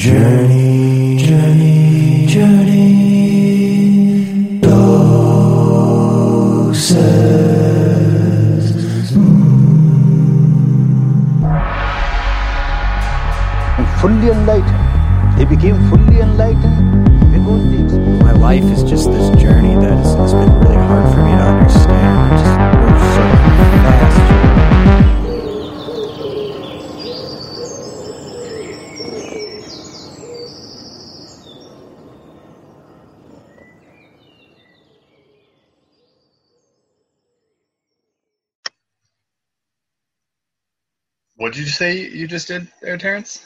Journey, 0.00 1.18
journey, 1.18 2.24
journey. 2.26 2.88
Doses. 4.62 5.52
and 13.76 13.86
fully 14.00 14.30
enlightened. 14.30 15.38
They 15.38 15.44
became 15.44 15.76
fully 15.90 16.20
enlightened 16.20 17.04
because 17.34 17.62
they 17.92 17.98
My 18.24 18.32
life 18.32 18.64
is 18.64 18.82
just 18.82 19.12
this 19.12 19.28
journey 19.38 19.74
that 19.74 19.98
has, 19.98 20.14
has 20.14 20.32
been 20.32 20.59
What 41.50 41.56
did 41.56 41.64
you 41.64 41.70
say 41.72 41.98
you 42.08 42.28
just 42.28 42.46
did 42.46 42.68
there, 42.80 42.96
Terence? 42.96 43.44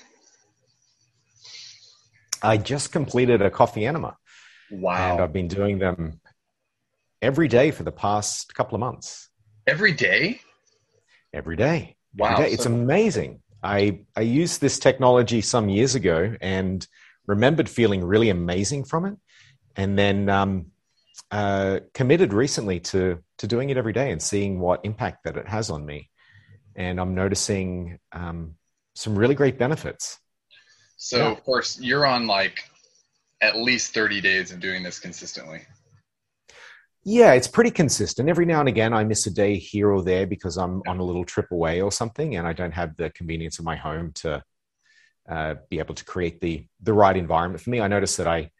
I 2.42 2.58
just 2.58 2.92
completed 2.92 3.40
a 3.40 3.48
coffee 3.50 3.86
enema, 3.86 4.18
Wow. 4.70 5.12
and 5.14 5.22
I've 5.22 5.32
been 5.32 5.48
doing 5.48 5.78
them 5.78 6.20
every 7.22 7.48
day 7.48 7.70
for 7.70 7.82
the 7.82 7.92
past 7.92 8.54
couple 8.54 8.74
of 8.74 8.80
months. 8.80 9.30
Every 9.66 9.92
day? 9.92 10.42
Every 11.32 11.56
day. 11.56 11.96
Wow. 12.14 12.32
Every 12.32 12.44
day. 12.44 12.52
It's 12.52 12.64
So- 12.64 12.74
amazing. 12.74 13.40
I 13.62 14.00
I 14.14 14.20
used 14.20 14.60
this 14.60 14.78
technology 14.78 15.40
some 15.40 15.70
years 15.70 15.94
ago 15.94 16.36
and 16.42 16.86
remembered 17.26 17.70
feeling 17.70 18.04
really 18.04 18.28
amazing 18.28 18.84
from 18.84 19.06
it, 19.06 19.16
and 19.76 19.98
then 19.98 20.28
um, 20.28 20.72
uh, 21.30 21.80
committed 21.94 22.34
recently 22.34 22.80
to 22.80 23.24
to 23.38 23.46
doing 23.46 23.70
it 23.70 23.78
every 23.78 23.94
day 23.94 24.10
and 24.12 24.20
seeing 24.20 24.60
what 24.60 24.84
impact 24.84 25.24
that 25.24 25.38
it 25.38 25.48
has 25.48 25.70
on 25.70 25.86
me. 25.86 26.10
And 26.76 27.00
I'm 27.00 27.14
noticing 27.14 27.98
um, 28.12 28.54
some 28.94 29.16
really 29.18 29.34
great 29.34 29.58
benefits. 29.58 30.18
So, 30.96 31.18
Yeah. 31.18 31.30
of 31.32 31.42
course, 31.44 31.78
you're 31.80 32.06
on 32.06 32.26
like 32.26 32.68
at 33.40 33.56
least 33.56 33.94
30 33.94 34.20
days 34.20 34.50
of 34.52 34.60
doing 34.60 34.82
this 34.82 34.98
consistently. 34.98 35.62
Yeah, 37.06 37.32
it's 37.34 37.48
pretty 37.48 37.70
consistent. 37.70 38.30
Every 38.30 38.46
now 38.46 38.60
and 38.60 38.68
again, 38.68 38.94
I 38.94 39.04
miss 39.04 39.26
a 39.26 39.30
day 39.30 39.56
here 39.58 39.90
or 39.90 40.02
there 40.02 40.26
because 40.26 40.56
I'm 40.56 40.82
on 40.88 40.98
a 40.98 41.04
little 41.04 41.24
trip 41.24 41.50
away 41.50 41.82
or 41.82 41.92
something, 41.92 42.36
and 42.36 42.46
I 42.46 42.54
don't 42.54 42.72
have 42.72 42.96
the 42.96 43.10
convenience 43.10 43.58
of 43.58 43.66
my 43.66 43.76
home 43.76 44.12
to 44.16 44.42
uh, 45.28 45.54
be 45.68 45.78
able 45.80 45.94
to 45.94 46.04
create 46.04 46.40
the 46.40 46.66
the 46.82 46.94
right 46.94 47.16
environment 47.16 47.60
for 47.62 47.70
me. 47.70 47.80
I 47.80 47.88
notice 47.88 48.16
that 48.16 48.26
I 48.26 48.50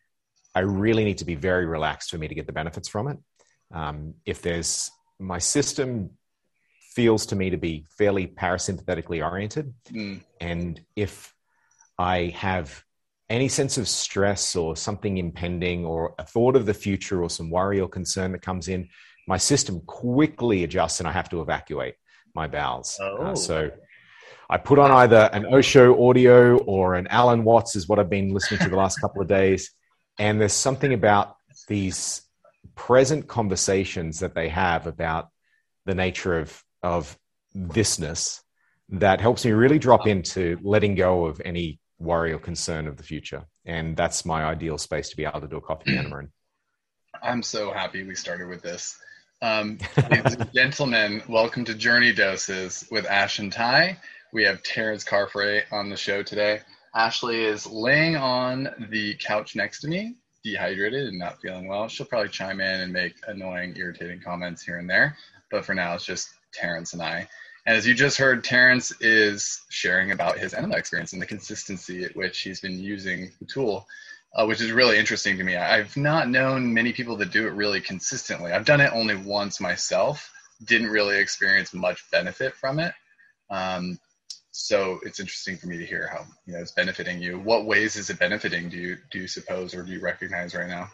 I 0.55 0.61
really 0.61 1.05
need 1.05 1.19
to 1.19 1.25
be 1.25 1.35
very 1.37 1.65
relaxed 1.65 2.11
for 2.11 2.19
me 2.19 2.29
to 2.29 2.35
get 2.35 2.47
the 2.47 2.53
benefits 2.53 2.89
from 2.89 3.09
it. 3.09 3.19
Um, 3.73 4.15
if 4.27 4.43
there's 4.43 4.91
my 5.19 5.39
system 5.39 6.11
feels 6.95 7.27
to 7.27 7.37
me 7.37 7.51
to 7.51 7.57
be 7.57 7.85
fairly 7.99 8.27
parasympathetically 8.27 9.25
oriented, 9.25 9.75
Mm. 9.93 10.23
and 10.41 10.81
if 10.97 11.35
I 11.99 12.33
have 12.37 12.83
any 13.29 13.49
sense 13.49 13.79
of 13.79 13.89
stress 13.89 14.55
or 14.55 14.77
something 14.77 15.17
impending 15.19 15.85
or 15.85 16.15
a 16.19 16.25
thought 16.25 16.57
of 16.57 16.67
the 16.67 16.75
future 16.75 17.23
or 17.23 17.31
some 17.31 17.51
worry 17.51 17.81
or 17.81 17.89
concern 17.89 18.33
that 18.33 18.43
comes 18.43 18.69
in, 18.69 18.89
my 19.27 19.39
system 19.39 19.81
quickly 19.87 20.63
adjusts 20.65 21.01
and 21.01 21.09
I 21.09 21.13
have 21.13 21.31
to 21.31 21.41
evacuate 21.41 21.95
my 22.35 22.47
bowels. 22.47 22.99
Uh, 23.01 23.17
Oh. 23.31 23.35
so 23.35 23.71
I 24.51 24.59
put 24.59 24.79
on 24.79 24.91
either 24.91 25.31
an 25.33 25.47
Osho 25.47 26.09
audio 26.09 26.59
or 26.59 26.95
an 26.97 27.07
Alan 27.09 27.45
Watts, 27.45 27.77
is 27.77 27.89
what 27.89 27.99
I've 27.99 28.11
been 28.11 28.35
listening 28.35 28.61
to 28.61 28.69
the 28.69 28.77
last 28.77 29.01
couple 29.01 29.23
of 29.23 29.29
days. 29.29 29.73
And 30.19 30.39
there's 30.41 30.53
something 30.53 30.93
about 30.93 31.37
these 31.67 32.23
present 32.75 33.27
conversations 33.27 34.21
that 34.21 34.35
they 34.35 34.49
have 34.51 34.87
about 34.87 35.29
the 35.87 35.95
nature 35.95 36.39
of, 36.39 36.63
of 36.85 37.19
thisness 37.57 38.43
that 38.91 39.21
helps 39.21 39.45
me 39.45 39.53
really 39.53 39.79
drop 39.79 40.07
into 40.07 40.59
letting 40.63 40.95
go 40.95 41.25
of 41.25 41.41
any 41.45 41.81
worry 41.99 42.33
or 42.33 42.39
concern 42.39 42.87
of 42.87 42.97
the 42.99 43.03
future. 43.03 43.43
And 43.65 43.97
that's 43.97 44.27
my 44.27 44.45
ideal 44.45 44.77
space 44.77 45.09
to 45.09 45.17
be 45.17 45.25
able 45.25 45.41
to 45.41 45.49
do 45.49 45.57
a 45.57 45.61
coffee 45.61 45.97
enema 45.97 46.19
in. 46.19 46.29
I'm 47.23 47.43
so 47.43 47.73
happy 47.73 48.05
we 48.05 48.15
started 48.15 48.49
with 48.49 48.63
this. 48.63 48.99
Um, 49.41 49.79
ladies 50.11 50.35
and 50.35 50.53
gentlemen, 50.53 51.23
welcome 51.27 51.65
to 51.65 51.75
Journey 51.75 52.13
Doses 52.13 52.87
with 52.91 53.07
Ash 53.07 53.39
and 53.39 53.51
Ty. 53.51 53.99
We 54.35 54.45
have 54.45 54.63
Terence 54.63 55.05
Carfrae 55.05 55.63
on 55.73 55.89
the 55.89 55.97
show 55.97 56.23
today. 56.23 56.61
Ashley 56.95 57.45
is 57.45 57.67
laying 57.67 58.17
on 58.17 58.69
the 58.91 59.15
couch 59.15 59.57
next 59.57 59.81
to 59.81 59.89
me, 59.89 60.17
dehydrated 60.45 61.09
and 61.09 61.19
not 61.19 61.41
feeling 61.41 61.67
well. 61.67 61.89
She'll 61.89 62.07
probably 62.07 62.29
chime 62.29 62.61
in 62.61 62.81
and 62.83 62.93
make 62.93 63.15
annoying, 63.27 63.75
irritating 63.77 64.21
comments 64.21 64.63
here 64.63 64.79
and 64.79 64.91
there. 64.91 65.17
But 65.51 65.65
for 65.65 65.75
now, 65.75 65.95
it's 65.95 66.05
just 66.05 66.34
Terence 66.55 66.93
and 66.93 67.03
I. 67.03 67.29
And 67.67 67.77
as 67.77 67.87
you 67.87 67.95
just 67.95 68.19
heard, 68.19 68.45
Terence 68.45 68.93
is 69.01 69.63
sharing 69.71 70.11
about 70.11 70.39
his 70.39 70.55
enema 70.55 70.77
experience 70.77 71.13
and 71.13 71.23
the 71.23 71.27
consistency 71.27 72.05
at 72.05 72.15
which 72.15 72.41
he's 72.41 72.61
been 72.61 72.79
using 72.79 73.31
the 73.41 73.47
tool 73.47 73.87
uh, 74.35 74.45
which 74.45 74.61
is 74.61 74.73
really 74.73 74.99
interesting 74.99 75.39
to 75.39 75.45
me. 75.45 75.57
I've 75.57 75.97
not 75.97 76.29
known 76.29 76.75
many 76.75 76.93
people 76.93 77.17
that 77.17 77.31
do 77.31 77.47
it 77.47 77.53
really 77.53 77.81
consistently. 77.81 78.53
I've 78.53 78.65
done 78.65 78.81
it 78.81 78.93
only 78.93 79.17
once 79.17 79.61
myself. 79.61 80.33
Didn't 80.65 80.89
really 80.89 81.19
experience 81.19 81.73
much 81.73 82.11
benefit 82.11 82.55
from 82.55 82.81
it. 82.81 82.93
Um, 83.51 83.99
so 84.51 84.99
it's 85.03 85.21
interesting 85.21 85.57
for 85.57 85.67
me 85.67 85.79
to 85.79 85.87
hear 85.87 86.09
how 86.09 86.25
you 86.47 86.55
know 86.55 86.61
it's 86.61 86.73
benefiting 86.73 87.21
you. 87.21 87.39
What 87.39 87.67
ways 87.67 87.97
is 87.97 88.11
it 88.11 88.19
benefiting? 88.19 88.69
Do 88.69 88.77
you 88.77 88.97
do 89.11 89.19
you 89.19 89.29
suppose 89.29 89.75
or 89.75 89.83
do 89.83 89.93
you 89.93 90.01
recognize 90.01 90.55
right 90.55 90.69
now? 90.69 90.91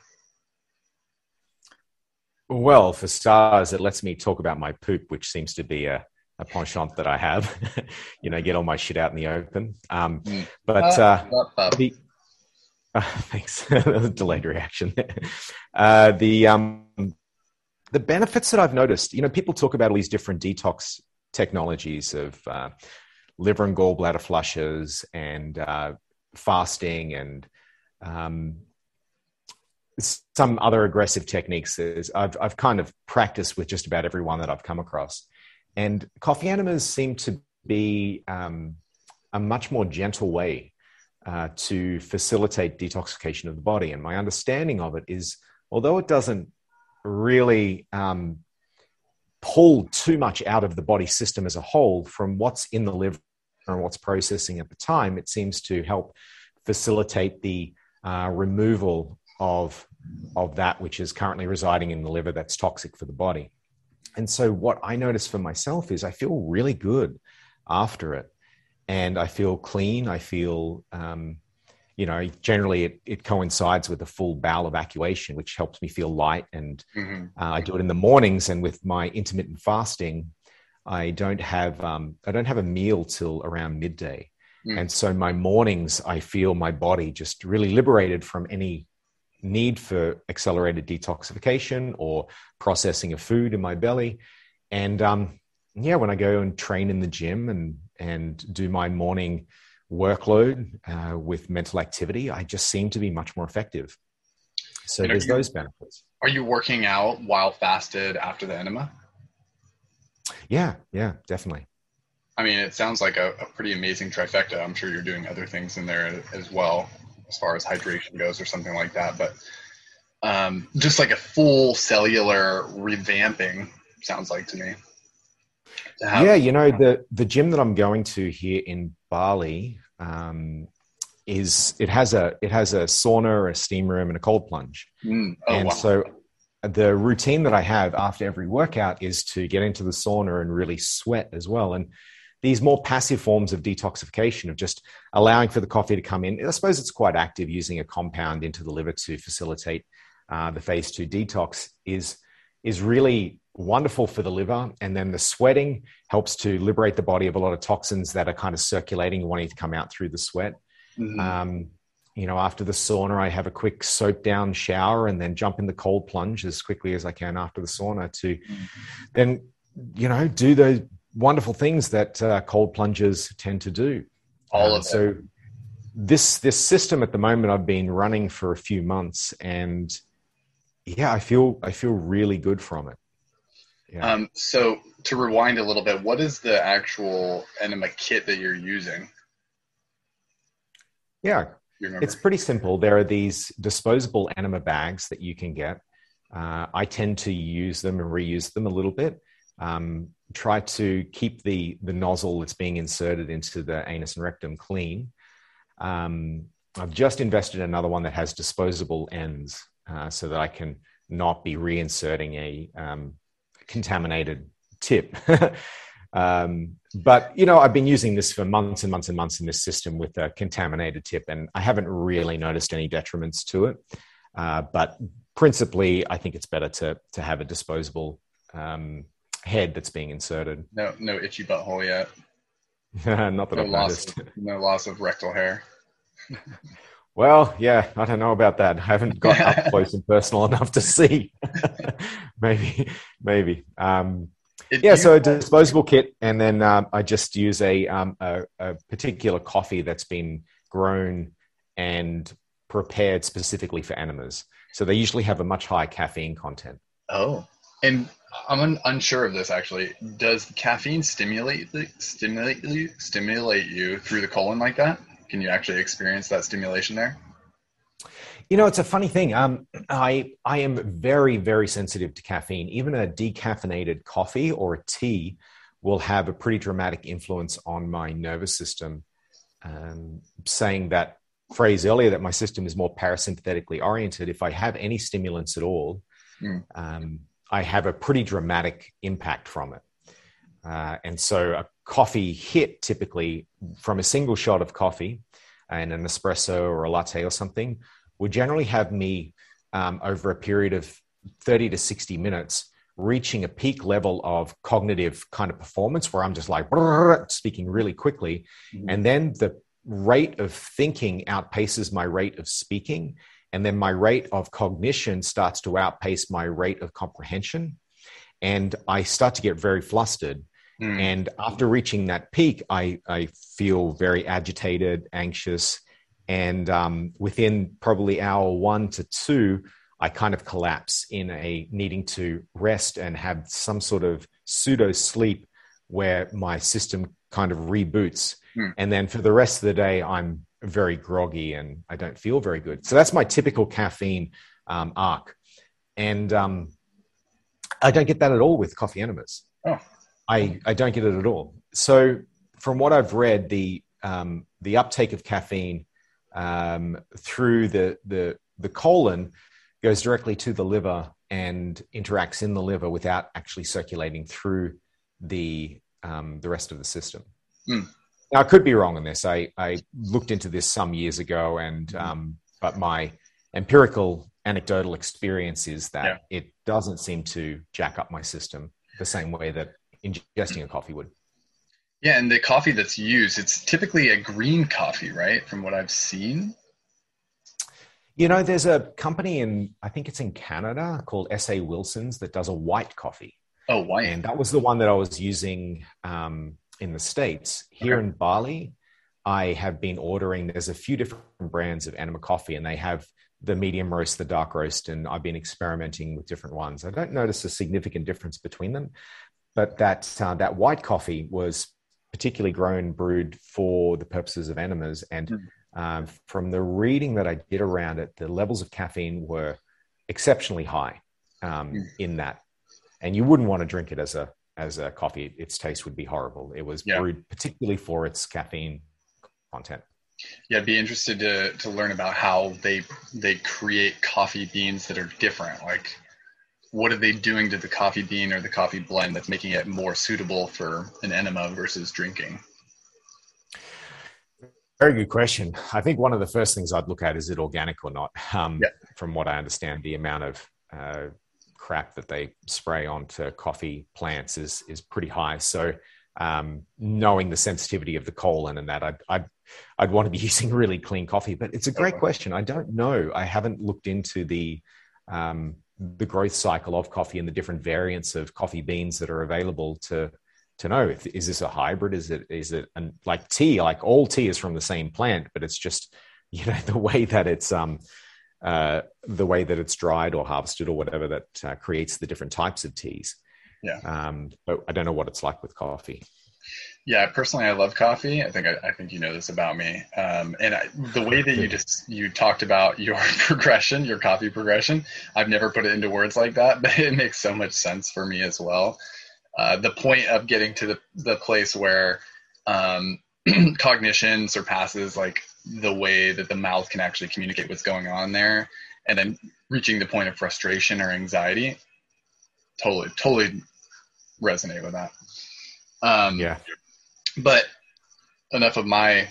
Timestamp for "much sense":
497.35-497.91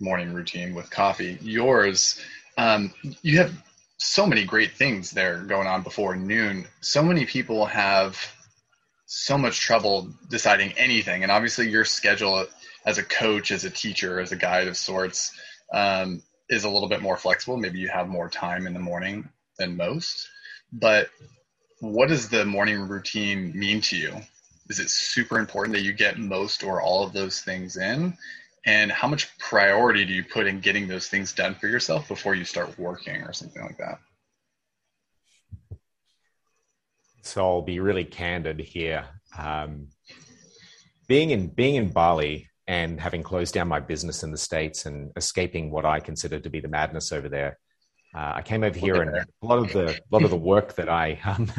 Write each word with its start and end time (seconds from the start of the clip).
morning 0.00 0.32
routine 0.32 0.74
with 0.74 0.90
coffee. 0.90 1.38
Yours, 1.40 2.20
um, 2.56 2.92
you 3.22 3.38
have 3.38 3.52
so 3.98 4.26
many 4.26 4.44
great 4.44 4.72
things 4.72 5.10
there 5.10 5.38
going 5.42 5.66
on 5.66 5.82
before 5.82 6.16
noon. 6.16 6.66
So 6.80 7.02
many 7.02 7.24
people 7.24 7.66
have 7.66 8.18
so 9.06 9.38
much 9.38 9.60
trouble 9.60 10.08
deciding 10.28 10.72
anything. 10.72 11.22
And 11.22 11.32
obviously, 11.32 11.68
your 11.68 11.84
schedule 11.84 12.46
as 12.84 12.98
a 12.98 13.02
coach, 13.02 13.50
as 13.50 13.64
a 13.64 13.70
teacher, 13.70 14.20
as 14.20 14.32
a 14.32 14.36
guide 14.36 14.68
of 14.68 14.76
sorts 14.76 15.32
um, 15.72 16.22
is 16.48 16.64
a 16.64 16.70
little 16.70 16.88
bit 16.88 17.02
more 17.02 17.16
flexible. 17.16 17.56
Maybe 17.56 17.78
you 17.78 17.88
have 17.88 18.08
more 18.08 18.28
time 18.28 18.66
in 18.66 18.74
the 18.74 18.80
morning 18.80 19.28
than 19.58 19.76
most. 19.76 20.28
But 20.72 21.10
what 21.80 22.08
does 22.08 22.28
the 22.28 22.44
morning 22.44 22.80
routine 22.80 23.52
mean 23.58 23.80
to 23.82 23.96
you? 23.96 24.20
is 24.68 24.80
it 24.80 24.90
super 24.90 25.38
important 25.38 25.74
that 25.76 25.82
you 25.82 25.92
get 25.92 26.18
most 26.18 26.62
or 26.62 26.80
all 26.80 27.04
of 27.04 27.12
those 27.12 27.40
things 27.40 27.76
in? 27.76 28.16
And 28.64 28.90
how 28.90 29.06
much 29.06 29.36
priority 29.38 30.04
do 30.04 30.12
you 30.12 30.24
put 30.24 30.46
in 30.46 30.60
getting 30.60 30.88
those 30.88 31.08
things 31.08 31.32
done 31.32 31.54
for 31.54 31.68
yourself 31.68 32.08
before 32.08 32.34
you 32.34 32.44
start 32.44 32.76
working 32.78 33.22
or 33.22 33.32
something 33.32 33.62
like 33.62 33.78
that? 33.78 34.00
So 37.22 37.44
I'll 37.44 37.62
be 37.62 37.80
really 37.80 38.04
candid 38.04 38.58
here. 38.60 39.04
Um, 39.38 39.88
being 41.06 41.30
in 41.30 41.48
being 41.48 41.76
in 41.76 41.90
Bali 41.90 42.48
and 42.66 43.00
having 43.00 43.22
closed 43.22 43.54
down 43.54 43.68
my 43.68 43.80
business 43.80 44.22
in 44.22 44.30
the 44.30 44.36
states 44.36 44.86
and 44.86 45.12
escaping 45.16 45.70
what 45.70 45.84
I 45.84 46.00
consider 46.00 46.40
to 46.40 46.50
be 46.50 46.60
the 46.60 46.68
madness 46.68 47.12
over 47.12 47.28
there, 47.28 47.58
uh, 48.14 48.32
I 48.36 48.42
came 48.42 48.64
over 48.64 48.78
here 48.78 49.02
and 49.02 49.16
a 49.16 49.46
lot 49.46 49.58
of 49.58 49.72
the 49.72 49.90
a 49.90 50.10
lot 50.10 50.24
of 50.24 50.30
the 50.30 50.36
work 50.36 50.74
that 50.74 50.88
I 50.88 51.20
um, 51.24 51.50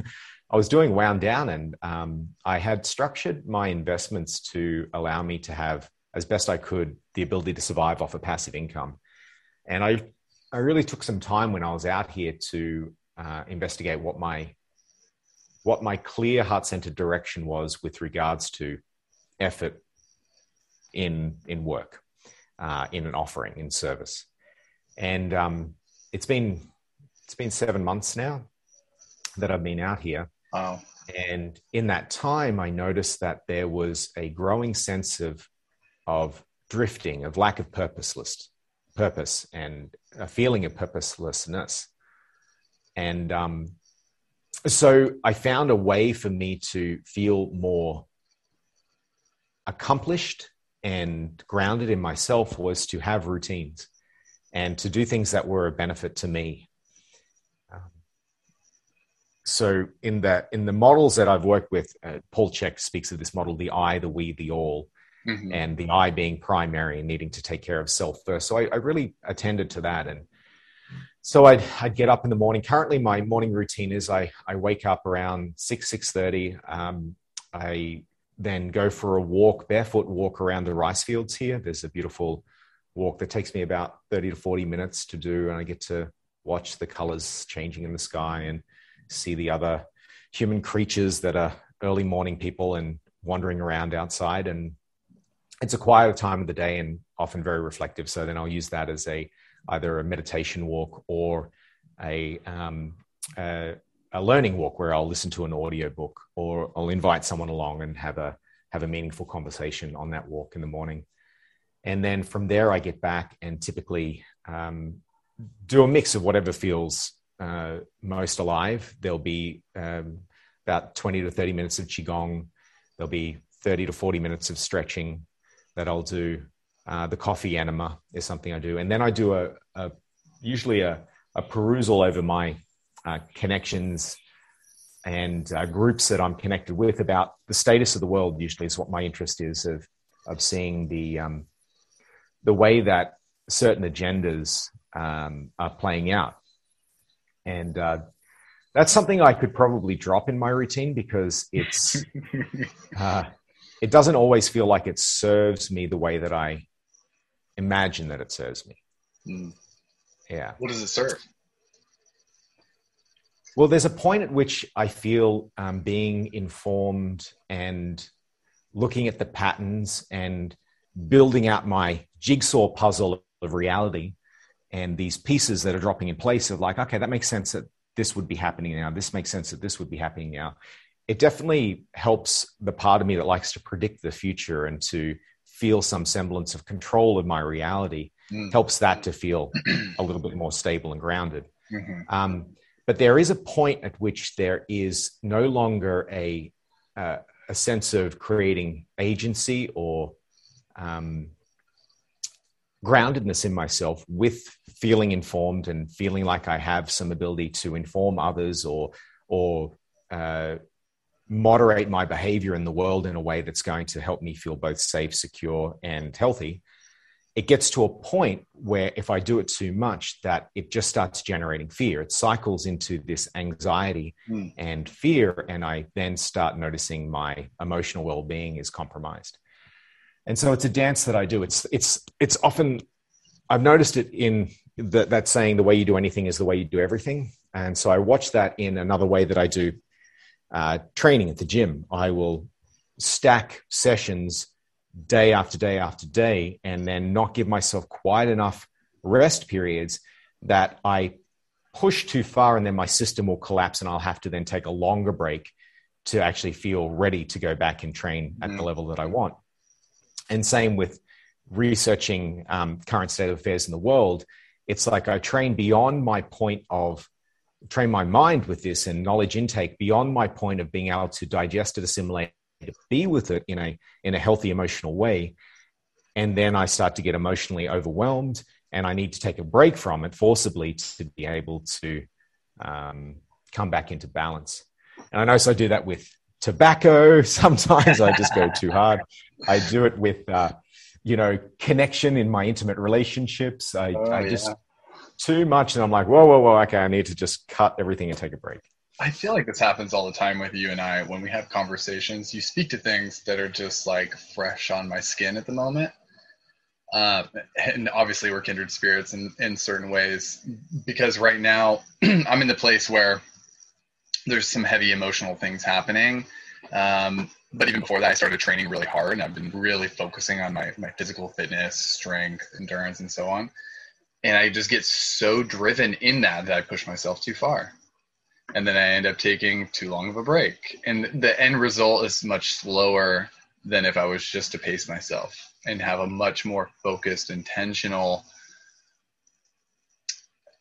I 0.50 0.56
was 0.56 0.70
doing 0.70 0.96
wound 0.96 1.20
down 1.20 1.50
and 1.50 1.76
um, 1.82 2.30
I 2.46 2.58
had 2.58 2.86
structured 2.86 3.48
my 3.48 3.68
investments 3.68 4.40
to 4.52 4.88
allow 4.94 5.22
me 5.22 5.40
to 5.40 5.54
have, 5.54 5.90
as 6.14 6.24
best 6.24 6.48
I 6.50 6.58
could, 6.58 6.96
the 7.16 7.22
ability 7.22 7.54
to 7.56 7.62
survive 7.62 8.02
off 8.02 8.14
a 8.14 8.20
passive 8.20 8.56
income. 8.56 8.98
And 9.66 9.84
I, 9.84 10.02
I 10.54 10.58
really 10.60 10.86
took 10.86 11.04
some 11.04 11.20
time 11.20 11.52
when 11.52 11.64
I 11.64 11.74
was 11.74 11.86
out 11.86 12.12
here 12.12 12.34
to 12.52 12.94
uh, 13.18 13.44
investigate 13.48 14.00
what 14.00 14.20
my, 14.20 14.54
what 15.64 15.84
my 15.84 15.98
clear 15.98 16.44
heart 16.44 16.66
centered 16.66 16.96
direction 16.96 17.46
was 17.46 17.84
with 17.84 18.00
regards 18.00 18.50
to 18.52 18.78
effort 19.42 19.84
in, 20.94 21.38
in 21.48 21.64
work, 21.64 22.02
uh, 22.60 22.88
in 22.92 23.06
an 23.06 23.16
offering, 23.16 23.54
in 23.58 23.70
service. 23.70 24.26
And 24.98 25.34
um, 25.34 25.76
it's 26.12 26.26
been, 26.26 26.62
it's 27.24 27.36
been 27.36 27.52
seven 27.52 27.84
months 27.84 28.16
now 28.16 28.46
that 29.38 29.52
I've 29.52 29.64
been 29.64 29.80
out 29.80 30.00
here 30.00 30.30
Wow. 30.54 30.82
And 31.16 31.60
in 31.74 31.88
that 31.88 32.10
time, 32.10 32.60
I 32.60 32.70
noticed 32.70 33.22
that 33.22 33.42
there 33.48 33.68
was 33.68 34.10
a 34.18 34.30
growing 34.30 34.74
sense 34.74 35.20
of, 35.20 35.48
of 36.06 36.44
drifting, 36.70 37.26
of 37.26 37.38
lack 37.38 37.60
of 37.60 37.72
purposeless 37.72 38.50
purpose, 38.96 39.48
and 39.54 39.94
a 40.20 40.28
feeling 40.28 40.66
of 40.66 40.76
purposelessness. 40.76 41.88
And 42.96 43.32
um, 43.32 43.68
so 44.66 45.12
I 45.24 45.34
found 45.34 45.70
a 45.70 45.76
way 45.76 46.14
for 46.14 46.30
me 46.30 46.58
to 46.72 47.00
feel 47.06 47.52
more 47.52 48.06
accomplished 49.66 50.50
and 50.88 51.44
grounded 51.48 51.90
in 51.90 52.00
myself 52.00 52.58
was 52.58 52.86
to 52.86 53.00
have 53.00 53.28
routines 53.28 53.88
and 54.54 54.78
to 54.78 54.90
do 54.90 55.04
things 55.06 55.32
that 55.32 55.48
were 55.48 55.68
a 55.68 55.72
benefit 55.72 56.16
to 56.18 56.28
me 56.28 56.68
so 59.48 59.88
in 60.04 60.20
the 60.20 60.46
in 60.52 60.66
the 60.66 60.74
models 60.74 61.16
that 61.16 61.30
I've 61.30 61.46
worked 61.46 61.72
with, 61.72 61.96
uh, 62.04 62.20
Paul 62.32 62.52
Chek 62.52 62.80
speaks 62.82 63.14
of 63.14 63.18
this 63.18 63.34
model: 63.34 63.56
the 63.56 63.72
I, 63.72 63.98
the 63.98 64.10
we, 64.10 64.34
the 64.34 64.52
all, 64.52 64.90
mm-hmm. 65.26 65.54
and 65.54 65.78
the 65.78 65.90
I 65.90 66.12
being 66.12 66.42
primary 66.42 67.00
and 67.00 67.08
needing 67.08 67.30
to 67.32 67.42
take 67.42 67.62
care 67.62 67.80
of 67.80 67.90
self 67.90 68.20
first. 68.26 68.46
So 68.48 68.58
I, 68.58 68.66
I, 68.66 68.76
really 68.76 69.16
attended 69.24 69.70
to 69.72 69.82
that, 69.82 70.08
and 70.08 70.28
so 71.22 71.46
I'd 71.46 71.64
I'd 71.80 71.96
get 71.96 72.10
up 72.10 72.26
in 72.26 72.30
the 72.30 72.36
morning. 72.36 72.62
Currently, 72.62 73.00
my 73.00 73.22
morning 73.22 73.54
routine 73.54 73.94
is 73.94 74.10
I 74.10 74.34
I 74.46 74.58
wake 74.58 74.86
up 74.86 75.06
around 75.06 75.54
six 75.56 75.90
six 75.90 76.12
thirty. 76.12 76.58
Um, 76.68 77.16
I 77.54 78.04
then 78.38 78.70
go 78.70 78.90
for 78.90 79.18
a 79.18 79.22
walk, 79.22 79.68
barefoot 79.68 80.08
walk 80.08 80.42
around 80.42 80.66
the 80.66 80.74
rice 80.74 81.04
fields 81.04 81.36
here. 81.36 81.60
There's 81.60 81.84
a 81.84 81.90
beautiful 81.90 82.44
walk 82.96 83.20
that 83.20 83.30
takes 83.30 83.54
me 83.54 83.62
about 83.62 84.00
thirty 84.10 84.30
to 84.30 84.36
forty 84.36 84.66
minutes 84.66 85.06
to 85.08 85.18
do, 85.18 85.50
and 85.50 85.58
I 85.58 85.64
get 85.64 85.82
to 85.82 86.12
watch 86.44 86.78
the 86.78 86.88
colors 86.88 87.46
changing 87.46 87.84
in 87.84 87.94
the 87.94 88.00
sky 88.00 88.44
and 88.44 88.64
see 89.10 89.36
the 89.36 89.50
other 89.50 89.86
human 90.32 90.62
creatures 90.62 91.20
that 91.22 91.36
are 91.36 91.54
early 91.82 92.04
morning 92.04 92.38
people 92.38 92.76
and 92.76 93.00
wandering 93.24 93.60
around 93.60 93.94
outside. 93.94 94.48
And 94.48 94.74
it's 95.62 95.74
a 95.74 95.78
quieter 95.78 96.14
time 96.14 96.42
of 96.42 96.48
the 96.48 96.54
day 96.54 96.80
and 96.80 97.00
often 97.18 97.44
very 97.44 97.60
reflective. 97.60 98.10
So 98.10 98.26
then 98.26 98.38
I'll 98.38 98.48
use 98.48 98.70
that 98.70 98.90
as 98.90 99.08
a 99.08 99.30
either 99.70 100.00
a 100.00 100.04
meditation 100.04 100.68
walk 100.68 101.04
or 101.08 101.50
a, 102.02 102.40
um, 102.46 102.94
a, 103.38 103.76
a 104.14 104.22
learning 104.22 104.58
walk 104.58 104.80
where 104.80 104.94
I'll 104.94 105.08
listen 105.08 105.32
to 105.32 105.46
an 105.46 105.54
audio 105.54 105.90
book 105.90 106.20
or 106.36 106.72
I'll 106.76 106.90
invite 106.90 107.26
someone 107.26 107.50
along 107.50 107.82
and 107.82 107.98
have 107.98 108.18
a 108.18 108.38
have 108.72 108.84
a 108.84 108.88
meaningful 108.88 109.26
conversation 109.26 109.96
on 109.96 110.12
that 110.12 110.28
walk 110.28 110.54
in 110.56 110.62
the 110.62 110.68
morning. 110.68 111.06
And 111.84 112.04
then 112.04 112.24
from 112.24 112.48
there, 112.48 112.72
I 112.72 112.80
get 112.80 113.00
back 113.00 113.38
and 113.42 113.62
typically 113.62 114.26
um, 114.48 114.98
do 115.66 115.84
a 115.84 115.88
mix 115.88 116.16
of 116.16 116.24
whatever 116.24 116.52
feels 116.52 117.14
uh, 117.40 117.78
most 118.02 118.40
alive. 118.40 118.94
There'll 119.00 119.20
be 119.20 119.64
um, 119.76 120.20
about 120.66 120.96
20 120.96 121.22
to 121.22 121.32
30 121.32 121.54
minutes 121.54 121.80
of 121.80 121.88
Qigong. 121.88 122.48
There'll 122.98 123.10
be 123.10 123.38
30 123.64 123.86
to 123.88 123.94
40 123.94 124.20
minutes 124.20 124.50
of 124.50 124.58
stretching 124.58 125.26
that 125.76 125.88
I'll 125.88 126.04
do. 126.04 126.44
Uh, 126.86 127.08
the 127.08 127.18
coffee 127.18 127.58
enema 127.58 128.00
is 128.14 128.26
something 128.26 128.54
I 128.54 128.60
do. 128.60 128.78
And 128.78 128.92
then 128.92 129.02
I 129.02 129.12
do 129.12 129.34
a, 129.34 129.52
a 129.76 129.92
usually 130.42 130.82
a, 130.82 131.02
a, 131.36 131.42
perusal 131.42 132.02
over 132.02 132.22
my 132.22 132.56
uh, 133.08 133.20
connections 133.36 134.18
and 135.06 135.52
uh, 135.54 135.66
groups 135.66 136.10
that 136.10 136.20
I'm 136.20 136.36
connected 136.36 136.76
with 136.76 137.00
about 137.00 137.32
the 137.48 137.54
status 137.54 137.96
of 137.96 138.02
the 138.02 138.08
world, 138.08 138.42
usually 138.42 138.68
is 138.68 138.78
what 138.78 138.90
my 138.90 139.02
interest 139.02 139.40
is 139.40 139.66
of, 139.66 139.88
of 140.28 140.42
seeing 140.42 140.90
the 140.90 141.20
um, 141.20 141.46
the 142.44 142.54
way 142.54 142.82
that 142.82 143.14
certain 143.50 143.90
agendas 143.90 144.70
um, 144.94 145.52
are 145.58 145.70
playing 145.70 146.12
out, 146.12 146.36
and 147.46 147.78
uh, 147.78 148.00
that's 148.74 148.92
something 148.92 149.22
I 149.22 149.34
could 149.34 149.54
probably 149.54 149.96
drop 149.96 150.28
in 150.28 150.38
my 150.38 150.50
routine 150.50 150.94
because 150.94 151.48
it's 151.54 152.04
uh, 153.00 153.24
it 153.82 153.90
doesn't 153.90 154.16
always 154.16 154.50
feel 154.50 154.66
like 154.66 154.86
it 154.86 155.00
serves 155.00 155.72
me 155.72 155.88
the 155.88 155.98
way 155.98 156.18
that 156.18 156.34
I 156.34 156.68
imagine 157.56 158.10
that 158.10 158.20
it 158.20 158.34
serves 158.34 158.68
me. 158.68 158.76
Mm. 159.26 159.54
Yeah. 160.30 160.56
What 160.58 160.68
does 160.68 160.82
it 160.82 160.88
serve? 160.88 161.14
Well, 163.58 163.68
there's 163.68 163.86
a 163.86 163.90
point 163.90 164.22
at 164.22 164.32
which 164.32 164.68
I 164.76 164.88
feel 164.88 165.52
um, 165.58 165.80
being 165.80 166.32
informed 166.32 167.28
and 167.50 168.08
looking 168.72 169.08
at 169.08 169.18
the 169.18 169.26
patterns 169.26 170.06
and 170.12 170.56
building 171.08 171.48
out 171.48 171.68
my 171.68 172.06
jigsaw 172.20 172.68
puzzle 172.68 173.26
of 173.42 173.54
reality 173.56 174.14
and 174.70 174.96
these 174.96 175.18
pieces 175.18 175.64
that 175.64 175.74
are 175.74 175.80
dropping 175.80 176.10
in 176.10 176.18
place 176.18 176.52
of 176.52 176.60
like, 176.60 176.78
okay, 176.78 177.00
that 177.00 177.10
makes 177.10 177.28
sense 177.28 177.54
that 177.54 177.64
this 177.96 178.16
would 178.16 178.28
be 178.28 178.36
happening 178.36 178.76
now. 178.76 178.92
This 178.92 179.12
makes 179.12 179.32
sense 179.32 179.50
that 179.50 179.60
this 179.60 179.80
would 179.80 179.90
be 179.90 179.98
happening 179.98 180.30
now. 180.30 180.58
It 181.08 181.18
definitely 181.18 181.88
helps 181.96 182.54
the 182.62 182.72
part 182.72 183.02
of 183.02 183.08
me 183.08 183.16
that 183.16 183.26
likes 183.26 183.54
to 183.54 183.60
predict 183.60 184.04
the 184.04 184.12
future 184.12 184.68
and 184.68 184.80
to 184.84 185.16
feel 185.48 185.82
some 185.82 186.06
semblance 186.06 186.54
of 186.54 186.64
control 186.64 187.18
of 187.18 187.26
my 187.26 187.40
reality. 187.40 188.12
Mm. 188.32 188.52
Helps 188.52 188.78
that 188.80 189.02
to 189.04 189.14
feel 189.14 189.52
a 189.98 190.04
little 190.04 190.22
bit 190.22 190.36
more 190.36 190.52
stable 190.52 190.92
and 190.92 191.02
grounded. 191.02 191.46
Mm-hmm. 191.74 192.02
Um, 192.08 192.46
but 192.88 192.98
there 192.98 193.20
is 193.20 193.30
a 193.30 193.36
point 193.36 193.84
at 193.84 194.00
which 194.00 194.36
there 194.38 194.66
is 194.68 195.12
no 195.22 195.48
longer 195.48 196.08
a 196.12 196.52
uh, 196.96 197.18
a 197.50 197.54
sense 197.54 197.94
of 197.94 198.18
creating 198.18 198.86
agency 198.98 199.70
or 199.76 200.14
um, 200.76 201.28
groundedness 202.84 203.46
in 203.46 203.54
myself 203.54 204.04
with 204.08 204.44
feeling 204.78 205.12
informed 205.12 205.68
and 205.68 205.92
feeling 205.92 206.26
like 206.26 206.48
I 206.48 206.58
have 206.58 206.90
some 206.90 207.12
ability 207.12 207.50
to 207.50 207.76
inform 207.76 208.18
others 208.18 208.66
or 208.66 208.92
or 209.28 209.78
uh, 210.10 210.56
moderate 211.30 211.90
my 211.90 212.06
behavior 212.06 212.56
in 212.56 212.64
the 212.64 212.72
world 212.72 213.06
in 213.06 213.16
a 213.16 213.22
way 213.22 213.42
that's 213.42 213.62
going 213.62 213.86
to 213.88 214.00
help 214.00 214.22
me 214.22 214.34
feel 214.34 214.56
both 214.56 214.80
safe, 214.80 215.14
secure, 215.14 215.78
and 215.84 216.16
healthy 216.16 216.62
it 217.38 217.46
gets 217.46 217.70
to 217.70 217.84
a 217.84 217.90
point 217.90 218.48
where 218.54 218.92
if 218.96 219.12
I 219.12 219.20
do 219.20 219.38
it 219.38 219.48
too 219.48 219.72
much, 219.72 220.20
that 220.24 220.50
it 220.56 220.72
just 220.72 220.90
starts 220.90 221.22
generating 221.22 221.70
fear. 221.70 222.02
It 222.02 222.12
cycles 222.12 222.66
into 222.66 222.98
this 222.98 223.30
anxiety 223.36 224.16
mm. 224.28 224.52
and 224.58 224.90
fear, 224.90 225.46
and 225.48 225.64
I 225.64 225.86
then 225.94 226.18
start 226.18 226.58
noticing 226.58 227.12
my 227.12 227.48
emotional 227.62 228.04
well-being 228.06 228.58
is 228.58 228.72
compromised. 228.72 229.38
And 230.26 230.38
so 230.38 230.52
it's 230.52 230.66
a 230.66 230.70
dance 230.70 231.04
that 231.04 231.16
I 231.16 231.26
do. 231.26 231.44
It's 231.44 231.68
it's 231.72 232.04
it's 232.20 232.38
often 232.42 232.82
I've 233.52 233.62
noticed 233.62 233.98
it 233.98 234.10
in 234.12 234.50
the, 234.76 235.06
that 235.06 235.28
saying, 235.28 235.58
"The 235.58 235.64
way 235.64 235.76
you 235.76 235.86
do 235.86 235.96
anything 235.96 236.26
is 236.26 236.40
the 236.40 236.46
way 236.46 236.56
you 236.56 236.66
do 236.66 236.80
everything." 236.80 237.34
And 237.54 237.78
so 237.78 237.92
I 237.92 238.00
watch 238.00 238.32
that 238.32 238.56
in 238.58 238.80
another 238.80 239.06
way 239.06 239.26
that 239.26 239.38
I 239.38 239.46
do 239.46 239.74
uh, 240.52 240.80
training 240.96 241.30
at 241.30 241.38
the 241.38 241.46
gym. 241.46 241.86
I 241.92 242.10
will 242.10 242.50
stack 242.98 243.62
sessions 243.70 244.48
day 245.06 245.34
after 245.34 245.58
day 245.58 245.80
after 245.80 246.08
day 246.08 246.60
and 246.64 246.88
then 246.88 247.14
not 247.14 247.34
give 247.34 247.48
myself 247.48 247.88
quite 247.88 248.28
enough 248.28 248.68
rest 249.04 249.48
periods 249.48 250.00
that 250.44 250.80
I 250.84 251.16
push 251.74 252.06
too 252.06 252.24
far 252.24 252.58
and 252.58 252.66
then 252.66 252.76
my 252.76 252.86
system 252.88 253.28
will 253.28 253.38
collapse 253.38 253.82
and 253.82 253.90
I'll 253.90 254.00
have 254.00 254.20
to 254.22 254.30
then 254.30 254.46
take 254.46 254.66
a 254.66 254.72
longer 254.72 255.12
break 255.12 255.52
to 256.06 256.24
actually 256.24 256.54
feel 256.54 256.90
ready 256.90 257.26
to 257.26 257.40
go 257.40 257.54
back 257.54 257.84
and 257.84 257.94
train 257.94 258.38
at 258.42 258.50
mm. 258.50 258.58
the 258.58 258.64
level 258.64 258.88
that 258.88 259.00
I 259.00 259.06
want. 259.06 259.36
And 260.30 260.46
same 260.46 260.76
with 260.76 261.00
researching 261.50 262.46
um, 262.50 262.80
current 262.86 263.12
state 263.12 263.30
of 263.30 263.40
affairs 263.40 263.68
in 263.68 263.72
the 263.72 263.78
world. 263.78 264.26
It's 264.68 264.88
like 264.88 265.08
I 265.08 265.20
train 265.20 265.54
beyond 265.54 266.04
my 266.04 266.22
point 266.22 266.64
of 266.70 267.08
train 267.70 267.90
my 267.90 268.04
mind 268.04 268.46
with 268.46 268.64
this 268.64 268.88
and 268.88 269.04
knowledge 269.04 269.36
intake 269.36 269.78
beyond 269.78 270.14
my 270.14 270.28
point 270.28 270.62
of 270.62 270.72
being 270.72 270.90
able 270.90 271.10
to 271.10 271.26
digest 271.26 271.78
it, 271.78 271.84
assimilate, 271.84 272.32
to 272.62 272.74
be 272.90 273.08
with 273.08 273.32
it 273.32 273.44
in 273.48 273.60
a 273.60 273.78
in 274.04 274.16
a 274.16 274.20
healthy 274.20 274.50
emotional 274.50 274.96
way. 274.96 275.36
And 276.16 276.36
then 276.36 276.56
i 276.56 276.66
start 276.66 276.96
to 276.96 277.02
get 277.02 277.16
emotionally 277.16 277.70
overwhelmed 277.70 278.44
and 278.72 278.88
i 278.88 278.94
need 278.94 279.14
to 279.14 279.20
take 279.20 279.40
a 279.40 279.44
break 279.44 279.78
from 279.78 280.04
it 280.04 280.16
forcibly 280.16 280.74
to 280.74 281.06
be 281.06 281.26
able 281.26 281.64
to 281.82 282.04
um, 282.60 283.18
come 283.52 283.70
back 283.70 283.92
into 283.92 284.08
balance. 284.08 284.64
And 285.12 285.22
i 285.22 285.26
notice 285.26 285.48
i 285.48 285.54
do 285.54 285.68
that 285.70 285.86
with 285.86 286.10
tobacco. 286.42 287.22
Sometimes 287.42 288.02
i 288.02 288.16
just 288.16 288.34
go 288.34 288.50
too 288.56 288.72
hard. 288.72 289.02
I 289.48 289.60
do 289.60 289.86
it 289.86 289.98
with 289.98 290.28
uh, 290.30 290.54
you 291.04 291.18
know 291.18 291.40
connection 291.60 292.18
in 292.18 292.30
my 292.30 292.46
intimate 292.46 292.78
relationships. 292.78 293.76
I, 293.76 293.94
oh, 293.94 294.12
I 294.12 294.28
just 294.28 294.48
yeah. 294.48 294.56
too 295.18 295.46
much 295.46 295.76
and 295.76 295.84
i'm 295.84 295.92
like 295.92 296.08
whoa 296.08 296.26
whoa 296.26 296.40
whoa 296.40 296.62
okay 296.62 296.78
i 296.78 296.88
need 296.88 297.08
to 297.08 297.16
just 297.16 297.48
cut 297.48 297.76
everything 297.80 298.10
and 298.10 298.18
take 298.18 298.34
a 298.34 298.38
break 298.38 298.62
I 299.00 299.12
feel 299.12 299.34
like 299.34 299.46
this 299.46 299.60
happens 299.60 299.94
all 299.94 300.08
the 300.08 300.18
time 300.18 300.40
with 300.40 300.56
you 300.56 300.72
and 300.72 300.82
I 300.82 301.04
when 301.04 301.22
we 301.22 301.30
have 301.30 301.50
conversations. 301.50 302.34
You 302.34 302.42
speak 302.42 302.70
to 302.72 302.78
things 302.78 303.24
that 303.24 303.40
are 303.40 303.50
just 303.50 303.86
like 303.86 304.18
fresh 304.18 304.72
on 304.72 304.90
my 304.90 305.00
skin 305.00 305.38
at 305.38 305.46
the 305.46 305.52
moment. 305.52 305.92
Uh, 306.94 307.24
and 307.64 307.90
obviously, 307.90 308.32
we're 308.32 308.42
kindred 308.42 308.72
spirits 308.72 309.14
in, 309.14 309.34
in 309.40 309.56
certain 309.56 309.92
ways 309.92 310.48
because 310.86 311.20
right 311.20 311.40
now 311.40 311.82
I'm 312.04 312.42
in 312.42 312.48
the 312.48 312.56
place 312.56 312.90
where 312.90 313.22
there's 314.26 314.48
some 314.48 314.64
heavy 314.64 314.92
emotional 314.94 315.36
things 315.36 315.64
happening. 315.64 316.26
Um, 316.74 317.30
but 317.54 317.70
even 317.70 317.82
before 317.82 318.00
that, 318.00 318.12
I 318.12 318.14
started 318.16 318.40
training 318.40 318.70
really 318.70 318.88
hard 318.88 319.14
and 319.14 319.22
I've 319.22 319.36
been 319.36 319.52
really 319.52 319.88
focusing 319.88 320.42
on 320.42 320.54
my, 320.54 320.74
my 320.78 320.90
physical 320.92 321.30
fitness, 321.30 321.76
strength, 321.76 322.48
endurance, 322.60 323.00
and 323.00 323.12
so 323.12 323.28
on. 323.28 323.52
And 324.24 324.36
I 324.36 324.50
just 324.50 324.70
get 324.70 324.86
so 324.86 325.44
driven 325.44 325.94
in 325.96 326.22
that 326.22 326.48
that 326.48 326.58
I 326.58 326.62
push 326.62 326.88
myself 326.88 327.22
too 327.22 327.36
far 327.36 327.74
and 328.56 328.66
then 328.66 328.78
I 328.78 328.90
end 328.90 329.06
up 329.06 329.18
taking 329.18 329.68
too 329.70 329.90
long 329.90 330.10
of 330.10 330.18
a 330.18 330.24
break. 330.24 330.80
And 330.86 331.22
the 331.22 331.40
end 331.40 331.60
result 331.60 332.06
is 332.06 332.24
much 332.24 332.54
slower 332.54 333.30
than 333.66 333.86
if 333.86 333.98
I 333.98 334.06
was 334.06 334.26
just 334.26 334.52
to 334.54 334.60
pace 334.60 334.88
myself 334.88 335.54
and 335.66 335.82
have 335.82 336.00
a 336.00 336.08
much 336.08 336.46
more 336.46 336.70
focused, 336.82 337.30
intentional 337.30 338.26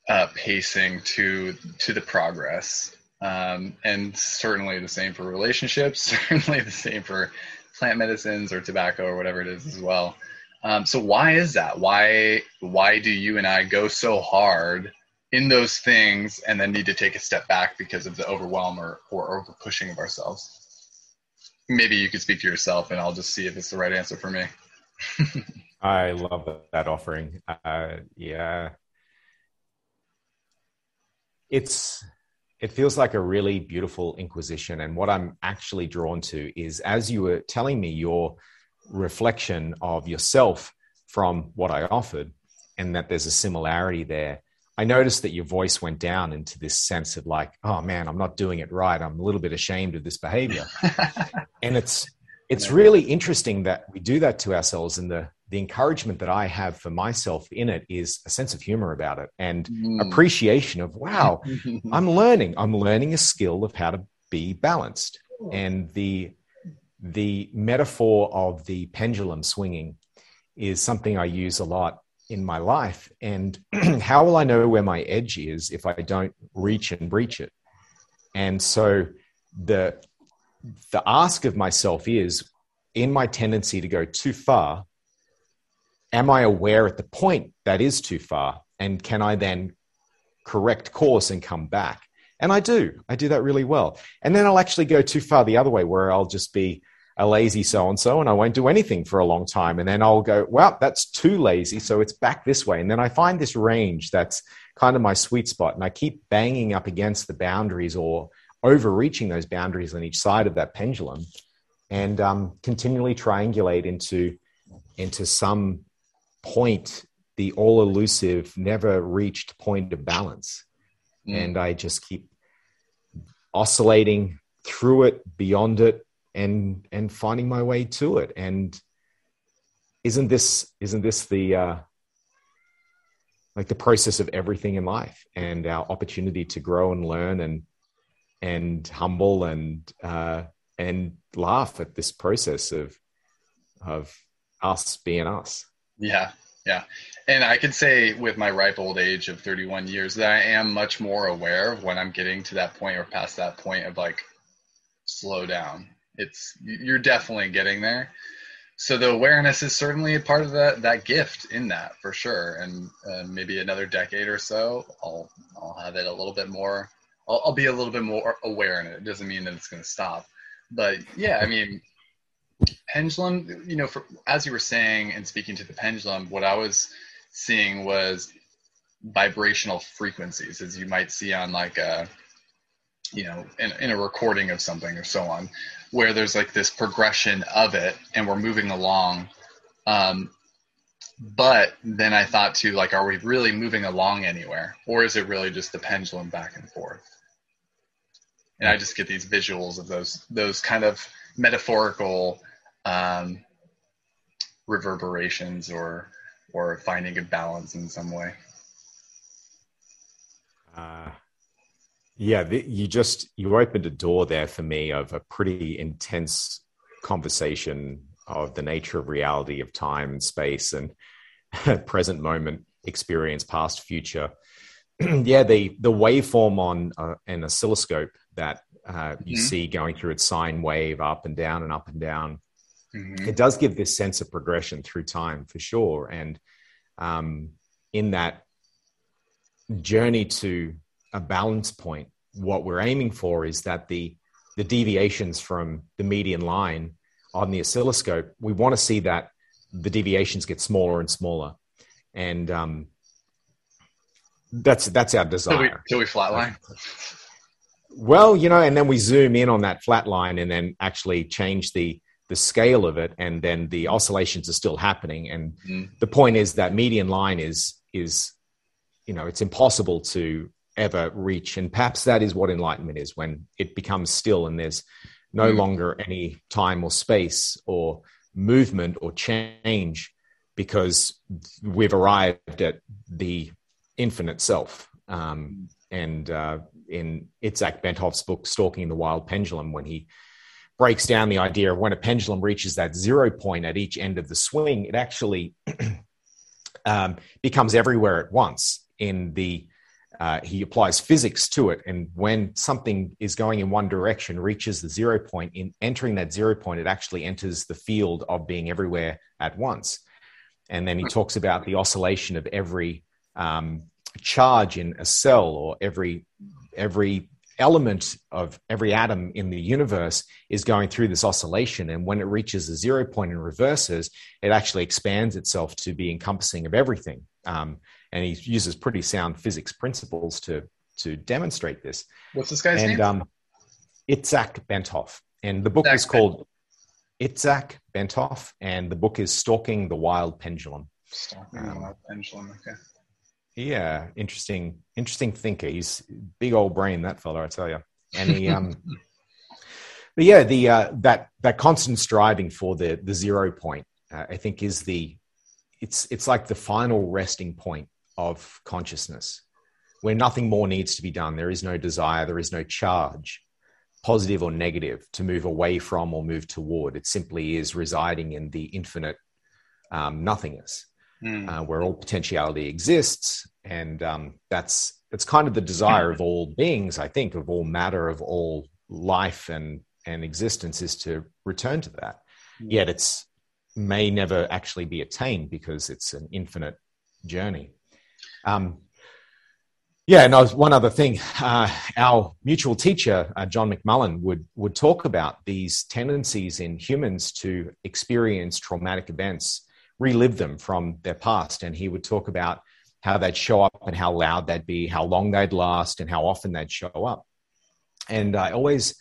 uh, 0.08 0.28
pacing 0.34 1.00
to 1.02 1.54
to 1.78 1.92
the 1.92 2.00
progress. 2.00 2.96
Um, 3.20 3.76
and 3.84 4.16
certainly 4.16 4.78
the 4.78 4.88
same 4.88 5.12
for 5.14 5.24
relationships. 5.24 6.02
Certainly 6.28 6.60
the 6.60 6.70
same 6.70 7.02
for 7.02 7.32
plant 7.78 7.98
medicines 7.98 8.52
or 8.52 8.60
tobacco 8.60 9.06
or 9.06 9.16
whatever 9.16 9.40
it 9.40 9.48
is 9.48 9.66
as 9.66 9.80
well. 9.80 10.16
Um, 10.62 10.84
so 10.84 10.98
why 11.00 11.32
is 11.32 11.54
that? 11.54 11.78
Why 11.78 12.42
why 12.60 12.98
do 12.98 13.10
you 13.10 13.38
and 13.38 13.46
I 13.46 13.64
go 13.64 13.88
so 13.88 14.20
hard 14.20 14.92
in 15.36 15.48
those 15.48 15.78
things 15.80 16.38
and 16.48 16.58
then 16.58 16.72
need 16.72 16.86
to 16.86 16.94
take 16.94 17.14
a 17.14 17.18
step 17.18 17.46
back 17.46 17.76
because 17.76 18.06
of 18.06 18.16
the 18.16 18.26
overwhelm 18.26 18.80
or, 18.80 19.00
or 19.10 19.38
over 19.38 19.54
pushing 19.62 19.90
of 19.90 19.98
ourselves. 19.98 20.40
Maybe 21.68 21.96
you 21.96 22.08
could 22.08 22.22
speak 22.22 22.40
to 22.40 22.48
yourself 22.48 22.90
and 22.90 22.98
i'll 22.98 23.12
just 23.12 23.34
see 23.34 23.46
if 23.46 23.54
it's 23.56 23.68
the 23.68 23.76
right 23.76 23.92
answer 23.92 24.16
for 24.16 24.30
me. 24.30 24.44
I 25.82 26.12
love 26.12 26.48
that 26.72 26.88
offering. 26.88 27.42
Uh, 27.46 27.96
yeah. 28.16 28.70
It's 31.50 32.02
it 32.58 32.72
feels 32.72 32.96
like 32.96 33.12
a 33.12 33.20
really 33.20 33.60
beautiful 33.60 34.16
inquisition. 34.16 34.80
And 34.80 34.96
what 34.96 35.10
i'm 35.10 35.36
actually 35.42 35.86
drawn 35.86 36.22
to 36.32 36.40
is 36.58 36.80
as 36.80 37.10
you 37.10 37.20
were 37.22 37.40
telling 37.40 37.78
me 37.78 37.90
your 37.90 38.36
reflection 38.90 39.74
of 39.82 40.08
yourself 40.08 40.72
from 41.08 41.50
what 41.56 41.70
i 41.70 41.82
offered 41.82 42.32
and 42.78 42.94
that 42.94 43.08
there's 43.08 43.26
a 43.26 43.30
similarity 43.30 44.04
there 44.04 44.40
I 44.78 44.84
noticed 44.84 45.22
that 45.22 45.32
your 45.32 45.44
voice 45.44 45.80
went 45.80 45.98
down 45.98 46.32
into 46.32 46.58
this 46.58 46.78
sense 46.78 47.16
of 47.16 47.26
like, 47.26 47.52
oh 47.64 47.80
man, 47.80 48.08
I'm 48.08 48.18
not 48.18 48.36
doing 48.36 48.58
it 48.58 48.70
right. 48.70 49.00
I'm 49.00 49.18
a 49.18 49.22
little 49.22 49.40
bit 49.40 49.52
ashamed 49.52 49.94
of 49.94 50.04
this 50.04 50.18
behavior. 50.18 50.66
and 51.62 51.76
it's 51.76 52.06
it's 52.48 52.70
really 52.70 53.00
interesting 53.00 53.64
that 53.64 53.86
we 53.92 54.00
do 54.00 54.20
that 54.20 54.38
to 54.40 54.54
ourselves 54.54 54.98
and 54.98 55.10
the 55.10 55.28
the 55.48 55.58
encouragement 55.58 56.18
that 56.18 56.28
I 56.28 56.46
have 56.46 56.76
for 56.76 56.90
myself 56.90 57.46
in 57.52 57.68
it 57.68 57.86
is 57.88 58.20
a 58.26 58.30
sense 58.30 58.52
of 58.52 58.60
humor 58.60 58.92
about 58.92 59.20
it 59.20 59.30
and 59.38 59.64
mm. 59.64 60.00
appreciation 60.06 60.80
of 60.80 60.96
wow, 60.96 61.42
I'm 61.92 62.10
learning. 62.10 62.54
I'm 62.56 62.76
learning 62.76 63.14
a 63.14 63.18
skill 63.18 63.64
of 63.64 63.74
how 63.74 63.92
to 63.92 64.04
be 64.30 64.52
balanced. 64.52 65.20
And 65.52 65.92
the 65.92 66.32
the 67.00 67.50
metaphor 67.52 68.30
of 68.32 68.64
the 68.66 68.86
pendulum 68.86 69.42
swinging 69.42 69.96
is 70.56 70.80
something 70.82 71.18
I 71.18 71.26
use 71.26 71.58
a 71.60 71.64
lot 71.64 71.98
in 72.28 72.44
my 72.44 72.58
life. 72.58 73.10
And 73.20 73.58
how 74.00 74.24
will 74.24 74.36
I 74.36 74.44
know 74.44 74.66
where 74.68 74.82
my 74.82 75.02
edge 75.02 75.38
is 75.38 75.70
if 75.70 75.86
I 75.86 75.94
don't 75.94 76.34
reach 76.54 76.92
and 76.92 77.08
breach 77.08 77.40
it? 77.40 77.52
And 78.34 78.60
so 78.60 79.06
the 79.56 79.96
the 80.90 81.02
ask 81.06 81.44
of 81.44 81.56
myself 81.56 82.08
is 82.08 82.50
in 82.94 83.12
my 83.12 83.26
tendency 83.26 83.80
to 83.80 83.88
go 83.88 84.04
too 84.04 84.32
far, 84.32 84.84
am 86.12 86.28
I 86.28 86.42
aware 86.42 86.86
at 86.86 86.96
the 86.96 87.04
point 87.04 87.52
that 87.64 87.80
is 87.80 88.00
too 88.00 88.18
far? 88.18 88.62
And 88.78 89.02
can 89.02 89.22
I 89.22 89.36
then 89.36 89.76
correct 90.44 90.92
course 90.92 91.30
and 91.30 91.42
come 91.42 91.68
back? 91.68 92.02
And 92.40 92.52
I 92.52 92.60
do. 92.60 93.00
I 93.08 93.16
do 93.16 93.28
that 93.28 93.42
really 93.42 93.64
well. 93.64 93.98
And 94.22 94.34
then 94.34 94.44
I'll 94.44 94.58
actually 94.58 94.86
go 94.86 95.02
too 95.02 95.20
far 95.20 95.44
the 95.44 95.56
other 95.56 95.70
way 95.70 95.84
where 95.84 96.10
I'll 96.10 96.26
just 96.26 96.52
be 96.52 96.82
a 97.16 97.26
lazy 97.26 97.62
so 97.62 97.88
and 97.88 97.98
so 97.98 98.20
and 98.20 98.28
I 98.28 98.32
won't 98.32 98.54
do 98.54 98.68
anything 98.68 99.04
for 99.04 99.20
a 99.20 99.24
long 99.24 99.46
time. 99.46 99.78
And 99.78 99.88
then 99.88 100.02
I'll 100.02 100.22
go, 100.22 100.46
well, 100.48 100.76
that's 100.80 101.06
too 101.10 101.38
lazy. 101.38 101.78
So 101.78 102.00
it's 102.00 102.12
back 102.12 102.44
this 102.44 102.66
way. 102.66 102.80
And 102.80 102.90
then 102.90 103.00
I 103.00 103.08
find 103.08 103.38
this 103.38 103.56
range 103.56 104.10
that's 104.10 104.42
kind 104.74 104.96
of 104.96 105.02
my 105.02 105.14
sweet 105.14 105.48
spot. 105.48 105.74
And 105.74 105.84
I 105.84 105.88
keep 105.88 106.22
banging 106.28 106.74
up 106.74 106.86
against 106.86 107.26
the 107.26 107.34
boundaries 107.34 107.96
or 107.96 108.28
overreaching 108.62 109.28
those 109.28 109.46
boundaries 109.46 109.94
on 109.94 110.04
each 110.04 110.18
side 110.18 110.46
of 110.46 110.56
that 110.56 110.74
pendulum 110.74 111.24
and 111.90 112.20
um, 112.20 112.58
continually 112.62 113.14
triangulate 113.14 113.86
into, 113.86 114.36
into 114.98 115.24
some 115.24 115.80
point, 116.42 117.04
the 117.36 117.52
all 117.52 117.82
elusive, 117.82 118.56
never 118.56 119.00
reached 119.00 119.58
point 119.58 119.92
of 119.92 120.04
balance. 120.04 120.64
Mm. 121.26 121.44
And 121.44 121.56
I 121.56 121.72
just 121.72 122.06
keep 122.06 122.28
oscillating 123.54 124.38
through 124.64 125.04
it, 125.04 125.36
beyond 125.36 125.80
it, 125.80 126.05
and 126.36 126.86
and 126.92 127.10
finding 127.10 127.48
my 127.48 127.62
way 127.62 127.84
to 127.84 128.18
it. 128.18 128.32
And 128.36 128.78
isn't 130.04 130.28
this 130.28 130.70
isn't 130.78 131.00
this 131.00 131.26
the 131.26 131.56
uh, 131.56 131.76
like 133.56 133.66
the 133.66 133.74
process 133.74 134.20
of 134.20 134.28
everything 134.32 134.76
in 134.76 134.84
life 134.84 135.24
and 135.34 135.66
our 135.66 135.84
opportunity 135.90 136.44
to 136.44 136.60
grow 136.60 136.92
and 136.92 137.04
learn 137.04 137.40
and 137.40 137.62
and 138.42 138.86
humble 138.86 139.44
and 139.44 139.90
uh, 140.02 140.44
and 140.78 141.16
laugh 141.34 141.80
at 141.80 141.94
this 141.94 142.12
process 142.12 142.70
of 142.70 142.96
of 143.84 144.14
us 144.62 144.98
being 144.98 145.26
us? 145.26 145.64
Yeah. 145.98 146.32
Yeah. 146.66 146.84
And 147.28 147.42
i 147.44 147.56
can 147.56 147.72
say 147.72 148.14
with 148.14 148.36
my 148.36 148.50
ripe 148.50 148.78
old 148.78 148.98
age 148.98 149.28
of 149.28 149.40
31 149.40 149.88
years 149.88 150.14
that 150.14 150.30
i 150.30 150.40
am 150.40 150.72
much 150.72 151.00
more 151.00 151.26
aware 151.26 151.72
of 151.72 151.82
when 151.82 151.98
i'm 151.98 152.10
getting 152.10 152.42
to 152.44 152.54
that 152.56 152.74
point 152.74 152.96
or 152.96 153.04
past 153.04 153.36
that 153.36 153.56
point 153.56 153.84
of 153.84 153.96
like 153.96 154.22
slow 155.06 155.44
down 155.44 155.88
it's 156.18 156.56
you're 156.62 156.98
definitely 156.98 157.50
getting 157.50 157.80
there. 157.80 158.10
So 158.78 158.98
the 158.98 159.10
awareness 159.10 159.62
is 159.62 159.74
certainly 159.74 160.16
a 160.16 160.20
part 160.20 160.42
of 160.42 160.50
that 160.52 160.82
that 160.82 161.04
gift 161.04 161.46
in 161.52 161.68
that 161.68 161.92
for 162.02 162.12
sure. 162.12 162.56
And 162.56 162.90
uh, 163.10 163.24
maybe 163.26 163.58
another 163.60 163.86
decade 163.86 164.28
or 164.28 164.38
so 164.38 164.84
i'll 165.02 165.30
i'll 165.60 165.78
have 165.82 165.96
it 165.96 166.06
a 166.06 166.12
little 166.12 166.32
bit 166.32 166.48
more 166.48 166.90
I'll, 167.28 167.42
I'll 167.46 167.52
be 167.52 167.66
a 167.66 167.72
little 167.72 167.92
bit 167.92 168.02
more 168.02 168.36
aware 168.44 168.80
in 168.80 168.86
it. 168.86 168.94
It 168.94 169.04
doesn't 169.04 169.26
mean 169.26 169.44
that 169.44 169.54
it's 169.54 169.68
going 169.68 169.82
to 169.82 169.88
stop. 169.88 170.26
But 170.70 170.98
yeah 171.16 171.40
i 171.42 171.46
mean 171.46 171.80
pendulum 172.88 173.62
you 173.66 173.76
know 173.76 173.86
for, 173.86 174.04
as 174.26 174.46
you 174.46 174.52
were 174.52 174.58
saying 174.58 175.12
and 175.12 175.26
speaking 175.26 175.54
to 175.56 175.64
the 175.64 175.72
pendulum 175.72 176.28
what 176.30 176.44
i 176.44 176.54
was 176.54 176.90
seeing 177.30 177.84
was 177.84 178.32
vibrational 179.04 179.78
frequencies 179.78 180.60
as 180.60 180.78
you 180.78 180.86
might 180.86 181.10
see 181.10 181.32
on 181.32 181.52
like 181.52 181.78
a 181.78 182.08
you 183.12 183.24
know 183.24 183.44
in, 183.58 183.72
in 183.80 183.90
a 183.90 183.96
recording 183.96 184.50
of 184.50 184.60
something 184.60 184.96
or 184.96 185.04
so 185.04 185.22
on 185.22 185.48
where 185.90 186.12
there's 186.12 186.34
like 186.34 186.52
this 186.52 186.70
progression 186.70 187.44
of 187.54 187.74
it 187.74 187.96
and 188.14 188.26
we're 188.26 188.38
moving 188.38 188.70
along. 188.70 189.28
Um, 189.86 190.30
but 191.18 191.74
then 191.82 192.12
i 192.12 192.24
thought 192.24 192.54
too 192.54 192.72
like 192.72 192.92
are 192.92 193.06
we 193.06 193.16
really 193.18 193.52
moving 193.52 193.84
along 193.84 194.24
anywhere? 194.24 194.76
Or 194.86 195.04
is 195.04 195.16
it 195.16 195.28
really 195.28 195.50
just 195.50 195.72
the 195.72 195.78
pendulum 195.78 196.28
back 196.28 196.56
and 196.56 196.68
forth? 196.70 197.02
And 198.60 198.68
i 198.68 198.76
just 198.76 198.96
get 198.96 199.06
these 199.06 199.24
visuals 199.26 199.78
of 199.78 199.88
those 199.88 200.24
those 200.30 200.60
kind 200.60 200.84
of 200.84 201.06
metaphorical 201.36 202.40
um, 202.84 203.44
reverberations 204.66 205.70
or 205.70 206.10
or 206.52 206.78
finding 206.78 207.18
a 207.18 207.22
balance 207.22 207.74
in 207.74 207.88
some 207.88 208.10
way. 208.10 208.32
Uh, 210.76 211.10
yeah, 212.16 212.42
the, 212.42 212.64
you 212.66 212.86
just 212.86 213.28
you 213.36 213.56
opened 213.58 213.86
a 213.86 213.90
door 213.90 214.26
there 214.26 214.46
for 214.46 214.62
me 214.62 214.90
of 214.90 215.12
a 215.12 215.20
pretty 215.20 215.78
intense 215.78 216.60
conversation 217.02 218.04
of 218.26 218.54
the 218.54 218.62
nature 218.62 218.98
of 218.98 219.08
reality, 219.08 219.60
of 219.60 219.72
time 219.72 220.10
and 220.10 220.22
space, 220.22 220.72
and 220.72 220.92
present 221.86 222.20
moment 222.20 222.64
experience, 222.84 223.44
past, 223.44 223.82
future. 223.82 224.30
yeah, 225.00 225.42
the 225.42 225.76
the 225.78 225.92
waveform 225.92 226.58
on 226.58 226.92
uh, 226.96 227.14
an 227.26 227.44
oscilloscope 227.44 228.12
that 228.34 228.62
uh, 228.88 229.16
you 229.24 229.36
mm-hmm. 229.36 229.46
see 229.46 229.66
going 229.66 229.94
through 229.94 230.12
its 230.12 230.24
sine 230.24 230.62
wave 230.62 231.00
up 231.00 231.26
and 231.26 231.36
down 231.36 231.62
and 231.62 231.72
up 231.72 231.88
and 231.88 232.00
down. 232.00 232.40
Mm-hmm. 232.94 233.28
It 233.28 233.36
does 233.36 233.58
give 233.58 233.76
this 233.76 233.94
sense 233.94 234.22
of 234.22 234.30
progression 234.30 234.82
through 234.82 235.04
time 235.04 235.44
for 235.44 235.58
sure, 235.58 236.06
and 236.06 236.40
um, 236.96 237.50
in 237.92 238.12
that 238.12 238.42
journey 239.82 240.24
to 240.24 240.74
a 241.12 241.20
balance 241.20 241.70
point. 241.70 242.08
What 242.34 242.64
we're 242.64 242.80
aiming 242.80 243.12
for 243.12 243.44
is 243.44 243.62
that 243.62 243.88
the 243.88 244.16
the 244.56 244.64
deviations 244.64 245.38
from 245.38 245.82
the 245.98 246.04
median 246.04 246.40
line 246.40 246.94
on 247.34 247.50
the 247.50 247.60
oscilloscope, 247.60 248.34
we 248.40 248.52
want 248.52 248.72
to 248.72 248.76
see 248.78 249.00
that 249.00 249.28
the 249.72 249.90
deviations 249.90 250.46
get 250.46 250.60
smaller 250.60 251.00
and 251.00 251.10
smaller, 251.10 251.54
and 252.14 252.50
um, 252.50 252.86
that's 254.52 254.86
that's 254.86 255.14
our 255.14 255.24
desire. 255.24 255.56
Till 255.56 255.62
we, 255.62 255.70
till 255.88 255.98
we 255.98 256.04
flatline. 256.04 256.56
Well, 257.90 258.36
you 258.36 258.48
know, 258.48 258.60
and 258.60 258.76
then 258.76 258.88
we 258.88 258.98
zoom 258.98 259.36
in 259.36 259.48
on 259.48 259.62
that 259.62 259.82
flat 259.82 260.06
line, 260.06 260.38
and 260.38 260.50
then 260.50 260.76
actually 260.80 261.24
change 261.24 261.72
the 261.72 262.00
the 262.28 262.36
scale 262.36 262.86
of 262.86 262.98
it, 262.98 263.12
and 263.18 263.42
then 263.42 263.68
the 263.68 263.88
oscillations 263.88 264.48
are 264.48 264.54
still 264.54 264.76
happening. 264.76 265.30
And 265.30 265.54
mm. 265.68 265.88
the 266.00 266.06
point 266.06 266.36
is 266.36 266.54
that 266.54 266.74
median 266.74 267.08
line 267.08 267.38
is 267.38 267.74
is 267.92 268.32
you 269.06 269.14
know 269.14 269.26
it's 269.26 269.42
impossible 269.42 270.00
to 270.00 270.50
ever 270.76 271.10
reach. 271.14 271.56
And 271.56 271.72
perhaps 271.72 272.04
that 272.04 272.22
is 272.22 272.34
what 272.34 272.50
enlightenment 272.50 272.98
is 272.98 273.16
when 273.16 273.46
it 273.58 273.74
becomes 273.74 274.10
still 274.10 274.46
and 274.46 274.58
there's 274.58 274.82
no 275.32 275.52
mm. 275.52 275.56
longer 275.56 275.96
any 275.98 276.38
time 276.50 276.84
or 276.84 276.90
space 276.90 277.58
or 277.66 278.02
movement 278.34 278.98
or 279.00 279.12
change 279.12 280.12
because 280.56 281.20
we've 281.62 281.94
arrived 281.94 282.62
at 282.62 282.80
the 283.10 283.52
infinite 283.96 284.40
self. 284.40 284.88
Um, 285.08 285.68
and 285.90 286.30
uh, 286.30 286.58
in 286.88 287.28
Itzhak 287.42 287.82
Bentov's 287.82 288.22
book, 288.22 288.46
Stalking 288.46 288.88
the 288.88 288.94
Wild 288.94 289.26
Pendulum, 289.26 289.72
when 289.72 289.84
he 289.84 290.06
breaks 290.78 291.06
down 291.06 291.28
the 291.28 291.38
idea 291.38 291.72
of 291.72 291.78
when 291.78 291.92
a 291.92 291.96
pendulum 291.96 292.40
reaches 292.40 292.74
that 292.74 292.94
zero 292.94 293.30
point 293.30 293.64
at 293.64 293.76
each 293.76 293.96
end 293.96 294.18
of 294.18 294.28
the 294.28 294.34
swing, 294.34 294.84
it 294.84 294.94
actually 294.94 295.54
um, 296.86 297.16
becomes 297.42 297.74
everywhere 297.74 298.24
at 298.24 298.32
once 298.32 298.84
in 298.98 299.32
the 299.34 299.66
uh, 300.20 300.40
he 300.42 300.62
applies 300.62 301.00
physics 301.00 301.48
to 301.50 301.70
it. 301.70 301.82
And 301.86 302.08
when 302.14 302.54
something 302.56 303.16
is 303.20 303.34
going 303.34 303.60
in 303.60 303.70
one 303.70 303.88
direction, 303.88 304.40
reaches 304.40 304.80
the 304.80 304.88
zero 304.88 305.18
point, 305.18 305.52
in 305.54 305.74
entering 305.80 306.14
that 306.16 306.32
zero 306.32 306.54
point, 306.54 306.80
it 306.80 306.86
actually 306.86 307.24
enters 307.24 307.64
the 307.64 307.74
field 307.74 308.24
of 308.28 308.46
being 308.46 308.70
everywhere 308.70 309.20
at 309.38 309.58
once. 309.58 310.00
And 310.68 310.86
then 310.86 310.98
he 310.98 311.04
talks 311.04 311.36
about 311.36 311.64
the 311.64 311.76
oscillation 311.76 312.36
of 312.36 312.46
every 312.46 313.04
um, 313.36 313.84
charge 314.20 314.78
in 314.78 314.94
a 314.98 315.04
cell 315.04 315.44
or 315.44 315.76
every 315.80 316.26
every 316.74 317.28
element 317.58 318.16
of 318.30 318.60
every 318.68 318.92
atom 318.92 319.32
in 319.34 319.48
the 319.50 319.60
universe 319.60 320.24
is 320.50 320.64
going 320.64 320.88
through 320.88 321.08
this 321.08 321.24
oscillation. 321.24 321.88
And 321.88 322.04
when 322.04 322.20
it 322.20 322.24
reaches 322.24 322.66
the 322.66 322.76
zero 322.76 323.04
point 323.06 323.32
and 323.32 323.42
reverses, 323.42 324.10
it 324.42 324.50
actually 324.50 324.82
expands 324.82 325.36
itself 325.36 325.74
to 325.76 325.94
be 325.94 326.10
encompassing 326.10 326.66
of 326.66 326.74
everything. 326.74 327.22
Um, 327.46 327.78
and 328.16 328.24
he 328.24 328.50
uses 328.50 328.74
pretty 328.74 329.02
sound 329.02 329.38
physics 329.38 329.72
principles 329.72 330.40
to 330.40 330.62
to 330.98 331.16
demonstrate 331.16 331.82
this. 331.82 332.06
What's 332.32 332.48
this 332.48 332.62
guy's 332.62 332.82
and, 332.82 332.92
name? 332.92 333.00
Um, 333.02 333.28
Itzhak 334.10 334.66
Bentov, 334.66 335.20
and 335.42 335.62
the 335.62 335.68
book 335.68 335.84
Itzhak 335.84 335.94
is 335.94 336.06
called 336.06 336.46
Itzhak 337.20 337.72
Bentov, 337.94 338.52
and 338.58 338.90
the 338.90 338.96
book 338.96 339.18
is 339.18 339.30
Stalking 339.32 339.88
the 339.88 339.96
Wild 339.96 340.40
Pendulum. 340.40 340.88
Stalking 341.10 341.58
um, 341.58 341.74
the 341.74 341.80
Wild 341.80 341.96
Pendulum. 342.08 342.50
Okay. 342.52 342.78
Yeah, 343.56 344.06
interesting, 344.16 344.78
interesting 344.96 345.32
thinker. 345.32 345.66
He's 345.66 346.02
big 346.38 346.54
old 346.54 346.74
brain, 346.74 347.02
that 347.02 347.20
fella, 347.20 347.44
I 347.44 347.48
tell 347.48 347.68
you. 347.68 347.80
And 348.14 348.30
he, 348.30 348.48
um, 348.48 348.76
but 350.16 350.24
yeah, 350.24 350.42
the 350.42 350.68
uh, 350.70 350.92
that 351.00 351.28
that 351.42 351.58
constant 351.58 351.98
striving 351.98 352.48
for 352.48 352.76
the 352.76 352.98
the 353.02 353.12
zero 353.12 353.52
point, 353.52 353.84
uh, 354.10 354.24
I 354.30 354.38
think, 354.38 354.62
is 354.62 354.84
the 354.84 355.18
it's 355.82 356.08
it's 356.10 356.26
like 356.26 356.46
the 356.46 356.54
final 356.54 357.10
resting 357.10 357.54
point 357.54 357.88
of 358.16 358.60
consciousness 358.64 359.42
where 360.02 360.14
nothing 360.14 360.48
more 360.48 360.68
needs 360.68 360.94
to 360.96 361.02
be 361.02 361.10
done. 361.10 361.36
There 361.36 361.50
is 361.50 361.62
no 361.62 361.76
desire, 361.76 362.26
there 362.26 362.38
is 362.38 362.52
no 362.52 362.62
charge, 362.62 363.42
positive 364.04 364.42
or 364.42 364.50
negative, 364.50 365.04
to 365.14 365.24
move 365.24 365.44
away 365.44 365.78
from 365.78 366.14
or 366.14 366.24
move 366.24 366.46
toward. 366.46 366.96
It 366.96 367.06
simply 367.06 367.56
is 367.56 367.74
residing 367.74 368.32
in 368.32 368.50
the 368.50 368.64
infinite 368.66 369.16
um, 369.90 370.24
nothingness. 370.24 370.86
Mm. 371.24 371.48
Uh, 371.48 371.64
where 371.64 371.80
all 371.80 371.94
potentiality 371.94 372.66
exists, 372.68 373.48
and 373.64 374.02
um, 374.02 374.34
that's 374.50 375.00
that's 375.10 375.24
kind 375.24 375.48
of 375.48 375.54
the 375.54 375.62
desire 375.62 376.10
of 376.10 376.20
all 376.20 376.52
beings, 376.58 376.98
I 376.98 377.08
think, 377.08 377.34
of 377.34 377.48
all 377.48 377.64
matter, 377.64 378.10
of 378.10 378.20
all 378.20 378.68
life 378.90 379.48
and 379.48 379.80
and 380.04 380.22
existence, 380.22 380.82
is 380.82 380.94
to 380.98 381.24
return 381.46 381.80
to 381.80 381.90
that. 382.02 382.16
Mm. 382.62 382.66
Yet 382.68 382.88
it's 382.90 383.26
may 383.74 384.10
never 384.10 384.46
actually 384.50 384.84
be 384.84 385.00
attained 385.00 385.48
because 385.48 385.88
it's 385.88 386.12
an 386.12 386.28
infinite 386.32 386.76
journey. 387.24 387.75
Um, 388.46 388.78
Yeah, 390.08 390.22
and 390.24 390.36
I 390.36 390.40
was, 390.40 390.54
one 390.54 390.72
other 390.72 390.88
thing, 390.88 391.18
uh, 391.40 391.68
our 391.96 392.36
mutual 392.44 392.76
teacher 392.76 393.32
uh, 393.34 393.44
John 393.44 393.72
McMullen 393.72 394.20
would 394.20 394.46
would 394.54 394.76
talk 394.76 395.04
about 395.04 395.44
these 395.44 395.82
tendencies 395.84 396.60
in 396.60 396.78
humans 396.78 397.32
to 397.42 397.72
experience 397.82 398.60
traumatic 398.60 399.10
events, 399.10 399.66
relive 399.98 400.36
them 400.36 400.58
from 400.58 400.98
their 401.02 401.14
past, 401.14 401.64
and 401.64 401.74
he 401.74 401.88
would 401.88 402.04
talk 402.04 402.28
about 402.28 402.60
how 403.00 403.18
they'd 403.18 403.36
show 403.36 403.62
up 403.62 403.82
and 403.84 403.96
how 403.96 404.12
loud 404.12 404.46
they'd 404.46 404.66
be, 404.66 404.86
how 404.86 405.04
long 405.04 405.32
they'd 405.32 405.52
last, 405.52 406.00
and 406.00 406.08
how 406.08 406.24
often 406.24 406.52
they'd 406.52 406.70
show 406.70 407.04
up. 407.04 407.26
And 408.08 408.36
I 408.36 408.52
always 408.52 408.94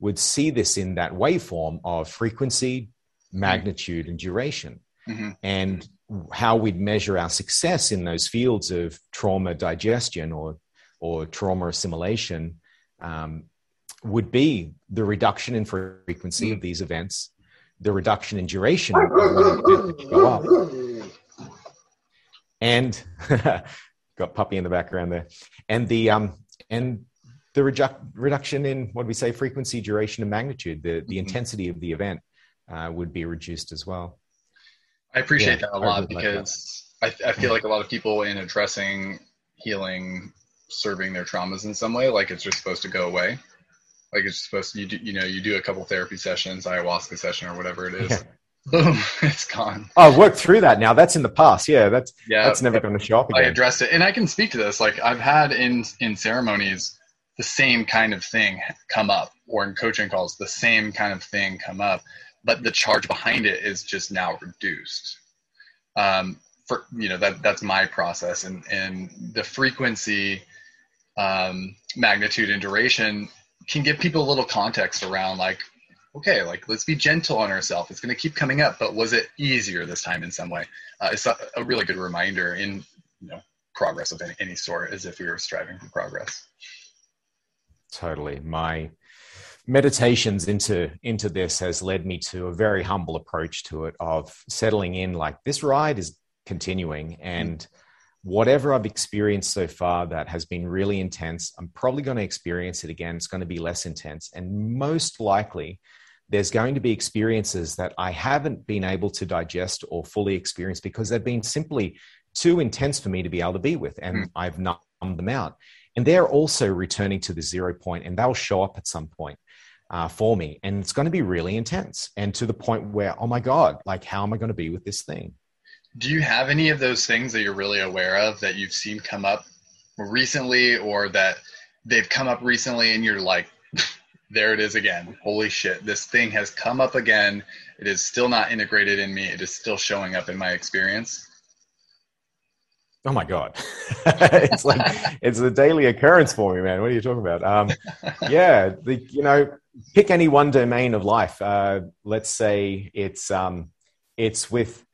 would 0.00 0.18
see 0.18 0.50
this 0.50 0.78
in 0.78 0.94
that 0.94 1.12
waveform 1.12 1.80
of 1.84 2.08
frequency, 2.08 2.88
magnitude, 3.30 4.08
and 4.08 4.18
duration. 4.18 4.80
Mm-hmm. 5.06 5.30
And 5.42 5.86
how 6.32 6.56
we'd 6.56 6.80
measure 6.80 7.18
our 7.18 7.30
success 7.30 7.90
in 7.92 8.04
those 8.04 8.28
fields 8.28 8.70
of 8.70 8.98
trauma 9.12 9.54
digestion 9.54 10.32
or 10.32 10.56
or 11.00 11.26
trauma 11.26 11.68
assimilation 11.68 12.60
um, 13.00 13.44
would 14.02 14.30
be 14.30 14.72
the 14.88 15.04
reduction 15.04 15.54
in 15.54 15.64
frequency 15.64 16.52
of 16.52 16.60
these 16.60 16.80
events, 16.80 17.30
the 17.80 17.92
reduction 17.92 18.38
in 18.38 18.46
duration 18.46 18.94
go 18.94 20.26
up, 20.26 20.44
and 22.60 23.02
got 24.18 24.34
puppy 24.34 24.56
in 24.56 24.64
the 24.64 24.70
background 24.70 25.12
there, 25.12 25.26
and 25.68 25.88
the 25.88 26.10
um 26.10 26.34
and 26.70 27.04
the 27.54 27.62
redu- 27.62 28.10
reduction 28.14 28.66
in 28.66 28.90
what 28.92 29.06
we 29.06 29.14
say 29.14 29.32
frequency, 29.32 29.80
duration, 29.80 30.22
and 30.22 30.30
magnitude, 30.30 30.82
the 30.82 31.00
the 31.00 31.00
mm-hmm. 31.00 31.26
intensity 31.26 31.68
of 31.68 31.80
the 31.80 31.92
event 31.92 32.20
uh, 32.70 32.90
would 32.92 33.12
be 33.12 33.24
reduced 33.24 33.72
as 33.72 33.86
well. 33.86 34.18
I 35.16 35.20
appreciate 35.20 35.60
yeah, 35.60 35.68
that 35.72 35.76
a 35.76 35.78
lot 35.78 36.08
because 36.08 36.92
like 37.00 37.20
I, 37.24 37.30
I 37.30 37.32
feel 37.32 37.50
like 37.50 37.64
a 37.64 37.68
lot 37.68 37.80
of 37.80 37.88
people 37.88 38.22
in 38.22 38.36
addressing 38.36 39.18
healing, 39.56 40.32
serving 40.68 41.14
their 41.14 41.24
traumas 41.24 41.64
in 41.64 41.74
some 41.74 41.94
way, 41.94 42.10
like 42.10 42.30
it's 42.30 42.42
just 42.42 42.58
supposed 42.58 42.82
to 42.82 42.88
go 42.88 43.08
away. 43.08 43.38
Like 44.12 44.24
it's 44.24 44.44
supposed 44.44 44.74
to, 44.74 44.80
you 44.80 44.86
do, 44.86 44.96
you 44.98 45.14
know, 45.14 45.24
you 45.24 45.40
do 45.40 45.56
a 45.56 45.62
couple 45.62 45.82
therapy 45.84 46.18
sessions, 46.18 46.66
ayahuasca 46.66 47.16
session 47.18 47.48
or 47.48 47.56
whatever 47.56 47.86
it 47.86 47.94
is. 47.94 48.10
Yeah. 48.10 48.22
Boom, 48.66 48.98
it's 49.22 49.44
gone. 49.44 49.88
Oh, 49.96 50.02
I've 50.02 50.18
worked 50.18 50.36
through 50.36 50.60
that 50.62 50.80
now. 50.80 50.92
That's 50.92 51.14
in 51.14 51.22
the 51.22 51.28
past. 51.28 51.68
Yeah, 51.68 51.88
that's 51.88 52.12
yeah, 52.28 52.44
that's 52.44 52.62
never 52.62 52.80
going 52.80 52.98
to 52.98 53.04
show 53.04 53.20
up 53.20 53.30
again. 53.30 53.44
I 53.44 53.46
addressed 53.46 53.80
it, 53.80 53.90
and 53.92 54.02
I 54.02 54.10
can 54.10 54.26
speak 54.26 54.50
to 54.50 54.58
this. 54.58 54.80
Like 54.80 54.98
I've 54.98 55.20
had 55.20 55.52
in 55.52 55.84
in 56.00 56.16
ceremonies 56.16 56.98
the 57.38 57.44
same 57.44 57.84
kind 57.84 58.12
of 58.12 58.24
thing 58.24 58.60
come 58.88 59.08
up, 59.08 59.30
or 59.46 59.62
in 59.62 59.76
coaching 59.76 60.08
calls 60.08 60.36
the 60.36 60.48
same 60.48 60.90
kind 60.90 61.12
of 61.12 61.22
thing 61.22 61.58
come 61.58 61.80
up 61.80 62.02
but 62.46 62.62
the 62.62 62.70
charge 62.70 63.06
behind 63.08 63.44
it 63.44 63.64
is 63.64 63.82
just 63.82 64.12
now 64.12 64.38
reduced. 64.40 65.18
Um, 65.96 66.38
for 66.66 66.86
you 66.96 67.08
know 67.08 67.18
that 67.18 67.42
that's 67.42 67.62
my 67.62 67.86
process, 67.86 68.44
and 68.44 68.62
and 68.70 69.10
the 69.34 69.44
frequency, 69.44 70.42
um, 71.18 71.76
magnitude, 71.96 72.50
and 72.50 72.62
duration 72.62 73.28
can 73.68 73.82
give 73.82 73.98
people 73.98 74.22
a 74.22 74.28
little 74.28 74.44
context 74.44 75.02
around 75.02 75.38
like, 75.38 75.58
okay, 76.14 76.42
like 76.42 76.68
let's 76.68 76.84
be 76.84 76.94
gentle 76.94 77.38
on 77.38 77.50
ourselves. 77.50 77.90
It's 77.90 78.00
going 78.00 78.14
to 78.14 78.20
keep 78.20 78.34
coming 78.34 78.60
up, 78.60 78.78
but 78.78 78.94
was 78.94 79.12
it 79.12 79.28
easier 79.38 79.84
this 79.84 80.02
time 80.02 80.22
in 80.22 80.30
some 80.30 80.50
way? 80.50 80.64
Uh, 81.00 81.10
it's 81.12 81.26
a, 81.26 81.36
a 81.56 81.64
really 81.64 81.84
good 81.84 81.96
reminder 81.96 82.54
in 82.54 82.84
you 83.20 83.28
know 83.28 83.40
progress 83.74 84.12
of 84.12 84.22
any, 84.22 84.34
any 84.40 84.54
sort, 84.54 84.92
as 84.92 85.04
if 85.04 85.18
we 85.18 85.26
were 85.26 85.38
striving 85.38 85.78
for 85.78 85.88
progress. 85.90 86.46
Totally, 87.92 88.40
my 88.40 88.90
meditations 89.66 90.46
into 90.46 90.90
into 91.02 91.28
this 91.28 91.58
has 91.58 91.82
led 91.82 92.06
me 92.06 92.18
to 92.18 92.46
a 92.46 92.54
very 92.54 92.82
humble 92.82 93.16
approach 93.16 93.64
to 93.64 93.86
it 93.86 93.96
of 93.98 94.32
settling 94.48 94.94
in 94.94 95.12
like 95.12 95.36
this 95.44 95.62
ride 95.62 95.98
is 95.98 96.16
continuing 96.44 97.16
and 97.20 97.66
whatever 98.22 98.72
i've 98.72 98.86
experienced 98.86 99.52
so 99.52 99.66
far 99.66 100.06
that 100.06 100.28
has 100.28 100.44
been 100.44 100.66
really 100.66 101.00
intense 101.00 101.52
i'm 101.58 101.68
probably 101.74 102.02
going 102.02 102.16
to 102.16 102.22
experience 102.22 102.84
it 102.84 102.90
again. 102.90 103.16
It's 103.16 103.26
going 103.26 103.40
to 103.40 103.46
be 103.46 103.58
less 103.58 103.86
intense. 103.86 104.30
And 104.34 104.78
most 104.78 105.18
likely 105.18 105.80
there's 106.28 106.50
going 106.50 106.74
to 106.74 106.80
be 106.80 106.92
experiences 106.92 107.74
that 107.76 107.92
i 107.98 108.12
haven't 108.12 108.66
been 108.68 108.84
able 108.84 109.10
to 109.10 109.26
digest 109.26 109.84
or 109.88 110.04
fully 110.04 110.34
experience 110.34 110.80
because 110.80 111.08
they've 111.08 111.22
been 111.22 111.42
simply 111.42 111.98
too 112.34 112.60
intense 112.60 113.00
for 113.00 113.08
me 113.08 113.22
to 113.22 113.28
be 113.28 113.40
able 113.40 113.54
to 113.54 113.58
be 113.58 113.74
with 113.74 113.98
and 114.00 114.16
mm. 114.16 114.30
i've 114.36 114.58
numbed 114.60 114.78
them 115.00 115.28
out. 115.28 115.56
And 115.96 116.04
they're 116.04 116.28
also 116.28 116.68
returning 116.68 117.20
to 117.20 117.32
the 117.32 117.42
zero 117.42 117.74
point 117.74 118.04
and 118.04 118.16
they'll 118.16 118.34
show 118.34 118.62
up 118.62 118.76
at 118.76 118.86
some 118.86 119.08
point 119.08 119.38
uh, 119.90 120.08
for 120.08 120.36
me. 120.36 120.58
And 120.62 120.80
it's 120.80 120.92
going 120.92 121.04
to 121.04 121.10
be 121.10 121.22
really 121.22 121.56
intense 121.56 122.10
and 122.16 122.34
to 122.34 122.46
the 122.46 122.54
point 122.54 122.88
where, 122.88 123.14
oh 123.20 123.26
my 123.26 123.40
God, 123.40 123.80
like, 123.86 124.04
how 124.04 124.22
am 124.22 124.32
I 124.32 124.36
going 124.36 124.48
to 124.48 124.54
be 124.54 124.70
with 124.70 124.84
this 124.84 125.02
thing? 125.02 125.34
Do 125.98 126.10
you 126.10 126.20
have 126.20 126.48
any 126.50 126.68
of 126.68 126.78
those 126.78 127.06
things 127.06 127.32
that 127.32 127.42
you're 127.42 127.54
really 127.54 127.80
aware 127.80 128.16
of 128.16 128.38
that 128.40 128.56
you've 128.56 128.72
seen 128.72 129.00
come 129.00 129.24
up 129.24 129.46
recently 129.98 130.76
or 130.76 131.08
that 131.10 131.38
they've 131.84 132.08
come 132.08 132.28
up 132.28 132.42
recently 132.42 132.94
and 132.94 133.04
you're 133.04 133.20
like, 133.20 133.46
there 134.30 134.52
it 134.52 134.60
is 134.60 134.74
again. 134.74 135.16
Holy 135.22 135.48
shit, 135.48 135.84
this 135.86 136.06
thing 136.06 136.30
has 136.32 136.50
come 136.50 136.80
up 136.80 136.94
again. 136.94 137.42
It 137.78 137.86
is 137.86 138.04
still 138.04 138.28
not 138.28 138.52
integrated 138.52 138.98
in 138.98 139.14
me. 139.14 139.24
It 139.24 139.40
is 139.40 139.54
still 139.54 139.76
showing 139.76 140.16
up 140.16 140.28
in 140.28 140.36
my 140.36 140.50
experience 140.50 141.26
oh 143.06 143.12
my 143.12 143.24
god 143.24 143.56
it's 144.06 144.64
like 144.64 144.80
it's 145.22 145.38
a 145.38 145.50
daily 145.50 145.86
occurrence 145.86 146.32
for 146.32 146.54
me 146.54 146.60
man 146.60 146.80
what 146.80 146.90
are 146.90 146.94
you 146.94 147.00
talking 147.00 147.20
about 147.20 147.42
um, 147.44 147.70
yeah 148.30 148.74
the 148.82 148.96
you 149.10 149.22
know 149.22 149.48
pick 149.94 150.10
any 150.10 150.28
one 150.28 150.50
domain 150.50 150.94
of 150.94 151.04
life 151.04 151.40
uh, 151.42 151.80
let's 152.04 152.30
say 152.30 152.90
it's 152.94 153.30
um, 153.30 153.70
it's 154.16 154.50
with 154.50 154.84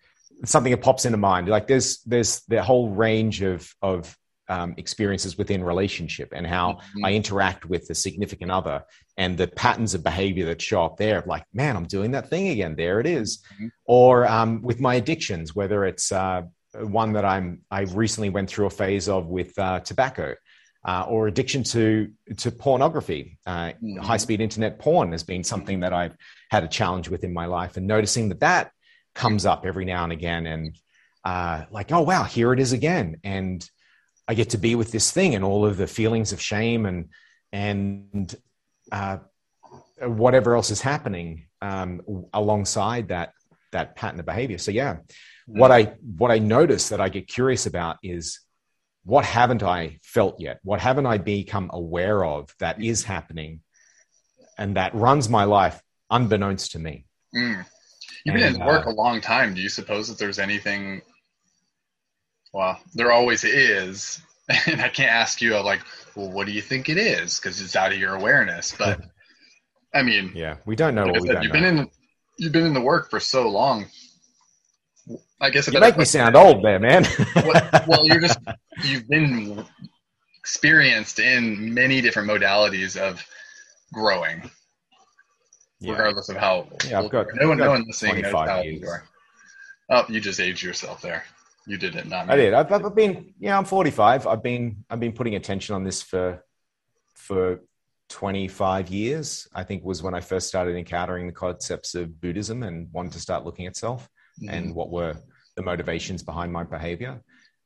something 0.45 0.73
that 0.73 0.83
pops 0.83 1.05
into 1.05 1.19
mind 1.19 1.49
like 1.49 1.67
there's 1.67 2.01
there's 2.03 2.41
the 2.49 2.63
whole 2.63 2.91
range 2.91 3.43
of 3.43 3.73
of 3.83 4.17
um, 4.49 4.75
experiences 4.77 5.39
within 5.39 5.65
relationship 5.65 6.33
and 6.35 6.47
how 6.47 6.73
mm-hmm. 6.73 7.05
I 7.05 7.13
interact 7.13 7.65
with 7.65 7.87
the 7.87 7.95
significant 7.95 8.51
other 8.51 8.85
and 9.17 9.39
the 9.39 9.47
patterns 9.47 9.95
of 9.95 10.03
behavior 10.03 10.47
that 10.47 10.61
show 10.61 10.85
up 10.85 10.97
there. 10.97 11.23
Like, 11.27 11.45
man, 11.55 11.77
I'm 11.77 11.87
doing 11.87 12.11
that 12.11 12.29
thing 12.29 12.49
again. 12.49 12.75
There 12.77 13.01
it 13.01 13.07
is. 13.07 13.39
Mm-hmm. 13.55 13.69
Or 13.87 14.27
um, 14.27 14.61
with 14.63 14.81
my 14.81 14.97
addictions, 14.97 15.55
whether 15.55 15.87
it's 15.87 16.13
uh, 16.13 16.43
one 16.75 17.13
that 17.15 17.25
I'm 17.25 17.63
I 17.71 17.83
recently 17.83 18.31
went 18.31 18.51
through 18.51 18.67
a 18.67 18.71
phase 18.71 19.09
of 19.09 19.27
with 19.27 19.59
uh, 19.59 19.81
tobacco. 19.81 20.35
Uh, 20.85 21.05
or 21.09 21.29
addiction 21.29 21.63
to 21.63 22.11
to 22.37 22.51
pornography. 22.51 23.39
Uh, 23.47 23.71
mm-hmm. 23.71 23.99
High 23.99 24.17
speed 24.17 24.41
internet 24.41 24.81
porn 24.81 25.13
has 25.13 25.23
been 25.23 25.45
something 25.45 25.81
that 25.81 25.93
I've 25.93 26.17
had 26.51 26.65
a 26.65 26.69
challenge 26.69 27.09
with 27.09 27.23
in 27.23 27.33
my 27.33 27.47
life, 27.47 27.77
and 27.77 27.87
noticing 27.87 28.31
that 28.31 28.41
that 28.41 28.73
comes 29.15 29.47
up 29.47 29.65
every 29.65 29.85
now 29.85 30.03
and 30.03 30.13
again, 30.13 30.45
and 30.47 30.77
uh, 31.25 31.67
like, 31.71 31.93
oh 31.93 32.03
wow, 32.03 32.25
here 32.25 32.53
it 32.53 32.59
is 32.59 32.73
again, 32.73 33.19
and 33.23 33.69
I 34.27 34.35
get 34.35 34.51
to 34.51 34.59
be 34.59 34.75
with 34.75 34.91
this 34.91 35.13
thing, 35.13 35.37
and 35.37 35.45
all 35.45 35.65
of 35.65 35.77
the 35.77 35.87
feelings 35.87 36.33
of 36.33 36.41
shame 36.41 36.85
and 36.87 37.11
and 37.53 38.35
uh, 38.91 39.19
whatever 40.01 40.57
else 40.57 40.71
is 40.71 40.81
happening 40.81 41.47
um, 41.61 42.27
alongside 42.33 43.09
that 43.09 43.35
that 43.71 43.95
pattern 43.95 44.21
of 44.21 44.27
behavior. 44.27 44.59
So 44.59 44.71
yeah, 44.71 44.97
what 45.47 45.71
I 45.71 45.95
what 46.19 46.31
I 46.31 46.39
notice 46.39 46.89
that 46.89 47.01
I 47.01 47.09
get 47.09 47.29
curious 47.29 47.67
about 47.67 47.99
is 48.03 48.41
what 49.05 49.25
haven't 49.25 49.63
I 49.63 49.99
felt 50.03 50.41
yet? 50.41 50.61
What 50.63 50.81
haven't 50.81 51.07
I 51.07 51.19
become 51.19 51.71
aware 51.73 52.25
of 52.25 52.55
that 52.59 52.83
is 52.83 53.05
happening 53.05 53.61
and 54.59 54.77
that 54.77 54.95
runs 54.95 55.29
my 55.29 55.45
life 55.45 55.83
unbeknownst 56.11 56.73
to 56.73 56.79
me? 56.79 57.07
Mm. 57.35 57.65
You've 58.25 58.37
been 58.37 58.55
in 58.55 58.65
work 58.65 58.87
uh, 58.87 58.91
a 58.91 58.93
long 58.93 59.21
time. 59.21 59.55
Do 59.55 59.61
you 59.61 59.69
suppose 59.69 60.09
that 60.09 60.19
there's 60.19 60.39
anything? 60.39 61.03
Well, 62.53 62.79
there 62.95 63.11
always 63.11 63.45
is, 63.45 64.21
and 64.67 64.81
I 64.81 64.89
can't 64.89 65.11
ask 65.11 65.41
you 65.41 65.59
like, 65.61 65.81
well, 66.15 66.31
what 66.31 66.47
do 66.47 66.53
you 66.53 66.63
think 66.63 66.89
it 66.89 66.99
is? 66.99 67.39
Because 67.39 67.61
it's 67.61 67.75
out 67.75 67.93
of 67.93 67.99
your 67.99 68.15
awareness. 68.15 68.75
But 68.79 69.01
I 69.95 70.03
mean, 70.03 70.33
yeah, 70.35 70.57
we 70.65 70.77
don't 70.77 70.95
know. 70.95 71.05
Like 71.05 71.21
what 71.21 71.27
said, 71.27 71.43
you've 71.43 71.53
know. 71.53 71.61
been 71.61 71.79
in 71.79 71.91
you've 72.39 72.53
been 72.53 72.67
in 72.67 72.75
the 72.75 72.81
work 72.81 73.11
for 73.11 73.21
so 73.21 73.49
long. 73.49 73.87
I 75.43 75.51
guess 75.51 75.67
you 75.67 75.81
make 75.81 75.99
me 75.99 76.05
sound 76.05 76.37
old 76.37 76.65
there, 76.65 76.79
man. 76.79 77.05
well, 77.89 78.07
you're 78.07 78.21
just 78.21 78.39
you've 78.85 79.09
been 79.09 79.65
experienced 80.39 81.19
in 81.19 81.75
many 81.75 82.01
different 82.01 82.31
modalities 82.31 82.97
of 82.97 83.25
growing, 83.93 84.49
yeah. 85.81 85.93
regardless 85.93 86.29
of 86.29 86.37
how. 86.37 86.69
Yeah, 86.89 87.01
I've 87.01 87.11
got 87.11 87.27
no 87.35 87.49
one, 87.49 87.59
no 87.59 87.71
one 87.71 87.85
listening 87.89 88.23
knows 88.23 88.33
how 88.33 88.63
you 88.63 88.87
are. 88.87 89.03
Oh, 89.91 90.05
you 90.09 90.21
just 90.21 90.39
aged 90.39 90.63
yourself 90.63 91.03
there. 91.03 91.25
You 91.67 91.77
did 91.77 91.97
it, 91.97 92.07
not 92.07 92.29
me. 92.29 92.33
I 92.33 92.37
did. 92.37 92.55
I've, 92.55 92.73
I've 92.73 92.95
been, 92.95 93.35
yeah, 93.39 93.59
I'm 93.59 93.65
45. 93.65 94.27
I've 94.29 94.43
been, 94.43 94.85
I've 94.89 95.01
been 95.01 95.13
putting 95.13 95.35
attention 95.35 95.75
on 95.75 95.85
this 95.85 96.03
for, 96.03 96.45
for 97.15 97.61
25 98.09 98.89
years. 98.91 99.49
I 99.55 99.65
think 99.65 99.85
was 99.85 100.03
when 100.03 100.15
I 100.15 100.21
first 100.21 100.49
started 100.49 100.77
encountering 100.77 101.27
the 101.27 101.33
concepts 101.33 101.95
of 101.95 102.21
Buddhism 102.21 102.63
and 102.63 102.89
wanted 102.93 103.13
to 103.13 103.21
start 103.21 103.45
looking 103.45 103.67
at 103.67 103.77
self 103.77 104.09
mm-hmm. 104.41 104.55
and 104.55 104.75
what 104.75 104.91
were 104.91 105.15
the 105.57 105.63
motivations 105.63 106.23
behind 106.23 106.53
my 106.53 106.65
behavior. 106.65 107.23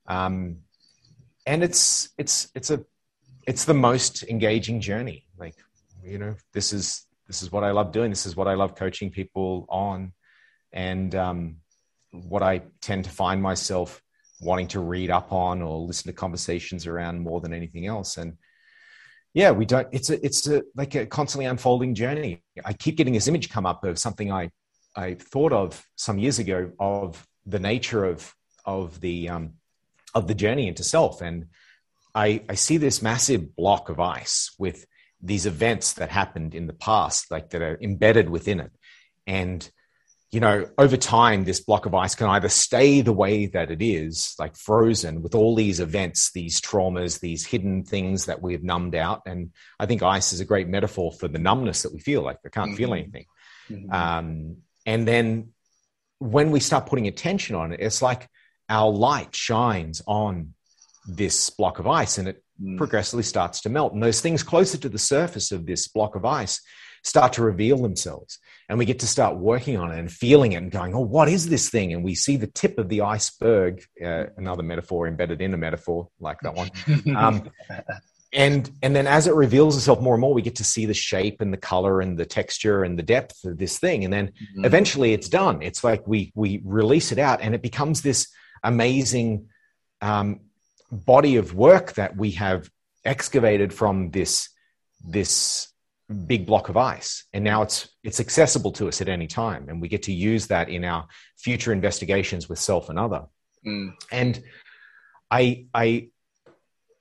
Um, 0.07 0.59
and 1.47 1.63
it's 1.63 2.11
it's 2.19 2.51
it's 2.55 2.71
a 2.71 2.85
it's 3.47 3.65
the 3.65 3.75
most 3.75 4.25
engaging 4.25 4.81
journey. 4.81 5.27
Like 5.39 5.55
you 6.03 6.19
know, 6.19 6.35
this 6.53 6.73
is 6.73 7.07
this 7.27 7.43
is 7.43 7.51
what 7.51 7.65
I 7.65 7.71
love 7.71 7.93
doing. 7.93 8.11
This 8.11 8.27
is 8.27 8.37
what 8.37 8.49
I 8.49 8.55
love 8.55 8.75
coaching 8.75 9.11
people 9.11 9.67
on, 9.69 10.13
and 10.73 11.15
um, 11.15 11.57
what 12.11 12.43
I 12.43 12.63
tend 12.81 13.05
to 13.05 13.11
find 13.11 13.43
myself 13.43 14.03
wanting 14.41 14.69
to 14.69 14.81
read 14.81 15.11
up 15.11 15.33
on 15.33 15.63
or 15.63 15.79
listen 15.79 16.11
to 16.11 16.13
conversations 16.13 16.87
around 16.87 17.21
more 17.21 17.41
than 17.41 17.53
anything 17.53 17.87
else. 17.87 18.17
And 18.17 18.37
yeah, 19.35 19.51
we 19.51 19.67
don't. 19.67 19.89
It's 19.93 20.11
a 20.11 20.25
it's 20.25 20.47
a 20.49 20.63
like 20.75 20.95
a 20.95 21.07
constantly 21.07 21.47
unfolding 21.47 21.95
journey. 21.95 22.43
I 22.65 22.73
keep 22.73 22.97
getting 22.97 23.15
this 23.15 23.29
image 23.29 23.51
come 23.51 23.67
up 23.67 23.85
of 23.85 23.99
something 23.99 24.33
I 24.33 24.51
I 24.97 25.15
thought 25.15 25.53
of 25.53 25.85
some 25.97 26.19
years 26.19 26.39
ago 26.39 26.73
of 26.81 27.25
the 27.47 27.59
nature 27.59 28.05
of 28.05 28.35
of 28.65 29.01
the 29.01 29.29
um, 29.29 29.55
of 30.15 30.27
the 30.27 30.35
journey 30.35 30.69
into 30.69 30.85
self, 30.85 31.21
and 31.21 31.47
I 32.15 32.43
I 32.49 32.55
see 32.55 32.77
this 32.77 33.03
massive 33.03 33.55
block 33.57 33.89
of 33.89 34.01
ice 34.01 34.55
with 34.59 34.87
these 35.23 35.47
events 35.47 35.95
that 35.95 36.11
happened 36.11 36.55
in 36.55 36.67
the 36.67 36.73
past, 36.73 37.31
like 37.31 37.51
that 37.51 37.63
are 37.63 37.79
embedded 37.81 38.29
within 38.29 38.61
it, 38.61 38.73
and 39.27 39.69
you 40.33 40.41
know, 40.41 40.69
over 40.77 40.97
time, 40.97 41.45
this 41.45 41.61
block 41.61 41.87
of 41.87 41.95
ice 41.95 42.15
can 42.15 42.27
either 42.27 42.49
stay 42.49 43.01
the 43.01 43.13
way 43.13 43.47
that 43.47 43.71
it 43.71 43.81
is, 43.81 44.35
like 44.39 44.57
frozen 44.57 45.23
with 45.23 45.35
all 45.35 45.55
these 45.55 45.79
events, 45.79 46.33
these 46.33 46.61
traumas, 46.61 47.21
these 47.21 47.47
hidden 47.47 47.85
things 47.85 48.27
that 48.27 48.43
we've 48.43 48.65
numbed 48.65 48.97
out. 48.97 49.23
And 49.25 49.53
I 49.79 49.87
think 49.87 50.03
ice 50.03 50.33
is 50.33 50.41
a 50.41 50.45
great 50.45 50.69
metaphor 50.69 51.13
for 51.13 51.29
the 51.29 51.39
numbness 51.39 51.83
that 51.83 51.93
we 51.93 52.01
feel 52.01 52.23
like 52.23 52.43
we 52.43 52.51
can't 52.51 52.71
mm-hmm. 52.71 52.77
feel 52.77 52.93
anything. 52.93 53.25
Mm-hmm. 53.71 53.93
Um, 53.93 54.57
and 54.85 55.07
then 55.07 55.53
when 56.19 56.51
we 56.51 56.61
start 56.61 56.87
putting 56.87 57.07
attention 57.07 57.57
on 57.57 57.73
it, 57.73 57.81
it's 57.81 58.03
like 58.03 58.29
our 58.69 58.91
light 58.91 59.35
shines 59.35 60.03
on 60.07 60.55
this 61.09 61.51
block 61.51 61.79
of 61.79 61.87
ice 61.87 62.19
and 62.19 62.29
it 62.29 62.43
mm. 62.61 62.77
progressively 62.77 63.23
starts 63.23 63.61
to 63.63 63.69
melt. 63.69 63.93
And 63.93 64.03
those 64.03 64.21
things 64.21 64.43
closer 64.43 64.79
to 64.79 64.89
the 64.89 64.99
surface 64.99 65.53
of 65.53 65.67
this 65.67 65.89
block 65.89 66.17
of 66.17 66.25
ice 66.25 66.61
start 67.03 67.35
to 67.35 67.43
reveal 67.43 67.79
themselves 67.79 68.39
and 68.69 68.79
we 68.79 68.85
get 68.85 68.99
to 69.01 69.07
start 69.07 69.37
working 69.37 69.77
on 69.77 69.93
it 69.93 69.99
and 69.99 70.11
feeling 70.11 70.53
it 70.53 70.57
and 70.57 70.71
going, 70.71 70.95
oh, 70.95 71.01
what 71.01 71.29
is 71.29 71.49
this 71.49 71.71
thing? 71.71 71.93
And 71.93 72.03
we 72.03 72.15
see 72.15 72.37
the 72.37 72.49
tip 72.49 72.79
of 72.79 72.89
the 72.89 73.03
iceberg, 73.03 73.85
uh, 74.05 74.25
another 74.37 74.63
metaphor 74.63 75.07
embedded 75.07 75.41
in 75.41 75.55
a 75.55 75.57
metaphor 75.57 76.09
like 76.19 76.41
that 76.41 76.55
one. 76.55 76.71
Um, 77.17 77.51
and 78.37 78.71
and 78.83 78.95
then 78.95 79.07
as 79.07 79.27
it 79.27 79.35
reveals 79.35 79.77
itself 79.77 80.01
more 80.01 80.15
and 80.15 80.21
more, 80.21 80.35
we 80.35 80.43
get 80.43 80.57
to 80.57 80.65
see 80.65 80.85
the 80.85 80.95
shape 80.95 81.41
and 81.41 81.53
the 81.53 81.57
color 81.57 82.03
and 82.03 82.19
the 82.19 82.27
texture 82.27 82.85
and 82.85 82.99
the 82.99 83.03
depth 83.03 83.45
of 83.45 83.57
this 83.57 83.79
thing. 83.79 84.05
And 84.05 84.13
then 84.13 84.29
mm-hmm. 84.29 84.65
eventually, 84.67 85.15
it's 85.15 85.29
done. 85.29 85.63
It's 85.63 85.83
like 85.83 86.07
we 86.07 86.33
we 86.35 86.61
release 86.65 87.13
it 87.13 87.19
out, 87.19 87.41
and 87.41 87.55
it 87.55 87.63
becomes 87.63 88.03
this 88.03 88.29
amazing 88.63 89.49
um, 90.03 90.41
body 90.93 91.37
of 91.37 91.55
work 91.55 91.95
that 91.95 92.17
we 92.17 92.33
have 92.33 92.71
excavated 93.05 93.73
from 93.73 94.11
this 94.11 94.51
this 95.03 95.69
big 96.27 96.47
block 96.47 96.69
of 96.69 96.77
ice 96.77 97.25
and 97.33 97.43
now 97.43 97.63
it's 97.63 97.89
it's 98.05 98.21
accessible 98.21 98.71
to 98.71 98.87
us 98.87 99.01
at 99.01 99.09
any 99.09 99.27
time 99.27 99.69
and 99.69 99.81
we 99.81 99.89
get 99.89 100.05
to 100.05 100.13
use 100.13 100.47
that 100.47 100.69
in 100.69 100.85
our 100.85 101.07
future 101.37 101.73
investigations 101.73 102.49
with 102.49 102.61
self 102.61 102.89
and 102.89 102.99
other 102.99 103.25
mm. 103.67 103.93
and 104.13 104.41
i 105.33 105.67
i 105.75 106.09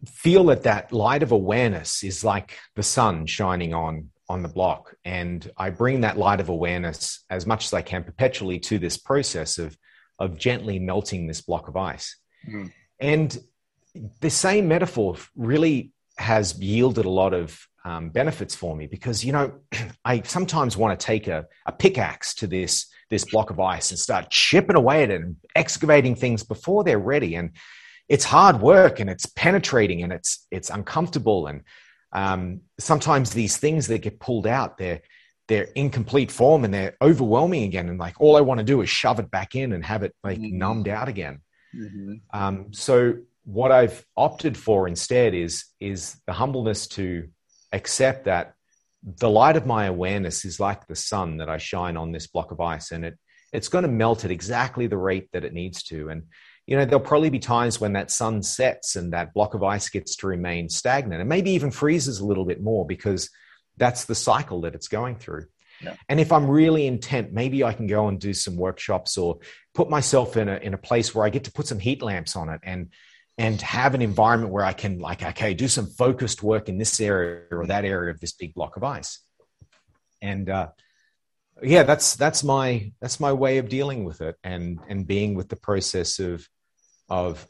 feel 0.09 0.45
that 0.45 0.63
that 0.63 0.91
light 0.91 1.23
of 1.23 1.31
awareness 1.31 2.03
is 2.03 2.23
like 2.23 2.57
the 2.75 2.83
sun 2.83 3.25
shining 3.25 3.73
on 3.73 4.09
on 4.27 4.41
the 4.41 4.49
block. 4.49 4.95
And 5.05 5.49
i 5.57 5.69
bring 5.69 6.01
that 6.01 6.17
light 6.17 6.39
of 6.39 6.49
awareness 6.49 7.23
as 7.29 7.45
much 7.45 7.65
as 7.65 7.73
i 7.73 7.81
can 7.81 8.03
perpetually 8.03 8.59
to 8.59 8.79
this 8.79 8.97
process 8.97 9.57
of 9.57 9.77
of 10.17 10.37
gently 10.37 10.79
melting 10.79 11.27
this 11.27 11.41
block 11.41 11.67
of 11.67 11.75
ice. 11.75 12.17
Mm. 12.47 12.71
and 12.99 13.37
the 14.21 14.29
same 14.29 14.67
metaphor 14.67 15.15
really 15.35 15.91
has 16.17 16.59
yielded 16.59 17.05
a 17.05 17.09
lot 17.09 17.33
of 17.33 17.67
um, 17.85 18.09
benefits 18.09 18.55
for 18.55 18.75
me 18.75 18.87
because 18.87 19.23
you 19.23 19.31
know 19.31 19.59
I 20.05 20.21
sometimes 20.21 20.75
want 20.75 20.99
to 20.99 21.05
take 21.05 21.27
a, 21.27 21.45
a 21.65 21.71
pickaxe 21.71 22.33
to 22.35 22.47
this 22.47 22.87
this 23.09 23.25
block 23.25 23.51
of 23.51 23.59
ice 23.59 23.91
and 23.91 23.99
start 23.99 24.31
chipping 24.31 24.75
away 24.75 25.03
at 25.03 25.11
it 25.11 25.21
and 25.21 25.35
excavating 25.55 26.15
things 26.15 26.43
before 26.43 26.83
they're 26.83 26.99
ready. 26.99 27.35
And 27.35 27.51
it's 28.07 28.23
hard 28.23 28.61
work 28.61 28.99
and 28.99 29.09
it's 29.09 29.25
penetrating 29.25 30.03
and 30.03 30.13
it's 30.13 30.45
it's 30.51 30.69
uncomfortable 30.69 31.47
and 31.47 31.61
um, 32.11 32.61
sometimes 32.79 33.31
these 33.31 33.57
things 33.57 33.87
that 33.87 33.99
get 33.99 34.19
pulled 34.19 34.47
out 34.47 34.77
they're 34.77 35.01
they're 35.47 35.67
incomplete 35.75 36.31
form 36.31 36.65
and 36.65 36.73
they're 36.73 36.95
overwhelming 37.01 37.63
again 37.63 37.89
and 37.89 37.99
like 37.99 38.15
all 38.19 38.35
I 38.35 38.41
want 38.41 38.59
to 38.59 38.63
do 38.63 38.81
is 38.81 38.89
shove 38.89 39.19
it 39.19 39.29
back 39.29 39.55
in 39.55 39.73
and 39.73 39.85
have 39.85 40.03
it 40.03 40.15
like 40.23 40.39
mm-hmm. 40.39 40.57
numbed 40.57 40.87
out 40.87 41.07
again. 41.07 41.41
Mm-hmm. 41.75 42.13
Um, 42.33 42.73
so 42.73 43.17
what 43.43 43.71
I've 43.71 44.03
opted 44.17 44.57
for 44.57 44.87
instead 44.87 45.33
is 45.33 45.65
is 45.79 46.17
the 46.25 46.33
humbleness 46.33 46.87
to 46.87 47.29
accept 47.71 48.25
that 48.25 48.55
the 49.03 49.29
light 49.29 49.55
of 49.55 49.67
my 49.67 49.85
awareness 49.85 50.45
is 50.45 50.59
like 50.59 50.87
the 50.87 50.95
sun 50.95 51.37
that 51.37 51.49
I 51.49 51.57
shine 51.57 51.95
on 51.95 52.11
this 52.11 52.27
block 52.27 52.51
of 52.51 52.59
ice, 52.59 52.91
and 52.91 53.05
it 53.05 53.19
it's 53.53 53.69
going 53.69 53.83
to 53.83 53.91
melt 53.91 54.25
at 54.25 54.31
exactly 54.31 54.87
the 54.87 54.97
rate 54.97 55.29
that 55.31 55.45
it 55.45 55.53
needs 55.53 55.83
to. 55.83 56.09
And 56.09 56.23
you 56.67 56.75
know, 56.75 56.86
there'll 56.86 56.99
probably 56.99 57.30
be 57.30 57.39
times 57.39 57.80
when 57.80 57.93
that 57.93 58.10
sun 58.10 58.41
sets 58.41 58.95
and 58.95 59.13
that 59.13 59.34
block 59.34 59.54
of 59.54 59.63
ice 59.63 59.89
gets 59.89 60.15
to 60.17 60.28
remain 60.28 60.69
stagnant, 60.69 61.19
and 61.19 61.30
maybe 61.30 61.51
even 61.51 61.71
freezes 61.71 62.19
a 62.19 62.25
little 62.25 62.45
bit 62.45 62.62
more 62.62 62.86
because 62.86 63.30
that's 63.78 64.06
the 64.06 64.15
cycle 64.15 64.62
that 64.62 64.73
it's 64.73 64.88
going 64.88 65.15
through. 65.15 65.45
Yeah. 65.82 65.95
And 66.08 66.19
if 66.19 66.32
I'm 66.32 66.47
really 66.49 66.88
intent, 66.88 67.34
maybe 67.34 67.63
I 67.63 67.73
can 67.73 67.86
go 67.86 68.08
and 68.08 68.19
do 68.19 68.34
some 68.34 68.56
workshops 68.56 69.17
or 69.17 69.39
put 69.73 69.89
myself 69.89 70.38
in 70.38 70.49
a 70.49 70.56
in 70.56 70.73
a 70.73 70.78
place 70.78 71.13
where 71.13 71.25
I 71.25 71.30
get 71.30 71.43
to 71.43 71.51
put 71.51 71.67
some 71.67 71.80
heat 71.80 72.01
lamps 72.01 72.36
on 72.36 72.49
it 72.49 72.62
and 72.63 72.89
and 73.38 73.62
have 73.62 73.93
an 73.93 74.01
environment 74.01 74.54
where 74.54 74.63
I 74.63 74.73
can 74.73 74.99
like, 74.99 75.21
okay, 75.21 75.54
do 75.54 75.67
some 75.67 75.88
focused 75.88 76.41
work 76.41 76.69
in 76.69 76.78
this 76.78 76.99
area 77.01 77.43
or 77.51 77.67
that 77.67 77.84
area 77.84 78.12
of 78.12 78.19
this 78.21 78.32
big 78.32 78.54
block 78.54 78.78
of 78.78 78.84
ice. 78.84 79.19
And 80.21 80.49
uh, 80.49 80.69
yeah, 81.62 81.84
that's 81.84 82.15
that's 82.15 82.43
my 82.43 82.93
that's 83.01 83.19
my 83.19 83.34
way 83.34 83.58
of 83.58 83.69
dealing 83.69 84.06
with 84.06 84.21
it 84.21 84.38
and 84.43 84.80
and 84.88 85.06
being 85.06 85.36
with 85.36 85.49
the 85.49 85.58
process 85.58 86.19
of 86.19 86.47
of 87.09 87.45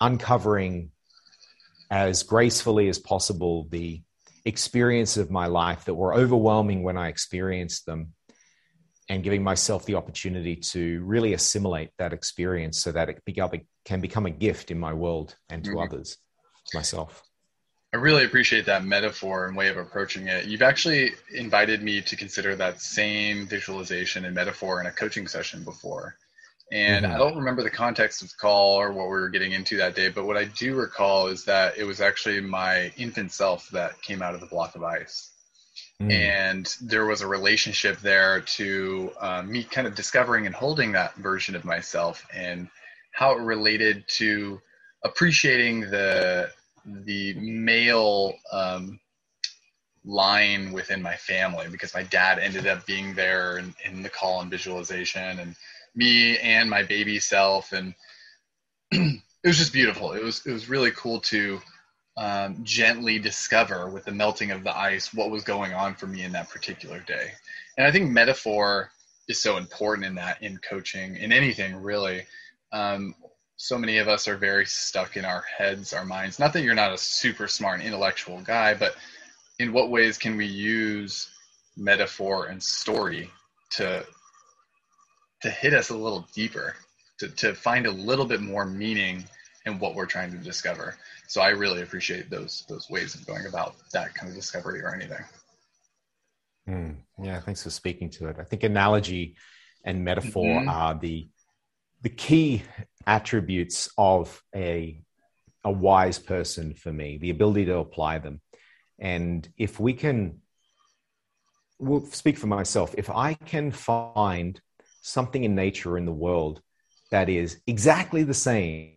uncovering 0.00 0.90
as 1.90 2.22
gracefully 2.22 2.88
as 2.88 2.98
possible 2.98 3.66
the 3.70 4.02
experiences 4.44 5.18
of 5.18 5.30
my 5.30 5.46
life 5.46 5.84
that 5.84 5.94
were 5.94 6.14
overwhelming 6.14 6.82
when 6.82 6.96
I 6.96 7.08
experienced 7.08 7.86
them 7.86 8.12
and 9.08 9.22
giving 9.22 9.42
myself 9.42 9.86
the 9.86 9.94
opportunity 9.94 10.56
to 10.56 11.02
really 11.04 11.32
assimilate 11.32 11.90
that 11.98 12.12
experience 12.12 12.78
so 12.78 12.92
that 12.92 13.08
it 13.08 13.22
can 13.84 14.00
become 14.00 14.26
a 14.26 14.30
gift 14.30 14.70
in 14.70 14.78
my 14.78 14.92
world 14.92 15.36
and 15.48 15.64
to 15.64 15.70
mm-hmm. 15.70 15.80
others, 15.80 16.18
myself. 16.74 17.22
I 17.92 17.98
really 17.98 18.24
appreciate 18.24 18.66
that 18.66 18.84
metaphor 18.84 19.46
and 19.46 19.56
way 19.56 19.68
of 19.68 19.76
approaching 19.76 20.26
it. 20.26 20.46
You've 20.46 20.62
actually 20.62 21.12
invited 21.32 21.82
me 21.82 22.02
to 22.02 22.16
consider 22.16 22.56
that 22.56 22.80
same 22.80 23.46
visualization 23.46 24.24
and 24.24 24.34
metaphor 24.34 24.80
in 24.80 24.86
a 24.86 24.92
coaching 24.92 25.28
session 25.28 25.62
before. 25.62 26.16
And 26.72 27.04
mm-hmm. 27.04 27.14
I 27.14 27.18
don't 27.18 27.36
remember 27.36 27.62
the 27.62 27.70
context 27.70 28.22
of 28.22 28.28
the 28.28 28.34
call 28.36 28.80
or 28.80 28.92
what 28.92 29.04
we 29.04 29.10
were 29.10 29.28
getting 29.28 29.52
into 29.52 29.76
that 29.76 29.94
day, 29.94 30.08
but 30.08 30.26
what 30.26 30.36
I 30.36 30.44
do 30.44 30.74
recall 30.74 31.28
is 31.28 31.44
that 31.44 31.78
it 31.78 31.84
was 31.84 32.00
actually 32.00 32.40
my 32.40 32.92
infant 32.96 33.30
self 33.32 33.68
that 33.70 34.00
came 34.02 34.20
out 34.20 34.34
of 34.34 34.40
the 34.40 34.46
block 34.46 34.74
of 34.74 34.82
ice. 34.82 35.30
Mm. 36.00 36.12
And 36.12 36.76
there 36.82 37.06
was 37.06 37.20
a 37.20 37.26
relationship 37.26 38.00
there 38.00 38.40
to 38.40 39.12
um, 39.20 39.50
me 39.50 39.62
kind 39.62 39.86
of 39.86 39.94
discovering 39.94 40.46
and 40.46 40.54
holding 40.54 40.92
that 40.92 41.14
version 41.14 41.54
of 41.54 41.64
myself 41.64 42.26
and 42.34 42.68
how 43.12 43.32
it 43.32 43.40
related 43.40 44.04
to 44.08 44.60
appreciating 45.04 45.80
the 45.80 46.50
the 46.84 47.34
male 47.34 48.34
um, 48.52 49.00
line 50.04 50.72
within 50.72 51.02
my 51.02 51.16
family 51.16 51.66
because 51.70 51.94
my 51.94 52.02
dad 52.04 52.38
ended 52.38 52.66
up 52.66 52.86
being 52.86 53.14
there 53.14 53.58
in, 53.58 53.74
in 53.84 54.02
the 54.02 54.08
call 54.08 54.40
and 54.40 54.50
visualization 54.50 55.40
and 55.40 55.56
me 55.96 56.38
and 56.38 56.70
my 56.70 56.82
baby 56.82 57.18
self 57.18 57.72
and 57.72 57.94
it 58.92 59.20
was 59.44 59.58
just 59.58 59.72
beautiful 59.72 60.12
it 60.12 60.22
was 60.22 60.46
it 60.46 60.52
was 60.52 60.68
really 60.68 60.92
cool 60.92 61.20
to 61.20 61.60
um, 62.16 62.64
gently 62.64 63.18
discover 63.18 63.88
with 63.88 64.04
the 64.04 64.12
melting 64.12 64.50
of 64.50 64.64
the 64.64 64.76
ice 64.76 65.12
what 65.12 65.30
was 65.30 65.44
going 65.44 65.74
on 65.74 65.94
for 65.94 66.06
me 66.06 66.22
in 66.22 66.32
that 66.32 66.48
particular 66.48 67.00
day. 67.00 67.32
And 67.76 67.86
I 67.86 67.92
think 67.92 68.10
metaphor 68.10 68.90
is 69.28 69.40
so 69.40 69.58
important 69.58 70.06
in 70.06 70.14
that, 70.14 70.42
in 70.42 70.58
coaching, 70.58 71.16
in 71.16 71.32
anything 71.32 71.76
really. 71.76 72.22
Um, 72.72 73.14
so 73.56 73.76
many 73.78 73.98
of 73.98 74.08
us 74.08 74.28
are 74.28 74.36
very 74.36 74.66
stuck 74.66 75.16
in 75.16 75.24
our 75.24 75.44
heads, 75.58 75.92
our 75.92 76.04
minds. 76.04 76.38
Not 76.38 76.52
that 76.54 76.62
you're 76.62 76.74
not 76.74 76.92
a 76.92 76.98
super 76.98 77.48
smart 77.48 77.80
and 77.80 77.86
intellectual 77.86 78.40
guy, 78.40 78.74
but 78.74 78.96
in 79.58 79.72
what 79.72 79.90
ways 79.90 80.18
can 80.18 80.36
we 80.36 80.46
use 80.46 81.30
metaphor 81.76 82.46
and 82.46 82.62
story 82.62 83.30
to 83.72 84.06
to 85.42 85.50
hit 85.50 85.74
us 85.74 85.90
a 85.90 85.96
little 85.96 86.26
deeper, 86.34 86.74
to, 87.18 87.28
to 87.28 87.54
find 87.54 87.86
a 87.86 87.90
little 87.90 88.24
bit 88.24 88.40
more 88.40 88.64
meaning 88.64 89.24
in 89.64 89.78
what 89.78 89.94
we're 89.94 90.06
trying 90.06 90.30
to 90.30 90.38
discover 90.38 90.96
so 91.26 91.40
I 91.40 91.50
really 91.50 91.82
appreciate 91.82 92.30
those 92.30 92.64
those 92.68 92.88
ways 92.88 93.14
of 93.14 93.26
going 93.26 93.46
about 93.46 93.74
that 93.92 94.14
kind 94.14 94.28
of 94.28 94.34
discovery 94.34 94.82
or 94.82 94.94
anything. 94.94 95.24
Mm, 96.68 96.96
yeah, 97.22 97.40
thanks 97.40 97.62
for 97.62 97.70
speaking 97.70 98.10
to 98.10 98.28
it. 98.28 98.36
I 98.38 98.44
think 98.44 98.64
analogy 98.64 99.36
and 99.84 100.04
metaphor 100.04 100.60
mm-hmm. 100.60 100.68
are 100.68 100.98
the 100.98 101.28
the 102.02 102.08
key 102.08 102.62
attributes 103.06 103.88
of 103.98 104.42
a 104.54 105.00
a 105.64 105.70
wise 105.70 106.18
person 106.18 106.74
for 106.74 106.92
me. 106.92 107.18
The 107.18 107.30
ability 107.30 107.66
to 107.66 107.78
apply 107.78 108.18
them, 108.18 108.40
and 108.98 109.48
if 109.56 109.80
we 109.80 109.94
can, 109.94 110.40
we'll 111.78 112.06
speak 112.06 112.38
for 112.38 112.46
myself. 112.46 112.94
If 112.96 113.10
I 113.10 113.34
can 113.34 113.72
find 113.72 114.60
something 115.06 115.44
in 115.44 115.54
nature 115.54 115.92
or 115.92 115.98
in 115.98 116.04
the 116.04 116.12
world 116.12 116.60
that 117.10 117.28
is 117.28 117.60
exactly 117.66 118.24
the 118.24 118.34
same 118.34 118.94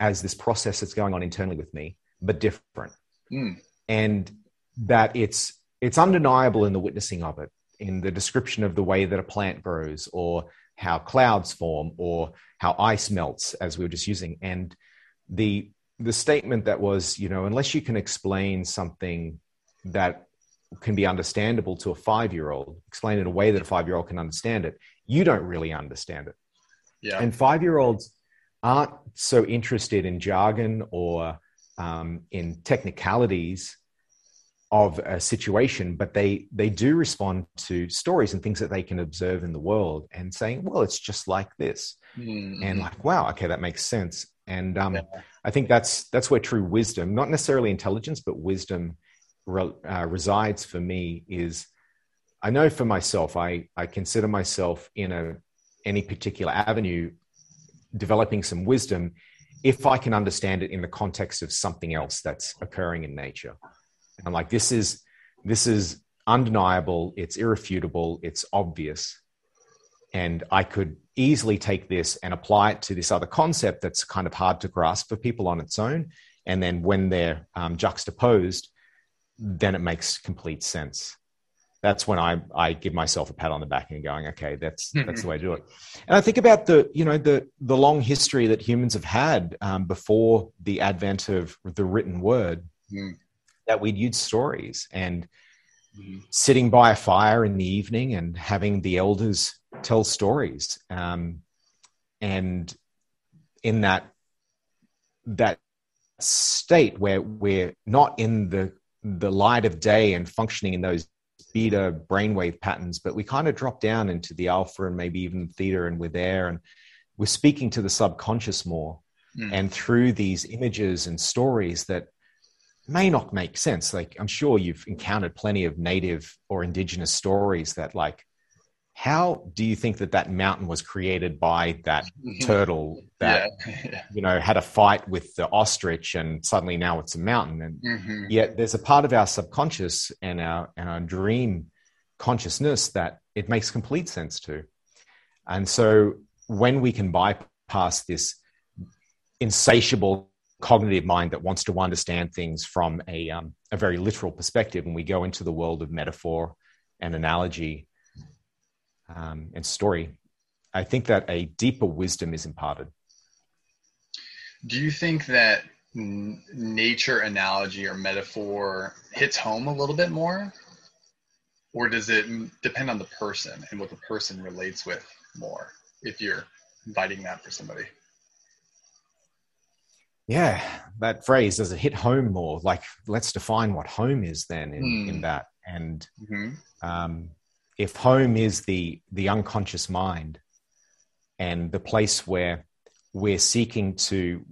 as 0.00 0.22
this 0.22 0.34
process 0.34 0.80
that's 0.80 0.94
going 0.94 1.14
on 1.14 1.22
internally 1.22 1.56
with 1.56 1.72
me, 1.72 1.96
but 2.20 2.40
different. 2.40 2.92
Mm. 3.32 3.60
And 3.88 4.30
that 4.86 5.14
it's 5.14 5.52
it's 5.80 5.98
undeniable 5.98 6.64
in 6.64 6.72
the 6.72 6.80
witnessing 6.80 7.22
of 7.22 7.38
it, 7.38 7.50
in 7.78 8.00
the 8.00 8.10
description 8.10 8.64
of 8.64 8.74
the 8.74 8.82
way 8.82 9.04
that 9.04 9.18
a 9.18 9.22
plant 9.22 9.62
grows, 9.62 10.08
or 10.12 10.50
how 10.74 10.98
clouds 10.98 11.52
form, 11.52 11.92
or 11.96 12.32
how 12.58 12.74
ice 12.78 13.10
melts, 13.10 13.54
as 13.54 13.78
we 13.78 13.84
were 13.84 13.88
just 13.88 14.06
using. 14.06 14.38
And 14.42 14.74
the 15.28 15.70
the 15.98 16.12
statement 16.12 16.64
that 16.64 16.80
was, 16.80 17.18
you 17.18 17.28
know, 17.28 17.44
unless 17.44 17.74
you 17.74 17.82
can 17.82 17.96
explain 17.96 18.64
something 18.64 19.38
that 19.84 20.26
can 20.80 20.94
be 20.94 21.06
understandable 21.06 21.76
to 21.76 21.90
a 21.90 21.94
five 21.94 22.32
year 22.32 22.50
old, 22.50 22.80
explain 22.88 23.18
it 23.18 23.22
in 23.22 23.26
a 23.26 23.30
way 23.30 23.50
that 23.50 23.62
a 23.62 23.64
five 23.64 23.86
year 23.86 23.96
old 23.96 24.08
can 24.08 24.18
understand 24.18 24.64
it, 24.64 24.78
you 25.10 25.24
don't 25.24 25.42
really 25.42 25.72
understand 25.72 26.28
it. 26.28 26.36
Yeah. 27.02 27.18
And 27.20 27.34
five 27.34 27.62
year 27.62 27.78
olds 27.78 28.12
aren't 28.62 28.92
so 29.14 29.44
interested 29.44 30.04
in 30.06 30.20
jargon 30.20 30.84
or 30.90 31.38
um, 31.78 32.22
in 32.30 32.60
technicalities 32.62 33.76
of 34.70 35.00
a 35.00 35.18
situation, 35.18 35.96
but 35.96 36.14
they 36.14 36.46
they 36.54 36.70
do 36.70 36.94
respond 36.94 37.46
to 37.56 37.88
stories 37.88 38.34
and 38.34 38.42
things 38.42 38.60
that 38.60 38.70
they 38.70 38.84
can 38.84 39.00
observe 39.00 39.42
in 39.42 39.52
the 39.52 39.58
world 39.58 40.06
and 40.12 40.32
saying, 40.32 40.62
well, 40.62 40.82
it's 40.82 41.00
just 41.00 41.26
like 41.26 41.50
this, 41.58 41.96
Mhm. 42.16 42.62
and 42.62 42.78
like, 42.78 43.02
wow, 43.02 43.28
okay, 43.30 43.48
that 43.48 43.60
makes 43.60 43.84
sense. 43.84 44.26
And 44.46 44.78
um, 44.78 44.94
Yeah. 44.94 45.02
I 45.44 45.50
think 45.50 45.68
that's 45.68 46.08
that's 46.10 46.30
where 46.30 46.38
true 46.40 46.62
wisdom, 46.62 47.14
not 47.14 47.30
necessarily 47.30 47.70
intelligence, 47.70 48.20
but 48.20 48.38
wisdom 48.38 48.96
re- 49.46 49.74
uh, 49.88 50.06
resides 50.06 50.64
for 50.64 50.80
me. 50.80 51.24
Is 51.26 51.66
I 52.42 52.50
know 52.50 52.70
for 52.70 52.84
myself, 52.84 53.36
I 53.36 53.68
I 53.76 53.86
consider 53.86 54.28
myself 54.28 54.90
in 54.94 55.12
a 55.12 55.36
any 55.84 56.02
particular 56.02 56.52
avenue 56.52 57.12
developing 57.96 58.42
some 58.42 58.64
wisdom 58.64 59.12
if 59.62 59.86
I 59.86 59.98
can 59.98 60.14
understand 60.14 60.62
it 60.62 60.70
in 60.70 60.80
the 60.80 60.88
context 60.88 61.42
of 61.42 61.52
something 61.52 61.94
else 61.94 62.22
that's 62.22 62.54
occurring 62.60 63.04
in 63.04 63.14
nature. 63.14 63.56
And 64.18 64.26
I'm 64.26 64.32
like, 64.32 64.48
this 64.48 64.72
is 64.72 65.02
this 65.44 65.66
is 65.66 66.02
undeniable, 66.26 67.12
it's 67.16 67.36
irrefutable, 67.36 68.20
it's 68.22 68.44
obvious. 68.52 69.20
And 70.12 70.44
I 70.50 70.64
could 70.64 70.96
easily 71.16 71.58
take 71.58 71.88
this 71.88 72.16
and 72.16 72.34
apply 72.34 72.72
it 72.72 72.82
to 72.82 72.94
this 72.94 73.12
other 73.12 73.26
concept 73.26 73.82
that's 73.82 74.04
kind 74.04 74.26
of 74.26 74.34
hard 74.34 74.60
to 74.62 74.68
grasp 74.68 75.08
for 75.08 75.16
people 75.16 75.46
on 75.48 75.60
its 75.60 75.78
own. 75.78 76.10
And 76.46 76.62
then 76.62 76.82
when 76.82 77.10
they're 77.10 77.46
um, 77.54 77.76
juxtaposed, 77.76 78.70
then 79.38 79.74
it 79.74 79.80
makes 79.80 80.18
complete 80.18 80.62
sense. 80.62 81.16
That's 81.82 82.06
when 82.06 82.18
I, 82.18 82.42
I 82.54 82.74
give 82.74 82.92
myself 82.92 83.30
a 83.30 83.32
pat 83.32 83.50
on 83.50 83.60
the 83.60 83.66
back 83.66 83.90
and 83.90 84.04
going, 84.04 84.26
okay, 84.28 84.56
that's 84.56 84.90
that's 84.90 85.22
the 85.22 85.28
way 85.28 85.38
to 85.38 85.42
do 85.42 85.52
it. 85.54 85.64
And 86.06 86.14
I 86.14 86.20
think 86.20 86.36
about 86.36 86.66
the 86.66 86.90
you 86.94 87.04
know 87.06 87.16
the 87.16 87.48
the 87.60 87.76
long 87.76 88.00
history 88.02 88.46
that 88.48 88.60
humans 88.60 88.94
have 88.94 89.04
had 89.04 89.56
um, 89.62 89.84
before 89.86 90.50
the 90.62 90.82
advent 90.82 91.28
of 91.28 91.56
the 91.64 91.84
written 91.84 92.20
word, 92.20 92.64
Mm. 92.92 93.14
that 93.68 93.80
we'd 93.80 93.96
use 93.96 94.16
stories 94.16 94.88
and 94.92 95.28
Mhm. 95.96 96.22
sitting 96.30 96.70
by 96.70 96.90
a 96.90 96.96
fire 96.96 97.44
in 97.44 97.56
the 97.56 97.64
evening 97.64 98.14
and 98.14 98.36
having 98.36 98.80
the 98.80 98.96
elders 98.98 99.58
tell 99.82 100.02
stories 100.04 100.78
um, 100.90 101.42
and 102.20 102.76
in 103.62 103.82
that 103.82 104.12
that 105.26 105.58
state 106.20 106.98
where 106.98 107.22
we're 107.22 107.74
not 107.86 108.18
in 108.18 108.48
the 108.50 108.72
the 109.02 109.30
light 109.32 109.64
of 109.64 109.80
day 109.80 110.14
and 110.14 110.28
functioning 110.28 110.74
in 110.74 110.80
those 110.80 111.08
beta 111.52 111.94
brainwave 112.08 112.60
patterns 112.60 112.98
but 112.98 113.14
we 113.14 113.24
kind 113.24 113.48
of 113.48 113.54
drop 113.54 113.80
down 113.80 114.08
into 114.08 114.34
the 114.34 114.48
alpha 114.48 114.86
and 114.86 114.96
maybe 114.96 115.20
even 115.20 115.48
theta 115.48 115.86
and 115.86 115.98
we're 115.98 116.08
there 116.08 116.48
and 116.48 116.58
we're 117.16 117.26
speaking 117.26 117.70
to 117.70 117.82
the 117.82 117.90
subconscious 117.90 118.64
more 118.66 119.00
Mm. 119.38 119.52
and 119.52 119.72
through 119.72 120.12
these 120.12 120.44
images 120.44 121.06
and 121.06 121.20
stories 121.20 121.84
that 121.84 122.08
may 122.88 123.08
not 123.08 123.32
make 123.32 123.56
sense. 123.56 123.94
Like 123.94 124.16
I'm 124.18 124.26
sure 124.26 124.58
you've 124.58 124.82
encountered 124.88 125.36
plenty 125.36 125.66
of 125.66 125.78
native 125.78 126.36
or 126.48 126.64
indigenous 126.64 127.12
stories 127.12 127.74
that 127.74 127.94
like, 127.94 128.24
how 129.00 129.50
do 129.54 129.64
you 129.64 129.74
think 129.74 129.96
that 129.96 130.12
that 130.12 130.30
mountain 130.30 130.66
was 130.66 130.82
created 130.82 131.40
by 131.40 131.80
that 131.84 132.04
turtle 132.42 133.02
that 133.18 133.50
yeah. 133.66 134.02
you 134.14 134.20
know 134.20 134.38
had 134.38 134.58
a 134.58 134.62
fight 134.62 135.08
with 135.08 135.34
the 135.36 135.48
ostrich 135.50 136.14
and 136.14 136.44
suddenly 136.44 136.76
now 136.76 136.98
it's 137.00 137.14
a 137.14 137.18
mountain 137.18 137.62
and 137.62 137.74
Mhm. 137.82 138.26
yet 138.28 138.58
there's 138.58 138.74
a 138.74 138.78
part 138.78 139.06
of 139.06 139.12
our 139.14 139.26
subconscious 139.26 140.12
and 140.20 140.38
our 140.38 140.70
and 140.76 140.86
our 140.90 141.00
dream 141.00 141.70
consciousness 142.18 142.88
that 142.88 143.20
it 143.34 143.48
makes 143.48 143.70
complete 143.70 144.06
sense 144.06 144.38
to 144.40 144.64
and 145.48 145.66
so 145.66 146.14
when 146.48 146.82
we 146.82 146.92
can 146.92 147.10
bypass 147.10 148.04
this 148.04 148.34
insatiable 149.40 150.30
cognitive 150.60 151.06
mind 151.06 151.30
that 151.30 151.42
wants 151.42 151.64
to 151.64 151.80
understand 151.80 152.34
things 152.34 152.66
from 152.66 153.00
a, 153.08 153.30
um, 153.30 153.54
a 153.72 153.78
very 153.78 153.96
literal 153.96 154.30
perspective 154.30 154.84
and 154.84 154.94
we 154.94 155.02
go 155.02 155.24
into 155.24 155.42
the 155.42 155.52
world 155.60 155.80
of 155.80 155.90
metaphor 155.90 156.54
and 157.00 157.14
analogy 157.14 157.86
um, 159.14 159.48
and 159.54 159.64
story 159.64 160.10
i 160.74 160.84
think 160.84 161.06
that 161.06 161.24
a 161.28 161.44
deeper 161.44 161.86
wisdom 161.86 162.32
is 162.34 162.46
imparted 162.46 162.88
Do 164.66 164.78
you 164.78 164.90
think 164.90 165.24
that 165.26 165.62
n- 165.96 166.42
nature 166.52 167.20
analogy 167.20 167.86
or 167.86 167.94
metaphor 167.94 168.94
hits 169.12 169.36
home 169.36 169.66
a 169.68 169.72
little 169.74 169.96
bit 169.96 170.10
more? 170.10 170.52
Or 171.72 171.88
does 171.88 172.10
it 172.10 172.26
depend 172.62 172.90
on 172.90 172.98
the 172.98 173.06
person 173.18 173.64
and 173.70 173.80
what 173.80 173.88
the 173.90 173.96
person 173.96 174.42
relates 174.42 174.84
with 174.84 175.04
more 175.36 175.72
if 176.02 176.20
you're 176.20 176.44
inviting 176.86 177.22
that 177.22 177.42
for 177.42 177.50
somebody? 177.50 177.84
yeah 180.28 180.60
that 181.00 181.24
phrase 181.26 181.56
does 181.56 181.72
it 181.72 181.78
hit 181.78 181.94
home 181.94 182.32
more 182.32 182.60
like 182.62 182.82
let's 183.08 183.32
define 183.32 183.74
what 183.74 183.86
home 183.86 184.22
is 184.22 184.46
then 184.46 184.72
in, 184.74 184.82
Hmm. 184.82 185.08
in 185.08 185.20
that 185.22 185.46
and 185.66 186.08
hmm 186.28 186.50
um, 186.82 187.30
if 187.80 187.96
home 187.96 188.36
is 188.36 188.60
the 188.66 189.00
the 189.10 189.30
unconscious 189.30 189.88
mind 189.88 190.38
and 191.38 191.72
the 191.72 191.80
place 191.80 192.26
where 192.26 192.66
we're 193.14 193.38
seeking 193.38 193.96
to 193.96 194.44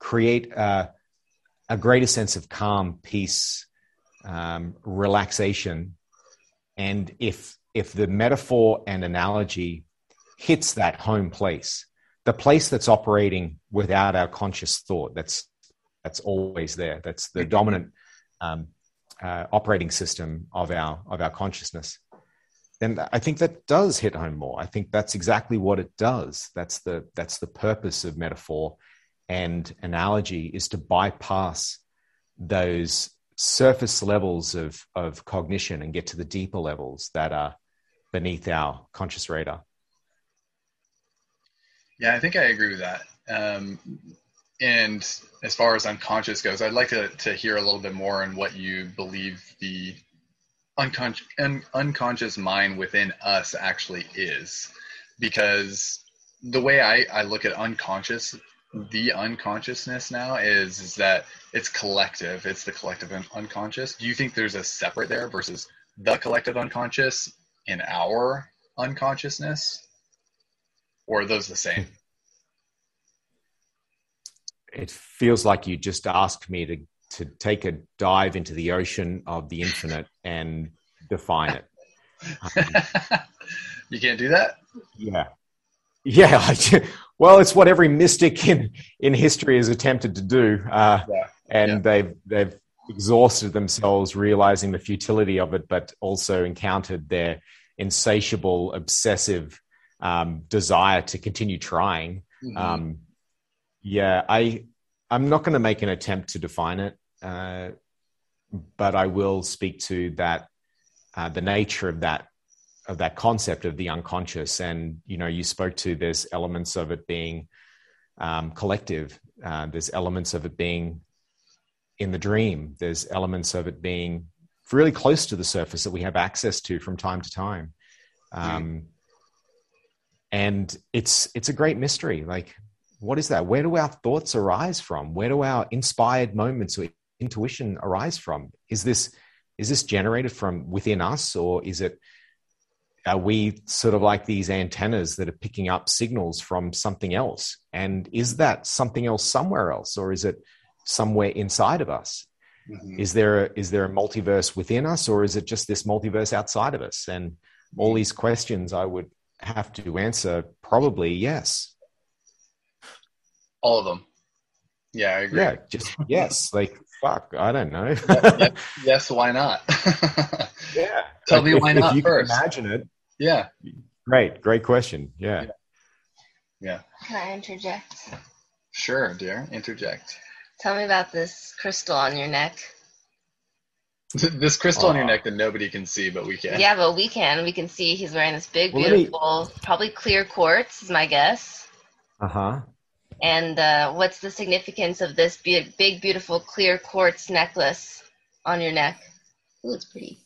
create 0.00 0.50
a, 0.52 0.90
a 1.68 1.76
greater 1.76 2.08
sense 2.08 2.34
of 2.34 2.48
calm 2.48 2.98
peace 3.00 3.68
um, 4.24 4.74
relaxation 4.84 5.94
and 6.76 7.14
if 7.20 7.56
if 7.72 7.92
the 7.92 8.08
metaphor 8.08 8.82
and 8.88 9.04
analogy 9.04 9.84
hits 10.36 10.72
that 10.72 10.96
home 10.96 11.30
place 11.30 11.86
the 12.24 12.32
place 12.32 12.68
that's 12.68 12.88
operating 12.88 13.60
without 13.70 14.16
our 14.16 14.26
conscious 14.26 14.80
thought 14.80 15.14
that's 15.14 15.46
that's 16.02 16.18
always 16.18 16.74
there 16.74 17.00
that's 17.04 17.30
the 17.30 17.44
dominant 17.44 17.92
um, 18.40 18.66
uh, 19.22 19.46
operating 19.52 19.90
system 19.90 20.46
of 20.52 20.70
our 20.70 21.00
of 21.10 21.20
our 21.20 21.30
consciousness 21.30 21.98
then 22.80 22.98
i 23.12 23.18
think 23.18 23.38
that 23.38 23.66
does 23.66 23.98
hit 23.98 24.14
home 24.14 24.36
more. 24.36 24.58
I 24.58 24.66
think 24.66 24.90
that's 24.90 25.14
exactly 25.14 25.58
what 25.58 25.78
it 25.78 25.96
does. 25.96 26.48
That's 26.54 26.80
the 26.80 27.06
that's 27.14 27.38
the 27.38 27.46
purpose 27.46 28.04
of 28.04 28.16
metaphor 28.16 28.76
and 29.28 29.72
analogy 29.82 30.46
is 30.46 30.68
to 30.68 30.78
bypass 30.78 31.78
those 32.38 33.10
surface 33.36 34.02
levels 34.02 34.54
of 34.54 34.84
of 34.96 35.24
cognition 35.24 35.82
and 35.82 35.92
get 35.92 36.08
to 36.08 36.16
the 36.16 36.24
deeper 36.24 36.58
levels 36.58 37.10
that 37.14 37.32
are 37.32 37.54
beneath 38.12 38.48
our 38.48 38.86
conscious 38.92 39.30
radar. 39.30 39.62
Yeah, 42.00 42.14
I 42.14 42.20
think 42.20 42.34
I 42.34 42.44
agree 42.44 42.70
with 42.70 42.80
that. 42.80 43.02
Um, 43.28 43.78
and 44.60 45.02
as 45.42 45.54
far 45.54 45.74
as 45.74 45.86
unconscious 45.86 46.42
goes, 46.42 46.60
I'd 46.60 46.72
like 46.72 46.88
to, 46.88 47.08
to 47.08 47.32
hear 47.32 47.56
a 47.56 47.62
little 47.62 47.80
bit 47.80 47.94
more 47.94 48.22
on 48.22 48.36
what 48.36 48.54
you 48.54 48.84
believe 48.96 49.42
the 49.60 49.94
unconscious, 50.76 51.26
un, 51.38 51.62
unconscious 51.72 52.36
mind 52.36 52.78
within 52.78 53.12
us 53.22 53.54
actually 53.58 54.06
is. 54.14 54.68
Because 55.18 56.04
the 56.42 56.60
way 56.60 56.80
I, 56.80 57.06
I 57.12 57.22
look 57.22 57.44
at 57.44 57.52
unconscious, 57.52 58.34
the 58.90 59.12
unconsciousness 59.12 60.10
now 60.10 60.36
is, 60.36 60.80
is 60.80 60.94
that 60.96 61.24
it's 61.52 61.68
collective. 61.68 62.44
It's 62.44 62.64
the 62.64 62.72
collective 62.72 63.12
un- 63.12 63.26
unconscious. 63.34 63.94
Do 63.94 64.06
you 64.06 64.14
think 64.14 64.34
there's 64.34 64.54
a 64.54 64.64
separate 64.64 65.08
there 65.08 65.28
versus 65.28 65.68
the 65.96 66.16
collective 66.18 66.56
unconscious 66.56 67.32
in 67.66 67.80
our 67.86 68.50
unconsciousness? 68.78 69.86
Or 71.06 71.22
are 71.22 71.26
those 71.26 71.48
the 71.48 71.56
same? 71.56 71.86
It 74.72 74.90
feels 74.90 75.44
like 75.44 75.66
you 75.66 75.76
just 75.76 76.06
asked 76.06 76.48
me 76.50 76.66
to 76.66 76.76
to 77.10 77.24
take 77.24 77.64
a 77.64 77.78
dive 77.98 78.36
into 78.36 78.54
the 78.54 78.70
ocean 78.72 79.22
of 79.26 79.48
the 79.48 79.62
infinite 79.62 80.06
and 80.24 80.70
define 81.08 81.50
it 81.50 81.64
you 83.90 84.00
can't 84.00 84.18
do 84.18 84.28
that? 84.28 84.56
yeah 84.96 85.26
yeah 86.04 86.38
I 86.40 86.82
well 87.18 87.38
it's 87.40 87.54
what 87.54 87.68
every 87.68 87.88
mystic 87.88 88.46
in 88.46 88.70
in 89.00 89.12
history 89.14 89.56
has 89.56 89.68
attempted 89.68 90.14
to 90.16 90.22
do 90.22 90.62
uh, 90.70 91.00
Yeah. 91.08 91.26
and 91.48 91.70
Yeah. 91.72 91.78
they've 91.78 92.14
they've 92.26 92.54
exhausted 92.88 93.52
themselves 93.52 94.16
realizing 94.16 94.72
the 94.72 94.78
futility 94.78 95.38
of 95.40 95.54
it 95.54 95.68
but 95.68 95.92
also 96.00 96.44
encountered 96.44 97.08
their 97.08 97.40
insatiable 97.78 98.72
obsessive 98.72 99.60
um, 100.00 100.42
desire 100.48 101.02
to 101.02 101.18
continue 101.18 101.58
trying. 101.58 102.22
Mhm. 102.42 102.56
Um, 102.56 102.98
yeah, 103.82 104.24
I 104.28 104.64
I'm 105.10 105.28
not 105.28 105.42
going 105.42 105.54
to 105.54 105.58
make 105.58 105.82
an 105.82 105.88
attempt 105.88 106.30
to 106.30 106.38
define 106.38 106.80
it, 106.80 106.96
uh, 107.22 107.70
but 108.76 108.94
I 108.94 109.06
will 109.06 109.42
speak 109.42 109.80
to 109.80 110.10
that 110.12 110.48
uh, 111.16 111.28
the 111.28 111.40
nature 111.40 111.88
of 111.88 112.00
that 112.00 112.28
of 112.86 112.98
that 112.98 113.16
concept 113.16 113.64
of 113.64 113.76
the 113.76 113.88
unconscious. 113.88 114.60
And 114.60 115.00
you 115.06 115.16
know, 115.16 115.26
you 115.26 115.44
spoke 115.44 115.76
to 115.78 115.94
there's 115.94 116.26
elements 116.32 116.76
of 116.76 116.90
it 116.90 117.06
being 117.06 117.48
um, 118.18 118.52
collective. 118.52 119.18
Uh, 119.42 119.66
there's 119.66 119.90
elements 119.92 120.34
of 120.34 120.44
it 120.44 120.56
being 120.56 121.00
in 121.98 122.10
the 122.10 122.18
dream. 122.18 122.74
There's 122.78 123.10
elements 123.10 123.54
of 123.54 123.66
it 123.66 123.80
being 123.80 124.26
really 124.72 124.92
close 124.92 125.26
to 125.26 125.36
the 125.36 125.44
surface 125.44 125.84
that 125.84 125.90
we 125.90 126.02
have 126.02 126.16
access 126.16 126.60
to 126.62 126.78
from 126.78 126.96
time 126.96 127.20
to 127.20 127.30
time. 127.30 127.72
Um, 128.32 128.86
and 130.30 130.76
it's 130.92 131.28
it's 131.34 131.48
a 131.48 131.52
great 131.52 131.76
mystery. 131.76 132.24
Like, 132.24 132.54
what 133.00 133.18
is 133.18 133.28
that? 133.28 133.46
Where 133.46 133.62
do 133.62 133.76
our 133.76 133.88
thoughts 133.88 134.34
arise 134.34 134.80
from? 134.80 135.14
Where 135.14 135.30
do 135.30 135.42
our 135.42 135.66
inspired 135.70 136.34
moments 136.34 136.78
or 136.78 136.88
intuition 137.18 137.78
arise 137.82 138.18
from? 138.18 138.52
Is 138.68 138.84
this 138.84 139.12
is 139.58 139.68
this 139.68 139.82
generated 139.82 140.32
from 140.32 140.70
within 140.70 141.00
us, 141.00 141.36
or 141.36 141.64
is 141.64 141.80
it 141.80 141.98
are 143.06 143.18
we 143.18 143.62
sort 143.64 143.94
of 143.94 144.02
like 144.02 144.26
these 144.26 144.50
antennas 144.50 145.16
that 145.16 145.28
are 145.28 145.32
picking 145.32 145.68
up 145.70 145.88
signals 145.88 146.40
from 146.40 146.72
something 146.72 147.14
else? 147.14 147.56
And 147.72 148.08
is 148.12 148.36
that 148.36 148.66
something 148.66 149.06
else 149.06 149.24
somewhere 149.24 149.72
else, 149.72 149.96
or 149.96 150.12
is 150.12 150.24
it 150.24 150.42
somewhere 150.84 151.30
inside 151.30 151.80
of 151.80 151.88
us? 151.88 152.26
Mhm. 152.68 152.98
Is 152.98 153.14
there 153.14 153.46
a, 153.46 153.50
is 153.56 153.70
there 153.70 153.86
a 153.86 153.90
multiverse 153.90 154.54
within 154.54 154.84
us, 154.84 155.08
or 155.08 155.24
is 155.24 155.36
it 155.36 155.46
just 155.46 155.66
this 155.66 155.84
multiverse 155.84 156.32
outside 156.32 156.74
of 156.74 156.82
us? 156.82 157.08
And 157.08 157.36
all 157.76 157.94
these 157.94 158.12
questions, 158.12 158.72
I 158.72 158.84
would 158.84 159.10
have 159.38 159.72
to 159.74 159.98
answer 159.98 160.44
probably 160.62 161.14
yes. 161.14 161.69
All 163.62 163.78
of 163.78 163.84
them. 163.84 164.04
Yeah, 164.92 165.16
I 165.16 165.20
agree. 165.20 165.40
Yeah, 165.40 165.56
just 165.70 165.96
yes. 166.08 166.52
Like 166.52 166.76
fuck, 167.00 167.34
I 167.36 167.52
don't 167.52 167.72
know. 167.72 167.94
yes, 168.08 168.52
yes, 168.84 169.10
why 169.10 169.32
not? 169.32 169.62
yeah. 170.74 171.02
Tell 171.26 171.42
me 171.42 171.54
if, 171.54 171.62
why 171.62 171.72
if 171.72 171.78
not 171.78 171.94
you 171.94 172.02
can 172.02 172.10
first. 172.10 172.32
imagine 172.32 172.66
it. 172.66 172.88
yeah. 173.18 173.48
Great, 174.06 174.40
great 174.40 174.64
question. 174.64 175.12
Yeah. 175.18 175.46
Yeah. 176.60 176.80
Can 177.06 177.16
I 177.16 177.34
interject? 177.34 178.10
Sure, 178.72 179.14
dear. 179.14 179.48
Interject. 179.52 180.18
Tell 180.60 180.76
me 180.76 180.84
about 180.84 181.12
this 181.12 181.54
crystal 181.60 181.96
on 181.96 182.16
your 182.16 182.28
neck. 182.28 182.58
This 184.12 184.56
crystal 184.56 184.88
on 184.88 184.96
your 184.96 185.04
neck 185.04 185.22
that 185.24 185.34
nobody 185.34 185.70
can 185.70 185.86
see, 185.86 186.10
but 186.10 186.26
we 186.26 186.36
can. 186.36 186.58
Yeah, 186.58 186.74
but 186.74 186.96
we 186.96 187.08
can. 187.08 187.44
We 187.44 187.52
can 187.52 187.68
see 187.68 187.94
he's 187.94 188.12
wearing 188.12 188.34
this 188.34 188.48
big, 188.48 188.74
Well, 188.74 188.82
let 188.82 188.92
me- 188.92 189.04
beautiful, 189.04 189.50
probably 189.62 189.90
clear 189.90 190.24
quartz, 190.24 190.82
is 190.82 190.90
my 190.90 191.06
guess. 191.06 191.68
Uh 192.20 192.28
huh. 192.28 192.60
And 193.22 193.58
uh, 193.58 193.92
what's 193.92 194.20
the 194.20 194.30
significance 194.30 195.00
of 195.00 195.16
this 195.16 195.36
big, 195.36 195.76
big, 195.76 196.00
beautiful, 196.00 196.40
clear 196.40 196.78
quartz 196.78 197.28
necklace 197.28 198.02
on 198.44 198.60
your 198.60 198.72
neck? 198.72 199.00
Ooh, 199.64 199.74
it's 199.74 199.84
pretty. 199.84 200.18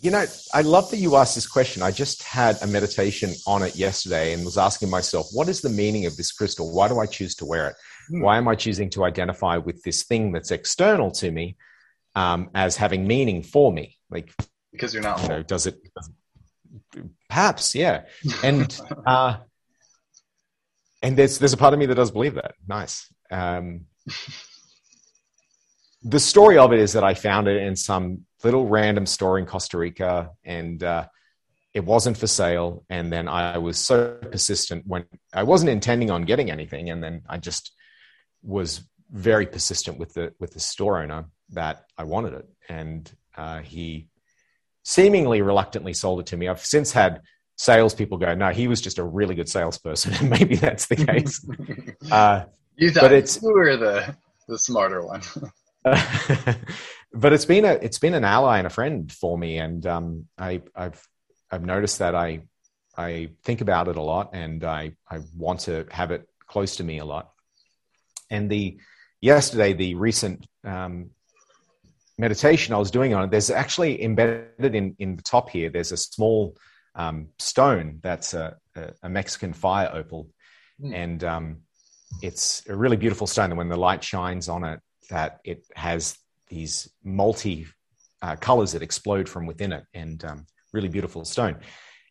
You 0.00 0.10
know, 0.10 0.24
I 0.52 0.62
love 0.62 0.90
that 0.90 0.96
you 0.96 1.14
asked 1.16 1.36
this 1.36 1.46
question. 1.46 1.82
I 1.82 1.92
just 1.92 2.24
had 2.24 2.60
a 2.60 2.66
meditation 2.66 3.34
on 3.46 3.62
it 3.62 3.76
yesterday 3.76 4.32
and 4.32 4.44
was 4.44 4.58
asking 4.58 4.90
myself, 4.90 5.28
what 5.32 5.48
is 5.48 5.60
the 5.60 5.68
meaning 5.68 6.06
of 6.06 6.16
this 6.16 6.32
crystal? 6.32 6.74
Why 6.74 6.88
do 6.88 6.98
I 6.98 7.06
choose 7.06 7.36
to 7.36 7.44
wear 7.44 7.68
it? 7.68 7.76
Hmm. 8.08 8.20
Why 8.22 8.36
am 8.36 8.48
I 8.48 8.56
choosing 8.56 8.90
to 8.90 9.04
identify 9.04 9.58
with 9.58 9.82
this 9.84 10.02
thing 10.02 10.32
that's 10.32 10.50
external 10.50 11.12
to 11.12 11.30
me 11.30 11.56
um, 12.16 12.50
as 12.54 12.74
having 12.74 13.06
meaning 13.06 13.44
for 13.44 13.72
me? 13.72 13.96
Like, 14.10 14.32
Because 14.72 14.92
you're 14.92 15.04
not 15.04 15.22
you 15.22 15.28
know, 15.28 15.34
whole. 15.36 15.42
does 15.44 15.66
it? 15.66 15.76
Perhaps, 17.28 17.74
yeah. 17.76 18.02
And 18.42 18.76
uh, 19.06 19.36
and 21.02 21.16
there's 21.16 21.38
there's 21.38 21.52
a 21.52 21.56
part 21.56 21.72
of 21.74 21.80
me 21.80 21.86
that 21.86 21.94
does 21.94 22.10
believe 22.10 22.34
that. 22.34 22.54
Nice. 22.66 23.12
Um, 23.30 23.86
the 26.02 26.20
story 26.20 26.58
of 26.58 26.72
it 26.72 26.80
is 26.80 26.92
that 26.92 27.04
I 27.04 27.14
found 27.14 27.48
it 27.48 27.62
in 27.62 27.76
some 27.76 28.24
little 28.42 28.66
random 28.66 29.06
store 29.06 29.38
in 29.38 29.46
Costa 29.46 29.78
Rica, 29.78 30.30
and 30.44 30.82
uh, 30.82 31.06
it 31.74 31.84
wasn't 31.84 32.16
for 32.16 32.26
sale. 32.26 32.84
And 32.90 33.12
then 33.12 33.28
I 33.28 33.58
was 33.58 33.78
so 33.78 34.18
persistent 34.30 34.84
when 34.86 35.04
I 35.32 35.44
wasn't 35.44 35.70
intending 35.70 36.10
on 36.10 36.22
getting 36.22 36.50
anything, 36.50 36.90
and 36.90 37.02
then 37.02 37.22
I 37.28 37.38
just 37.38 37.72
was 38.42 38.82
very 39.10 39.46
persistent 39.46 39.98
with 39.98 40.14
the 40.14 40.32
with 40.40 40.52
the 40.52 40.60
store 40.60 41.02
owner 41.02 41.26
that 41.50 41.84
I 41.98 42.04
wanted 42.04 42.34
it, 42.34 42.48
and 42.68 43.10
uh, 43.36 43.60
he 43.60 44.08
seemingly 44.84 45.42
reluctantly 45.42 45.94
sold 45.94 46.20
it 46.20 46.26
to 46.26 46.36
me. 46.36 46.48
I've 46.48 46.64
since 46.64 46.92
had 46.92 47.22
salespeople 47.62 48.18
go, 48.18 48.34
"No, 48.34 48.50
he 48.50 48.66
was 48.66 48.80
just 48.80 48.98
a 48.98 49.04
really 49.04 49.34
good 49.34 49.48
salesperson," 49.48 50.12
and 50.20 50.30
maybe 50.30 50.56
that's 50.56 50.86
the 50.86 50.96
case. 50.96 51.46
uh, 52.10 52.44
you 52.76 52.90
thought 52.90 53.02
but 53.02 53.12
it's- 53.12 53.40
you 53.42 53.52
were 53.52 53.76
the 53.76 54.16
the 54.48 54.58
smarter 54.58 55.06
one. 55.06 55.22
but 55.84 57.32
it's 57.32 57.44
been 57.44 57.64
a 57.64 57.72
it's 57.74 57.98
been 57.98 58.14
an 58.14 58.24
ally 58.24 58.58
and 58.58 58.66
a 58.66 58.70
friend 58.70 59.10
for 59.12 59.38
me, 59.38 59.58
and 59.58 59.86
um, 59.86 60.26
I, 60.36 60.62
I've 60.74 61.00
I've 61.50 61.64
noticed 61.64 62.00
that 62.00 62.14
I 62.14 62.42
I 62.96 63.30
think 63.44 63.60
about 63.60 63.88
it 63.88 63.96
a 63.96 64.02
lot, 64.02 64.30
and 64.32 64.64
I 64.64 64.92
I 65.08 65.20
want 65.36 65.60
to 65.60 65.86
have 65.90 66.10
it 66.10 66.28
close 66.46 66.76
to 66.76 66.84
me 66.84 66.98
a 66.98 67.04
lot. 67.04 67.30
And 68.30 68.50
the 68.50 68.78
yesterday 69.20 69.72
the 69.72 69.94
recent 69.94 70.46
um, 70.64 71.10
meditation 72.18 72.74
I 72.74 72.78
was 72.78 72.90
doing 72.90 73.14
on 73.14 73.24
it, 73.24 73.30
there's 73.30 73.50
actually 73.50 74.02
embedded 74.02 74.74
in 74.74 74.96
in 74.98 75.16
the 75.16 75.22
top 75.22 75.50
here. 75.50 75.70
There's 75.70 75.92
a 75.92 75.96
small 75.96 76.56
um, 76.94 77.28
stone 77.38 78.00
that's 78.02 78.34
a, 78.34 78.56
a, 79.02 79.08
Mexican 79.08 79.52
fire 79.52 79.90
opal, 79.92 80.28
Hmm. 80.82 80.94
and 80.94 81.24
um, 81.24 81.56
it's 82.22 82.62
a 82.68 82.76
really 82.76 82.96
beautiful 82.96 83.26
stone. 83.26 83.50
And 83.50 83.58
when 83.58 83.68
the 83.68 83.76
light 83.76 84.02
shines 84.02 84.48
on 84.48 84.64
it, 84.64 84.80
that 85.10 85.40
it 85.44 85.64
has 85.74 86.16
these 86.48 86.90
multi 87.04 87.66
uh, 88.20 88.36
colors 88.36 88.72
that 88.72 88.82
explode 88.82 89.28
from 89.28 89.46
within 89.46 89.72
it, 89.72 89.84
and 89.94 90.24
um, 90.24 90.46
really 90.72 90.88
beautiful 90.88 91.24
stone. 91.24 91.56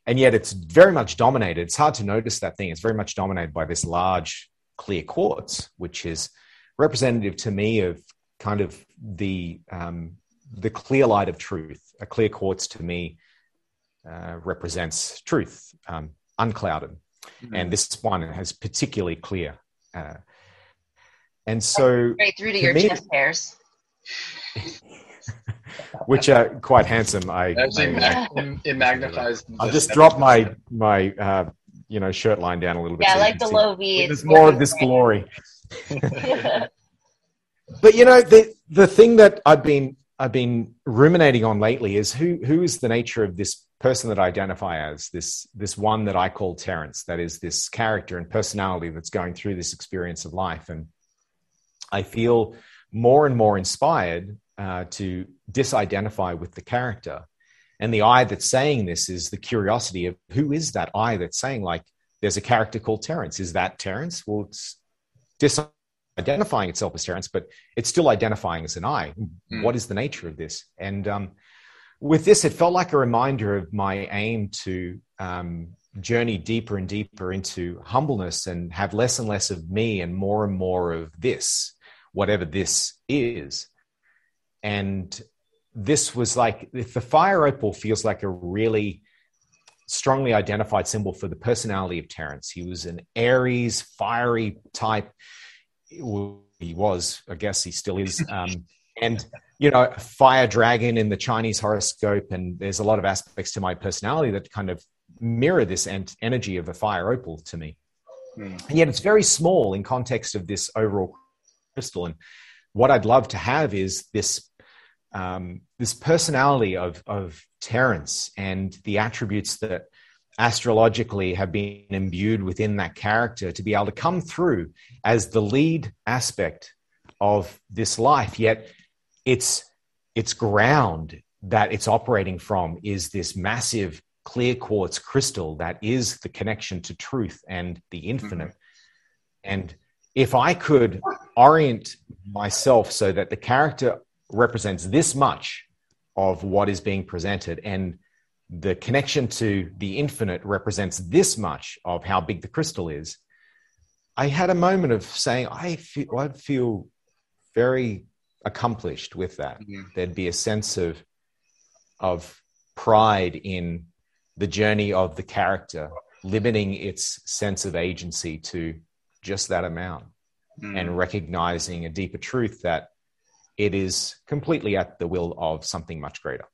And 0.07 0.19
yet, 0.19 0.33
it's 0.33 0.51
very 0.51 0.91
much 0.91 1.17
dominated. 1.17 1.61
It's 1.61 1.75
hard 1.75 1.93
to 1.95 2.03
notice 2.03 2.39
that 2.39 2.57
thing. 2.57 2.69
It's 2.69 2.81
very 2.81 2.95
much 2.95 3.15
dominated 3.15 3.53
by 3.53 3.65
this 3.65 3.85
large 3.85 4.49
clear 4.77 5.03
quartz, 5.03 5.69
which 5.77 6.05
is 6.05 6.29
representative 6.77 7.35
to 7.37 7.51
me 7.51 7.81
of 7.81 8.01
kind 8.39 8.61
of 8.61 8.83
the 9.01 9.61
um, 9.71 10.17
the 10.53 10.69
clear 10.69 11.05
light 11.05 11.29
of 11.29 11.37
truth. 11.37 11.81
A 12.01 12.05
clear 12.05 12.29
quartz 12.29 12.67
to 12.69 12.83
me 12.83 13.17
uh, 14.09 14.37
represents 14.43 15.21
truth, 15.21 15.73
um, 15.87 16.09
unclouded, 16.39 16.95
and 17.53 17.71
this 17.71 18.01
one 18.03 18.21
has 18.21 18.51
particularly 18.51 19.15
clear. 19.15 19.57
Uh, 19.93 20.15
and 21.47 21.63
so, 21.63 22.13
Straight 22.13 22.35
through 22.37 22.51
to 22.53 22.57
To 22.59 22.63
your 22.63 22.73
me- 22.73 22.87
chest 22.89 23.05
hairs. 23.11 23.55
which 26.05 26.29
are 26.29 26.49
quite 26.61 26.85
handsome. 26.85 27.29
I, 27.29 27.51
Actually, 27.53 27.87
I, 27.87 27.99
mag- 27.99 28.29
it, 28.35 28.59
it 28.71 28.77
magnifies. 28.77 29.43
I'll 29.59 29.69
just 29.71 29.91
drop 29.91 30.17
my 30.19 30.53
my 30.69 31.11
uh, 31.11 31.49
you 31.87 31.99
know 31.99 32.11
shirt 32.11 32.39
line 32.39 32.59
down 32.59 32.75
a 32.77 32.81
little 32.81 32.97
bit. 32.97 33.07
Yeah, 33.07 33.13
so 33.15 33.19
like 33.19 33.39
the 33.39 33.47
low 33.47 33.75
V. 33.75 34.07
There's 34.07 34.25
more 34.25 34.49
of 34.49 34.59
this 34.59 34.73
glory. 34.73 35.25
But 37.81 37.95
you 37.95 38.03
know, 38.03 38.21
the 38.21 38.53
the 38.69 38.85
thing 38.85 39.15
that 39.15 39.39
I've 39.45 39.63
been 39.63 39.95
I've 40.21 40.31
been 40.31 40.75
ruminating 40.85 41.43
on 41.45 41.59
lately 41.59 41.97
is 41.97 42.13
who 42.13 42.37
who 42.45 42.61
is 42.61 42.77
the 42.77 42.89
nature 42.89 43.23
of 43.23 43.35
this 43.35 43.65
person 43.79 44.09
that 44.09 44.19
I 44.19 44.27
identify 44.27 44.91
as 44.91 45.09
this 45.09 45.47
this 45.55 45.75
one 45.75 46.05
that 46.05 46.15
I 46.15 46.29
call 46.29 46.53
Terence. 46.53 47.05
That 47.05 47.19
is 47.19 47.39
this 47.39 47.69
character 47.69 48.19
and 48.19 48.29
personality 48.29 48.91
that's 48.91 49.09
going 49.09 49.33
through 49.33 49.55
this 49.55 49.73
experience 49.73 50.25
of 50.25 50.33
life, 50.33 50.69
and 50.69 50.89
I 51.91 52.03
feel 52.03 52.55
more 52.91 53.25
and 53.25 53.35
more 53.35 53.57
inspired 53.57 54.37
uh, 54.59 54.85
to 54.91 55.25
disidentify 55.51 56.37
with 56.37 56.53
the 56.53 56.61
character. 56.61 57.25
And 57.79 57.91
the 57.91 58.03
I 58.03 58.25
that's 58.25 58.45
saying 58.45 58.85
this 58.85 59.09
is 59.09 59.31
the 59.31 59.37
curiosity 59.37 60.05
of 60.05 60.17
who 60.29 60.53
is 60.53 60.73
that 60.73 60.91
I 60.93 61.17
that's 61.17 61.39
saying 61.39 61.63
like 61.63 61.83
there's 62.21 62.37
a 62.37 62.41
character 62.41 62.77
called 62.77 63.01
Terence. 63.01 63.39
Is 63.39 63.53
that 63.53 63.79
Terence? 63.79 64.27
Well, 64.27 64.45
it's 64.45 64.77
disidentifying 66.17 66.69
itself 66.69 66.93
as 66.95 67.03
Terence, 67.03 67.27
but 67.27 67.47
it's 67.75 67.89
still 67.89 68.09
identifying 68.09 68.63
as 68.63 68.77
an 68.77 68.85
I. 68.85 69.13
Hmm. 69.49 69.63
What 69.63 69.75
is 69.75 69.87
the 69.87 69.93
nature 69.93 70.27
of 70.27 70.37
this? 70.37 70.65
And 70.77 71.07
um, 71.07 71.31
with 71.99 72.25
this, 72.25 72.45
it 72.45 72.53
felt 72.53 72.73
like 72.73 72.93
a 72.93 72.97
reminder 72.97 73.57
of 73.57 73.73
my 73.73 74.07
aim 74.11 74.49
to 74.63 74.99
um, 75.19 75.75
journey 75.99 76.37
deeper 76.37 76.77
and 76.77 76.87
deeper 76.87 77.31
into 77.31 77.81
humbleness 77.85 78.47
and 78.47 78.71
have 78.73 78.93
less 78.93 79.19
and 79.19 79.27
less 79.27 79.51
of 79.51 79.69
me 79.69 80.01
and 80.01 80.15
more 80.15 80.45
and 80.45 80.53
more 80.53 80.93
of 80.93 81.11
this, 81.17 81.73
whatever 82.13 82.45
this 82.45 82.93
is. 83.07 83.67
And 84.63 85.19
this 85.73 86.15
was 86.15 86.37
like, 86.37 86.69
if 86.73 86.93
the 86.93 87.01
fire 87.01 87.45
opal 87.45 87.73
feels 87.73 88.03
like 88.03 88.23
a 88.23 88.29
really 88.29 89.03
strongly 89.91 90.33
identified 90.33 90.87
symbol 90.87 91.13
for 91.13 91.27
the 91.27 91.35
personality 91.35 91.99
of 91.99 92.07
Terence. 92.07 92.49
He 92.49 92.63
was 92.63 92.85
an 92.85 93.01
Aries, 93.15 93.81
fiery 93.81 94.57
type. 94.73 95.11
Well, 95.99 96.43
He 96.59 96.73
was, 96.73 97.21
I 97.27 97.35
guess 97.35 97.63
he 97.63 97.71
still 97.71 97.97
is. 97.97 98.23
Um, 98.29 98.65
and, 99.01 99.25
you 99.57 99.71
know, 99.71 99.91
fire 99.97 100.47
dragon 100.47 100.97
in 100.97 101.09
the 101.09 101.17
Chinese 101.17 101.59
horoscope. 101.59 102.31
And 102.31 102.59
there's 102.59 102.79
a 102.79 102.83
lot 102.83 102.99
of 102.99 103.05
aspects 103.05 103.53
to 103.53 103.61
my 103.61 103.73
personality 103.73 104.31
that 104.31 104.51
kind 104.51 104.69
of 104.69 104.83
mirror 105.19 105.65
this 105.65 105.87
en- 105.87 106.05
energy 106.21 106.57
of 106.57 106.69
a 106.69 106.73
fire 106.73 107.11
opal 107.11 107.37
to 107.39 107.57
me. 107.57 107.77
Hmm. 108.35 108.57
And 108.69 108.77
yet 108.77 108.87
it's 108.87 108.99
very 108.99 109.23
small 109.23 109.73
in 109.73 109.83
context 109.83 110.35
of 110.35 110.45
this 110.47 110.69
overall 110.75 111.15
crystal. 111.73 112.05
And 112.05 112.15
what 112.73 112.91
I'd 112.91 113.05
love 113.05 113.27
to 113.29 113.37
have 113.37 113.73
is 113.73 114.05
this 114.13 114.47
um, 115.13 115.61
this 115.77 115.93
personality 115.93 116.77
of 116.77 117.03
of 117.05 117.43
Terence 117.59 118.31
and 118.37 118.73
the 118.85 118.99
attributes 118.99 119.57
that 119.57 119.83
astrologically 120.41 121.35
have 121.35 121.51
been 121.51 121.85
imbued 121.91 122.41
within 122.41 122.77
that 122.77 122.95
character 122.95 123.51
to 123.51 123.61
be 123.61 123.75
able 123.75 123.85
to 123.85 123.91
come 123.91 124.19
through 124.19 124.71
as 125.05 125.29
the 125.29 125.41
lead 125.41 125.93
aspect 126.07 126.73
of 127.21 127.61
this 127.69 127.99
life. 127.99 128.39
Yet 128.39 128.67
its 129.23 129.63
its 130.15 130.33
ground 130.33 131.21
that 131.43 131.71
it's 131.71 131.87
operating 131.87 132.39
from 132.39 132.79
is 132.83 133.09
this 133.09 133.35
massive 133.35 134.01
clear 134.25 134.55
quartz 134.55 134.97
crystal 134.97 135.57
that 135.57 135.77
is 135.83 136.17
the 136.19 136.29
connection 136.29 136.81
to 136.81 136.95
truth 136.95 137.39
and 137.47 137.79
the 137.91 137.99
infinite. 137.99 138.49
Mm-hmm. 138.49 139.51
And 139.53 139.75
if 140.15 140.33
I 140.33 140.55
could 140.55 141.01
orient 141.37 141.95
myself 142.25 142.91
so 142.91 143.11
that 143.11 143.29
the 143.29 143.37
character 143.37 144.01
represents 144.31 144.87
this 144.87 145.13
much 145.13 145.65
of 146.15 146.43
what 146.43 146.67
is 146.67 146.81
being 146.81 147.05
presented 147.05 147.61
and 147.63 147.99
the 148.51 148.75
connection 148.75 149.27
to 149.27 149.71
the 149.77 149.97
infinite 149.97 150.43
represents 150.43 150.97
this 150.97 151.37
much 151.37 151.79
of 151.85 152.03
how 152.03 152.19
big 152.19 152.41
the 152.41 152.49
crystal 152.49 152.89
is, 152.89 153.17
I 154.17 154.27
had 154.27 154.49
a 154.49 154.55
moment 154.55 154.91
of 154.91 155.03
saying, 155.03 155.47
I 155.47 155.77
feel, 155.77 156.17
I 156.17 156.27
feel 156.29 156.87
very 157.55 158.05
accomplished 158.43 159.15
with 159.15 159.37
that. 159.37 159.61
Mm-hmm. 159.61 159.81
There'd 159.95 160.15
be 160.15 160.27
a 160.27 160.33
sense 160.33 160.77
of, 160.77 161.01
of 161.99 162.41
pride 162.75 163.35
in 163.35 163.85
the 164.35 164.47
journey 164.47 164.91
of 164.91 165.15
the 165.15 165.23
character, 165.23 165.89
limiting 166.23 166.73
its 166.73 167.21
sense 167.25 167.63
of 167.63 167.75
agency 167.75 168.37
to 168.37 168.79
just 169.21 169.47
that 169.47 169.63
amount 169.63 170.05
mm. 170.61 170.77
and 170.77 170.97
recognizing 170.97 171.85
a 171.85 171.89
deeper 171.89 172.17
truth 172.17 172.61
that 172.63 172.89
it 173.57 173.75
is 173.75 174.15
completely 174.27 174.75
at 174.75 174.99
the 174.99 175.07
will 175.07 175.35
of 175.37 175.65
something 175.65 176.01
much 176.01 176.21
greater. 176.21 176.45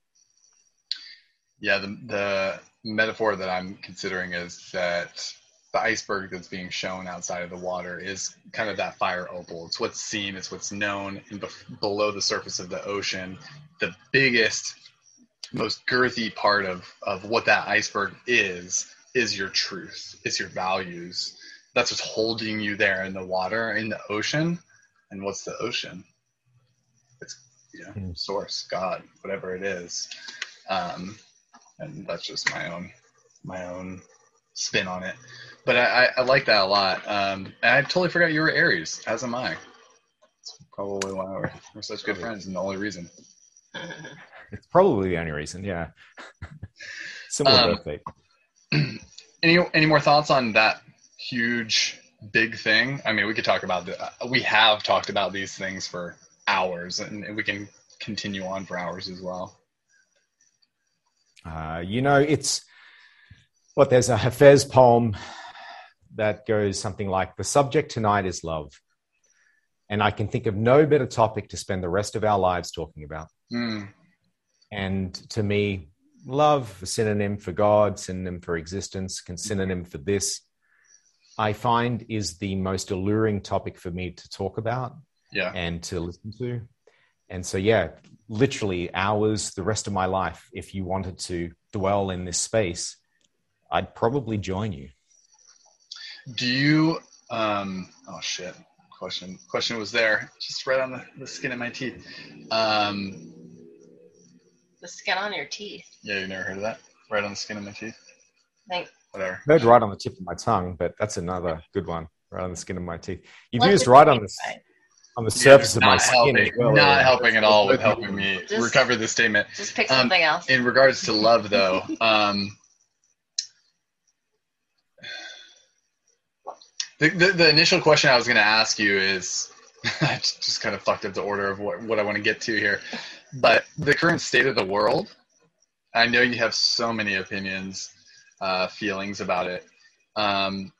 Yeah, 1.59 1.79
the, 1.79 1.97
the 2.05 2.59
metaphor 2.83 3.35
that 3.35 3.49
I'm 3.49 3.75
considering 3.75 4.33
is 4.33 4.69
that 4.71 5.33
the 5.73 5.81
iceberg 5.81 6.31
that's 6.31 6.47
being 6.47 6.69
shown 6.69 7.07
outside 7.07 7.43
of 7.43 7.49
the 7.49 7.57
water 7.57 7.99
is 7.99 8.35
kind 8.51 8.69
of 8.69 8.77
that 8.77 8.97
fire 8.97 9.29
opal. 9.29 9.65
It's 9.65 9.79
what's 9.79 9.99
seen, 9.99 10.35
it's 10.35 10.51
what's 10.51 10.71
known, 10.71 11.21
and 11.29 11.43
below 11.79 12.11
the 12.11 12.21
surface 12.21 12.59
of 12.59 12.69
the 12.69 12.83
ocean, 12.85 13.37
the 13.79 13.95
biggest, 14.11 14.75
most 15.53 15.85
girthy 15.87 16.33
part 16.35 16.65
of 16.65 16.85
of 17.03 17.23
what 17.25 17.45
that 17.45 17.67
iceberg 17.67 18.13
is 18.27 18.93
is 19.13 19.37
your 19.37 19.49
truth, 19.49 20.19
is 20.23 20.39
your 20.39 20.49
values. 20.49 21.39
That's 21.73 21.91
what's 21.91 22.01
holding 22.01 22.59
you 22.59 22.75
there 22.75 23.03
in 23.03 23.13
the 23.13 23.25
water, 23.25 23.73
in 23.73 23.89
the 23.89 23.99
ocean. 24.09 24.59
And 25.11 25.23
what's 25.23 25.43
the 25.43 25.55
ocean? 25.57 26.03
It's 27.21 27.39
you 27.73 27.85
know, 27.85 27.91
mm. 27.91 28.17
source, 28.17 28.67
God, 28.69 29.03
whatever 29.21 29.55
it 29.55 29.63
is. 29.63 30.09
Um, 30.69 31.17
and 31.79 32.05
that's 32.07 32.25
just 32.25 32.51
my 32.51 32.71
own 32.71 32.91
my 33.43 33.65
own 33.65 34.01
spin 34.53 34.87
on 34.87 35.03
it. 35.03 35.15
But 35.65 35.77
I, 35.77 36.05
I, 36.05 36.09
I 36.17 36.21
like 36.23 36.45
that 36.45 36.63
a 36.63 36.65
lot. 36.65 37.01
Um, 37.07 37.53
and 37.61 37.75
I 37.75 37.81
totally 37.83 38.09
forgot 38.09 38.33
you 38.33 38.41
were 38.41 38.51
Aries, 38.51 39.01
as 39.07 39.23
am 39.23 39.35
I. 39.35 39.55
It's 40.41 40.57
probably 40.73 41.13
why 41.13 41.25
we're, 41.25 41.51
we're 41.75 41.81
such 41.81 42.03
good 42.03 42.17
friends, 42.17 42.45
and 42.45 42.55
the 42.55 42.59
only 42.59 42.77
reason. 42.77 43.09
It's 44.51 44.65
probably 44.67 45.09
the 45.09 45.17
only 45.17 45.31
reason, 45.31 45.63
yeah. 45.63 45.89
Similar 47.29 47.59
um, 47.59 47.75
birthday. 47.75 47.99
Any 49.43 49.59
any 49.75 49.85
more 49.85 49.99
thoughts 49.99 50.31
on 50.31 50.53
that 50.53 50.81
huge 51.19 51.99
big 52.31 52.57
thing? 52.57 52.99
I 53.05 53.13
mean, 53.13 53.27
we 53.27 53.35
could 53.35 53.45
talk 53.45 53.61
about 53.61 53.85
the. 53.85 54.01
Uh, 54.01 54.09
we 54.29 54.41
have 54.41 54.81
talked 54.81 55.09
about 55.09 55.31
these 55.31 55.55
things 55.55 55.87
for 55.87 56.15
hours, 56.47 56.99
and, 57.01 57.23
and 57.23 57.35
we 57.35 57.43
can 57.43 57.69
continue 57.99 58.43
on 58.45 58.65
for 58.65 58.79
hours 58.79 59.09
as 59.09 59.21
well. 59.21 59.55
Uh, 61.47 61.83
you 61.85 62.01
know, 62.01 62.19
it's 62.19 62.65
what 63.75 63.89
there's 63.89 64.09
a 64.09 64.17
Hafez 64.17 64.69
poem 64.69 65.15
that 66.15 66.45
goes 66.45 66.79
something 66.79 67.07
like 67.07 67.37
The 67.37 67.43
subject 67.43 67.91
tonight 67.91 68.25
is 68.25 68.43
love. 68.43 68.73
And 69.89 70.03
I 70.03 70.11
can 70.11 70.27
think 70.27 70.47
of 70.47 70.55
no 70.55 70.85
better 70.85 71.05
topic 71.05 71.49
to 71.49 71.57
spend 71.57 71.81
the 71.81 71.89
rest 71.89 72.15
of 72.15 72.23
our 72.25 72.37
lives 72.37 72.71
talking 72.71 73.03
about. 73.03 73.27
Mm. 73.53 73.87
And 74.71 75.13
to 75.29 75.43
me, 75.43 75.89
love, 76.25 76.77
a 76.81 76.85
synonym 76.85 77.37
for 77.37 77.53
God, 77.53 77.97
synonym 77.97 78.41
for 78.41 78.57
existence, 78.57 79.21
can 79.21 79.37
synonym 79.37 79.85
for 79.85 79.99
this, 79.99 80.41
I 81.37 81.53
find 81.53 82.05
is 82.09 82.39
the 82.39 82.55
most 82.55 82.91
alluring 82.91 83.41
topic 83.41 83.77
for 83.77 83.91
me 83.91 84.11
to 84.11 84.29
talk 84.29 84.57
about 84.57 84.95
yeah. 85.31 85.51
and 85.53 85.81
to 85.83 85.99
listen 85.99 86.33
to. 86.39 86.61
And 87.29 87.45
so, 87.45 87.57
yeah, 87.57 87.89
literally 88.29 88.93
hours, 88.93 89.53
the 89.53 89.63
rest 89.63 89.87
of 89.87 89.93
my 89.93 90.05
life, 90.05 90.49
if 90.53 90.75
you 90.75 90.83
wanted 90.83 91.17
to 91.19 91.51
dwell 91.73 92.09
in 92.09 92.25
this 92.25 92.37
space, 92.37 92.97
I'd 93.71 93.95
probably 93.95 94.37
join 94.37 94.73
you. 94.73 94.89
Do 96.35 96.47
you, 96.47 96.99
um, 97.31 97.89
oh 98.09 98.19
shit, 98.21 98.53
question, 98.97 99.39
question 99.49 99.77
was 99.77 99.91
there, 99.91 100.31
just 100.41 100.67
right 100.67 100.79
on 100.79 100.91
the, 100.91 101.03
the 101.17 101.27
skin 101.27 101.51
of 101.51 101.59
my 101.59 101.69
teeth. 101.69 102.05
Um, 102.51 103.33
the 104.81 104.87
skin 104.87 105.17
on 105.17 105.33
your 105.33 105.45
teeth. 105.45 105.85
Yeah, 106.03 106.19
you 106.19 106.27
never 106.27 106.43
heard 106.43 106.57
of 106.57 106.63
that? 106.63 106.79
Right 107.09 107.23
on 107.23 107.31
the 107.31 107.35
skin 107.35 107.57
of 107.57 107.63
my 107.63 107.71
teeth? 107.71 107.95
Think. 108.69 108.89
Whatever. 109.11 109.41
Heard 109.45 109.63
right 109.63 109.81
on 109.81 109.89
the 109.89 109.95
tip 109.95 110.13
of 110.13 110.21
my 110.21 110.33
tongue, 110.35 110.75
but 110.77 110.93
that's 110.99 111.17
another 111.17 111.61
good 111.73 111.87
one. 111.87 112.07
Right 112.29 112.43
on 112.43 112.51
the 112.51 112.57
skin 112.57 112.75
of 112.75 112.83
my 112.83 112.97
teeth. 112.97 113.21
You've 113.51 113.61
What's 113.61 113.71
used 113.71 113.87
right 113.87 114.07
on 114.07 114.21
the 114.21 114.29
on 115.17 115.25
the 115.25 115.31
surface 115.31 115.75
yeah, 115.75 115.79
of 115.79 115.83
my 115.83 115.97
skin. 115.97 116.35
Helping, 116.35 116.53
well, 116.57 116.73
not 116.73 117.01
helping 117.01 117.35
at 117.35 117.43
all 117.43 117.67
with 117.67 117.81
helping 117.81 118.15
me 118.15 118.39
just, 118.47 118.63
recover 118.63 118.95
the 118.95 119.07
statement. 119.07 119.47
Just 119.55 119.75
pick 119.75 119.91
um, 119.91 120.01
something 120.01 120.23
um, 120.23 120.29
else. 120.29 120.45
In 120.47 120.63
regards 120.63 121.01
to 121.03 121.11
love, 121.11 121.49
though, 121.49 121.81
um, 122.01 122.55
the, 126.99 127.09
the, 127.09 127.33
the 127.33 127.49
initial 127.49 127.81
question 127.81 128.11
I 128.11 128.15
was 128.15 128.27
going 128.27 128.37
to 128.37 128.43
ask 128.43 128.77
you 128.77 128.95
is, 128.97 129.51
I 130.01 130.17
just 130.21 130.61
kind 130.61 130.75
of 130.75 130.81
fucked 130.83 131.05
up 131.05 131.15
the 131.15 131.21
order 131.21 131.49
of 131.49 131.59
what, 131.59 131.81
what 131.81 131.99
I 131.99 132.03
want 132.03 132.17
to 132.17 132.23
get 132.23 132.39
to 132.41 132.55
here, 132.55 132.79
but 133.33 133.65
the 133.77 133.95
current 133.95 134.21
state 134.21 134.45
of 134.45 134.55
the 134.55 134.65
world. 134.65 135.13
I 135.95 136.05
know 136.05 136.21
you 136.21 136.37
have 136.37 136.53
so 136.53 136.93
many 136.93 137.15
opinions, 137.15 137.89
uh, 138.39 138.67
feelings 138.67 139.19
about 139.19 139.47
it. 139.47 139.65
Um, 140.15 140.71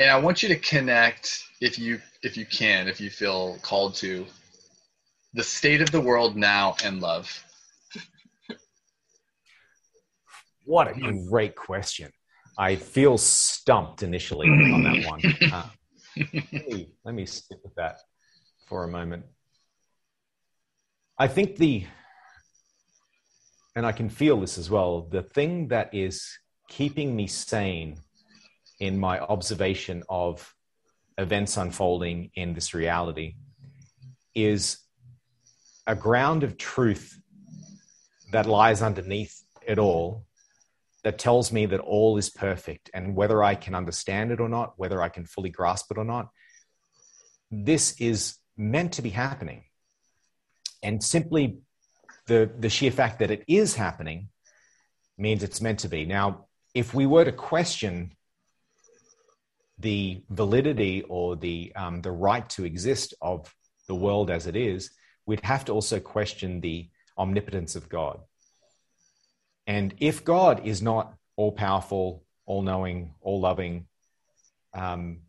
and 0.00 0.10
I 0.10 0.18
want 0.18 0.42
you 0.42 0.48
to 0.48 0.56
connect 0.56 1.44
if 1.60 1.78
you 1.78 2.00
if 2.22 2.36
you 2.36 2.46
can, 2.46 2.88
if 2.88 3.00
you 3.00 3.10
feel 3.10 3.58
called 3.62 3.94
to, 3.96 4.26
the 5.34 5.44
state 5.44 5.82
of 5.82 5.90
the 5.90 6.00
world 6.00 6.36
now 6.36 6.74
and 6.82 7.00
love. 7.00 7.44
What 10.64 10.88
a 10.88 11.12
great 11.28 11.54
question. 11.54 12.10
I 12.56 12.76
feel 12.76 13.18
stumped 13.18 14.02
initially 14.02 14.48
on 14.48 14.82
that 14.82 15.06
one. 15.06 15.20
Uh, 15.52 16.26
let, 16.52 16.52
me, 16.68 16.92
let 17.04 17.14
me 17.14 17.24
stick 17.24 17.58
with 17.62 17.74
that 17.76 18.00
for 18.68 18.82
a 18.82 18.88
moment. 18.88 19.24
I 21.16 21.28
think 21.28 21.56
the, 21.56 21.86
and 23.76 23.86
I 23.86 23.92
can 23.92 24.10
feel 24.10 24.40
this 24.40 24.58
as 24.58 24.68
well, 24.68 25.02
the 25.02 25.22
thing 25.22 25.68
that 25.68 25.94
is 25.94 26.28
keeping 26.68 27.14
me 27.14 27.26
sane 27.28 27.96
in 28.80 28.98
my 28.98 29.20
observation 29.20 30.02
of 30.08 30.54
events 31.18 31.56
unfolding 31.56 32.30
in 32.34 32.54
this 32.54 32.74
reality 32.74 33.34
is 34.34 34.78
a 35.86 35.94
ground 35.94 36.42
of 36.42 36.56
truth 36.56 37.20
that 38.32 38.46
lies 38.46 38.80
underneath 38.80 39.42
it 39.66 39.78
all 39.78 40.24
that 41.04 41.18
tells 41.18 41.52
me 41.52 41.66
that 41.66 41.80
all 41.80 42.16
is 42.16 42.30
perfect 42.30 42.90
and 42.92 43.14
whether 43.14 43.42
I 43.42 43.54
can 43.54 43.74
understand 43.74 44.30
it 44.32 44.40
or 44.40 44.48
not, 44.48 44.74
whether 44.76 45.00
I 45.00 45.08
can 45.08 45.24
fully 45.24 45.50
grasp 45.50 45.90
it 45.90 45.98
or 45.98 46.04
not, 46.04 46.28
this 47.50 47.98
is 48.00 48.36
meant 48.56 48.92
to 48.94 49.02
be 49.02 49.10
happening. 49.10 49.64
And 50.82 51.02
simply 51.02 51.58
the, 52.26 52.50
the 52.58 52.68
sheer 52.68 52.90
fact 52.90 53.18
that 53.20 53.30
it 53.30 53.44
is 53.48 53.74
happening 53.74 54.28
means 55.16 55.42
it's 55.42 55.60
meant 55.60 55.80
to 55.80 55.88
be. 55.88 56.04
Now, 56.04 56.46
if 56.74 56.94
we 56.94 57.06
were 57.06 57.24
to 57.24 57.32
question 57.32 58.12
the 59.80 60.22
validity 60.28 61.02
or 61.08 61.36
the 61.36 61.72
um, 61.74 62.02
the 62.02 62.10
right 62.10 62.48
to 62.50 62.64
exist 62.64 63.14
of 63.20 63.52
the 63.88 63.94
world 63.94 64.30
as 64.30 64.46
it 64.46 64.56
is, 64.56 64.90
we'd 65.26 65.44
have 65.44 65.64
to 65.64 65.72
also 65.72 66.00
question 66.00 66.60
the 66.60 66.88
omnipotence 67.18 67.76
of 67.76 67.88
God. 67.88 68.20
And 69.66 69.94
if 69.98 70.24
God 70.24 70.66
is 70.66 70.82
not 70.82 71.14
all 71.36 71.52
powerful, 71.52 72.24
all 72.46 72.62
knowing, 72.62 73.14
all 73.20 73.40
loving, 73.40 73.86
um, 74.74 75.20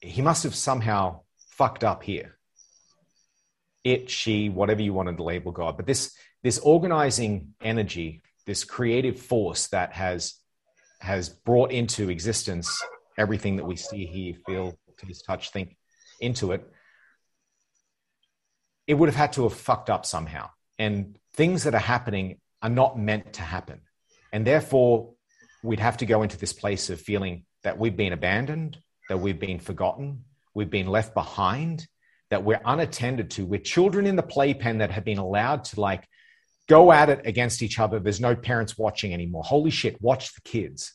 he 0.00 0.22
must 0.22 0.42
have 0.42 0.54
somehow 0.54 1.20
fucked 1.50 1.84
up 1.84 2.02
here. 2.02 2.36
It, 3.84 4.10
she, 4.10 4.48
whatever 4.48 4.82
you 4.82 4.92
wanted 4.92 5.16
to 5.16 5.22
label 5.22 5.52
God, 5.52 5.76
but 5.76 5.86
this 5.86 6.14
this 6.42 6.58
organizing 6.58 7.54
energy 7.60 8.22
this 8.46 8.64
creative 8.64 9.20
force 9.20 9.68
that 9.68 9.92
has 9.92 10.34
has 11.00 11.28
brought 11.28 11.72
into 11.72 12.10
existence 12.10 12.82
everything 13.18 13.56
that 13.56 13.64
we 13.64 13.76
see, 13.76 14.06
hear, 14.06 14.34
feel, 14.46 14.78
taste, 14.98 15.24
touch, 15.26 15.50
think 15.50 15.76
into 16.20 16.52
it, 16.52 16.68
it 18.86 18.94
would 18.94 19.08
have 19.08 19.16
had 19.16 19.32
to 19.34 19.44
have 19.44 19.54
fucked 19.54 19.90
up 19.90 20.04
somehow. 20.06 20.50
And 20.78 21.18
things 21.34 21.64
that 21.64 21.74
are 21.74 21.78
happening 21.78 22.38
are 22.62 22.70
not 22.70 22.98
meant 22.98 23.34
to 23.34 23.42
happen. 23.42 23.80
And 24.32 24.46
therefore, 24.46 25.14
we'd 25.62 25.80
have 25.80 25.98
to 25.98 26.06
go 26.06 26.22
into 26.22 26.38
this 26.38 26.52
place 26.52 26.90
of 26.90 27.00
feeling 27.00 27.44
that 27.62 27.78
we've 27.78 27.96
been 27.96 28.12
abandoned, 28.12 28.78
that 29.08 29.18
we've 29.18 29.38
been 29.38 29.58
forgotten, 29.58 30.24
we've 30.54 30.70
been 30.70 30.88
left 30.88 31.14
behind, 31.14 31.86
that 32.30 32.44
we're 32.44 32.60
unattended 32.64 33.30
to. 33.32 33.44
We're 33.44 33.60
children 33.60 34.06
in 34.06 34.16
the 34.16 34.22
playpen 34.22 34.78
that 34.78 34.90
have 34.90 35.04
been 35.04 35.18
allowed 35.18 35.64
to 35.64 35.80
like 35.80 36.06
go 36.68 36.90
at 36.90 37.10
it 37.10 37.20
against 37.26 37.62
each 37.62 37.78
other. 37.78 38.00
There's 38.00 38.20
no 38.20 38.34
parents 38.34 38.78
watching 38.78 39.12
anymore. 39.12 39.42
Holy 39.44 39.70
shit, 39.70 40.00
watch 40.00 40.34
the 40.34 40.40
kids. 40.40 40.94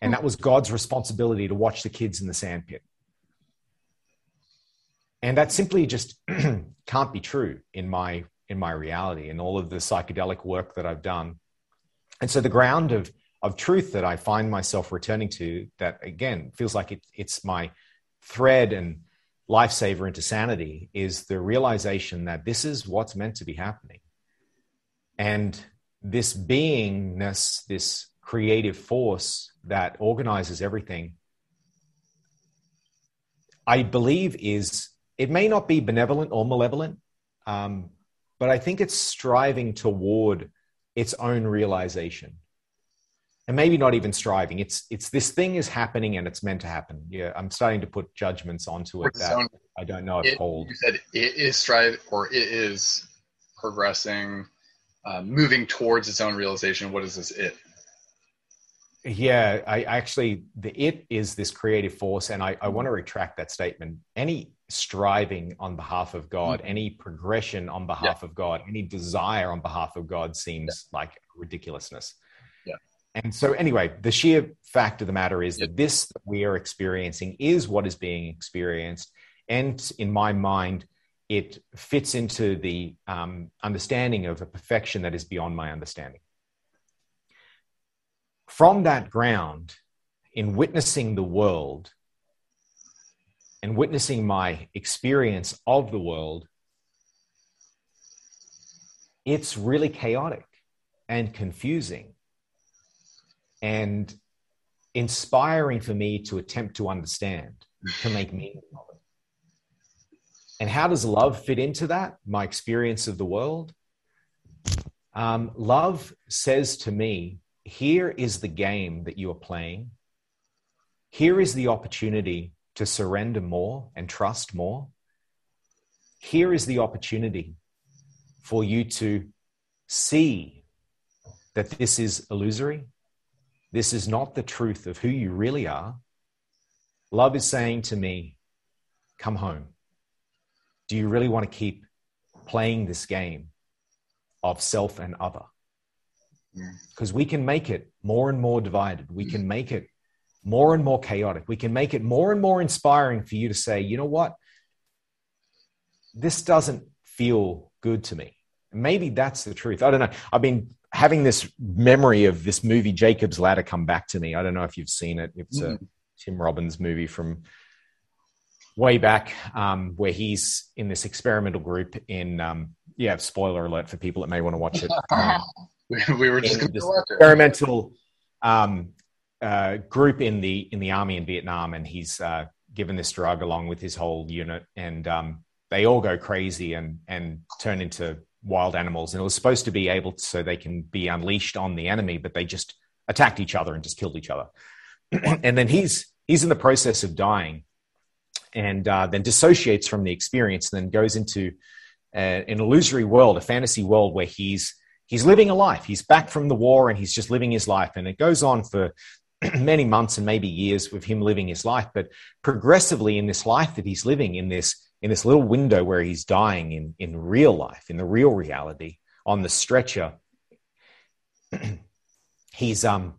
And 0.00 0.12
that 0.12 0.22
was 0.22 0.36
God's 0.36 0.70
responsibility 0.70 1.48
to 1.48 1.54
watch 1.54 1.82
the 1.82 1.88
kids 1.88 2.20
in 2.20 2.26
the 2.26 2.34
sandpit. 2.34 2.82
And 5.22 5.38
that 5.38 5.52
simply 5.52 5.86
just 5.86 6.16
can't 6.86 7.12
be 7.12 7.20
true 7.20 7.60
in 7.72 7.88
my 7.88 8.24
in 8.50 8.58
my 8.58 8.72
reality 8.72 9.30
and 9.30 9.40
all 9.40 9.56
of 9.56 9.70
the 9.70 9.76
psychedelic 9.76 10.44
work 10.44 10.74
that 10.74 10.84
I've 10.84 11.00
done. 11.00 11.36
And 12.20 12.30
so 12.30 12.42
the 12.42 12.50
ground 12.50 12.92
of 12.92 13.10
of 13.40 13.56
truth 13.56 13.92
that 13.92 14.04
I 14.04 14.16
find 14.16 14.50
myself 14.50 14.92
returning 14.92 15.28
to 15.30 15.68
that 15.78 16.00
again 16.02 16.52
feels 16.54 16.74
like 16.74 16.92
it, 16.92 17.06
it's 17.14 17.44
my 17.44 17.70
thread 18.22 18.72
and 18.72 19.00
lifesaver 19.48 20.06
into 20.06 20.22
sanity 20.22 20.88
is 20.94 21.24
the 21.24 21.40
realization 21.40 22.24
that 22.24 22.44
this 22.44 22.64
is 22.64 22.88
what's 22.88 23.14
meant 23.14 23.36
to 23.36 23.44
be 23.44 23.54
happening. 23.54 24.00
And 25.18 25.58
this 26.02 26.34
beingness, 26.34 27.64
this 27.66 28.08
creative 28.20 28.76
force 28.76 29.52
that 29.66 29.96
organizes 29.98 30.62
everything, 30.62 31.14
I 33.66 33.82
believe 33.82 34.36
is, 34.36 34.88
it 35.16 35.30
may 35.30 35.48
not 35.48 35.68
be 35.68 35.80
benevolent 35.80 36.30
or 36.32 36.44
malevolent, 36.44 36.98
um, 37.46 37.90
but 38.38 38.50
I 38.50 38.58
think 38.58 38.80
it's 38.80 38.94
striving 38.94 39.74
toward 39.74 40.50
its 40.94 41.14
own 41.14 41.44
realization 41.44 42.38
and 43.46 43.56
maybe 43.56 43.76
not 43.76 43.94
even 43.94 44.12
striving. 44.12 44.58
It's 44.58 44.84
it's 44.90 45.10
this 45.10 45.30
thing 45.30 45.56
is 45.56 45.68
happening 45.68 46.16
and 46.16 46.26
it's 46.26 46.42
meant 46.42 46.62
to 46.62 46.66
happen. 46.66 47.04
Yeah, 47.08 47.32
I'm 47.36 47.50
starting 47.50 47.80
to 47.82 47.86
put 47.86 48.14
judgments 48.14 48.66
onto 48.68 49.04
it 49.04 49.14
that 49.14 49.48
I 49.78 49.84
don't 49.84 50.04
know 50.04 50.20
if 50.20 50.26
it, 50.26 50.38
hold. 50.38 50.68
You 50.68 50.74
said 50.74 51.00
it 51.12 51.34
is 51.34 51.56
strive 51.56 52.00
or 52.10 52.28
it 52.28 52.36
is 52.36 53.06
progressing, 53.56 54.46
uh, 55.04 55.22
moving 55.22 55.66
towards 55.66 56.08
its 56.08 56.20
own 56.20 56.34
realization. 56.34 56.90
What 56.90 57.04
is 57.04 57.16
this 57.16 57.30
it? 57.32 57.56
Yeah, 59.04 59.60
I 59.66 59.82
actually 59.82 60.44
the 60.56 60.70
it 60.70 61.06
is 61.10 61.34
this 61.34 61.50
creative 61.50 61.92
force, 61.94 62.30
and 62.30 62.42
I, 62.42 62.56
I 62.60 62.68
want 62.68 62.86
to 62.86 62.90
retract 62.90 63.36
that 63.36 63.50
statement. 63.50 63.98
Any 64.16 64.52
striving 64.70 65.54
on 65.60 65.76
behalf 65.76 66.14
of 66.14 66.30
God, 66.30 66.60
mm-hmm. 66.60 66.68
any 66.68 66.90
progression 66.90 67.68
on 67.68 67.86
behalf 67.86 68.20
yeah. 68.22 68.28
of 68.28 68.34
God, 68.34 68.62
any 68.66 68.80
desire 68.80 69.50
on 69.50 69.60
behalf 69.60 69.96
of 69.96 70.06
God 70.06 70.34
seems 70.36 70.88
yeah. 70.90 70.98
like 70.98 71.20
ridiculousness 71.36 72.14
Yeah. 72.64 72.76
and 73.14 73.34
so, 73.34 73.52
anyway, 73.52 73.92
the 74.00 74.10
sheer 74.10 74.52
fact 74.62 75.02
of 75.02 75.06
the 75.06 75.12
matter 75.12 75.42
is 75.42 75.58
that 75.58 75.76
this 75.76 76.06
that 76.06 76.22
we 76.24 76.44
are 76.44 76.56
experiencing 76.56 77.36
is 77.38 77.68
what 77.68 77.86
is 77.86 77.96
being 77.96 78.28
experienced. 78.28 79.12
And 79.48 79.92
in 79.98 80.10
my 80.10 80.32
mind, 80.32 80.86
it 81.28 81.58
fits 81.76 82.14
into 82.14 82.56
the 82.56 82.94
um, 83.06 83.50
understanding 83.62 84.26
of 84.26 84.40
a 84.40 84.46
perfection 84.46 85.02
that 85.02 85.14
is 85.14 85.24
beyond 85.24 85.54
my 85.54 85.72
understanding. 85.72 86.20
From 88.46 88.84
that 88.84 89.10
ground, 89.10 89.74
in 90.32 90.56
witnessing 90.56 91.14
the 91.14 91.22
world 91.22 91.92
and 93.62 93.76
witnessing 93.76 94.26
my 94.26 94.68
experience 94.74 95.58
of 95.66 95.90
the 95.90 95.98
world, 95.98 96.46
it's 99.24 99.56
really 99.56 99.88
chaotic 99.88 100.46
and 101.08 101.32
confusing 101.32 102.14
and 103.62 104.14
inspiring 104.94 105.80
for 105.80 105.94
me 105.94 106.22
to 106.22 106.38
attempt 106.38 106.76
to 106.76 106.88
understand, 106.88 107.54
to 108.02 108.10
make 108.10 108.32
meaning 108.32 108.60
of 108.74 108.86
it. 108.92 109.00
And 110.60 110.68
how 110.70 110.88
does 110.88 111.04
love 111.04 111.42
fit 111.44 111.58
into 111.58 111.86
that? 111.88 112.16
My 112.26 112.44
experience 112.44 113.08
of 113.08 113.18
the 113.18 113.24
world? 113.24 113.72
Um, 115.14 115.52
love 115.54 116.14
says 116.28 116.76
to 116.78 116.92
me, 116.92 117.38
here 117.64 118.10
is 118.10 118.40
the 118.40 118.48
game 118.48 119.04
that 119.04 119.18
you 119.18 119.30
are 119.30 119.34
playing. 119.34 119.90
Here 121.10 121.40
is 121.40 121.54
the 121.54 121.68
opportunity 121.68 122.52
to 122.74 122.86
surrender 122.86 123.40
more 123.40 123.90
and 123.96 124.08
trust 124.08 124.54
more. 124.54 124.88
Here 126.18 126.52
is 126.52 126.66
the 126.66 126.78
opportunity 126.80 127.54
for 128.42 128.64
you 128.64 128.84
to 128.84 129.28
see 129.86 130.64
that 131.54 131.70
this 131.70 131.98
is 131.98 132.26
illusory, 132.30 132.84
this 133.72 133.92
is 133.92 134.08
not 134.08 134.34
the 134.34 134.42
truth 134.42 134.86
of 134.86 134.98
who 134.98 135.08
you 135.08 135.30
really 135.30 135.66
are. 135.66 135.96
Love 137.10 137.36
is 137.36 137.44
saying 137.44 137.82
to 137.82 137.96
me, 137.96 138.36
Come 139.18 139.36
home. 139.36 139.68
Do 140.88 140.96
you 140.96 141.08
really 141.08 141.28
want 141.28 141.50
to 141.50 141.58
keep 141.58 141.86
playing 142.46 142.86
this 142.86 143.06
game 143.06 143.48
of 144.42 144.60
self 144.60 144.98
and 144.98 145.14
other? 145.20 145.44
Because 146.90 147.12
we 147.12 147.24
can 147.24 147.44
make 147.44 147.70
it 147.70 147.90
more 148.02 148.30
and 148.30 148.40
more 148.40 148.60
divided. 148.60 149.10
We 149.10 149.24
can 149.24 149.48
make 149.48 149.72
it 149.72 149.88
more 150.44 150.74
and 150.74 150.84
more 150.84 151.00
chaotic. 151.00 151.44
We 151.48 151.56
can 151.56 151.72
make 151.72 151.94
it 151.94 152.02
more 152.02 152.32
and 152.32 152.40
more 152.40 152.60
inspiring 152.60 153.24
for 153.24 153.34
you 153.34 153.48
to 153.48 153.54
say, 153.54 153.80
you 153.80 153.96
know 153.96 154.04
what? 154.04 154.34
This 156.14 156.42
doesn't 156.42 156.84
feel 157.04 157.72
good 157.80 158.04
to 158.04 158.16
me. 158.16 158.36
Maybe 158.72 159.08
that's 159.08 159.44
the 159.44 159.54
truth. 159.54 159.82
I 159.82 159.90
don't 159.90 160.00
know. 160.00 160.10
I've 160.32 160.42
been 160.42 160.74
having 160.92 161.24
this 161.24 161.50
memory 161.58 162.26
of 162.26 162.44
this 162.44 162.62
movie 162.62 162.92
Jacob's 162.92 163.40
Ladder 163.40 163.62
come 163.62 163.86
back 163.86 164.06
to 164.08 164.20
me. 164.20 164.34
I 164.34 164.42
don't 164.42 164.54
know 164.54 164.64
if 164.64 164.76
you've 164.76 164.88
seen 164.88 165.18
it. 165.18 165.32
It's 165.34 165.60
a 165.60 165.78
Tim 166.18 166.40
Robbins 166.40 166.78
movie 166.78 167.06
from 167.06 167.42
way 168.76 168.98
back 168.98 169.32
um, 169.54 169.94
where 169.96 170.12
he's 170.12 170.70
in 170.76 170.88
this 170.88 171.04
experimental 171.04 171.60
group 171.60 171.96
in 172.08 172.40
um, 172.40 172.70
yeah 172.96 173.16
spoiler 173.16 173.66
alert 173.66 173.88
for 173.88 173.96
people 173.96 174.22
that 174.22 174.28
may 174.28 174.40
want 174.40 174.54
to 174.54 174.58
watch 174.58 174.82
it 174.82 174.90
um, 175.10 175.40
we 176.18 176.30
were 176.30 176.40
just 176.40 176.62
experimental 176.62 177.92
um, 178.42 178.90
uh, 179.40 179.76
group 179.88 180.20
in 180.20 180.40
the 180.40 180.68
in 180.72 180.80
the 180.80 180.90
army 180.90 181.16
in 181.16 181.26
vietnam 181.26 181.74
and 181.74 181.86
he's 181.86 182.20
uh, 182.20 182.46
given 182.72 182.96
this 182.96 183.12
drug 183.12 183.42
along 183.42 183.68
with 183.68 183.80
his 183.80 183.94
whole 183.94 184.26
unit 184.30 184.64
and 184.76 185.06
um, 185.06 185.44
they 185.70 185.86
all 185.86 186.00
go 186.00 186.16
crazy 186.16 186.74
and 186.74 187.00
and 187.08 187.40
turn 187.60 187.80
into 187.80 188.18
wild 188.44 188.76
animals, 188.76 189.14
and 189.14 189.20
it 189.20 189.24
was 189.24 189.34
supposed 189.34 189.64
to 189.64 189.70
be 189.70 189.88
able 189.88 190.12
to, 190.12 190.24
so 190.24 190.42
they 190.42 190.56
can 190.56 190.82
be 190.82 191.08
unleashed 191.08 191.56
on 191.56 191.74
the 191.74 191.88
enemy, 191.88 192.18
but 192.18 192.34
they 192.34 192.44
just 192.44 192.74
attacked 193.08 193.40
each 193.40 193.54
other 193.54 193.74
and 193.74 193.82
just 193.82 193.98
killed 193.98 194.16
each 194.16 194.30
other. 194.30 194.46
and 195.42 195.56
then 195.56 195.68
he's 195.68 196.06
he's 196.26 196.42
in 196.42 196.48
the 196.48 196.54
process 196.54 197.02
of 197.02 197.16
dying, 197.16 197.64
and 198.52 198.86
uh, 198.86 199.06
then 199.06 199.22
dissociates 199.22 199.88
from 199.88 200.04
the 200.04 200.12
experience, 200.12 200.72
and 200.72 200.82
then 200.82 200.90
goes 200.90 201.16
into 201.16 201.52
uh, 202.14 202.18
an 202.18 202.60
illusory 202.60 203.04
world, 203.04 203.36
a 203.36 203.40
fantasy 203.40 203.82
world 203.82 204.14
where 204.14 204.26
he's 204.26 204.74
he's 205.06 205.24
living 205.24 205.50
a 205.50 205.54
life. 205.54 205.84
He's 205.84 206.02
back 206.02 206.28
from 206.28 206.48
the 206.48 206.54
war, 206.54 206.90
and 206.90 206.98
he's 206.98 207.12
just 207.12 207.30
living 207.30 207.50
his 207.50 207.68
life, 207.68 207.92
and 207.96 208.08
it 208.08 208.18
goes 208.18 208.42
on 208.42 208.64
for 208.64 208.94
many 209.58 209.84
months 209.84 210.16
and 210.16 210.26
maybe 210.26 210.48
years 210.48 210.90
with 210.92 211.04
him 211.04 211.20
living 211.20 211.48
his 211.48 211.64
life. 211.64 211.88
But 211.94 212.08
progressively, 212.42 213.18
in 213.18 213.26
this 213.26 213.46
life 213.46 213.76
that 213.76 213.86
he's 213.86 214.06
living, 214.06 214.34
in 214.34 214.48
this 214.48 214.76
in 215.02 215.10
this 215.10 215.24
little 215.24 215.42
window 215.42 215.84
where 215.84 216.02
he's 216.02 216.24
dying 216.24 216.72
in, 216.72 216.94
in 216.98 217.14
real 217.16 217.54
life, 217.54 217.90
in 217.90 217.98
the 217.98 218.04
real 218.06 218.30
reality, 218.30 218.96
on 219.26 219.42
the 219.42 219.50
stretcher, 219.50 220.14
he's 222.52 222.84
um 222.84 223.14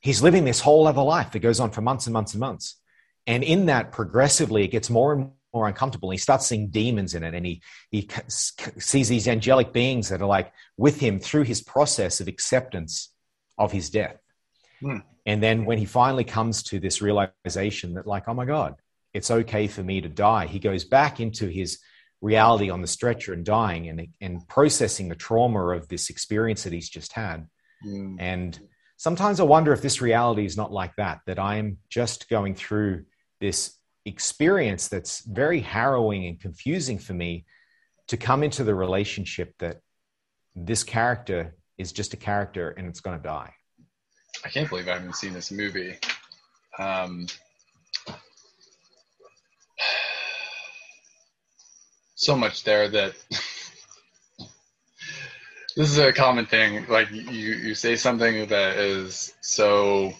he's 0.00 0.22
living 0.22 0.44
this 0.44 0.60
whole 0.60 0.86
other 0.86 1.02
life 1.02 1.32
that 1.32 1.40
goes 1.40 1.60
on 1.60 1.70
for 1.70 1.80
months 1.80 2.06
and 2.06 2.12
months 2.12 2.32
and 2.32 2.40
months. 2.40 2.80
And 3.26 3.42
in 3.42 3.66
that, 3.66 3.90
progressively, 3.90 4.64
it 4.64 4.68
gets 4.68 4.90
more 4.90 5.14
and 5.14 5.30
more 5.54 5.68
uncomfortable. 5.68 6.10
And 6.10 6.14
he 6.14 6.22
starts 6.22 6.46
seeing 6.46 6.68
demons 6.68 7.14
in 7.14 7.22
it, 7.22 7.34
and 7.34 7.46
he 7.46 7.62
he 7.90 8.08
sees 8.78 9.08
these 9.08 9.28
angelic 9.28 9.72
beings 9.72 10.08
that 10.08 10.20
are 10.20 10.26
like 10.26 10.52
with 10.76 11.00
him 11.00 11.18
through 11.18 11.44
his 11.44 11.62
process 11.62 12.20
of 12.20 12.28
acceptance 12.28 13.12
of 13.56 13.72
his 13.72 13.90
death. 13.90 14.18
Hmm. 14.80 14.98
And 15.26 15.42
then 15.42 15.64
when 15.64 15.78
he 15.78 15.86
finally 15.86 16.24
comes 16.24 16.62
to 16.64 16.78
this 16.78 17.00
realization 17.00 17.94
that, 17.94 18.06
like, 18.06 18.28
oh 18.28 18.34
my 18.34 18.44
God, 18.44 18.74
it's 19.14 19.30
okay 19.30 19.68
for 19.68 19.82
me 19.82 20.00
to 20.02 20.08
die. 20.08 20.46
He 20.46 20.58
goes 20.58 20.84
back 20.84 21.20
into 21.20 21.46
his 21.46 21.78
reality 22.20 22.70
on 22.70 22.80
the 22.80 22.86
stretcher 22.86 23.32
and 23.32 23.44
dying 23.44 23.88
and, 23.88 24.08
and 24.20 24.46
processing 24.48 25.08
the 25.08 25.14
trauma 25.14 25.68
of 25.68 25.88
this 25.88 26.10
experience 26.10 26.64
that 26.64 26.72
he's 26.72 26.88
just 26.88 27.12
had. 27.12 27.46
Mm. 27.86 28.16
And 28.18 28.58
sometimes 28.96 29.40
I 29.40 29.44
wonder 29.44 29.72
if 29.72 29.82
this 29.82 30.00
reality 30.00 30.44
is 30.44 30.56
not 30.56 30.72
like 30.72 30.96
that, 30.96 31.20
that 31.26 31.38
I 31.38 31.56
am 31.56 31.78
just 31.88 32.28
going 32.28 32.54
through 32.54 33.04
this 33.40 33.78
experience 34.04 34.88
that's 34.88 35.24
very 35.24 35.60
harrowing 35.60 36.26
and 36.26 36.40
confusing 36.40 36.98
for 36.98 37.14
me 37.14 37.46
to 38.08 38.16
come 38.16 38.42
into 38.42 38.64
the 38.64 38.74
relationship 38.74 39.54
that 39.58 39.80
this 40.54 40.84
character 40.84 41.56
is 41.78 41.92
just 41.92 42.14
a 42.14 42.16
character 42.16 42.70
and 42.70 42.86
it's 42.86 43.00
going 43.00 43.16
to 43.16 43.22
die. 43.22 43.52
I 44.44 44.48
can't 44.48 44.68
believe 44.68 44.88
I 44.88 44.94
haven't 44.94 45.16
seen 45.16 45.32
this 45.32 45.50
movie. 45.50 45.96
Um, 46.78 47.26
so 52.14 52.36
much 52.36 52.64
there 52.64 52.88
that 52.88 53.14
this 55.76 55.90
is 55.90 55.98
a 55.98 56.12
common 56.12 56.46
thing. 56.46 56.86
Like 56.88 57.10
you, 57.10 57.22
you 57.22 57.74
say 57.74 57.96
something 57.96 58.46
that 58.48 58.76
is 58.76 59.34
so 59.40 60.12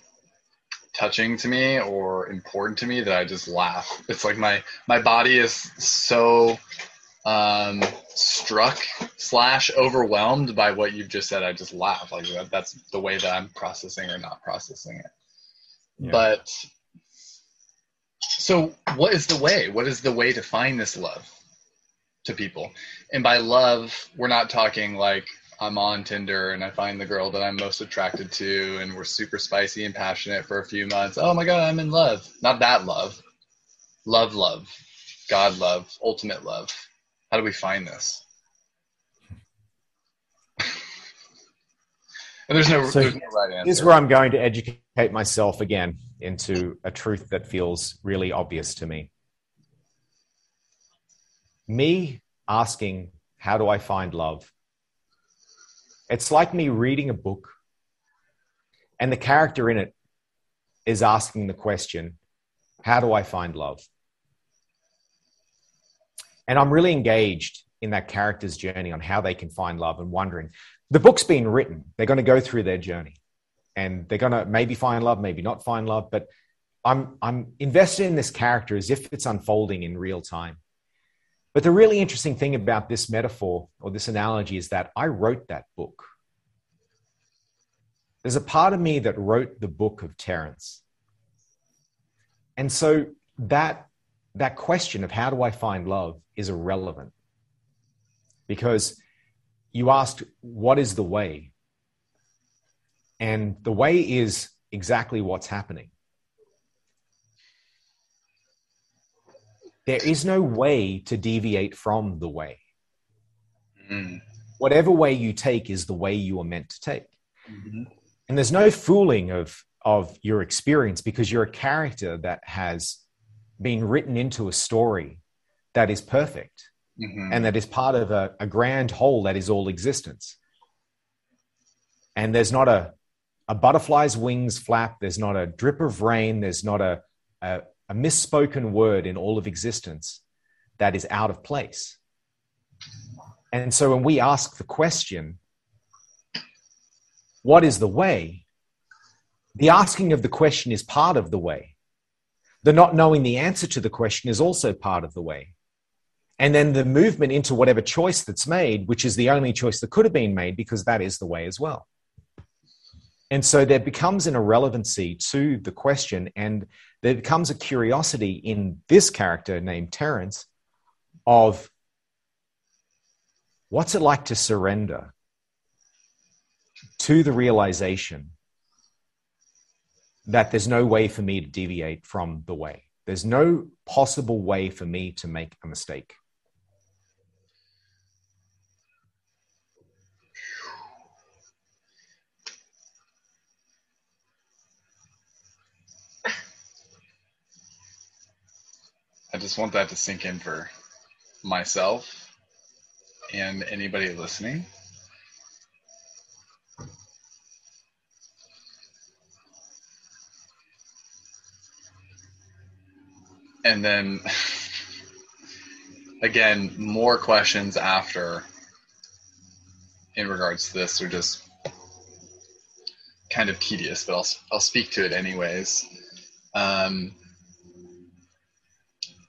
touching 0.95 1.37
to 1.39 1.49
me 1.49 1.79
or 1.79 2.29
important 2.29 2.79
to 2.79 2.87
me 2.87 3.01
that 3.03 3.17
I 3.17 3.25
just 3.25 3.49
laugh. 3.49 4.03
It's 4.09 4.25
like 4.25 4.39
my 4.39 4.63
my 4.87 5.01
body 5.01 5.39
is 5.39 5.55
so 5.55 6.59
um, 7.25 7.83
struck 8.09 8.79
slash 9.17 9.71
overwhelmed 9.77 10.55
by 10.55 10.71
what 10.73 10.93
you've 10.93 11.09
just 11.09 11.29
said. 11.29 11.43
I 11.43 11.53
just 11.53 11.75
laugh. 11.75 12.13
Like 12.13 12.27
that, 12.29 12.51
that's 12.51 12.73
the 12.93 13.01
way 13.01 13.19
that 13.19 13.33
I'm 13.33 13.49
processing 13.51 14.11
or 14.11 14.19
not 14.19 14.43
processing 14.43 14.99
it. 14.99 15.11
Yeah. 15.99 16.11
But 16.11 16.53
so, 18.21 18.75
what 18.97 19.13
is 19.13 19.27
the 19.27 19.37
way? 19.37 19.71
What 19.71 19.87
is 19.87 20.01
the 20.01 20.13
way 20.13 20.33
to 20.33 20.43
find 20.43 20.79
this 20.79 20.97
love 20.97 21.29
to 22.25 22.35
people? 22.35 22.71
And 23.13 23.23
by 23.23 23.39
love, 23.39 24.09
we're 24.17 24.29
not 24.29 24.51
talking 24.51 24.97
like 24.97 25.27
I'm 25.61 25.79
on 25.79 26.05
Tinder 26.05 26.51
and 26.53 26.65
I 26.65 26.71
find 26.71 27.01
the 27.01 27.07
girl 27.07 27.31
that 27.31 27.43
I'm 27.43 27.57
most 27.57 27.81
attracted 27.81 28.31
to, 28.33 28.79
and 28.81 28.95
we're 28.95 29.05
super 29.05 29.39
spicy 29.39 29.85
and 29.85 29.95
passionate 29.95 30.45
for 30.45 30.61
a 30.61 30.65
few 30.65 30.87
months. 30.87 31.19
Oh 31.19 31.35
my 31.35 31.45
God, 31.45 31.61
I'm 31.61 31.79
in 31.79 31.91
love. 31.91 32.29
Not 32.43 32.59
that 32.61 32.85
love. 32.85 33.21
Love, 34.07 34.35
love. 34.35 34.69
God 35.29 35.59
love, 35.59 35.91
ultimate 36.03 36.45
love. 36.45 36.71
How 37.31 37.39
do 37.39 37.45
we 37.45 37.53
find 37.53 37.87
this? 37.87 38.25
there's 42.49 42.69
no, 42.69 42.89
so 42.91 43.01
there's 43.01 43.15
no 43.15 43.21
right 43.33 43.53
answer. 43.53 43.65
Here's 43.65 43.83
where 43.83 43.95
I'm 43.95 44.09
going 44.09 44.33
to 44.33 44.39
educate 44.39 45.13
myself 45.13 45.61
again 45.61 45.99
into 46.21 46.79
a 46.85 46.91
truth 46.91 47.31
that 47.31 47.47
feels 47.47 47.99
really 48.03 48.33
obvious 48.33 48.75
to 48.77 48.87
me. 48.87 49.11
Me 51.67 52.21
asking, 52.47 53.13
How 53.39 53.57
do 53.57 53.69
I 53.69 53.79
find 53.79 54.13
love? 54.13 54.51
It's 56.11 56.31
like 56.31 56.53
me 56.53 56.69
reading 56.69 57.11
a 57.11 57.15
book 57.15 57.49
and 59.01 59.11
the 59.11 59.17
character 59.17 59.71
in 59.71 59.79
it 59.79 59.95
is 60.87 61.03
asking 61.03 61.47
the 61.47 61.55
question, 61.55 62.19
How 62.83 63.01
do 63.01 63.13
I 63.13 63.23
find 63.23 63.57
love? 63.57 63.81
And 66.47 66.59
I'm 66.59 66.71
really 66.71 66.93
engaged 66.93 67.63
in 67.81 67.91
that 67.91 68.09
character's 68.09 68.57
journey 68.57 68.93
on 68.93 69.01
how 69.01 69.21
they 69.21 69.35
can 69.35 69.51
find 69.51 69.79
love 69.79 69.99
and 69.99 70.11
wondering. 70.11 70.51
The 70.91 71.01
book's 71.01 71.25
been 71.25 71.49
written, 71.49 71.85
they're 71.97 72.07
going 72.07 72.19
to 72.19 72.23
go 72.23 72.41
through 72.41 72.65
their 72.65 72.79
journey 72.79 73.15
and 73.77 74.09
they're 74.09 74.19
going 74.19 74.33
to 74.33 74.45
maybe 74.45 74.75
find 74.75 75.03
love, 75.03 75.21
maybe 75.21 75.43
not 75.43 75.65
find 75.65 75.89
love, 75.89 76.11
but 76.11 76.29
I'm, 76.85 77.17
I'm 77.23 77.55
invested 77.59 78.07
in 78.07 78.15
this 78.15 78.31
character 78.31 78.77
as 78.77 78.91
if 78.91 79.13
it's 79.13 79.27
unfolding 79.27 79.83
in 79.83 79.97
real 79.97 80.21
time. 80.21 80.59
But 81.55 81.63
the 81.63 81.71
really 81.71 82.01
interesting 82.01 82.35
thing 82.35 82.57
about 82.57 82.89
this 82.89 83.09
metaphor 83.09 83.69
or 83.81 83.93
this 83.93 84.09
analogy 84.09 84.57
is 84.57 84.69
that 84.69 84.91
I 84.97 85.07
wrote 85.07 85.47
that 85.49 85.67
book. 85.77 86.05
There's 88.23 88.37
a 88.37 88.41
part 88.41 88.73
of 88.73 88.81
me 88.81 88.99
that 88.99 89.17
wrote 89.17 89.61
the 89.61 89.69
book 89.69 90.03
of 90.03 90.17
Terence. 90.17 90.83
And 92.57 92.71
so 92.71 93.07
that, 93.39 93.87
that 94.35 94.57
question 94.57 95.05
of 95.05 95.13
how 95.13 95.31
do 95.31 95.43
I 95.43 95.53
find 95.53 95.87
love 95.87 96.21
is 96.35 96.49
irrelevant 96.49 97.13
because 98.49 99.01
you 99.73 99.91
asked, 99.91 100.25
what 100.41 100.79
is 100.81 100.97
the 100.97 101.03
way? 101.03 101.53
And 103.21 103.57
the 103.63 103.73
way 103.73 104.01
is 104.01 104.49
exactly 104.73 105.21
what's 105.21 105.47
happening. 105.47 105.91
There 109.87 110.03
is 110.03 110.25
no 110.25 110.41
way 110.41 111.01
to 111.01 111.17
deviate 111.17 111.77
from 111.77 112.19
the 112.19 112.29
way. 112.29 112.61
Mm. 113.91 114.21
Whatever 114.59 114.91
way 114.91 115.13
you 115.13 115.33
take 115.33 115.69
is 115.69 115.87
the 115.87 115.95
way 115.95 116.15
you 116.15 116.41
are 116.41 116.45
meant 116.45 116.71
to 116.71 116.81
take. 116.81 117.07
Mm-hmm. 117.51 117.85
And 118.29 118.39
there's 118.39 118.53
no 118.53 118.71
fooling 118.71 119.31
of, 119.31 119.63
of 119.85 120.17
your 120.23 120.41
experience 120.41 121.03
because 121.03 121.31
you're 121.31 121.43
a 121.43 121.51
character 121.51 122.17
that 122.19 122.41
has 122.45 122.99
been 123.61 123.85
written 123.85 124.17
into 124.17 124.49
a 124.49 124.53
story 124.53 125.21
that 125.75 125.91
is 125.91 126.01
perfect 126.01 126.71
mm-hmm. 127.01 127.33
and 127.33 127.45
that 127.45 127.57
is 127.57 127.67
part 127.67 127.95
of 127.95 128.11
a, 128.11 128.35
a 128.41 128.47
grand 128.47 128.91
whole 128.91 129.25
that 129.25 129.37
is 129.37 129.51
all 129.51 129.69
existence. 129.69 130.37
And 132.17 132.35
there's 132.35 132.53
not 132.53 132.69
a, 132.69 132.95
a 133.49 133.55
butterfly's 133.55 134.17
wings 134.17 134.59
flap, 134.59 134.99
there's 135.01 135.19
not 135.19 135.37
a 135.37 135.47
drip 135.47 135.81
of 135.81 136.01
rain, 136.01 136.41
there's 136.41 136.65
not 136.65 136.81
a, 136.81 137.03
a, 137.43 137.63
a 137.89 137.95
misspoken 137.95 138.71
word 138.71 139.07
in 139.07 139.17
all 139.17 139.39
of 139.39 139.47
existence 139.47 140.23
that 140.79 140.97
is 140.97 141.07
out 141.11 141.31
of 141.31 141.43
place. 141.43 141.99
And 143.53 143.73
so 143.73 143.95
when 143.95 144.03
we 144.03 144.21
ask 144.21 144.57
the 144.57 144.65
question, 144.65 145.39
what 147.43 147.63
is 147.63 147.79
the 147.79 147.89
way? 147.89 148.47
The 149.55 149.69
asking 149.69 150.13
of 150.13 150.23
the 150.23 150.29
question 150.29 150.73
is 150.73 150.83
part 150.83 151.17
of 151.17 151.31
the 151.31 151.39
way. 151.39 151.77
The 152.65 152.73
not 152.73 152.95
knowing 152.95 153.23
the 153.23 153.37
answer 153.37 153.67
to 153.69 153.81
the 153.81 153.91
question 153.91 154.31
is 154.31 154.41
also 154.41 154.73
part 154.73 155.05
of 155.05 155.15
the 155.15 155.23
way. 155.23 155.55
And 156.39 156.55
then 156.55 156.73
the 156.73 156.85
movement 156.85 157.31
into 157.31 157.55
whatever 157.55 157.81
choice 157.81 158.25
that's 158.25 158.47
made, 158.47 158.89
which 158.89 159.05
is 159.05 159.15
the 159.15 159.31
only 159.31 159.53
choice 159.53 159.81
that 159.81 159.91
could 159.91 160.05
have 160.05 160.13
been 160.13 160.35
made 160.35 160.57
because 160.57 160.85
that 160.85 161.01
is 161.01 161.19
the 161.19 161.27
way 161.27 161.47
as 161.47 161.61
well. 161.61 161.87
And 163.31 163.45
so 163.45 163.65
there 163.65 163.81
becomes 163.81 164.27
an 164.27 164.35
irrelevancy 164.35 165.15
to 165.31 165.59
the 165.59 165.73
question, 165.73 166.31
and 166.37 166.67
there 167.05 167.15
becomes 167.15 167.51
a 167.51 167.55
curiosity 167.55 168.33
in 168.33 168.81
this 168.89 169.11
character 169.11 169.61
named 169.61 169.93
Terence 169.93 170.47
of 171.27 171.71
what's 173.69 173.95
it 173.95 174.01
like 174.01 174.25
to 174.25 174.35
surrender 174.35 175.13
to 177.01 177.23
the 177.23 177.31
realization 177.31 178.31
that 180.29 180.51
there's 180.51 180.67
no 180.67 180.87
way 180.87 181.07
for 181.09 181.21
me 181.21 181.43
to 181.43 181.47
deviate 181.47 182.07
from 182.07 182.43
the 182.47 182.55
way. 182.55 182.85
There's 183.05 183.27
no 183.27 183.67
possible 183.85 184.41
way 184.41 184.71
for 184.71 184.87
me 184.87 185.13
to 185.13 185.29
make 185.29 185.57
a 185.63 185.69
mistake. 185.69 186.15
I 199.35 199.37
just 199.37 199.59
want 199.59 199.73
that 199.73 199.89
to 199.89 199.97
sink 199.97 200.25
in 200.25 200.39
for 200.39 200.71
myself 201.43 202.31
and 203.33 203.65
anybody 203.65 204.11
listening. 204.11 204.65
And 213.65 213.85
then, 213.85 214.21
again, 216.23 216.73
more 216.79 217.19
questions 217.19 217.77
after 217.77 218.45
in 220.15 220.29
regards 220.29 220.69
to 220.69 220.75
this 220.75 221.03
are 221.03 221.09
just 221.09 221.43
kind 223.31 223.51
of 223.51 223.59
tedious, 223.59 224.05
but 224.05 224.15
I'll, 224.15 224.27
I'll 224.53 224.61
speak 224.61 224.93
to 224.93 225.05
it 225.05 225.11
anyways. 225.13 225.85
Um, 226.55 227.17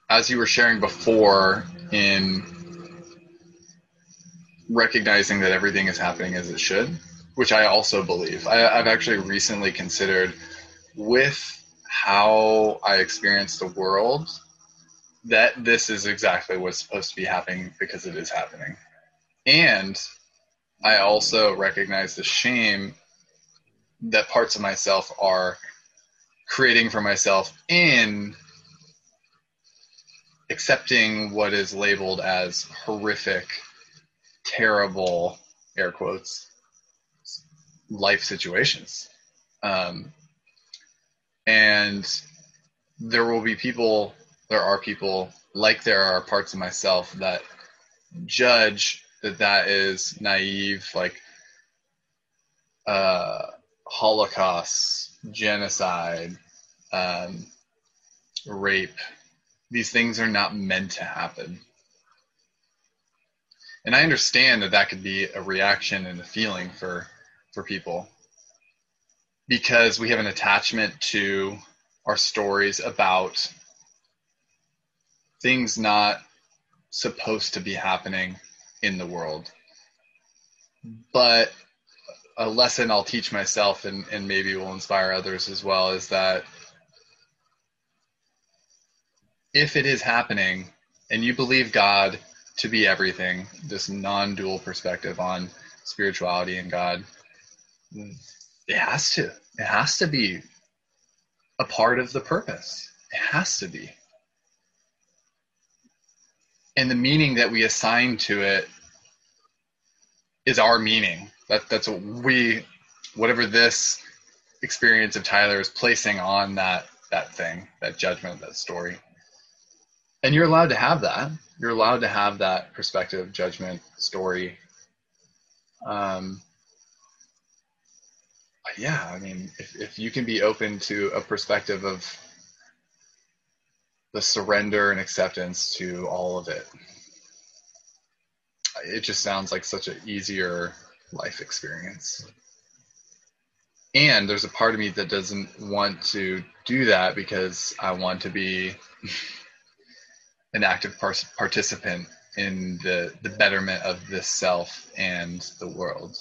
as 0.08 0.30
you 0.30 0.38
were 0.38 0.46
sharing 0.46 0.80
before 0.80 1.64
in 1.90 2.44
recognizing 4.70 5.40
that 5.40 5.52
everything 5.52 5.86
is 5.86 5.98
happening 5.98 6.34
as 6.34 6.50
it 6.50 6.60
should, 6.60 6.98
which 7.34 7.52
I 7.52 7.66
also 7.66 8.02
believe. 8.02 8.46
I, 8.46 8.56
have 8.76 8.86
actually 8.86 9.18
recently 9.18 9.72
considered 9.72 10.34
with 10.96 11.52
how 11.88 12.80
I 12.84 12.96
experience 12.96 13.58
the 13.58 13.68
world 13.68 14.28
that 15.24 15.64
this 15.64 15.90
is 15.90 16.06
exactly 16.06 16.56
what's 16.56 16.78
supposed 16.78 17.10
to 17.10 17.16
be 17.16 17.24
happening 17.24 17.72
because 17.80 18.06
it 18.06 18.16
is 18.16 18.30
happening. 18.30 18.76
And 19.44 20.00
I 20.84 20.98
also 20.98 21.54
recognize 21.54 22.14
the 22.14 22.24
shame 22.24 22.94
that 24.02 24.28
parts 24.28 24.54
of 24.54 24.62
myself 24.62 25.10
are 25.20 25.56
creating 26.48 26.90
for 26.90 27.00
myself 27.00 27.52
in 27.68 28.36
accepting 30.50 31.32
what 31.32 31.52
is 31.52 31.74
labeled 31.74 32.20
as 32.20 32.62
horrific, 32.84 33.46
terrible, 34.44 35.38
air 35.76 35.92
quotes, 35.92 36.50
life 37.90 38.22
situations. 38.22 39.08
Um, 39.62 40.12
and 41.46 42.06
there 42.98 43.24
will 43.24 43.42
be 43.42 43.56
people, 43.56 44.14
there 44.48 44.62
are 44.62 44.80
people, 44.80 45.30
like 45.54 45.82
there 45.82 46.02
are 46.02 46.20
parts 46.20 46.52
of 46.52 46.58
myself 46.58 47.12
that 47.14 47.42
judge 48.24 49.04
that 49.22 49.38
that 49.38 49.68
is 49.68 50.20
naive, 50.20 50.88
like 50.94 51.20
uh, 52.86 53.42
Holocaust, 53.88 55.10
genocide, 55.30 56.36
um, 56.92 57.46
rape. 58.46 58.98
These 59.70 59.90
things 59.90 60.20
are 60.20 60.28
not 60.28 60.56
meant 60.56 60.92
to 60.92 61.04
happen. 61.04 61.60
And 63.84 63.94
I 63.94 64.02
understand 64.02 64.62
that 64.62 64.72
that 64.72 64.88
could 64.88 65.02
be 65.02 65.24
a 65.24 65.42
reaction 65.42 66.06
and 66.06 66.20
a 66.20 66.24
feeling 66.24 66.70
for 66.70 67.06
for 67.54 67.62
people 67.62 68.08
because 69.48 69.98
we 69.98 70.10
have 70.10 70.18
an 70.18 70.26
attachment 70.26 71.00
to 71.00 71.56
our 72.04 72.16
stories 72.16 72.80
about 72.80 73.52
things 75.42 75.78
not 75.78 76.18
supposed 76.90 77.54
to 77.54 77.60
be 77.60 77.74
happening 77.74 78.36
in 78.82 78.98
the 78.98 79.06
world. 79.06 79.50
But 81.12 81.52
a 82.36 82.48
lesson 82.48 82.90
I'll 82.90 83.04
teach 83.04 83.32
myself 83.32 83.84
and, 83.84 84.04
and 84.12 84.28
maybe 84.28 84.54
will 84.56 84.72
inspire 84.72 85.12
others 85.12 85.48
as 85.48 85.64
well 85.64 85.90
is 85.90 86.08
that 86.08 86.44
if 89.56 89.74
it 89.74 89.86
is 89.86 90.02
happening 90.02 90.66
and 91.10 91.24
you 91.24 91.34
believe 91.34 91.72
God 91.72 92.18
to 92.58 92.68
be 92.68 92.86
everything, 92.86 93.46
this 93.64 93.88
non 93.88 94.34
dual 94.34 94.58
perspective 94.58 95.18
on 95.18 95.48
spirituality 95.82 96.58
and 96.58 96.70
God, 96.70 97.04
it 97.94 98.76
has 98.76 99.14
to. 99.14 99.32
It 99.58 99.64
has 99.64 99.96
to 99.98 100.06
be 100.06 100.40
a 101.58 101.64
part 101.64 101.98
of 101.98 102.12
the 102.12 102.20
purpose. 102.20 102.86
It 103.12 103.18
has 103.18 103.56
to 103.58 103.68
be. 103.68 103.90
And 106.76 106.90
the 106.90 106.94
meaning 106.94 107.34
that 107.36 107.50
we 107.50 107.64
assign 107.64 108.18
to 108.18 108.42
it 108.42 108.68
is 110.44 110.58
our 110.58 110.78
meaning. 110.78 111.30
That 111.48 111.66
that's 111.70 111.88
what 111.88 112.02
we 112.02 112.62
whatever 113.14 113.46
this 113.46 114.02
experience 114.62 115.16
of 115.16 115.24
Tyler 115.24 115.60
is 115.60 115.70
placing 115.70 116.20
on 116.20 116.56
that 116.56 116.88
that 117.10 117.34
thing, 117.34 117.66
that 117.80 117.96
judgment, 117.96 118.42
that 118.42 118.56
story. 118.56 118.98
And 120.22 120.34
you're 120.34 120.44
allowed 120.44 120.70
to 120.70 120.76
have 120.76 121.02
that. 121.02 121.30
You're 121.58 121.70
allowed 121.70 122.00
to 122.00 122.08
have 122.08 122.38
that 122.38 122.74
perspective, 122.74 123.32
judgment, 123.32 123.80
story. 123.96 124.58
Um, 125.86 126.42
yeah, 128.76 129.10
I 129.12 129.18
mean, 129.18 129.50
if, 129.58 129.76
if 129.76 129.98
you 129.98 130.10
can 130.10 130.24
be 130.24 130.42
open 130.42 130.78
to 130.80 131.08
a 131.14 131.20
perspective 131.20 131.84
of 131.84 132.04
the 134.12 134.20
surrender 134.20 134.90
and 134.90 135.00
acceptance 135.00 135.74
to 135.76 136.06
all 136.08 136.38
of 136.38 136.48
it, 136.48 136.66
it 138.84 139.00
just 139.00 139.22
sounds 139.22 139.52
like 139.52 139.64
such 139.64 139.88
an 139.88 139.96
easier 140.06 140.74
life 141.12 141.40
experience. 141.40 142.26
And 143.94 144.28
there's 144.28 144.44
a 144.44 144.50
part 144.50 144.74
of 144.74 144.80
me 144.80 144.90
that 144.90 145.08
doesn't 145.08 145.48
want 145.60 146.02
to 146.04 146.44
do 146.66 146.84
that 146.86 147.14
because 147.14 147.74
I 147.80 147.92
want 147.92 148.20
to 148.22 148.30
be 148.30 148.74
an 150.54 150.64
active 150.64 150.98
par- 150.98 151.14
participant 151.36 152.06
in 152.36 152.78
the, 152.82 153.12
the 153.22 153.30
betterment 153.30 153.82
of 153.82 154.06
this 154.08 154.26
self 154.26 154.90
and 154.96 155.40
the 155.60 155.68
world. 155.68 156.16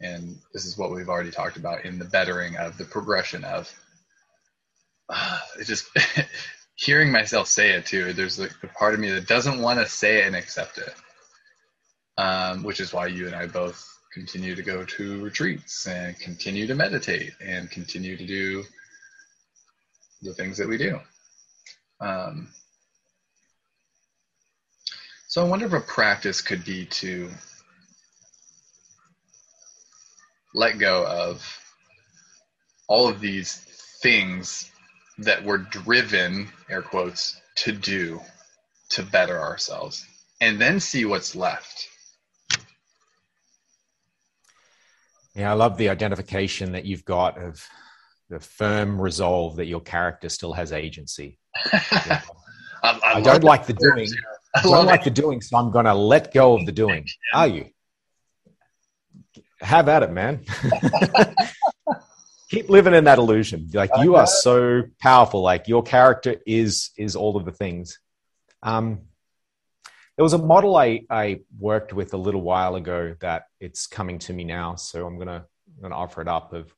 And 0.00 0.36
this 0.52 0.66
is 0.66 0.76
what 0.76 0.90
we've 0.90 1.08
already 1.08 1.30
talked 1.30 1.56
about 1.56 1.84
in 1.84 1.98
the 1.98 2.04
bettering 2.04 2.56
of 2.56 2.76
the 2.78 2.84
progression 2.84 3.44
of. 3.44 3.72
Uh, 5.08 5.38
just 5.62 5.86
hearing 6.74 7.12
myself 7.12 7.46
say 7.46 7.70
it 7.70 7.86
too 7.86 8.12
there's 8.12 8.40
a 8.40 8.48
part 8.76 8.92
of 8.92 8.98
me 8.98 9.08
that 9.08 9.28
doesn't 9.28 9.62
want 9.62 9.78
to 9.78 9.86
say 9.86 10.18
it 10.18 10.26
and 10.26 10.34
accept 10.34 10.78
it. 10.78 10.92
Um, 12.18 12.64
which 12.64 12.80
is 12.80 12.92
why 12.92 13.06
you 13.06 13.26
and 13.26 13.36
i 13.36 13.46
both 13.46 13.86
continue 14.12 14.56
to 14.56 14.62
go 14.62 14.84
to 14.84 15.22
retreats 15.22 15.86
and 15.86 16.18
continue 16.18 16.66
to 16.66 16.74
meditate 16.74 17.34
and 17.40 17.70
continue 17.70 18.16
to 18.16 18.26
do 18.26 18.64
the 20.22 20.32
things 20.34 20.56
that 20.56 20.66
we 20.66 20.78
do. 20.78 20.98
Um, 22.00 22.48
so 25.36 25.44
i 25.44 25.46
wonder 25.46 25.66
if 25.66 25.74
a 25.74 25.80
practice 25.80 26.40
could 26.40 26.64
be 26.64 26.86
to 26.86 27.28
let 30.54 30.78
go 30.78 31.06
of 31.06 31.46
all 32.88 33.06
of 33.06 33.20
these 33.20 33.56
things 34.00 34.70
that 35.18 35.44
we're 35.44 35.58
driven, 35.58 36.48
air 36.70 36.80
quotes, 36.80 37.38
to 37.56 37.70
do 37.70 38.18
to 38.88 39.02
better 39.02 39.38
ourselves 39.38 40.06
and 40.40 40.58
then 40.58 40.80
see 40.80 41.04
what's 41.04 41.36
left. 41.36 41.86
Yeah, 45.34 45.50
I 45.50 45.54
love 45.54 45.76
the 45.76 45.90
identification 45.90 46.72
that 46.72 46.86
you've 46.86 47.04
got 47.04 47.36
of 47.36 47.62
the 48.30 48.40
firm 48.40 48.98
resolve 48.98 49.56
that 49.56 49.66
your 49.66 49.82
character 49.82 50.30
still 50.30 50.54
has 50.54 50.72
agency. 50.72 51.38
I, 51.74 52.22
I, 52.82 53.00
I, 53.02 53.20
don't 53.20 53.44
like 53.44 53.66
the 53.66 53.74
doing. 53.74 54.08
I, 54.56 54.62
don't 54.62 54.86
like 54.86 55.04
the 55.04 55.10
doing, 55.10 55.40
so 55.40 55.56
I'm 55.56 55.70
going 55.70 55.84
to 55.84 55.94
let 55.94 56.32
go 56.32 56.54
of 56.58 56.66
the 56.66 56.72
doing. 56.72 57.06
Are 57.34 57.46
you? 57.46 57.70
have 59.60 59.88
at 59.88 60.02
it, 60.02 60.12
man. 60.12 60.44
Keep 62.50 62.68
living 62.68 62.94
in 62.94 63.04
that 63.04 63.18
illusion. 63.18 63.68
Like 63.72 63.90
you 64.00 64.14
are 64.14 64.26
so 64.26 64.84
powerful. 65.00 65.42
Like 65.42 65.66
your 65.66 65.82
character 65.82 66.36
is 66.46 66.90
is 66.96 67.16
all 67.16 67.36
of 67.36 67.44
the 67.44 67.50
things. 67.50 67.98
Um, 68.62 69.00
there 70.16 70.22
was 70.22 70.32
a 70.32 70.38
model 70.38 70.76
I, 70.76 71.02
I 71.10 71.40
worked 71.58 71.92
with 71.92 72.14
a 72.14 72.16
little 72.16 72.40
while 72.40 72.76
ago 72.76 73.16
that 73.20 73.46
it's 73.60 73.86
coming 73.86 74.20
to 74.20 74.32
me 74.32 74.44
now, 74.44 74.76
so 74.76 75.06
I'm 75.06 75.18
gonna 75.18 75.44
I'm 75.76 75.82
gonna 75.82 75.96
offer 75.96 76.22
it 76.22 76.28
up 76.28 76.52
of 76.52 76.72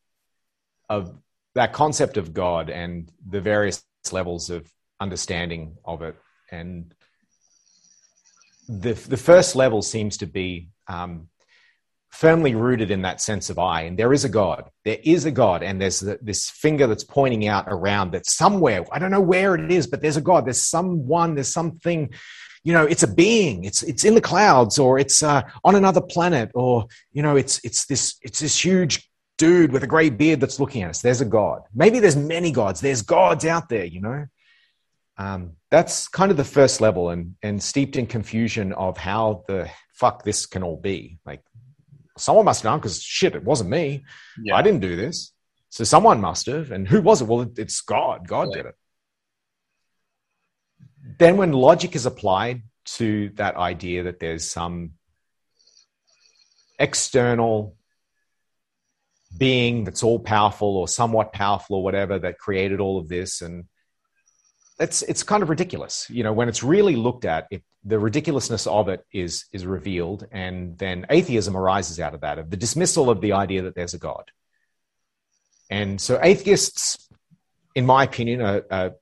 of 0.89 1.15
that 1.55 1.75
concept 1.75 2.17
of 2.17 2.33
God 2.33 2.71
and 2.71 3.13
the 3.29 3.41
various 3.41 3.85
levels 4.11 4.49
of 4.49 4.73
understanding 5.01 5.77
of 5.85 6.01
it. 6.01 6.17
And 6.51 6.95
the 8.69 8.93
the 8.93 9.17
first 9.17 9.57
level 9.57 9.83
seems 9.83 10.19
to 10.19 10.27
be 10.27 10.69
um, 10.87 11.29
firmly 12.11 12.55
rooted 12.55 12.91
in 12.91 13.03
that 13.03 13.21
sense 13.21 13.51
of 13.51 13.59
I. 13.59 13.83
And 13.83 13.99
there 13.99 14.13
is 14.13 14.25
a 14.25 14.29
God. 14.29 14.71
There 14.85 14.99
is 15.05 15.25
a 15.25 15.31
God. 15.31 15.63
And 15.63 15.81
there's 15.81 16.01
this 16.01 16.51
finger 16.51 16.87
that's 16.87 17.05
pointing 17.05 17.47
out 17.47 17.67
around 17.69 18.13
that 18.13 18.27
somewhere, 18.27 18.85
I 18.91 18.99
don't 18.99 19.11
know 19.11 19.21
where 19.21 19.55
it 19.55 19.71
is, 19.71 19.87
but 19.87 20.01
there's 20.01 20.17
a 20.17 20.23
God. 20.23 20.47
There's 20.47 20.61
someone, 20.61 21.35
there's 21.35 21.53
something, 21.53 22.11
you 22.65 22.73
know, 22.73 22.85
it's 22.85 23.03
a 23.03 23.09
being. 23.09 23.65
It's, 23.65 23.83
it's 23.83 24.05
in 24.05 24.15
the 24.15 24.21
clouds 24.21 24.79
or 24.79 24.99
it's 24.99 25.23
uh, 25.23 25.43
on 25.63 25.75
another 25.75 26.01
planet 26.01 26.51
or, 26.55 26.87
you 27.13 27.23
know, 27.23 27.37
it's, 27.37 27.61
it's 27.63 27.87
this, 27.87 28.17
it's 28.23 28.41
this 28.41 28.65
huge 28.65 29.09
dude 29.37 29.71
with 29.71 29.85
a 29.85 29.87
gray 29.87 30.11
beard 30.11 30.41
that's 30.41 30.59
looking 30.59 30.83
at 30.83 30.91
us. 30.91 31.03
There's 31.03 31.21
a 31.21 31.27
God. 31.27 31.63
Maybe 31.75 32.01
there's 32.01 32.17
many 32.17 32.51
gods. 32.51 32.81
There's 32.81 33.03
gods 33.03 33.45
out 33.45 33.69
there, 33.69 33.85
you 33.85 34.01
know. 34.01 34.27
Um, 35.19 35.53
that's 35.71 36.09
kind 36.09 36.31
of 36.31 36.37
the 36.37 36.45
first 36.45 36.81
level 36.81 37.11
and, 37.11 37.35
and 37.43 37.63
steeped 37.63 37.97
in 37.97 38.07
confusion 38.07 38.73
of 38.73 38.97
how 38.97 39.45
the 39.49 39.71
fuck 39.93 40.25
this 40.25 40.47
can 40.47 40.63
all 40.63 40.77
be. 40.77 41.19
Like 41.27 41.43
someone 42.17 42.45
must 42.45 42.63
have 42.63 42.73
done 42.73 42.79
because 42.79 43.03
shit, 43.03 43.35
it 43.35 43.45
wasn't 43.45 43.71
me. 43.71 44.05
Yeah. 44.43 44.57
I 44.57 44.63
didn't 44.63 44.81
do 44.81 44.97
this. 44.97 45.33
So 45.71 45.85
someone 45.85 46.21
must 46.21 46.47
have. 46.47 46.71
And 46.71 46.89
who 46.89 47.03
was 47.03 47.21
it? 47.21 47.29
Well, 47.29 47.51
it's 47.57 47.81
God. 47.83 48.27
God 48.27 48.49
yeah. 48.51 48.57
did 48.57 48.67
it. 48.67 48.75
Then 51.19 51.37
when 51.37 51.53
logic 51.53 51.95
is 51.95 52.07
applied 52.07 52.63
to 52.97 53.31
that 53.35 53.57
idea 53.57 54.05
that 54.05 54.21
there's 54.21 54.51
some 54.51 54.93
external 56.79 57.77
being 59.37 59.85
that's 59.85 60.03
all 60.03 60.19
powerful 60.19 60.77
or 60.77 60.89
somewhat 60.89 61.33
powerful 61.33 61.77
or 61.77 61.83
whatever 61.83 62.19
that 62.19 62.39
created 62.39 62.81
all 62.81 62.99
of 62.99 63.09
this 63.09 63.43
and 63.43 63.65
it's 64.79 65.03
it's 65.03 65.23
kind 65.23 65.43
of 65.43 65.49
ridiculous. 65.49 66.07
You 66.11 66.23
know 66.23 66.33
when 66.33 66.49
it's 66.49 66.63
really 66.63 66.97
looked 66.97 67.25
at 67.25 67.47
it 67.51 67.63
the 67.85 67.99
ridiculousness 67.99 68.67
of 68.67 68.89
it 68.89 69.05
is 69.13 69.47
is 69.53 69.65
revealed 69.65 70.27
and 70.33 70.77
then 70.79 71.07
atheism 71.11 71.57
arises 71.57 72.01
out 72.01 72.15
of 72.15 72.21
that 72.23 72.39
of 72.39 72.51
the 72.51 72.57
dismissal 72.57 73.09
of 73.09 73.21
the 73.21 73.33
idea 73.33 73.63
that 73.63 73.75
there's 73.75 73.95
a 73.95 73.99
god. 73.99 74.31
And 75.71 76.01
so 76.01 76.19
atheists 76.23 77.09
in 77.75 77.87
my 77.87 78.05
opinion 78.05 78.41
are, 78.41 78.65
are 78.71 78.93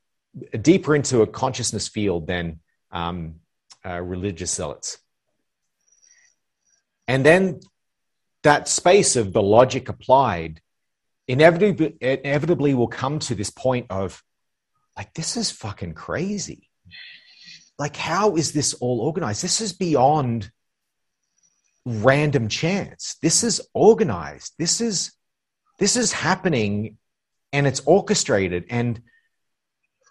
deeper 0.60 0.94
into 0.94 1.22
a 1.22 1.26
consciousness 1.26 1.88
field 1.88 2.26
than 2.26 2.60
um, 2.90 3.36
uh, 3.84 4.00
religious 4.00 4.52
zealots. 4.52 4.98
And 7.08 7.24
then 7.24 7.60
that 8.42 8.68
space 8.68 9.16
of 9.16 9.32
the 9.32 9.42
logic 9.42 9.88
applied 9.88 10.60
inevitably, 11.28 11.96
inevitably 12.00 12.74
will 12.74 12.88
come 12.88 13.18
to 13.20 13.34
this 13.34 13.50
point 13.50 13.86
of 13.90 14.22
like 14.96 15.12
this 15.14 15.36
is 15.36 15.50
fucking 15.50 15.94
crazy. 15.94 16.70
Like 17.78 17.96
how 17.96 18.36
is 18.36 18.52
this 18.52 18.74
all 18.74 19.00
organized? 19.00 19.42
This 19.42 19.60
is 19.60 19.72
beyond 19.72 20.50
random 21.84 22.48
chance. 22.48 23.16
This 23.22 23.44
is 23.44 23.60
organized. 23.74 24.54
This 24.58 24.80
is 24.80 25.12
this 25.78 25.96
is 25.96 26.12
happening 26.12 26.96
and 27.52 27.66
it's 27.66 27.80
orchestrated 27.84 28.64
and 28.70 29.02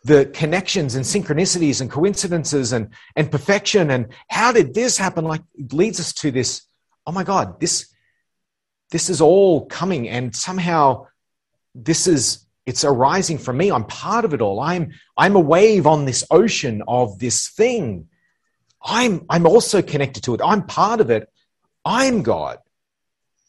the 0.03 0.27
connections 0.27 0.93
and 0.93 1.03
synchronicities 1.03 1.81
and 1.81 1.89
coincidences 1.89 2.71
and 2.71 2.89
and 3.15 3.31
perfection 3.31 3.89
and 3.89 4.09
how 4.29 4.51
did 4.51 4.75
this 4.75 4.97
happen? 4.97 5.25
Like 5.25 5.41
leads 5.71 5.99
us 5.99 6.13
to 6.13 6.31
this 6.31 6.61
oh 7.07 7.11
my 7.11 7.23
god 7.23 7.59
this 7.59 7.87
this 8.91 9.09
is 9.09 9.21
all 9.21 9.65
coming 9.65 10.07
and 10.07 10.35
somehow 10.35 11.07
this 11.73 12.07
is 12.07 12.44
it's 12.65 12.83
arising 12.83 13.37
from 13.37 13.57
me. 13.57 13.71
I'm 13.71 13.85
part 13.85 14.25
of 14.25 14.33
it 14.33 14.41
all. 14.41 14.59
I'm 14.59 14.93
i'm 15.17 15.35
a 15.35 15.39
wave 15.39 15.87
on 15.87 16.05
this 16.05 16.23
ocean 16.31 16.83
of 16.87 17.19
this 17.19 17.49
thing. 17.49 18.09
I'm 18.83 19.25
i'm 19.29 19.45
also 19.45 19.81
connected 19.81 20.23
to 20.23 20.35
it. 20.35 20.41
I'm 20.43 20.65
part 20.65 21.01
of 21.01 21.09
it. 21.09 21.29
I'm 21.83 22.23
god. 22.23 22.57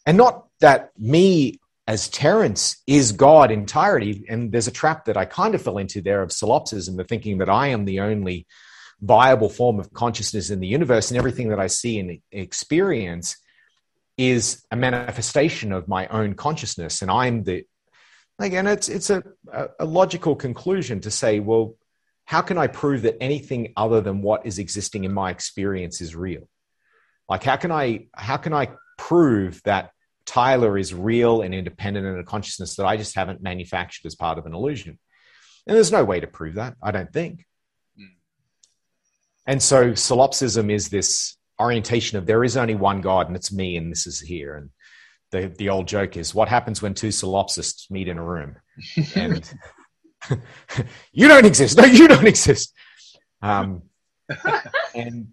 And 0.05 0.17
not 0.17 0.47
that 0.61 0.91
me 0.99 1.61
as 1.87 2.09
Terence 2.09 2.83
is 2.87 3.13
God 3.13 3.51
entirety. 3.51 4.25
And 4.29 4.51
there's 4.51 4.67
a 4.67 4.73
trap 4.73 5.05
that 5.05 5.17
I 5.17 5.25
kind 5.25 5.55
of 5.55 5.63
fell 5.63 5.79
into 5.79 6.01
there 6.03 6.23
of 6.23 6.33
solipsism, 6.33 6.97
the 6.97 7.05
thinking 7.05 7.39
that 7.39 7.49
I 7.49 7.69
am 7.69 7.85
the 7.85 8.01
only 8.01 8.47
viable 9.01 9.49
form 9.49 9.79
of 9.79 9.93
consciousness 9.93 10.51
in 10.51 10.61
the 10.61 10.67
universe, 10.67 11.11
and 11.11 11.19
everything 11.19 11.51
that 11.51 11.61
I 11.61 11.69
see 11.69 11.99
and 12.01 12.19
experience 12.33 13.37
is 14.17 14.65
a 14.71 14.77
manifestation 14.77 15.73
of 15.73 15.87
my 15.87 16.07
own 16.09 16.35
consciousness. 16.35 17.03
And 17.03 17.11
I'm 17.11 17.45
the 17.45 17.65
again, 18.39 18.67
it's 18.67 18.89
it's 18.89 19.11
a, 19.11 19.23
a 19.79 19.85
logical 19.85 20.37
conclusion 20.37 21.01
to 21.01 21.11
say, 21.11 21.41
well, 21.41 21.77
how 22.25 22.43
can 22.43 22.59
I 22.59 22.67
prove 22.67 23.03
that 23.03 23.23
anything 23.23 23.73
other 23.77 24.01
than 24.01 24.23
what 24.23 24.47
is 24.47 24.59
existing 24.59 25.05
in 25.05 25.13
my 25.13 25.31
experience 25.31 26.01
is 26.01 26.15
real? 26.15 26.49
Like 27.29 27.45
how 27.45 27.57
can 27.57 27.73
I 27.73 28.07
how 28.15 28.37
can 28.37 28.53
I 28.53 28.71
prove 28.99 29.63
that 29.65 29.91
Tyler 30.27 30.77
is 30.77 30.93
real 30.93 31.41
and 31.41 31.55
independent 31.55 32.07
and 32.07 32.19
a 32.19 32.25
consciousness 32.25 32.77
that 32.77 32.85
I 32.85 32.97
just 32.97 33.15
haven't 33.15 33.43
manufactured 33.43 34.07
as 34.07 34.17
part 34.17 34.39
of 34.39 34.47
an 34.47 34.55
illusion. 34.55 34.99
And 35.67 35.77
there's 35.77 35.93
no 35.93 36.05
way 36.05 36.21
to 36.21 36.27
prove 36.27 36.55
that, 36.57 36.75
I 36.83 36.91
don't 36.91 37.13
think. 37.13 37.45
Mm. 37.99 38.15
And 39.47 39.63
so 39.63 39.95
solipsism 39.95 40.69
is 40.71 40.89
this 40.89 41.37
orientation 41.61 42.19
of 42.19 42.27
there 42.27 42.45
is 42.45 42.57
only 42.57 42.75
one 42.75 43.01
God 43.01 43.29
and 43.29 43.37
it's 43.37 43.53
me 43.53 43.77
and 43.77 43.91
this 43.91 44.07
is 44.07 44.21
here. 44.21 44.57
And 44.57 44.71
the, 45.31 45.49
the 45.49 45.69
old 45.71 45.89
joke 45.89 46.17
is 46.17 46.35
what 46.35 46.49
happens 46.49 46.81
when 46.81 46.95
two 46.95 47.11
solipsists 47.11 47.91
meet 47.91 48.09
in 48.09 48.19
a 48.19 48.25
room? 48.25 48.57
And 49.15 49.49
you 51.13 51.29
don't 51.29 51.47
exist. 51.47 51.77
No, 51.77 51.85
you 51.85 52.09
don't 52.09 52.27
exist. 52.27 52.75
Um, 53.43 53.83
and 54.95 55.29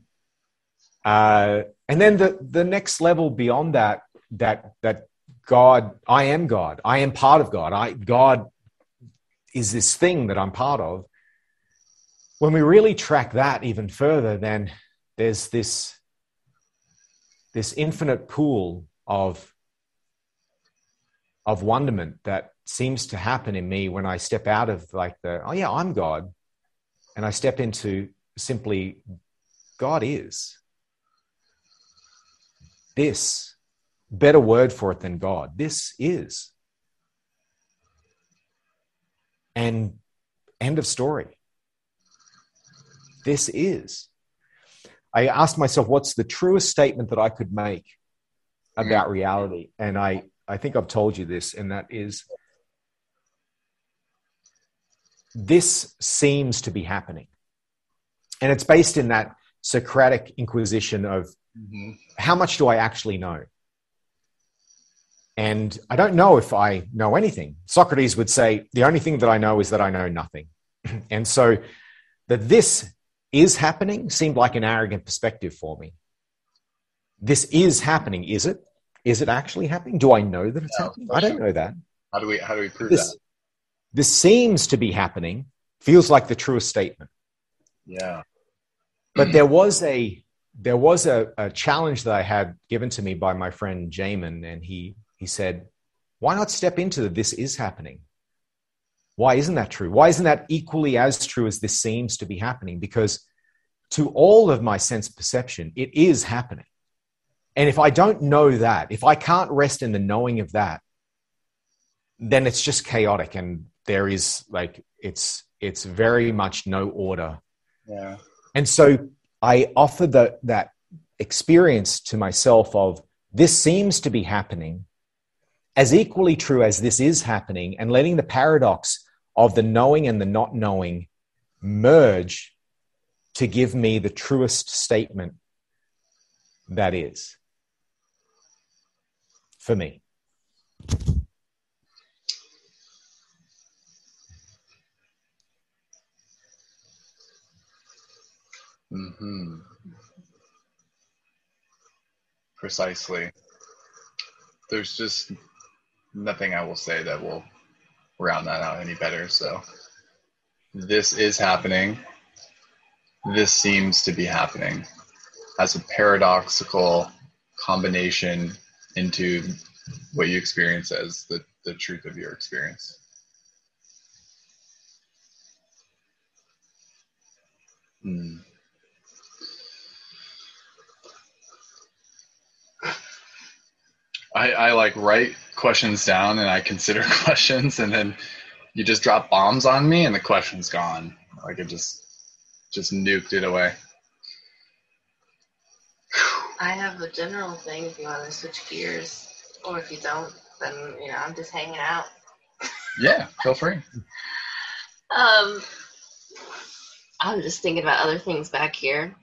uh, 1.03 1.63
and 1.89 1.99
then 1.99 2.17
the 2.17 2.37
the 2.41 2.63
next 2.63 3.01
level 3.01 3.29
beyond 3.29 3.75
that 3.75 4.03
that 4.31 4.73
that 4.81 5.07
God, 5.45 5.99
I 6.07 6.25
am 6.25 6.47
God. 6.47 6.79
I 6.85 6.99
am 6.99 7.11
part 7.11 7.41
of 7.41 7.51
God. 7.51 7.73
I 7.73 7.93
God 7.93 8.47
is 9.53 9.71
this 9.71 9.95
thing 9.95 10.27
that 10.27 10.37
I'm 10.37 10.51
part 10.51 10.79
of. 10.79 11.05
When 12.39 12.53
we 12.53 12.61
really 12.61 12.95
track 12.95 13.33
that 13.33 13.63
even 13.63 13.89
further, 13.89 14.37
then 14.37 14.71
there's 15.17 15.49
this 15.49 15.97
this 17.53 17.73
infinite 17.73 18.27
pool 18.27 18.85
of 19.05 19.52
of 21.45 21.63
wonderment 21.63 22.17
that 22.23 22.51
seems 22.65 23.07
to 23.07 23.17
happen 23.17 23.55
in 23.55 23.67
me 23.67 23.89
when 23.89 24.05
I 24.05 24.17
step 24.17 24.47
out 24.47 24.69
of 24.69 24.85
like 24.93 25.15
the 25.21 25.41
oh 25.45 25.51
yeah 25.51 25.69
I'm 25.69 25.93
God, 25.93 26.33
and 27.15 27.25
I 27.25 27.31
step 27.31 27.59
into 27.59 28.09
simply 28.37 28.97
God 29.77 30.03
is 30.03 30.57
this 32.95 33.55
better 34.11 34.39
word 34.39 34.71
for 34.71 34.91
it 34.91 34.99
than 34.99 35.17
God. 35.17 35.57
This 35.57 35.93
is. 35.97 36.51
And 39.55 39.99
end 40.61 40.79
of 40.79 40.85
story. 40.85 41.37
This 43.25 43.49
is. 43.49 44.09
I 45.13 45.27
asked 45.27 45.57
myself, 45.57 45.87
what's 45.87 46.15
the 46.15 46.23
truest 46.23 46.69
statement 46.69 47.09
that 47.09 47.19
I 47.19 47.29
could 47.29 47.53
make 47.53 47.85
mm-hmm. 48.77 48.87
about 48.87 49.09
reality? 49.09 49.69
And 49.77 49.97
I, 49.97 50.23
I 50.47 50.57
think 50.57 50.75
I've 50.75 50.87
told 50.87 51.17
you 51.17 51.25
this, 51.25 51.53
and 51.53 51.71
that 51.71 51.87
is 51.89 52.25
this 55.35 55.95
seems 55.99 56.61
to 56.61 56.71
be 56.71 56.83
happening. 56.83 57.27
And 58.41 58.51
it's 58.51 58.63
based 58.63 58.97
in 58.97 59.07
that 59.07 59.35
Socratic 59.61 60.33
inquisition 60.37 61.05
of 61.05 61.33
mm-hmm. 61.57 61.91
how 62.17 62.35
much 62.35 62.57
do 62.57 62.67
I 62.67 62.75
actually 62.75 63.17
know? 63.17 63.43
And 65.37 65.77
I 65.89 65.95
don't 65.95 66.15
know 66.15 66.37
if 66.37 66.53
I 66.53 66.87
know 66.93 67.15
anything. 67.15 67.55
Socrates 67.65 68.17
would 68.17 68.29
say, 68.29 68.67
The 68.73 68.83
only 68.83 68.99
thing 68.99 69.19
that 69.19 69.29
I 69.29 69.37
know 69.37 69.61
is 69.61 69.69
that 69.69 69.81
I 69.81 69.89
know 69.89 70.09
nothing. 70.09 70.47
and 71.09 71.27
so 71.27 71.57
that 72.27 72.49
this 72.49 72.91
is 73.31 73.55
happening 73.55 74.09
seemed 74.09 74.35
like 74.35 74.55
an 74.55 74.63
arrogant 74.63 75.05
perspective 75.05 75.55
for 75.55 75.77
me. 75.77 75.93
This 77.19 77.45
is 77.45 77.79
happening, 77.79 78.25
is 78.25 78.45
it? 78.45 78.61
Is 79.03 79.21
it 79.21 79.29
actually 79.29 79.67
happening? 79.67 79.97
Do 79.97 80.13
I 80.13 80.21
know 80.21 80.49
that 80.49 80.63
it's 80.63 80.79
no, 80.79 80.85
happening? 80.85 81.09
I 81.11 81.19
don't 81.19 81.39
know 81.39 81.51
that. 81.51 81.73
How 82.13 82.19
do 82.19 82.27
we 82.27 82.37
how 82.37 82.55
do 82.55 82.61
we 82.61 82.69
prove 82.69 82.89
this, 82.89 83.11
that? 83.11 83.19
This 83.93 84.13
seems 84.13 84.67
to 84.67 84.77
be 84.77 84.91
happening, 84.91 85.45
feels 85.81 86.09
like 86.09 86.27
the 86.27 86.35
truest 86.35 86.69
statement. 86.69 87.09
Yeah. 87.85 88.23
But 89.15 89.31
there 89.31 89.45
was 89.45 89.83
a 89.83 90.23
there 90.59 90.77
was 90.77 91.05
a, 91.05 91.33
a 91.37 91.49
challenge 91.49 92.03
that 92.03 92.13
I 92.13 92.21
had 92.21 92.55
given 92.69 92.89
to 92.91 93.01
me 93.01 93.13
by 93.15 93.33
my 93.33 93.51
friend 93.51 93.91
Jamin, 93.91 94.45
and 94.45 94.63
he 94.63 94.95
he 95.17 95.25
said, 95.25 95.67
Why 96.19 96.35
not 96.35 96.51
step 96.51 96.79
into 96.79 97.01
the 97.01 97.09
this 97.09 97.33
is 97.33 97.55
happening? 97.55 97.99
Why 99.15 99.35
isn't 99.35 99.55
that 99.55 99.69
true? 99.69 99.91
Why 99.91 100.09
isn't 100.09 100.23
that 100.23 100.45
equally 100.49 100.97
as 100.97 101.25
true 101.25 101.45
as 101.45 101.59
this 101.59 101.79
seems 101.79 102.17
to 102.17 102.25
be 102.25 102.37
happening? 102.37 102.79
Because 102.79 103.25
to 103.91 104.09
all 104.09 104.49
of 104.49 104.63
my 104.63 104.77
sense 104.77 105.07
perception, 105.09 105.71
it 105.75 105.93
is 105.93 106.23
happening. 106.23 106.65
And 107.55 107.69
if 107.69 107.79
I 107.79 107.89
don't 107.89 108.23
know 108.23 108.57
that, 108.57 108.91
if 108.91 109.03
I 109.03 109.15
can't 109.15 109.51
rest 109.51 109.81
in 109.81 109.91
the 109.91 109.99
knowing 109.99 110.39
of 110.39 110.51
that, 110.53 110.81
then 112.19 112.47
it's 112.47 112.61
just 112.61 112.85
chaotic 112.85 113.35
and 113.35 113.65
there 113.85 114.07
is 114.07 114.45
like 114.49 114.83
it's 114.97 115.43
it's 115.59 115.83
very 115.83 116.31
much 116.31 116.65
no 116.65 116.89
order. 116.89 117.39
Yeah. 117.85 118.17
And 118.55 118.67
so 118.67 119.09
I 119.41 119.71
offer 119.75 120.07
the, 120.07 120.39
that 120.43 120.71
experience 121.19 121.99
to 122.01 122.17
myself 122.17 122.75
of 122.75 123.01
this 123.33 123.57
seems 123.57 124.01
to 124.01 124.09
be 124.09 124.23
happening 124.23 124.85
as 125.75 125.93
equally 125.93 126.35
true 126.35 126.63
as 126.63 126.81
this 126.81 126.99
is 126.99 127.23
happening 127.23 127.79
and 127.79 127.91
letting 127.91 128.15
the 128.15 128.23
paradox 128.23 129.03
of 129.35 129.55
the 129.55 129.63
knowing 129.63 130.07
and 130.07 130.21
the 130.21 130.25
not 130.25 130.53
knowing 130.53 131.07
merge 131.61 132.53
to 133.35 133.47
give 133.47 133.73
me 133.73 133.99
the 133.99 134.09
truest 134.09 134.69
statement 134.69 135.33
that 136.69 136.93
is 136.93 137.37
for 139.63 139.77
me. 139.77 140.01
Mm-hmm. 148.91 149.55
Precisely. 152.57 153.31
There's 154.69 154.97
just 154.97 155.31
nothing 156.13 156.53
I 156.53 156.63
will 156.65 156.75
say 156.75 157.01
that 157.03 157.21
will 157.21 157.43
round 158.19 158.47
that 158.47 158.61
out 158.61 158.81
any 158.81 158.95
better. 158.95 159.29
So 159.29 159.61
this 160.73 161.13
is 161.13 161.37
happening. 161.37 161.97
This 163.33 163.53
seems 163.53 164.03
to 164.03 164.11
be 164.11 164.25
happening 164.25 164.85
as 165.57 165.75
a 165.75 165.79
paradoxical 165.95 167.09
combination 167.57 168.51
into 168.95 169.43
what 170.13 170.29
you 170.29 170.37
experience 170.37 170.91
as 170.91 171.25
the, 171.29 171.43
the 171.65 171.73
truth 171.73 172.05
of 172.05 172.17
your 172.17 172.31
experience. 172.31 172.99
Hmm. 178.01 178.37
I, 184.35 184.51
I 184.51 184.71
like 184.73 184.95
write 184.95 185.35
questions 185.55 186.05
down 186.05 186.39
and 186.39 186.49
I 186.49 186.59
consider 186.59 187.03
questions 187.23 187.79
and 187.79 187.93
then 187.93 188.15
you 188.73 188.83
just 188.83 189.03
drop 189.03 189.29
bombs 189.29 189.65
on 189.65 189.87
me 189.87 190.05
and 190.05 190.15
the 190.15 190.19
question's 190.19 190.69
gone. 190.69 191.15
Like 191.43 191.59
it 191.59 191.67
just 191.67 192.01
just 192.73 192.91
nuked 192.91 193.33
it 193.33 193.43
away. 193.43 193.73
I 196.63 196.69
have 196.69 197.01
a 197.01 197.09
general 197.09 197.51
thing 197.51 197.83
if 197.83 197.99
you 197.99 198.05
want 198.05 198.23
to 198.23 198.31
switch 198.31 198.69
gears. 198.69 199.27
Or 199.65 199.79
if 199.79 199.91
you 199.91 199.97
don't, 199.97 200.33
then 200.61 200.73
you 201.01 201.09
know, 201.09 201.17
I'm 201.17 201.35
just 201.35 201.51
hanging 201.51 201.77
out. 201.77 202.05
yeah, 203.01 203.27
feel 203.43 203.53
free. 203.53 203.79
Um 205.15 205.61
I'm 207.19 207.41
just 207.41 207.61
thinking 207.61 207.83
about 207.83 207.99
other 207.99 208.17
things 208.17 208.49
back 208.49 208.73
here. 208.75 209.13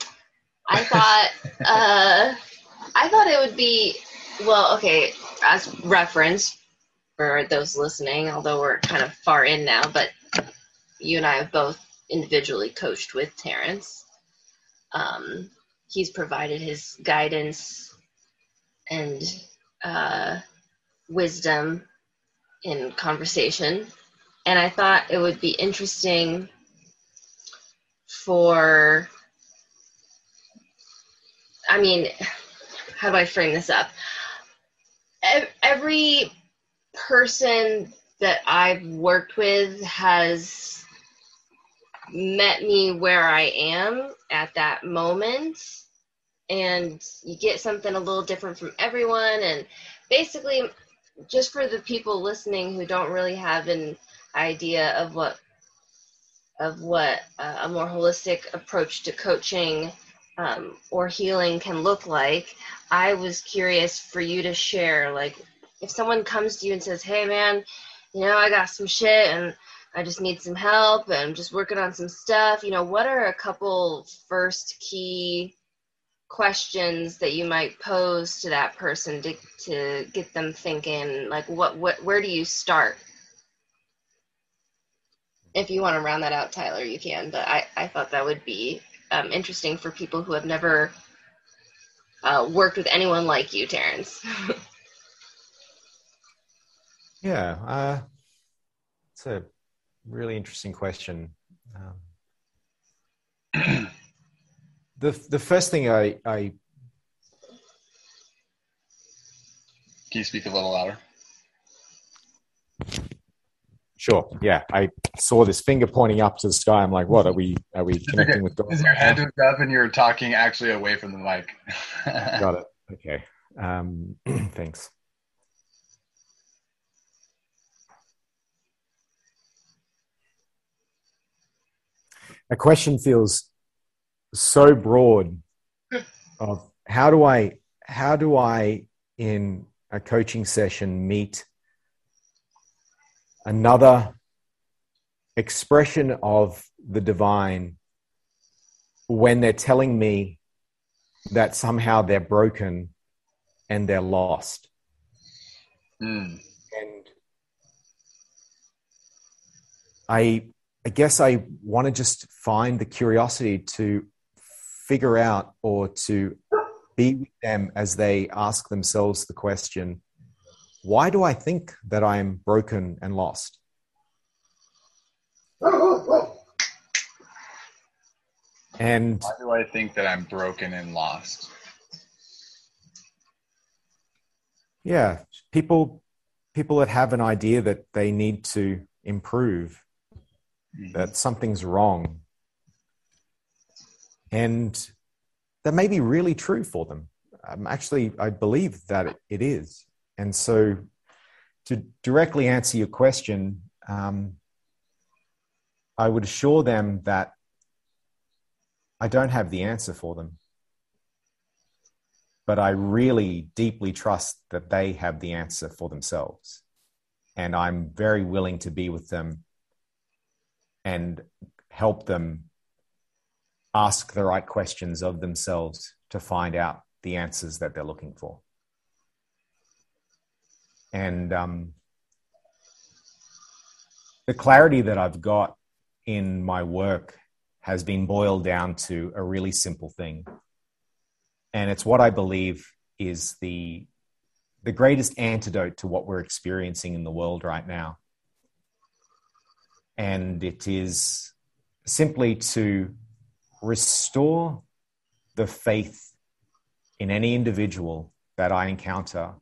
I 0.69 0.85
thought 0.85 1.31
uh 1.65 2.35
I 2.95 3.09
thought 3.09 3.27
it 3.27 3.41
would 3.49 3.57
be 3.57 3.97
well, 4.45 4.77
okay, 4.77 5.15
as 5.43 5.75
reference 5.81 6.59
for 7.17 7.47
those 7.49 7.75
listening, 7.75 8.29
although 8.29 8.61
we're 8.61 8.81
kind 8.81 9.03
of 9.03 9.15
far 9.15 9.47
in 9.47 9.65
now, 9.65 9.83
but 9.89 10.11
you 10.99 11.17
and 11.17 11.27
I 11.27 11.37
have 11.37 11.53
both 11.53 11.79
individually 12.11 12.69
coached 12.69 13.15
with 13.15 13.35
Terence. 13.37 14.05
Um, 14.93 15.51
he's 15.91 16.11
provided 16.11 16.61
his 16.61 16.97
guidance 17.03 17.95
and 18.91 19.23
uh, 19.85 20.39
wisdom 21.09 21.85
in 22.65 22.93
conversation. 22.93 23.87
And 24.47 24.59
I 24.59 24.69
thought 24.69 25.11
it 25.11 25.19
would 25.19 25.41
be 25.41 25.51
interesting 25.51 26.49
for, 28.09 29.09
I 31.69 31.81
mean, 31.81 32.09
how 32.97 33.11
do 33.11 33.17
I 33.17 33.25
frame 33.25 33.55
this 33.55 33.71
up? 33.71 33.91
Every 35.63 36.33
person 37.09 37.93
that 38.21 38.41
I've 38.47 38.87
worked 38.87 39.37
with 39.37 39.83
has 39.83 40.85
met 42.13 42.63
me 42.63 42.93
where 42.93 43.25
I 43.25 43.43
am 43.43 44.13
at 44.31 44.55
that 44.55 44.85
moment. 44.85 45.59
And 46.49 47.03
you 47.23 47.37
get 47.37 47.61
something 47.61 47.95
a 47.95 47.99
little 47.99 48.25
different 48.25 48.59
from 48.59 48.73
everyone. 48.79 49.41
And 49.43 49.67
basically, 50.09 50.63
just 51.29 51.53
for 51.53 51.67
the 51.67 51.79
people 51.81 52.23
listening 52.23 52.75
who 52.75 52.87
don't 52.87 53.13
really 53.13 53.35
have 53.35 53.69
an 53.69 53.97
idea 54.35 54.93
of 54.93 55.15
what 55.15 55.39
of 56.61 56.83
what 56.83 57.21
uh, 57.39 57.61
a 57.63 57.69
more 57.69 57.87
holistic 57.87 58.53
approach 58.55 59.03
to 59.03 59.13
coaching 59.13 59.91
um, 60.39 60.77
or 60.91 61.09
healing 61.09 61.59
can 61.59 61.83
look 61.83 62.07
like 62.07 62.55
i 62.91 63.15
was 63.15 63.41
curious 63.41 63.99
for 63.99 64.21
you 64.21 64.43
to 64.43 64.55
share 64.55 65.13
like 65.13 65.37
if 65.81 65.91
someone 65.91 66.23
comes 66.23 66.57
to 66.57 66.67
you 66.67 66.75
and 66.75 66.83
says 66.83 67.03
hey 67.03 67.25
man 67.25 67.65
you 68.15 68.21
know 68.21 68.37
i 68.37 68.49
got 68.49 68.69
some 68.69 68.87
shit 68.87 69.29
and 69.29 69.57
i 69.95 70.03
just 70.03 70.21
need 70.21 70.41
some 70.41 70.55
help 70.55 71.09
and 71.09 71.17
i'm 71.17 71.35
just 71.35 71.53
working 71.53 71.79
on 71.79 71.93
some 71.93 72.09
stuff. 72.09 72.63
You 72.63 72.71
know 72.71 72.85
what 72.85 73.07
are 73.07 73.27
a 73.27 73.35
couple 73.35 74.07
first 74.29 74.79
key 74.81 75.57
questions 76.29 77.19
that 77.19 77.33
you 77.33 77.45
might 77.45 77.79
pose 77.81 78.41
to 78.41 78.51
that 78.51 78.77
person 78.77 79.21
to, 79.21 79.35
to 79.65 80.07
get 80.13 80.33
them 80.33 80.53
thinking? 80.53 81.29
Like 81.29 81.49
what, 81.49 81.77
what 81.77 82.03
where 82.05 82.21
do 82.23 82.29
you 82.31 82.45
start? 82.45 82.99
If 85.55 85.71
you 85.71 85.83
want 85.83 85.97
to 85.97 86.01
round 86.01 86.23
that 86.23 86.33
out 86.33 86.53
tyler 86.53 86.85
you 86.85 86.99
can 86.99 87.31
but 87.31 87.47
i, 87.49 87.67
I 87.77 87.89
thought 87.89 88.13
that 88.13 88.25
would 88.25 88.45
be 88.45 88.81
um, 89.11 89.33
interesting 89.33 89.77
for 89.77 89.91
people 89.91 90.23
who 90.23 90.33
have 90.33 90.45
never 90.45 90.93
uh, 92.23 92.49
worked 92.49 92.77
with 92.77 92.87
anyone 92.91 93.27
like 93.27 93.53
you 93.53 93.67
terence. 93.67 94.25
Yeah 97.23 97.59
uh, 97.67 98.01
it's 99.13 99.27
a 99.27 99.43
really 100.09 100.37
interesting 100.37 100.73
question 100.73 101.31
um, 101.77 101.95
the 104.99 105.11
the 105.31 105.39
first 105.39 105.71
thing 105.71 105.91
I, 105.91 106.19
I 106.25 106.53
Can 110.11 110.19
you 110.19 110.25
speak 110.25 110.47
a 110.47 110.51
little 110.51 110.73
louder? 110.73 110.99
Sure. 113.97 114.29
Yeah, 114.43 114.63
I 114.73 114.89
saw 115.19 115.45
this 115.45 115.61
finger 115.61 115.87
pointing 115.87 116.21
up 116.21 116.39
to 116.39 116.49
the 116.49 116.53
sky. 116.53 116.83
I'm 116.83 116.91
like, 116.91 117.07
what 117.07 117.27
are 117.27 117.33
we? 117.33 117.57
Are 117.75 117.85
we 117.85 117.99
connecting 118.07 118.43
with 118.43 118.57
God? 118.57 118.73
Is 118.73 118.83
your 118.83 118.95
head 118.95 119.19
hooked 119.19 119.39
up 119.39 119.61
and 119.61 119.71
you're 119.71 119.89
talking 119.89 120.35
actually 120.35 120.73
away 120.73 120.97
from 120.97 121.13
the 121.13 121.19
mic? 121.19 121.51
Got 122.07 122.55
it. 122.57 122.65
Okay. 122.95 123.23
Um, 123.59 124.17
thanks. 124.53 124.91
A 132.51 132.57
question 132.57 132.99
feels 132.99 133.49
so 134.35 134.75
broad 134.75 135.41
of 136.39 136.71
how 136.87 137.11
do 137.11 137.23
I 137.23 137.59
how 137.85 138.17
do 138.17 138.37
I 138.37 138.87
in 139.19 139.67
a 139.91 140.01
coaching 140.01 140.45
session 140.45 141.07
meet 141.07 141.45
another 143.45 144.15
expression 145.37 146.17
of 146.23 146.63
the 146.89 147.01
divine 147.01 147.77
when 149.09 149.41
they're 149.41 149.53
telling 149.53 149.99
me 149.99 150.39
that 151.33 151.57
somehow 151.57 152.03
they're 152.03 152.21
broken 152.21 152.91
and 153.69 153.89
they're 153.89 154.01
lost. 154.01 154.69
Mm. 156.03 156.41
And 156.81 157.07
I 160.09 160.47
I 160.87 160.89
guess 160.89 161.21
I 161.21 161.45
want 161.63 161.87
to 161.87 161.93
just 161.93 162.31
find 162.33 162.79
the 162.79 162.85
curiosity 162.85 163.59
to 163.59 164.07
figure 164.89 165.19
out 165.19 165.55
or 165.63 165.89
to 165.89 166.37
be 166.97 167.15
with 167.15 167.29
them 167.43 167.71
as 167.75 167.97
they 167.97 168.29
ask 168.31 168.69
themselves 168.69 169.27
the 169.27 169.35
question 169.35 170.01
why 170.83 171.11
do 171.11 171.23
I 171.23 171.35
think 171.35 171.75
that 171.89 172.03
I'm 172.03 172.41
broken 172.45 172.99
and 173.03 173.15
lost? 173.15 173.59
And 178.79 179.21
why 179.21 179.33
do 179.39 179.51
I 179.51 179.65
think 179.65 179.93
that 179.95 180.07
I'm 180.07 180.25
broken 180.25 180.73
and 180.73 180.95
lost? 180.95 181.51
Yeah, 184.83 185.19
people 185.53 186.03
people 186.55 186.79
that 186.79 186.89
have 186.89 187.13
an 187.13 187.21
idea 187.21 187.61
that 187.61 187.85
they 187.93 188.11
need 188.11 188.45
to 188.45 188.87
improve, 189.05 189.83
mm-hmm. 190.79 190.93
that 190.93 191.17
something's 191.17 191.65
wrong, 191.65 192.21
and 194.33 194.91
that 195.65 195.75
may 195.75 195.89
be 195.89 196.01
really 196.01 196.35
true 196.35 196.65
for 196.65 196.87
them. 196.87 197.09
Um, 197.47 197.67
actually, 197.67 198.13
I 198.19 198.31
believe 198.31 198.87
that 198.89 199.17
it, 199.29 199.43
is. 199.43 199.87
And 200.19 200.35
so, 200.35 200.79
to 201.67 201.85
directly 202.03 202.49
answer 202.49 202.77
your 202.79 202.87
question, 202.87 203.63
um, 203.89 204.37
I 205.97 206.09
would 206.09 206.25
assure 206.25 206.63
them 206.63 207.01
that 207.05 207.33
I 209.01 209.09
don't 209.09 209.31
have 209.31 209.51
the 209.51 209.63
answer 209.63 209.95
for 209.95 210.15
them. 210.15 210.39
But 212.47 212.59
I 212.59 212.71
really 212.71 213.49
deeply 213.55 213.93
trust 213.93 214.39
that 214.51 214.71
they 214.71 214.95
have 214.95 215.21
the 215.21 215.33
answer 215.33 215.69
for 215.69 215.89
themselves. 215.89 216.63
And 217.37 217.55
I'm 217.55 217.91
very 217.95 218.25
willing 218.25 218.59
to 218.61 218.71
be 218.71 218.89
with 218.89 219.09
them 219.09 219.45
and 220.85 221.23
help 221.69 222.07
them 222.07 222.45
ask 223.75 224.13
the 224.13 224.25
right 224.25 224.47
questions 224.47 225.03
of 225.03 225.21
themselves 225.21 225.95
to 226.11 226.21
find 226.21 226.57
out 226.57 226.83
the 227.03 227.17
answers 227.17 227.59
that 227.59 227.75
they're 227.75 227.85
looking 227.85 228.15
for. 228.15 228.41
And 230.93 231.33
um, 231.33 231.75
the 234.27 234.35
clarity 234.35 234.83
that 234.83 234.99
I've 234.99 235.21
got 235.21 235.57
in 236.05 236.45
my 236.45 236.63
work 236.63 237.17
has 237.61 237.85
been 237.85 238.07
boiled 238.07 238.45
down 238.45 238.75
to 238.75 239.13
a 239.15 239.23
really 239.23 239.53
simple 239.53 239.91
thing. 239.91 240.27
And 241.53 241.71
it's 241.71 241.85
what 241.85 242.01
I 242.01 242.11
believe 242.11 242.67
is 242.99 243.37
the, 243.41 243.87
the 244.63 244.73
greatest 244.73 245.19
antidote 245.19 245.79
to 245.79 245.87
what 245.87 246.07
we're 246.07 246.21
experiencing 246.21 246.95
in 246.95 247.05
the 247.05 247.11
world 247.11 247.45
right 247.45 247.67
now. 247.67 247.99
And 250.01 250.43
it 250.43 250.67
is 250.67 251.35
simply 251.85 252.37
to 252.37 252.95
restore 253.61 254.63
the 255.37 255.47
faith 255.47 256.15
in 256.99 257.11
any 257.11 257.35
individual 257.35 258.11
that 258.39 258.51
I 258.51 258.69
encounter 258.69 259.35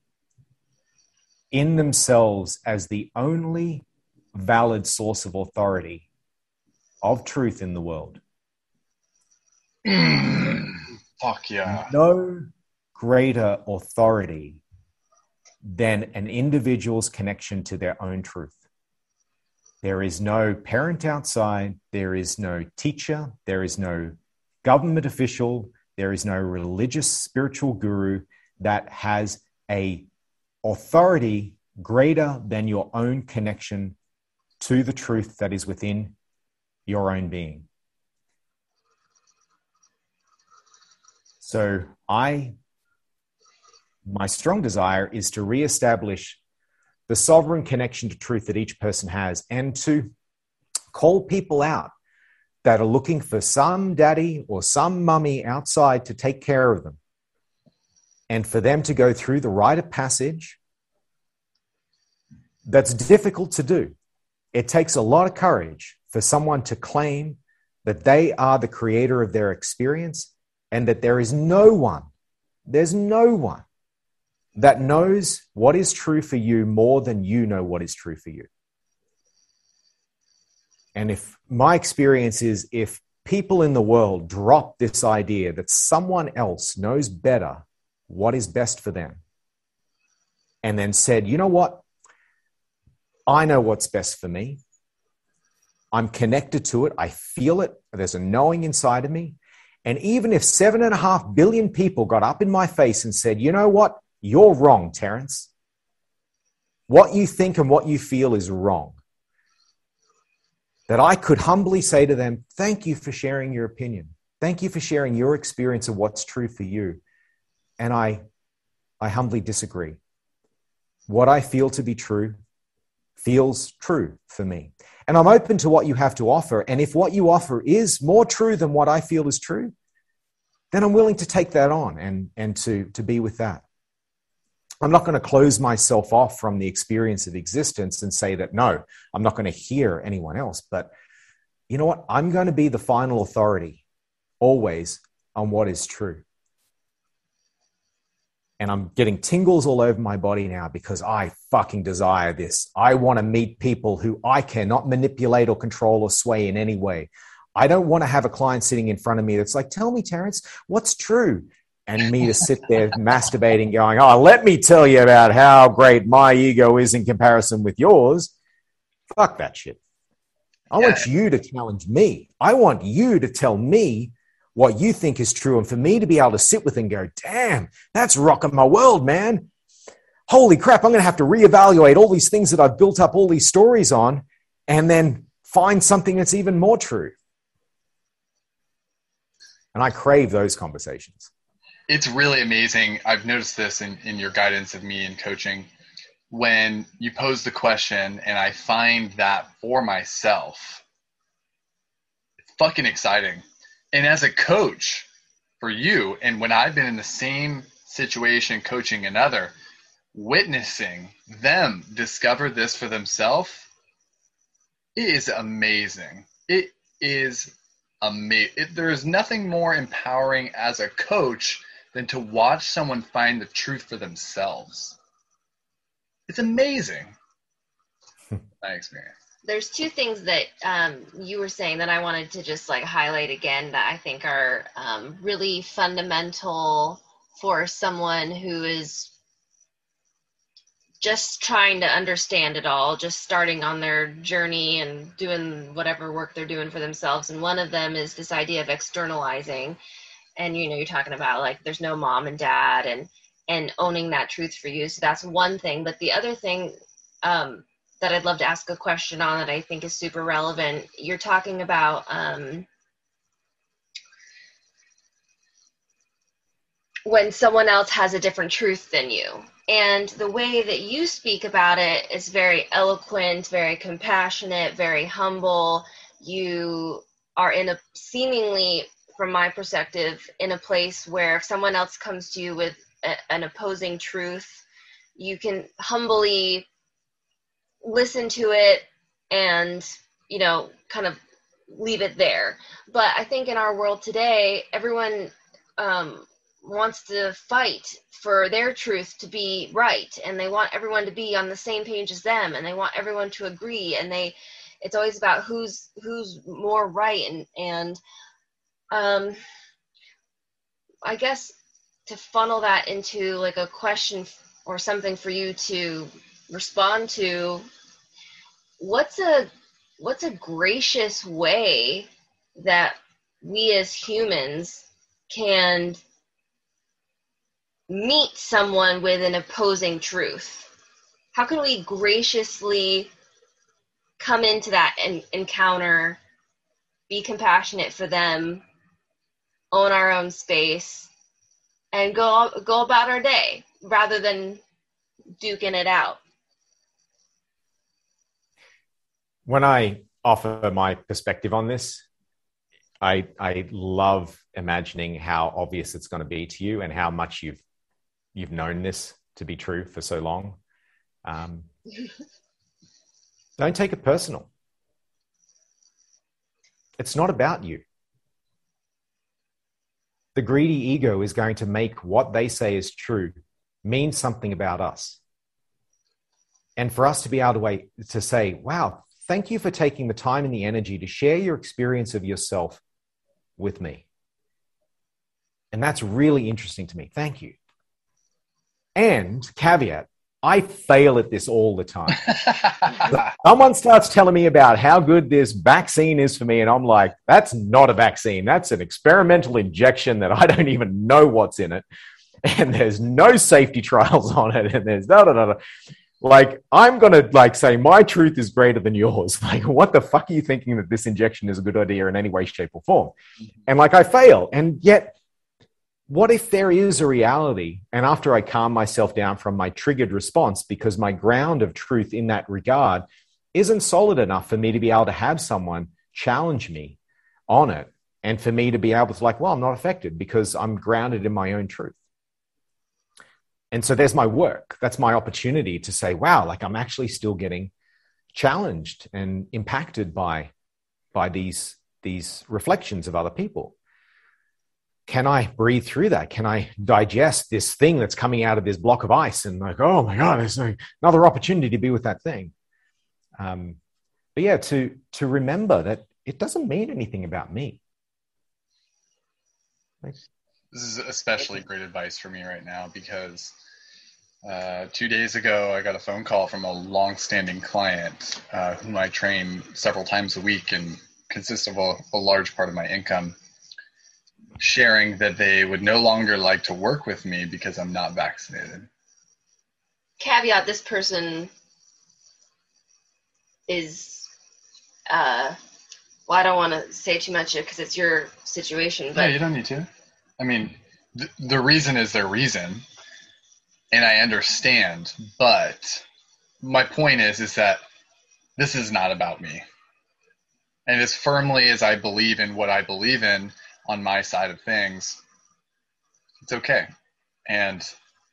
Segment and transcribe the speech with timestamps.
[1.52, 3.86] in themselves as the only
[4.34, 6.08] valid source of authority
[7.04, 8.20] of truth in the world.
[11.22, 11.86] Fuck yeah.
[11.92, 12.46] No
[12.94, 14.56] greater authority
[15.62, 18.57] than an individual's connection to their own truth.
[19.82, 21.78] There is no parent outside.
[21.92, 23.32] There is no teacher.
[23.46, 24.12] There is no
[24.64, 25.70] government official.
[25.96, 28.22] There is no religious spiritual guru
[28.60, 29.40] that has
[29.70, 30.04] a
[30.64, 33.96] authority greater than your own connection
[34.60, 36.16] to the truth that is within
[36.86, 37.68] your own being.
[41.38, 42.54] So I
[44.10, 46.38] my strong desire is to reestablish
[47.08, 50.10] the sovereign connection to truth that each person has, and to
[50.92, 51.90] call people out
[52.64, 56.98] that are looking for some daddy or some mummy outside to take care of them,
[58.28, 60.58] and for them to go through the rite of passage
[62.66, 63.94] that's difficult to do.
[64.52, 67.38] It takes a lot of courage for someone to claim
[67.84, 70.34] that they are the creator of their experience
[70.70, 72.02] and that there is no one,
[72.66, 73.64] there's no one
[74.58, 78.30] that knows what is true for you more than you know what is true for
[78.30, 78.46] you.
[80.94, 86.32] And if my experience is if people in the world drop this idea that someone
[86.34, 87.64] else knows better
[88.08, 89.16] what is best for them,
[90.64, 91.80] and then said, you know what?
[93.26, 94.58] I know what's best for me.
[95.92, 96.94] I'm connected to it.
[96.98, 97.72] I feel it.
[97.92, 99.36] There's a knowing inside of me.
[99.84, 103.14] And even if seven and a half billion people got up in my face and
[103.14, 103.98] said, you know what?
[104.20, 105.50] You're wrong, Terence.
[106.86, 108.94] What you think and what you feel is wrong.
[110.88, 114.14] That I could humbly say to them, thank you for sharing your opinion.
[114.40, 117.00] Thank you for sharing your experience of what's true for you.
[117.78, 118.22] And I,
[119.00, 119.96] I humbly disagree.
[121.06, 122.34] What I feel to be true
[123.16, 124.72] feels true for me.
[125.06, 126.60] And I'm open to what you have to offer.
[126.60, 129.72] And if what you offer is more true than what I feel is true,
[130.72, 133.64] then I'm willing to take that on and, and to, to be with that.
[134.80, 138.54] I'm not going to close myself off from the experience of existence and say that,
[138.54, 140.62] no, I'm not going to hear anyone else.
[140.70, 140.92] But
[141.68, 142.04] you know what?
[142.08, 143.84] I'm going to be the final authority
[144.38, 145.00] always
[145.34, 146.22] on what is true.
[148.60, 152.70] And I'm getting tingles all over my body now because I fucking desire this.
[152.76, 156.76] I want to meet people who I cannot manipulate or control or sway in any
[156.76, 157.10] way.
[157.54, 159.90] I don't want to have a client sitting in front of me that's like, tell
[159.90, 161.44] me, Terence, what's true?
[161.88, 166.06] And me to sit there masturbating, going, Oh, let me tell you about how great
[166.06, 168.34] my ego is in comparison with yours.
[169.16, 169.80] Fuck that shit.
[170.70, 170.86] I yeah.
[170.86, 172.28] want you to challenge me.
[172.38, 174.12] I want you to tell me
[174.52, 176.90] what you think is true and for me to be able to sit with and
[176.90, 179.50] go, Damn, that's rocking my world, man.
[180.28, 183.14] Holy crap, I'm going to have to reevaluate all these things that I've built up
[183.14, 184.24] all these stories on
[184.66, 187.12] and then find something that's even more true.
[189.74, 191.30] And I crave those conversations
[191.88, 193.00] it's really amazing.
[193.06, 195.64] I've noticed this in, in your guidance of me in coaching.
[196.30, 200.84] When you pose the question and I find that for myself,
[202.38, 203.42] it's fucking exciting.
[203.94, 205.06] And as a coach
[205.60, 209.52] for you, and when I've been in the same situation coaching another,
[210.14, 211.08] witnessing
[211.40, 213.50] them discover this for themselves,
[214.94, 216.26] is amazing.
[216.48, 217.54] It is
[218.02, 218.66] amazing.
[218.74, 221.62] There is nothing more empowering as a coach
[221.94, 224.98] than to watch someone find the truth for themselves.
[226.28, 227.06] It's amazing.
[228.30, 229.14] My experience.
[229.44, 233.30] There's two things that um, you were saying that I wanted to just like highlight
[233.30, 237.00] again that I think are um, really fundamental
[237.40, 239.10] for someone who is
[241.00, 246.34] just trying to understand it all, just starting on their journey and doing whatever work
[246.34, 247.30] they're doing for themselves.
[247.30, 249.76] And one of them is this idea of externalizing
[250.38, 253.08] and you know you're talking about like there's no mom and dad and
[253.48, 254.88] and owning that truth for you.
[254.88, 255.82] So that's one thing.
[255.82, 256.72] But the other thing
[257.22, 257.64] um,
[258.00, 261.18] that i'd love to ask a question on that i think is super relevant you're
[261.18, 262.66] talking about um,
[267.04, 269.24] when someone else has a different truth than you.
[269.68, 275.84] And the way that you speak about it is very eloquent very compassionate very humble.
[276.20, 277.02] You
[277.36, 278.84] are in a seemingly
[279.18, 283.16] from my perspective, in a place where if someone else comes to you with a,
[283.30, 284.64] an opposing truth,
[285.16, 286.66] you can humbly
[287.84, 288.84] listen to it
[289.32, 289.84] and,
[290.30, 291.18] you know, kind of
[291.68, 292.58] leave it there.
[292.92, 295.32] But I think in our world today, everyone
[295.78, 296.24] um,
[296.62, 301.34] wants to fight for their truth to be right and they want everyone to be
[301.34, 304.34] on the same page as them and they want everyone to agree and they
[304.80, 308.00] it's always about who's who's more right and and
[308.90, 309.34] um,
[311.04, 311.52] I guess
[312.06, 314.26] to funnel that into like a question
[314.66, 316.08] or something for you to
[316.50, 317.60] respond to
[318.78, 319.50] what's a
[319.98, 322.06] what's a gracious way
[322.64, 322.94] that
[323.42, 324.84] we as humans
[325.30, 325.94] can
[327.88, 330.64] meet someone with an opposing truth?
[331.32, 333.10] How can we graciously
[334.18, 336.18] come into that and encounter
[337.08, 338.62] be compassionate for them
[339.72, 341.08] own our own space,
[341.92, 344.58] and go go about our day rather than
[345.42, 346.18] duking it out.
[349.44, 352.02] When I offer my perspective on this,
[353.00, 357.42] I I love imagining how obvious it's going to be to you and how much
[357.42, 357.62] you've
[358.34, 360.54] you've known this to be true for so long.
[361.24, 361.64] Um,
[363.58, 364.48] Don't take it personal.
[366.98, 367.80] It's not about you.
[370.38, 373.32] The greedy ego is going to make what they say is true
[373.82, 375.18] mean something about us.
[376.76, 380.14] And for us to be able to, to say, wow, thank you for taking the
[380.14, 382.80] time and the energy to share your experience of yourself
[383.56, 384.06] with me.
[385.72, 387.10] And that's really interesting to me.
[387.12, 387.54] Thank you.
[388.94, 390.06] And caveat,
[390.42, 392.14] I fail at this all the time.
[393.46, 397.14] Someone starts telling me about how good this vaccine is for me, and I'm like,
[397.26, 398.44] that's not a vaccine.
[398.44, 401.84] That's an experimental injection that I don't even know what's in it.
[402.44, 404.72] And there's no safety trials on it.
[404.74, 405.46] And there's da da da.
[405.46, 405.54] da.
[406.20, 409.40] Like, I'm going to like say my truth is greater than yours.
[409.48, 412.16] Like, what the fuck are you thinking that this injection is a good idea in
[412.16, 413.10] any way, shape, or form?
[413.40, 413.60] Mm-hmm.
[413.66, 414.48] And like, I fail.
[414.52, 415.17] And yet,
[416.08, 417.82] what if there is a reality?
[417.92, 422.14] And after i calm myself down from my triggered response because my ground of truth
[422.14, 423.02] in that regard
[423.54, 426.98] isn't solid enough for me to be able to have someone challenge me
[427.46, 430.54] on it and for me to be able to like well i'm not affected because
[430.54, 431.94] i'm grounded in my own truth.
[433.70, 434.78] And so there's my work.
[434.80, 437.70] That's my opportunity to say wow like i'm actually still getting
[438.32, 440.52] challenged and impacted by
[441.12, 443.74] by these these reflections of other people
[445.08, 446.28] can I breathe through that?
[446.28, 449.80] Can I digest this thing that's coming out of this block of ice and like,
[449.80, 452.52] oh my God, there's another opportunity to be with that thing.
[453.38, 453.76] Um,
[454.34, 457.80] but yeah, to, to remember that it doesn't mean anything about me.
[460.02, 463.54] This is especially great advice for me right now because
[464.48, 468.98] uh, two days ago I got a phone call from a long-standing client uh, whom
[468.98, 472.86] I train several times a week and consists of a, a large part of my
[472.86, 473.34] income
[474.58, 478.88] sharing that they would no longer like to work with me because I'm not vaccinated.
[480.18, 481.48] Caveat this person
[483.68, 484.28] is,
[485.08, 485.54] uh,
[486.28, 489.22] well, I don't want to say too much because it's your situation, but.
[489.22, 489.86] Yeah, you don't need to.
[490.40, 490.74] I mean,
[491.16, 492.82] th- the reason is their reason,
[493.92, 496.04] and I understand, but
[496.62, 497.78] my point is, is that
[498.56, 499.62] this is not about me.
[500.86, 503.52] And as firmly as I believe in what I believe in,
[503.88, 505.20] on my side of things,
[506.42, 506.86] it's okay.
[507.48, 507.82] And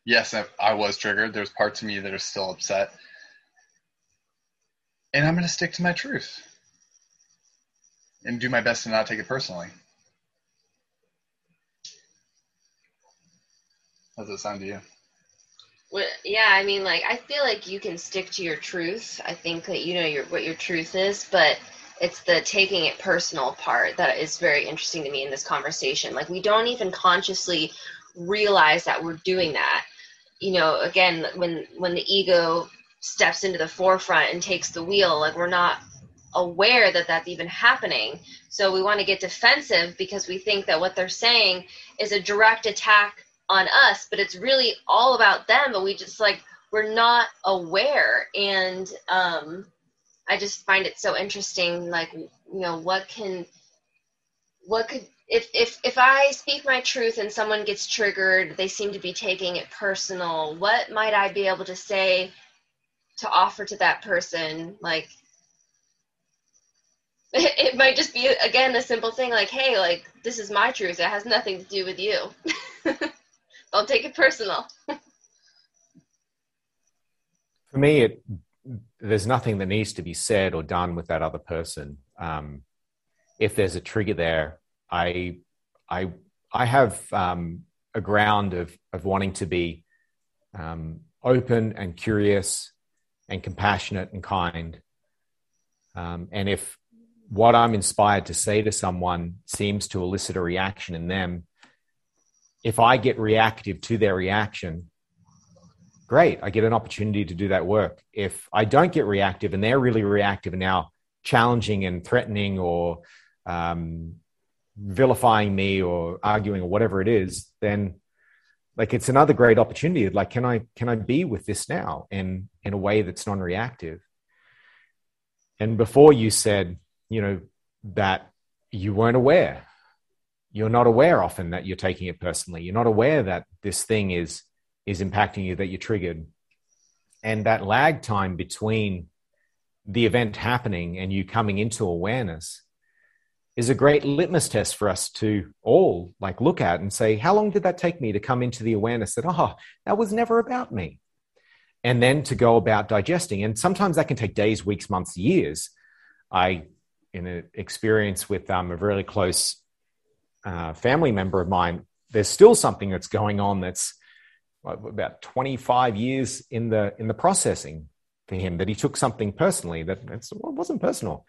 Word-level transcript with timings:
yes, 0.05 0.35
I 0.59 0.73
was 0.73 0.97
triggered. 0.97 1.33
There's 1.33 1.49
parts 1.49 1.81
of 1.81 1.87
me 1.87 1.99
that 1.99 2.13
are 2.13 2.19
still 2.19 2.51
upset. 2.51 2.91
And 5.13 5.25
I'm 5.25 5.33
going 5.33 5.47
to 5.47 5.51
stick 5.51 5.71
to 5.73 5.83
my 5.83 5.93
truth 5.93 6.41
and 8.25 8.39
do 8.39 8.49
my 8.49 8.61
best 8.61 8.83
to 8.83 8.89
not 8.89 9.07
take 9.07 9.19
it 9.19 9.27
personally. 9.27 9.67
How 14.17 14.23
does 14.23 14.31
it 14.31 14.37
sound 14.39 14.59
to 14.61 14.65
you? 14.65 14.79
Well, 15.91 16.07
yeah, 16.25 16.47
I 16.49 16.63
mean, 16.63 16.83
like 16.83 17.03
I 17.07 17.15
feel 17.15 17.43
like 17.43 17.67
you 17.67 17.79
can 17.79 17.97
stick 17.97 18.29
to 18.31 18.43
your 18.43 18.57
truth. 18.57 19.21
I 19.25 19.33
think 19.33 19.65
that 19.65 19.85
you 19.85 19.93
know 19.93 20.05
your 20.05 20.25
what 20.25 20.43
your 20.43 20.55
truth 20.55 20.95
is, 20.95 21.27
but 21.31 21.57
it's 22.01 22.21
the 22.23 22.41
taking 22.41 22.85
it 22.85 22.99
personal 22.99 23.53
part 23.53 23.97
that 23.97 24.17
is 24.17 24.37
very 24.37 24.67
interesting 24.67 25.03
to 25.03 25.11
me 25.11 25.23
in 25.23 25.31
this 25.31 25.43
conversation. 25.45 26.13
Like 26.13 26.29
we 26.29 26.41
don't 26.41 26.67
even 26.67 26.91
consciously 26.91 27.71
realize 28.17 28.83
that 28.83 29.03
we're 29.03 29.17
doing 29.23 29.53
that. 29.53 29.85
You 30.39 30.53
know 30.53 30.81
again 30.81 31.25
when 31.35 31.65
when 31.77 31.95
the 31.95 32.13
ego 32.13 32.67
steps 32.99 33.43
into 33.43 33.57
the 33.57 33.67
forefront 33.67 34.33
and 34.33 34.41
takes 34.41 34.69
the 34.71 34.83
wheel 34.83 35.19
like 35.19 35.37
we're 35.37 35.47
not 35.47 35.77
aware 36.33 36.91
that 36.91 37.07
that's 37.07 37.29
even 37.29 37.47
happening. 37.47 38.19
So 38.49 38.73
we 38.73 38.83
want 38.83 38.99
to 38.99 39.05
get 39.05 39.21
defensive 39.21 39.95
because 39.97 40.27
we 40.27 40.37
think 40.37 40.65
that 40.65 40.79
what 40.79 40.95
they're 40.95 41.07
saying 41.07 41.65
is 41.99 42.11
a 42.11 42.19
direct 42.19 42.65
attack 42.65 43.23
on 43.47 43.67
us 43.67 44.07
but 44.09 44.19
it's 44.19 44.35
really 44.35 44.73
all 44.87 45.15
about 45.15 45.47
them 45.47 45.71
but 45.71 45.83
we 45.83 45.95
just 45.95 46.19
like 46.19 46.41
we're 46.71 46.93
not 46.93 47.27
aware. 47.45 48.27
And 48.35 48.91
um 49.07 49.65
I 50.27 50.37
just 50.37 50.65
find 50.65 50.85
it 50.85 50.99
so 50.99 51.17
interesting. 51.17 51.89
Like, 51.89 52.11
you 52.13 52.59
know, 52.59 52.77
what 52.77 53.07
can, 53.07 53.45
what 54.65 54.87
could, 54.87 55.05
if, 55.27 55.49
if, 55.53 55.79
if 55.83 55.97
I 55.97 56.31
speak 56.31 56.65
my 56.65 56.81
truth 56.81 57.17
and 57.17 57.31
someone 57.31 57.65
gets 57.65 57.87
triggered, 57.87 58.57
they 58.57 58.67
seem 58.67 58.91
to 58.93 58.99
be 58.99 59.13
taking 59.13 59.55
it 59.55 59.69
personal. 59.71 60.55
What 60.55 60.91
might 60.91 61.13
I 61.13 61.31
be 61.31 61.47
able 61.47 61.65
to 61.65 61.75
say 61.75 62.31
to 63.17 63.29
offer 63.29 63.65
to 63.65 63.77
that 63.77 64.01
person? 64.01 64.75
Like, 64.81 65.07
it 67.37 67.75
might 67.75 67.97
just 67.97 68.13
be 68.13 68.27
again 68.27 68.75
a 68.77 68.81
simple 68.81 69.11
thing 69.11 69.29
like, 69.29 69.49
hey, 69.49 69.77
like 69.77 70.05
this 70.23 70.39
is 70.39 70.49
my 70.49 70.71
truth. 70.71 71.01
It 71.01 71.07
has 71.07 71.25
nothing 71.25 71.59
to 71.59 71.65
do 71.65 71.83
with 71.83 71.99
you. 71.99 72.29
Don't 73.73 73.87
take 73.87 74.05
it 74.05 74.15
personal. 74.15 74.65
For 77.71 77.77
me, 77.77 78.01
it 78.01 78.23
there's 79.09 79.27
nothing 79.27 79.59
that 79.59 79.67
needs 79.67 79.93
to 79.93 80.01
be 80.01 80.13
said 80.13 80.53
or 80.53 80.63
done 80.63 80.95
with 80.95 81.07
that 81.07 81.21
other 81.21 81.37
person. 81.37 81.97
Um, 82.19 82.63
if 83.39 83.55
there's 83.55 83.75
a 83.75 83.81
trigger 83.81 84.13
there, 84.13 84.59
I, 84.89 85.37
I, 85.89 86.11
I 86.51 86.65
have 86.65 87.01
um, 87.11 87.63
a 87.93 88.01
ground 88.01 88.53
of 88.53 88.77
of 88.93 89.05
wanting 89.05 89.33
to 89.33 89.45
be 89.45 89.83
um, 90.57 91.01
open 91.23 91.73
and 91.73 91.95
curious 91.95 92.71
and 93.29 93.41
compassionate 93.41 94.13
and 94.13 94.23
kind. 94.23 94.79
Um, 95.95 96.27
and 96.31 96.47
if 96.49 96.77
what 97.29 97.55
I'm 97.55 97.73
inspired 97.73 98.27
to 98.27 98.33
say 98.33 98.61
to 98.61 98.71
someone 98.71 99.35
seems 99.45 99.87
to 99.89 100.03
elicit 100.03 100.35
a 100.35 100.41
reaction 100.41 100.93
in 100.93 101.07
them, 101.07 101.45
if 102.63 102.79
I 102.79 102.97
get 102.97 103.19
reactive 103.19 103.81
to 103.81 103.97
their 103.97 104.15
reaction, 104.15 104.89
great. 106.07 106.39
I 106.41 106.49
get 106.49 106.63
an 106.63 106.73
opportunity 106.73 107.25
to 107.25 107.33
do 107.33 107.49
that 107.49 107.65
work. 107.65 108.01
If 108.13 108.47
I 108.53 108.65
don't 108.65 108.91
get 108.91 109.05
reactive 109.05 109.53
and 109.53 109.63
they're 109.63 109.79
really 109.79 110.03
reactive 110.03 110.53
and 110.53 110.59
now 110.59 110.91
challenging 111.23 111.85
and 111.85 112.05
threatening 112.05 112.59
or 112.59 113.01
um, 113.45 114.15
vilifying 114.77 115.55
me 115.55 115.81
or 115.81 116.19
arguing 116.23 116.61
or 116.61 116.69
whatever 116.69 117.01
it 117.01 117.07
is, 117.07 117.47
then 117.61 117.95
like 118.77 118.93
it's 118.93 119.09
another 119.09 119.33
great 119.33 119.57
opportunity. 119.57 120.09
Like, 120.09 120.29
can 120.29 120.45
I 120.45 120.63
can 120.75 120.89
I 120.89 120.95
be 120.95 121.25
with 121.25 121.45
this 121.45 121.69
now 121.69 122.07
in 122.11 122.49
in 122.63 122.73
a 122.73 122.77
way 122.77 123.01
that's 123.01 123.25
non-reactive? 123.25 124.01
And 125.59 125.77
before 125.77 126.11
you 126.11 126.29
said, 126.29 126.77
you 127.09 127.21
know, 127.21 127.41
that 127.95 128.29
you 128.71 128.93
weren't 128.93 129.17
aware. 129.17 129.65
You're 130.51 130.69
not 130.69 130.87
aware 130.87 131.21
often 131.23 131.51
that 131.51 131.65
you're 131.65 131.77
taking 131.77 132.07
it 132.07 132.19
personally. 132.19 132.63
You're 132.63 132.73
not 132.73 132.87
aware 132.87 133.23
that 133.23 133.45
this 133.61 133.83
thing 133.83 134.11
is 134.11 134.41
is 134.85 135.01
impacting 135.01 135.45
you 135.45 135.55
that 135.55 135.67
you're 135.67 135.77
triggered. 135.77 136.27
And 137.23 137.45
that 137.45 137.65
lag 137.65 138.01
time 138.01 138.35
between 138.35 139.07
the 139.85 140.05
event 140.05 140.37
happening 140.37 140.97
and 140.97 141.11
you 141.11 141.25
coming 141.25 141.57
into 141.57 141.85
awareness 141.85 142.61
is 143.55 143.69
a 143.69 143.75
great 143.75 144.03
litmus 144.03 144.49
test 144.49 144.75
for 144.75 144.89
us 144.89 145.09
to 145.09 145.53
all 145.61 146.13
like 146.19 146.41
look 146.41 146.59
at 146.61 146.81
and 146.81 146.91
say, 146.91 147.15
how 147.15 147.33
long 147.33 147.51
did 147.51 147.63
that 147.63 147.77
take 147.77 148.01
me 148.01 148.11
to 148.11 148.19
come 148.19 148.43
into 148.43 148.63
the 148.63 148.73
awareness 148.73 149.15
that, 149.15 149.25
oh, 149.25 149.55
that 149.85 149.97
was 149.97 150.11
never 150.11 150.39
about 150.39 150.71
me? 150.71 150.99
and 151.85 152.01
then 152.01 152.23
to 152.23 152.33
go 152.33 152.55
about 152.57 152.87
digesting. 152.87 153.43
And 153.43 153.57
sometimes 153.57 153.97
that 153.97 154.07
can 154.07 154.17
take 154.17 154.33
days, 154.33 154.65
weeks, 154.65 154.89
months, 154.89 155.15
years. 155.15 155.69
I, 156.31 156.63
in 157.13 157.27
an 157.27 157.43
experience 157.53 158.27
with 158.27 158.49
um, 158.49 158.71
a 158.71 158.75
really 158.75 159.03
close 159.03 159.57
uh, 160.43 160.73
family 160.73 161.11
member 161.11 161.39
of 161.41 161.47
mine, 161.47 161.85
there's 162.09 162.27
still 162.27 162.55
something 162.55 162.89
that's 162.89 163.05
going 163.05 163.39
on 163.39 163.61
that's 163.61 163.93
about 164.65 165.21
25 165.21 165.95
years 165.95 166.43
in 166.49 166.69
the 166.69 166.93
in 166.97 167.07
the 167.07 167.13
processing 167.13 167.87
for 168.27 168.35
him 168.35 168.57
that 168.57 168.67
he 168.67 168.75
took 168.75 168.97
something 168.97 169.31
personally 169.31 169.83
that 169.83 169.99
well, 170.05 170.51
it 170.51 170.55
wasn't 170.55 170.81
personal. 170.81 171.25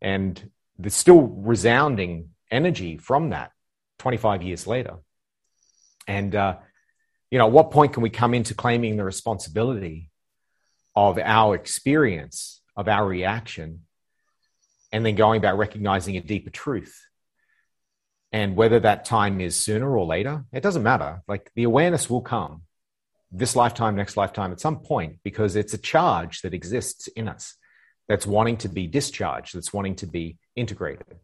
And 0.00 0.50
there's 0.78 0.94
still 0.94 1.20
resounding 1.20 2.30
energy 2.50 2.96
from 2.96 3.30
that 3.30 3.50
25 3.98 4.42
years 4.42 4.66
later. 4.66 4.98
And 6.06 6.34
uh, 6.34 6.56
you 7.30 7.38
know 7.38 7.46
at 7.46 7.52
what 7.52 7.70
point 7.70 7.92
can 7.92 8.02
we 8.02 8.10
come 8.10 8.34
into 8.34 8.54
claiming 8.54 8.96
the 8.96 9.04
responsibility 9.04 10.10
of 10.94 11.18
our 11.18 11.54
experience 11.54 12.60
of 12.76 12.88
our 12.88 13.04
reaction 13.06 13.82
and 14.92 15.04
then 15.04 15.16
going 15.16 15.38
about 15.38 15.58
recognizing 15.58 16.16
a 16.16 16.20
deeper 16.20 16.50
truth? 16.50 17.04
And 18.30 18.56
whether 18.56 18.78
that 18.80 19.06
time 19.06 19.40
is 19.40 19.56
sooner 19.56 19.90
or 19.90 20.04
later 20.06 20.44
it 20.52 20.62
doesn't 20.62 20.82
matter. 20.82 21.22
Like 21.26 21.50
the 21.56 21.64
awareness 21.64 22.08
will 22.08 22.20
come 22.20 22.62
this 23.30 23.54
lifetime, 23.54 23.96
next 23.96 24.16
lifetime 24.16 24.52
at 24.52 24.60
some 24.60 24.80
point 24.80 25.18
because 25.22 25.56
it's 25.56 25.74
a 25.74 25.78
charge 25.78 26.42
that 26.42 26.54
exists 26.54 27.08
in 27.08 27.28
us 27.28 27.56
that's 28.08 28.26
wanting 28.26 28.56
to 28.58 28.68
be 28.68 28.86
discharged, 28.86 29.54
that's 29.54 29.72
wanting 29.72 29.96
to 29.96 30.06
be 30.06 30.38
integrated. 30.56 31.18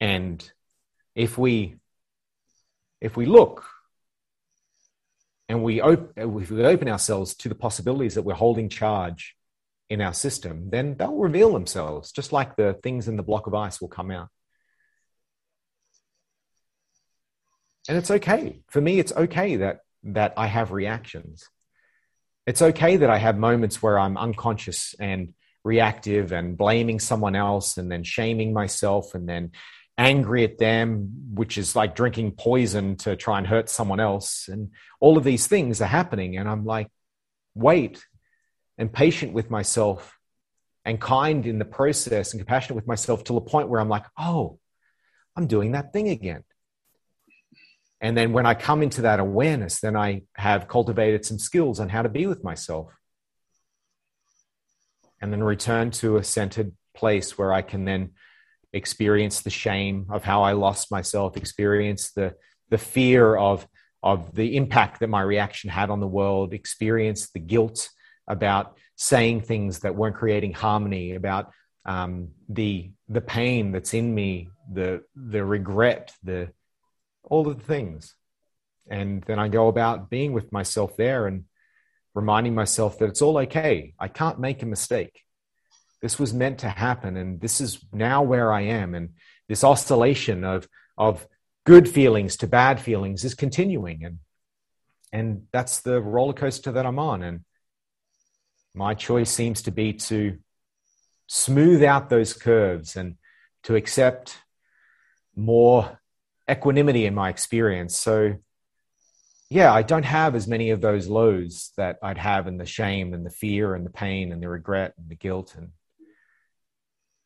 And 0.00 0.48
if 1.14 1.38
we 1.38 1.76
if 3.00 3.16
we 3.16 3.26
look 3.26 3.64
and 5.48 5.62
we, 5.62 5.80
op- 5.80 6.12
if 6.16 6.50
we 6.50 6.64
open 6.64 6.88
ourselves 6.88 7.34
to 7.36 7.48
the 7.48 7.54
possibilities 7.54 8.14
that 8.14 8.22
we're 8.22 8.34
holding 8.34 8.70
charge 8.70 9.36
in 9.90 10.00
our 10.00 10.14
system, 10.14 10.70
then 10.70 10.96
they'll 10.96 11.14
reveal 11.14 11.52
themselves, 11.52 12.12
just 12.12 12.32
like 12.32 12.56
the 12.56 12.78
things 12.82 13.08
in 13.08 13.16
the 13.16 13.22
block 13.22 13.46
of 13.46 13.54
ice 13.54 13.80
will 13.80 13.88
come 13.88 14.10
out. 14.10 14.28
And 17.86 17.98
it's 17.98 18.10
okay. 18.10 18.62
For 18.68 18.80
me, 18.80 18.98
it's 18.98 19.12
okay 19.12 19.56
that 19.56 19.80
that 20.04 20.34
I 20.36 20.46
have 20.46 20.72
reactions. 20.72 21.48
It's 22.46 22.62
okay 22.62 22.96
that 22.98 23.10
I 23.10 23.18
have 23.18 23.38
moments 23.38 23.82
where 23.82 23.98
I'm 23.98 24.16
unconscious 24.16 24.94
and 25.00 25.34
reactive 25.64 26.32
and 26.32 26.56
blaming 26.56 27.00
someone 27.00 27.34
else 27.34 27.78
and 27.78 27.90
then 27.90 28.04
shaming 28.04 28.52
myself 28.52 29.14
and 29.14 29.28
then 29.28 29.52
angry 29.96 30.44
at 30.44 30.58
them, 30.58 31.30
which 31.32 31.56
is 31.56 31.74
like 31.74 31.94
drinking 31.94 32.32
poison 32.32 32.96
to 32.96 33.16
try 33.16 33.38
and 33.38 33.46
hurt 33.46 33.68
someone 33.68 34.00
else. 34.00 34.48
And 34.48 34.70
all 35.00 35.16
of 35.16 35.24
these 35.24 35.46
things 35.46 35.80
are 35.80 35.86
happening. 35.86 36.36
And 36.36 36.48
I'm 36.48 36.64
like, 36.64 36.88
wait, 37.54 38.04
and 38.76 38.92
patient 38.92 39.32
with 39.32 39.50
myself 39.50 40.18
and 40.84 41.00
kind 41.00 41.46
in 41.46 41.58
the 41.58 41.64
process 41.64 42.32
and 42.32 42.40
compassionate 42.40 42.76
with 42.76 42.86
myself 42.86 43.24
to 43.24 43.32
the 43.32 43.40
point 43.40 43.68
where 43.68 43.80
I'm 43.80 43.88
like, 43.88 44.04
oh, 44.18 44.58
I'm 45.36 45.46
doing 45.46 45.72
that 45.72 45.92
thing 45.92 46.08
again. 46.08 46.44
And 48.04 48.14
then 48.14 48.34
when 48.34 48.44
I 48.44 48.52
come 48.52 48.82
into 48.82 49.00
that 49.00 49.18
awareness, 49.18 49.80
then 49.80 49.96
I 49.96 50.24
have 50.34 50.68
cultivated 50.68 51.24
some 51.24 51.38
skills 51.38 51.80
on 51.80 51.88
how 51.88 52.02
to 52.02 52.10
be 52.10 52.26
with 52.26 52.44
myself. 52.44 52.92
And 55.22 55.32
then 55.32 55.42
return 55.42 55.90
to 55.92 56.18
a 56.18 56.22
centered 56.22 56.72
place 56.94 57.38
where 57.38 57.50
I 57.50 57.62
can 57.62 57.86
then 57.86 58.10
experience 58.74 59.40
the 59.40 59.48
shame 59.48 60.08
of 60.10 60.22
how 60.22 60.42
I 60.42 60.52
lost 60.52 60.90
myself, 60.90 61.38
experience 61.38 62.10
the, 62.10 62.34
the 62.68 62.76
fear 62.76 63.36
of, 63.36 63.66
of 64.02 64.34
the 64.34 64.58
impact 64.58 65.00
that 65.00 65.08
my 65.08 65.22
reaction 65.22 65.70
had 65.70 65.88
on 65.88 66.00
the 66.00 66.06
world, 66.06 66.52
experience 66.52 67.30
the 67.30 67.38
guilt 67.40 67.88
about 68.28 68.76
saying 68.96 69.40
things 69.40 69.78
that 69.78 69.94
weren't 69.94 70.16
creating 70.16 70.52
harmony, 70.52 71.14
about 71.14 71.52
um, 71.86 72.28
the, 72.50 72.90
the 73.08 73.22
pain 73.22 73.72
that's 73.72 73.94
in 73.94 74.14
me, 74.14 74.50
the, 74.70 75.02
the 75.16 75.42
regret, 75.42 76.12
the, 76.22 76.50
all 77.24 77.48
of 77.48 77.58
the 77.58 77.64
things. 77.64 78.14
And 78.88 79.22
then 79.22 79.38
I 79.38 79.48
go 79.48 79.68
about 79.68 80.10
being 80.10 80.32
with 80.32 80.52
myself 80.52 80.96
there 80.96 81.26
and 81.26 81.44
reminding 82.14 82.54
myself 82.54 82.98
that 82.98 83.08
it's 83.08 83.22
all 83.22 83.38
okay. 83.38 83.94
I 83.98 84.08
can't 84.08 84.38
make 84.38 84.62
a 84.62 84.66
mistake. 84.66 85.22
This 86.02 86.18
was 86.18 86.34
meant 86.34 86.58
to 86.58 86.68
happen, 86.68 87.16
and 87.16 87.40
this 87.40 87.60
is 87.60 87.82
now 87.92 88.22
where 88.22 88.52
I 88.52 88.62
am. 88.62 88.94
And 88.94 89.14
this 89.48 89.64
oscillation 89.64 90.44
of, 90.44 90.68
of 90.98 91.26
good 91.64 91.88
feelings 91.88 92.36
to 92.38 92.46
bad 92.46 92.78
feelings 92.78 93.24
is 93.24 93.34
continuing. 93.34 94.04
And, 94.04 94.18
and 95.12 95.46
that's 95.50 95.80
the 95.80 96.00
roller 96.02 96.34
coaster 96.34 96.72
that 96.72 96.86
I'm 96.86 96.98
on. 96.98 97.22
And 97.22 97.40
my 98.74 98.94
choice 98.94 99.30
seems 99.30 99.62
to 99.62 99.70
be 99.70 99.94
to 99.94 100.38
smooth 101.26 101.82
out 101.82 102.10
those 102.10 102.34
curves 102.34 102.96
and 102.96 103.16
to 103.62 103.76
accept 103.76 104.36
more 105.34 106.00
equanimity 106.50 107.06
in 107.06 107.14
my 107.14 107.28
experience. 107.28 107.96
So, 107.96 108.36
yeah, 109.50 109.72
I 109.72 109.82
don't 109.82 110.04
have 110.04 110.34
as 110.34 110.46
many 110.46 110.70
of 110.70 110.80
those 110.80 111.06
lows 111.06 111.72
that 111.76 111.98
I'd 112.02 112.18
have 112.18 112.46
in 112.46 112.56
the 112.56 112.66
shame 112.66 113.14
and 113.14 113.24
the 113.24 113.30
fear 113.30 113.74
and 113.74 113.84
the 113.84 113.90
pain 113.90 114.32
and 114.32 114.42
the 114.42 114.48
regret 114.48 114.94
and 114.98 115.08
the 115.08 115.14
guilt. 115.14 115.54
And 115.56 115.70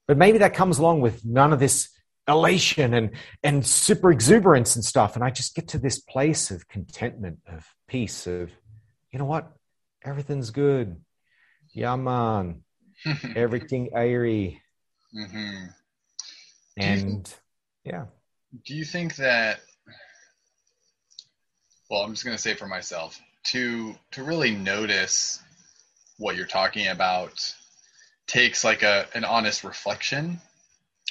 but 0.07 0.17
maybe 0.17 0.39
that 0.39 0.55
comes 0.55 0.79
along 0.79 1.01
with 1.01 1.25
none 1.25 1.53
of 1.53 1.61
this 1.61 1.91
elation 2.27 2.93
and 2.93 3.11
and 3.43 3.65
super 3.67 4.11
exuberance 4.11 4.77
and 4.77 4.85
stuff. 4.85 5.15
And 5.15 5.25
I 5.25 5.31
just 5.31 5.55
get 5.55 5.69
to 5.69 5.79
this 5.79 5.99
place 5.99 6.51
of 6.51 6.69
contentment, 6.69 7.39
of 7.47 7.67
peace, 7.87 8.27
of 8.27 8.51
you 9.11 9.19
know 9.19 9.25
what, 9.25 9.51
everything's 10.05 10.51
good. 10.51 10.97
Yeah, 11.73 11.97
man, 11.97 12.63
everything 13.37 13.91
airy. 13.95 14.63
Mm-hmm. 15.15 15.67
And 16.77 17.35
yeah 17.85 18.05
do 18.67 18.75
you 18.75 18.85
think 18.85 19.17
that 19.17 19.61
well 21.91 22.03
i'm 22.03 22.13
just 22.13 22.25
going 22.25 22.37
to 22.37 22.43
say 22.43 22.55
for 22.55 22.67
myself 22.67 23.21
to 23.45 23.95
to 24.11 24.23
really 24.23 24.51
notice 24.51 25.43
what 26.19 26.37
you're 26.37 26.47
talking 26.47 26.89
about 26.89 27.55
takes 28.27 28.65
like 28.65 28.83
a 28.83 29.07
an 29.15 29.25
honest 29.25 29.65
reflection 29.65 30.41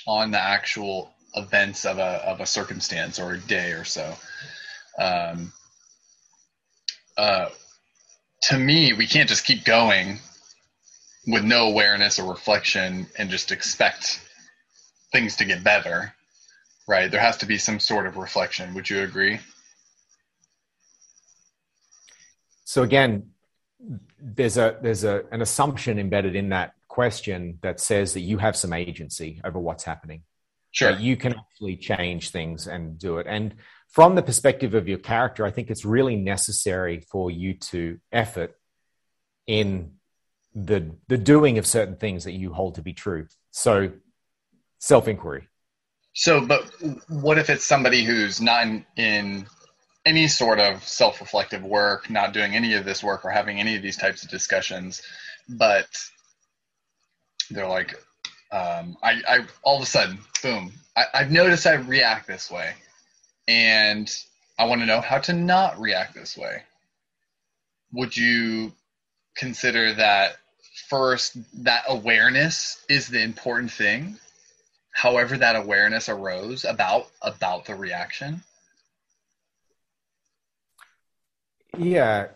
on 0.06 0.32
the 0.32 0.40
actual 0.40 1.12
events 1.36 1.86
of 1.86 1.98
a 1.98 2.26
of 2.26 2.40
a 2.40 2.46
circumstance 2.46 3.20
or 3.20 3.34
a 3.34 3.40
day 3.40 3.72
or 3.72 3.84
so. 3.84 4.16
Um 4.98 5.52
uh 7.18 7.50
to 8.44 8.58
me 8.58 8.94
we 8.94 9.08
can't 9.08 9.30
just 9.30 9.46
keep 9.46 9.66
going 9.66 10.20
with 11.28 11.44
no 11.44 11.68
awareness 11.68 12.20
or 12.20 12.30
reflection 12.30 13.08
and 13.18 13.30
just 13.30 13.52
expect 13.52 14.22
things 15.12 15.36
to 15.38 15.46
get 15.46 15.64
better 15.64 16.14
right? 16.88 17.12
There 17.12 17.22
has 17.22 17.38
to 17.38 17.46
be 17.46 17.58
some 17.58 17.80
sort 17.80 18.08
of 18.08 18.18
reflection. 18.18 18.74
Would 18.74 18.90
you 18.90 19.02
agree? 19.02 19.40
So 22.64 22.84
again, 22.84 23.32
there's 24.20 24.58
a 24.58 24.78
there's 24.82 25.04
a 25.04 25.24
an 25.32 25.42
assumption 25.42 26.00
embedded 26.00 26.36
in 26.36 26.50
that 26.50 26.74
question 26.88 27.60
that 27.62 27.80
says 27.80 28.14
that 28.14 28.22
you 28.22 28.38
have 28.40 28.56
some 28.56 28.74
agency 28.74 29.40
over 29.44 29.60
what's 29.60 29.84
happening. 29.84 30.24
Sure. 30.72 30.92
That 30.92 31.02
you 31.02 31.16
can 31.16 31.36
actually 31.36 31.78
change 31.78 32.30
things 32.32 32.68
and 32.68 32.98
do 32.98 33.18
it. 33.20 33.28
And 33.28 33.56
from 33.90 34.16
the 34.16 34.24
perspective 34.24 34.74
of 34.74 34.88
your 34.88 34.98
character, 34.98 35.46
I 35.46 35.52
think 35.52 35.70
it's 35.70 35.86
really 35.86 36.16
necessary 36.16 37.00
for 37.00 37.32
you 37.32 37.54
to 37.72 38.00
effort 38.12 38.56
in 39.46 39.94
the 40.54 40.92
the 41.08 41.18
doing 41.18 41.58
of 41.58 41.66
certain 41.66 41.96
things 41.96 42.26
that 42.26 42.34
you 42.34 42.52
hold 42.52 42.76
to 42.76 42.82
be 42.82 42.94
true. 42.94 43.28
So 43.52 43.92
self 44.80 45.08
inquiry. 45.08 45.48
So, 46.20 46.42
but 46.42 46.66
what 47.10 47.38
if 47.38 47.52
it's 47.52 47.64
somebody 47.64 48.04
who's 48.04 48.42
not 48.42 48.66
in, 48.66 48.86
in 48.96 49.46
any 50.04 50.28
sort 50.28 50.60
of 50.60 50.84
self 50.84 51.22
reflective 51.22 51.64
work, 51.64 52.10
not 52.10 52.34
doing 52.34 52.56
any 52.56 52.74
of 52.74 52.86
this 52.86 53.04
work 53.04 53.24
or 53.24 53.30
having 53.30 53.60
any 53.60 53.76
of 53.76 53.84
these 53.84 53.98
types 53.98 54.24
of 54.24 54.32
discussions, 54.32 55.04
but 55.48 55.86
they're 57.52 57.68
like, 57.68 57.94
um, 58.52 58.98
I, 59.04 59.22
I, 59.30 59.46
all 59.62 59.78
of 59.78 59.84
a 59.84 59.86
sudden, 59.86 60.18
boom, 60.42 60.74
I, 60.96 61.06
I've 61.14 61.32
noticed 61.32 61.68
I 61.68 61.74
react 61.76 62.26
this 62.26 62.50
way. 62.50 62.74
And 63.48 64.12
I 64.58 64.66
want 64.66 64.82
to 64.82 64.88
know 64.88 65.02
how 65.02 65.20
to 65.20 65.34
not 65.34 65.80
react 65.80 66.16
this 66.16 66.36
way. 66.36 66.64
Would 67.94 68.18
you 68.18 68.74
consider 69.36 69.94
that 69.94 70.38
first, 70.90 71.38
that 71.64 71.84
awareness 71.88 72.84
is 72.90 73.08
the 73.08 73.22
important 73.22 73.72
thing? 73.72 74.18
However 74.98 75.38
that 75.38 75.56
awareness 75.56 76.10
arose 76.10 76.66
about 76.66 77.08
about 77.22 77.66
the 77.66 77.76
reaction? 77.76 78.42
Yeah. 81.78 82.30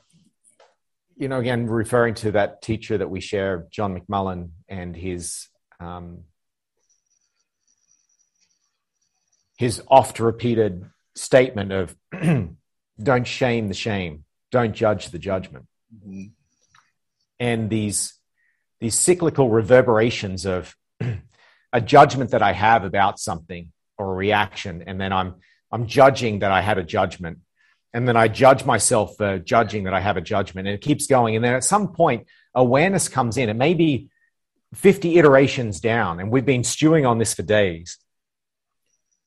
You 1.16 1.28
know 1.28 1.40
again 1.40 1.66
referring 1.66 2.14
to 2.16 2.32
that 2.34 2.62
teacher 2.62 2.98
that 3.00 3.10
we 3.10 3.20
share 3.20 3.68
john 3.72 4.00
mcmullen 4.00 4.50
and 4.70 4.96
his 4.96 5.48
um, 5.80 6.24
his 9.58 9.82
oft 9.88 10.20
repeated 10.20 10.86
statement 11.16 11.72
of 11.72 11.96
don't 13.04 13.28
shame 13.28 13.68
the 13.68 13.74
shame. 13.74 14.26
Don't 14.52 14.74
judge 14.74 15.10
the 15.10 15.20
judgment. 15.20 15.66
Mm-hmm. 15.94 16.28
and 17.38 17.70
these 17.70 18.14
these 18.80 18.96
cyclical 18.96 19.50
reverberations 19.50 20.46
of 20.46 20.74
a 21.74 21.82
judgment 21.82 22.32
that 22.32 22.42
I 22.42 22.54
have 22.54 22.84
about 22.84 23.20
something 23.20 23.72
or 23.98 24.12
a 24.12 24.16
reaction, 24.16 24.84
and 24.86 25.00
then 25.00 25.14
I'm 25.14 25.36
I'm 25.72 25.88
judging 25.88 26.40
that 26.40 26.52
I 26.52 26.62
had 26.62 26.78
a 26.78 26.84
judgment, 26.84 27.40
and 27.94 28.08
then 28.08 28.18
I 28.18 28.28
judge 28.28 28.66
myself 28.66 29.16
for 29.18 29.40
judging 29.40 29.86
that 29.86 29.94
I 29.94 30.00
have 30.00 30.18
a 30.18 30.22
judgment, 30.22 30.68
and 30.68 30.76
it 30.76 30.82
keeps 30.82 31.08
going. 31.08 31.36
And 31.36 31.44
then 31.44 31.54
at 31.54 31.64
some 31.64 31.94
point, 31.94 32.28
awareness 32.54 33.08
comes 33.08 33.38
in. 33.38 33.50
It 33.50 33.56
may 33.56 33.74
be 33.74 34.10
50 34.74 35.18
iterations 35.18 35.80
down, 35.80 36.20
and 36.20 36.32
we've 36.32 36.46
been 36.46 36.64
stewing 36.64 37.06
on 37.06 37.20
this 37.20 37.34
for 37.34 37.44
days. 37.44 37.98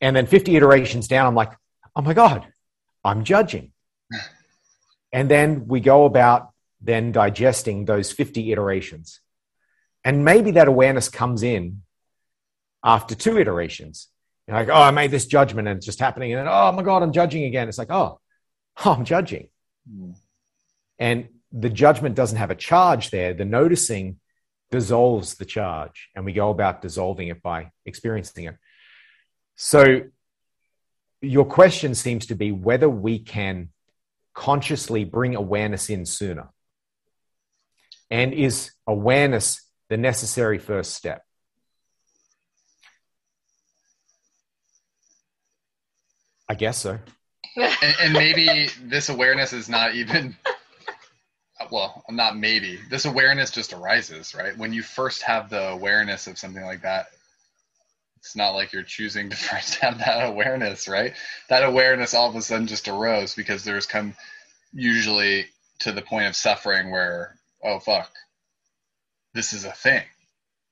And 0.00 0.14
then 0.14 0.26
50 0.26 0.56
iterations 0.56 1.08
down, 1.08 1.26
I'm 1.26 1.34
like, 1.34 1.52
oh 1.96 2.02
my 2.02 2.14
God, 2.14 2.46
I'm 3.04 3.24
judging. 3.24 3.72
and 5.12 5.30
then 5.30 5.66
we 5.66 5.80
go 5.80 6.04
about 6.04 6.50
then 6.80 7.12
digesting 7.12 7.84
those 7.86 8.12
50 8.12 8.52
iterations. 8.52 9.20
And 10.04 10.24
maybe 10.24 10.52
that 10.52 10.68
awareness 10.68 11.08
comes 11.08 11.42
in 11.42 11.82
after 12.84 13.14
two 13.14 13.38
iterations. 13.38 14.08
You're 14.46 14.56
like, 14.58 14.68
oh, 14.68 14.74
I 14.74 14.90
made 14.90 15.10
this 15.10 15.26
judgment 15.26 15.68
and 15.68 15.78
it's 15.78 15.86
just 15.86 16.00
happening. 16.00 16.32
And 16.32 16.40
then, 16.40 16.48
oh 16.48 16.70
my 16.72 16.82
God, 16.82 17.02
I'm 17.02 17.12
judging 17.12 17.44
again. 17.44 17.68
It's 17.68 17.78
like, 17.78 17.90
oh, 17.90 18.20
oh 18.84 18.92
I'm 18.96 19.04
judging. 19.04 19.48
Mm. 19.90 20.16
And 20.98 21.28
the 21.50 21.70
judgment 21.70 22.14
doesn't 22.14 22.38
have 22.38 22.50
a 22.50 22.56
charge 22.56 23.10
there. 23.10 23.32
The 23.32 23.44
noticing 23.44 24.20
dissolves 24.70 25.34
the 25.34 25.44
charge, 25.44 26.10
and 26.14 26.24
we 26.24 26.32
go 26.32 26.50
about 26.50 26.82
dissolving 26.82 27.28
it 27.28 27.42
by 27.42 27.70
experiencing 27.86 28.46
it. 28.46 28.56
So, 29.56 30.02
your 31.20 31.44
question 31.44 31.94
seems 31.94 32.26
to 32.26 32.34
be 32.34 32.50
whether 32.52 32.88
we 32.88 33.18
can 33.20 33.70
consciously 34.34 35.04
bring 35.04 35.36
awareness 35.36 35.88
in 35.88 36.04
sooner. 36.04 36.48
And 38.10 38.34
is 38.34 38.72
awareness 38.86 39.62
the 39.88 39.96
necessary 39.96 40.58
first 40.58 40.92
step? 40.92 41.22
I 46.48 46.54
guess 46.54 46.78
so. 46.78 46.98
and, 47.56 47.94
and, 48.00 48.12
maybe 48.12 48.68
this 48.82 49.08
awareness 49.08 49.52
is 49.52 49.68
not 49.68 49.94
even 49.94 50.36
well, 51.70 52.04
not 52.10 52.36
maybe. 52.36 52.78
This 52.90 53.04
awareness 53.04 53.50
just 53.50 53.72
arises, 53.72 54.34
right? 54.34 54.56
When 54.56 54.72
you 54.72 54.82
first 54.82 55.22
have 55.22 55.50
the 55.50 55.68
awareness 55.68 56.26
of 56.26 56.38
something 56.38 56.64
like 56.64 56.82
that, 56.82 57.06
it's 58.18 58.36
not 58.36 58.50
like 58.50 58.72
you're 58.72 58.82
choosing 58.82 59.30
to 59.30 59.36
first 59.36 59.76
have 59.76 59.98
that 59.98 60.28
awareness, 60.28 60.88
right? 60.88 61.14
That 61.48 61.64
awareness 61.64 62.14
all 62.14 62.28
of 62.28 62.36
a 62.36 62.42
sudden 62.42 62.66
just 62.66 62.88
arose 62.88 63.34
because 63.34 63.64
there's 63.64 63.86
come 63.86 64.14
usually 64.72 65.46
to 65.80 65.92
the 65.92 66.02
point 66.02 66.26
of 66.26 66.36
suffering 66.36 66.90
where, 66.90 67.36
oh, 67.64 67.78
fuck, 67.78 68.10
this 69.34 69.52
is 69.52 69.64
a 69.64 69.72
thing. 69.72 70.02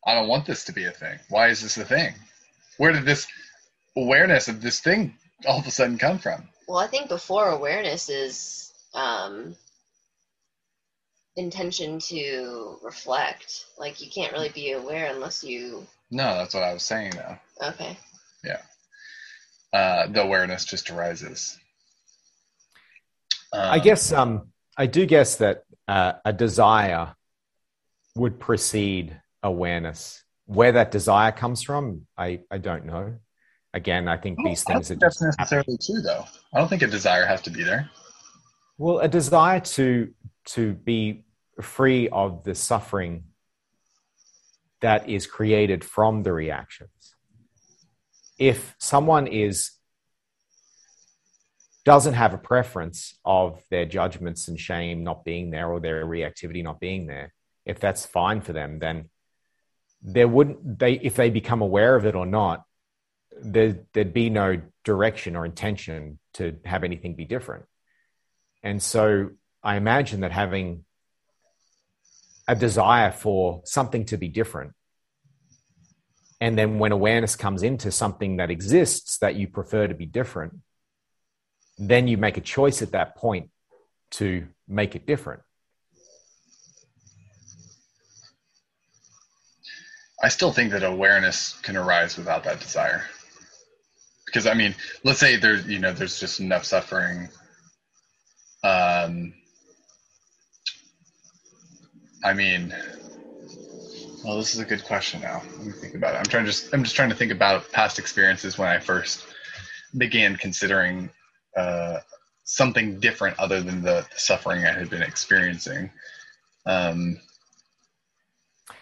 I 0.06 0.14
don't 0.14 0.28
want 0.28 0.46
this 0.46 0.64
to 0.64 0.72
be 0.72 0.84
a 0.84 0.90
thing. 0.90 1.18
Why 1.28 1.48
is 1.48 1.62
this 1.62 1.76
a 1.76 1.84
thing? 1.84 2.14
Where 2.78 2.92
did 2.92 3.04
this 3.04 3.26
awareness 3.96 4.48
of 4.48 4.60
this 4.60 4.80
thing 4.80 5.16
all 5.46 5.58
of 5.58 5.66
a 5.66 5.70
sudden 5.70 5.98
come 5.98 6.18
from? 6.18 6.48
Well, 6.66 6.78
I 6.78 6.86
think 6.86 7.08
before 7.08 7.50
awareness 7.50 8.08
is 8.08 8.72
um, 8.94 9.56
intention 11.36 11.98
to 11.98 12.78
reflect. 12.82 13.66
Like 13.78 14.00
you 14.00 14.10
can't 14.10 14.32
really 14.32 14.50
be 14.50 14.72
aware 14.72 15.12
unless 15.12 15.42
you. 15.42 15.86
No, 16.10 16.36
that's 16.36 16.54
what 16.54 16.62
I 16.62 16.72
was 16.72 16.82
saying 16.82 17.12
though. 17.12 17.68
Okay. 17.68 17.96
Yeah. 18.44 18.60
Uh, 19.72 20.06
the 20.08 20.22
awareness 20.22 20.64
just 20.64 20.90
arises. 20.90 21.58
Um, 23.52 23.60
I 23.60 23.78
guess 23.78 24.12
um, 24.12 24.48
I 24.76 24.86
do 24.86 25.06
guess 25.06 25.36
that 25.36 25.64
uh, 25.88 26.14
a 26.24 26.32
desire 26.32 27.14
would 28.14 28.38
precede 28.38 29.20
awareness. 29.42 30.22
Where 30.46 30.72
that 30.72 30.90
desire 30.90 31.32
comes 31.32 31.62
from, 31.62 32.06
I, 32.16 32.40
I 32.50 32.58
don't 32.58 32.84
know. 32.84 33.14
Again, 33.74 34.06
I 34.06 34.16
think 34.18 34.38
these 34.44 34.64
things 34.64 34.90
are 34.90 34.96
that's 34.96 35.22
necessarily 35.22 35.72
happen. 35.72 35.78
true, 35.84 36.02
though. 36.02 36.24
I 36.52 36.58
don't 36.58 36.68
think 36.68 36.82
a 36.82 36.86
desire 36.86 37.24
has 37.24 37.40
to 37.42 37.50
be 37.50 37.62
there. 37.62 37.90
Well, 38.76 38.98
a 38.98 39.08
desire 39.08 39.60
to 39.60 40.12
to 40.44 40.72
be 40.74 41.24
free 41.60 42.08
of 42.08 42.44
the 42.44 42.54
suffering 42.54 43.24
that 44.80 45.08
is 45.08 45.26
created 45.26 45.84
from 45.84 46.22
the 46.22 46.32
reactions. 46.32 47.14
If 48.38 48.74
someone 48.78 49.26
is 49.26 49.70
doesn't 51.84 52.14
have 52.14 52.34
a 52.34 52.38
preference 52.38 53.18
of 53.24 53.60
their 53.70 53.84
judgments 53.84 54.48
and 54.48 54.58
shame 54.58 55.02
not 55.02 55.24
being 55.24 55.50
there 55.50 55.68
or 55.70 55.80
their 55.80 56.04
reactivity 56.04 56.62
not 56.62 56.78
being 56.78 57.06
there, 57.06 57.32
if 57.64 57.80
that's 57.80 58.04
fine 58.04 58.40
for 58.40 58.52
them, 58.52 58.78
then 58.78 59.08
there 60.02 60.28
wouldn't 60.28 60.78
they 60.78 60.94
if 60.94 61.14
they 61.14 61.30
become 61.30 61.62
aware 61.62 61.96
of 61.96 62.04
it 62.04 62.14
or 62.14 62.26
not, 62.26 62.64
there, 63.40 63.80
there'd 63.92 64.12
be 64.12 64.30
no 64.30 64.60
direction 64.84 65.36
or 65.36 65.44
intention 65.44 66.18
to 66.34 66.56
have 66.64 66.84
anything 66.84 67.14
be 67.14 67.24
different. 67.24 67.64
And 68.62 68.82
so 68.82 69.30
I 69.62 69.76
imagine 69.76 70.20
that 70.20 70.32
having 70.32 70.84
a 72.48 72.56
desire 72.56 73.10
for 73.10 73.62
something 73.64 74.04
to 74.06 74.16
be 74.16 74.28
different, 74.28 74.72
and 76.40 76.58
then 76.58 76.80
when 76.80 76.90
awareness 76.90 77.36
comes 77.36 77.62
into 77.62 77.92
something 77.92 78.38
that 78.38 78.50
exists 78.50 79.18
that 79.18 79.36
you 79.36 79.46
prefer 79.46 79.86
to 79.86 79.94
be 79.94 80.06
different, 80.06 80.54
then 81.78 82.08
you 82.08 82.16
make 82.16 82.36
a 82.36 82.40
choice 82.40 82.82
at 82.82 82.92
that 82.92 83.14
point 83.16 83.50
to 84.10 84.48
make 84.66 84.96
it 84.96 85.06
different. 85.06 85.42
I 90.20 90.28
still 90.28 90.52
think 90.52 90.72
that 90.72 90.84
awareness 90.84 91.58
can 91.62 91.76
arise 91.76 92.16
without 92.16 92.44
that 92.44 92.60
desire. 92.60 93.04
Because 94.32 94.46
I 94.46 94.54
mean, 94.54 94.74
let's 95.04 95.18
say 95.18 95.36
there's 95.36 95.66
you 95.66 95.78
know 95.78 95.92
there's 95.92 96.18
just 96.18 96.40
enough 96.40 96.64
suffering 96.64 97.28
um, 98.64 99.34
I 102.24 102.32
mean, 102.32 102.74
well, 104.24 104.36
this 104.36 104.54
is 104.54 104.60
a 104.60 104.64
good 104.64 104.84
question 104.84 105.20
now. 105.20 105.42
Let 105.58 105.66
me 105.66 105.72
think 105.72 105.94
about 105.94 106.14
it. 106.14 106.18
I'm 106.18 106.24
trying 106.24 106.44
to 106.44 106.50
just 106.50 106.72
I'm 106.72 106.84
just 106.84 106.94
trying 106.94 107.08
to 107.08 107.16
think 107.16 107.32
about 107.32 107.70
past 107.72 107.98
experiences 107.98 108.56
when 108.58 108.68
I 108.68 108.78
first 108.78 109.26
began 109.98 110.36
considering 110.36 111.10
uh, 111.56 111.98
something 112.44 113.00
different 113.00 113.38
other 113.38 113.60
than 113.60 113.82
the, 113.82 114.06
the, 114.10 114.18
suffering 114.18 114.64
I 114.64 114.72
had 114.72 114.88
been 114.88 115.02
experiencing. 115.02 115.90
Um, 116.64 117.18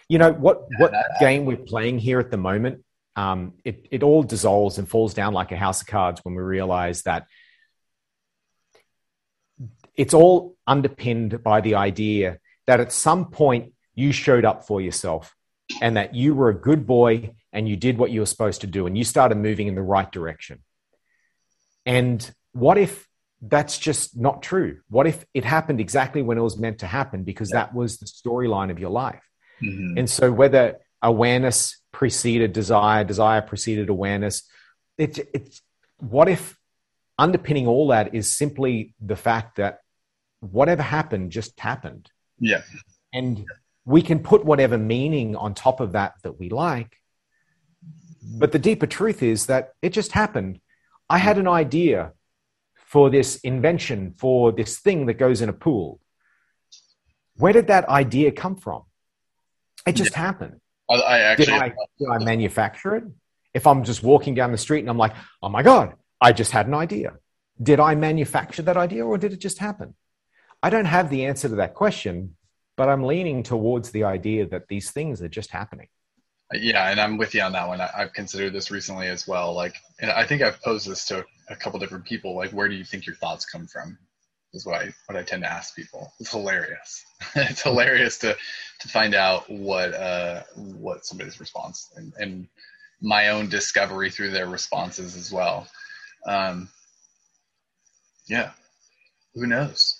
you 0.07 0.19
know 0.19 0.31
what 0.31 0.67
what 0.77 0.93
game 1.19 1.45
we're 1.45 1.57
playing 1.57 1.97
here 1.97 2.19
at 2.19 2.29
the 2.29 2.37
moment? 2.37 2.83
Um, 3.15 3.53
it 3.65 3.87
it 3.91 4.03
all 4.03 4.23
dissolves 4.23 4.77
and 4.77 4.87
falls 4.87 5.13
down 5.13 5.33
like 5.33 5.51
a 5.51 5.57
house 5.57 5.81
of 5.81 5.87
cards 5.87 6.21
when 6.23 6.33
we 6.35 6.41
realize 6.41 7.03
that 7.03 7.27
it's 9.95 10.13
all 10.13 10.55
underpinned 10.65 11.43
by 11.43 11.61
the 11.61 11.75
idea 11.75 12.39
that 12.67 12.79
at 12.79 12.91
some 12.91 13.25
point 13.25 13.73
you 13.93 14.11
showed 14.11 14.45
up 14.45 14.65
for 14.65 14.79
yourself 14.79 15.35
and 15.81 15.97
that 15.97 16.15
you 16.15 16.33
were 16.33 16.49
a 16.49 16.55
good 16.55 16.87
boy 16.87 17.31
and 17.53 17.67
you 17.67 17.75
did 17.75 17.97
what 17.97 18.11
you 18.11 18.21
were 18.21 18.25
supposed 18.25 18.61
to 18.61 18.67
do 18.67 18.87
and 18.87 18.97
you 18.97 19.03
started 19.03 19.35
moving 19.35 19.67
in 19.67 19.75
the 19.75 19.81
right 19.81 20.11
direction. 20.11 20.59
And 21.85 22.29
what 22.53 22.77
if 22.77 23.07
that's 23.41 23.77
just 23.77 24.17
not 24.17 24.41
true? 24.43 24.79
What 24.89 25.07
if 25.07 25.25
it 25.33 25.43
happened 25.43 25.79
exactly 25.79 26.21
when 26.21 26.37
it 26.37 26.41
was 26.41 26.57
meant 26.57 26.79
to 26.79 26.87
happen 26.87 27.23
because 27.23 27.49
that 27.49 27.73
was 27.73 27.97
the 27.97 28.05
storyline 28.05 28.71
of 28.71 28.79
your 28.79 28.91
life? 28.91 29.23
Mm-hmm. 29.61 29.97
And 29.97 30.09
so 30.09 30.31
whether 30.31 30.77
awareness 31.01 31.77
preceded 31.91 32.53
desire, 32.53 33.03
desire 33.03 33.41
preceded 33.41 33.89
awareness, 33.89 34.43
it's 34.97 35.19
it's 35.33 35.61
what 35.97 36.29
if 36.29 36.57
underpinning 37.17 37.67
all 37.67 37.87
that 37.89 38.15
is 38.15 38.31
simply 38.31 38.93
the 38.99 39.15
fact 39.15 39.57
that 39.57 39.79
whatever 40.39 40.81
happened 40.81 41.31
just 41.31 41.59
happened. 41.59 42.09
Yeah. 42.39 42.61
And 43.13 43.45
we 43.85 44.01
can 44.01 44.19
put 44.19 44.43
whatever 44.43 44.77
meaning 44.77 45.35
on 45.35 45.53
top 45.53 45.79
of 45.79 45.91
that 45.91 46.13
that 46.23 46.39
we 46.39 46.49
like. 46.49 46.97
But 48.23 48.51
the 48.51 48.59
deeper 48.59 48.87
truth 48.87 49.21
is 49.21 49.47
that 49.47 49.73
it 49.81 49.89
just 49.89 50.11
happened. 50.13 50.59
I 51.09 51.17
had 51.17 51.37
an 51.37 51.47
idea 51.47 52.13
for 52.75 53.09
this 53.09 53.37
invention, 53.37 54.15
for 54.17 54.51
this 54.51 54.79
thing 54.79 55.05
that 55.05 55.15
goes 55.15 55.41
in 55.41 55.49
a 55.49 55.53
pool. 55.53 55.99
Where 57.35 57.53
did 57.53 57.67
that 57.67 57.87
idea 57.87 58.31
come 58.31 58.55
from? 58.55 58.83
It 59.85 59.93
just 59.93 60.11
yeah. 60.11 60.19
happened. 60.19 60.59
I, 60.91 60.95
I 60.95 61.19
actually 61.19 61.45
did 61.45 61.53
I, 61.55 61.73
did 61.99 62.07
I 62.09 62.17
manufacture 62.23 62.95
it? 62.95 63.03
If 63.53 63.67
I'm 63.67 63.83
just 63.83 64.03
walking 64.03 64.35
down 64.35 64.51
the 64.51 64.57
street 64.57 64.79
and 64.79 64.89
I'm 64.89 64.97
like, 64.97 65.13
oh 65.41 65.49
my 65.49 65.63
God, 65.63 65.93
I 66.19 66.31
just 66.31 66.51
had 66.51 66.67
an 66.67 66.73
idea. 66.73 67.13
Did 67.61 67.79
I 67.79 67.95
manufacture 67.95 68.61
that 68.63 68.77
idea 68.77 69.05
or 69.05 69.17
did 69.17 69.33
it 69.33 69.39
just 69.39 69.57
happen? 69.57 69.95
I 70.63 70.69
don't 70.69 70.85
have 70.85 71.09
the 71.09 71.25
answer 71.25 71.49
to 71.49 71.55
that 71.55 71.73
question, 71.73 72.35
but 72.77 72.87
I'm 72.87 73.03
leaning 73.03 73.43
towards 73.43 73.91
the 73.91 74.03
idea 74.03 74.45
that 74.47 74.67
these 74.67 74.91
things 74.91 75.21
are 75.21 75.27
just 75.27 75.51
happening. 75.51 75.87
Yeah, 76.53 76.89
and 76.89 76.99
I'm 76.99 77.17
with 77.17 77.33
you 77.33 77.41
on 77.41 77.53
that 77.53 77.67
one. 77.67 77.79
I, 77.79 77.89
have 77.95 78.13
considered 78.13 78.53
this 78.53 78.71
recently 78.71 79.07
as 79.07 79.27
well. 79.27 79.53
Like, 79.53 79.75
and 79.99 80.11
I 80.11 80.25
think 80.25 80.41
I've 80.41 80.61
posed 80.61 80.89
this 80.89 81.05
to 81.05 81.25
a 81.49 81.55
couple 81.55 81.79
different 81.79 82.05
people. 82.05 82.35
Like, 82.35 82.51
where 82.51 82.67
do 82.67 82.75
you 82.75 82.83
think 82.83 83.05
your 83.05 83.15
thoughts 83.15 83.45
come 83.45 83.67
from? 83.67 83.97
Is 84.53 84.65
what 84.65 84.81
I 84.81 84.93
what 85.05 85.17
I 85.17 85.23
tend 85.23 85.43
to 85.43 85.51
ask 85.51 85.75
people. 85.75 86.11
It's 86.19 86.31
hilarious. 86.31 87.05
it's 87.35 87.63
hilarious 87.63 88.17
to 88.19 88.35
to 88.79 88.87
find 88.89 89.15
out 89.15 89.49
what 89.49 89.93
uh 89.93 90.43
what 90.55 91.05
somebody's 91.05 91.39
response 91.39 91.89
and, 91.95 92.11
and 92.19 92.47
my 93.01 93.29
own 93.29 93.49
discovery 93.49 94.09
through 94.09 94.31
their 94.31 94.47
responses 94.47 95.15
as 95.15 95.31
well. 95.31 95.67
Um, 96.25 96.69
yeah, 98.27 98.51
who 99.33 99.47
knows? 99.47 99.99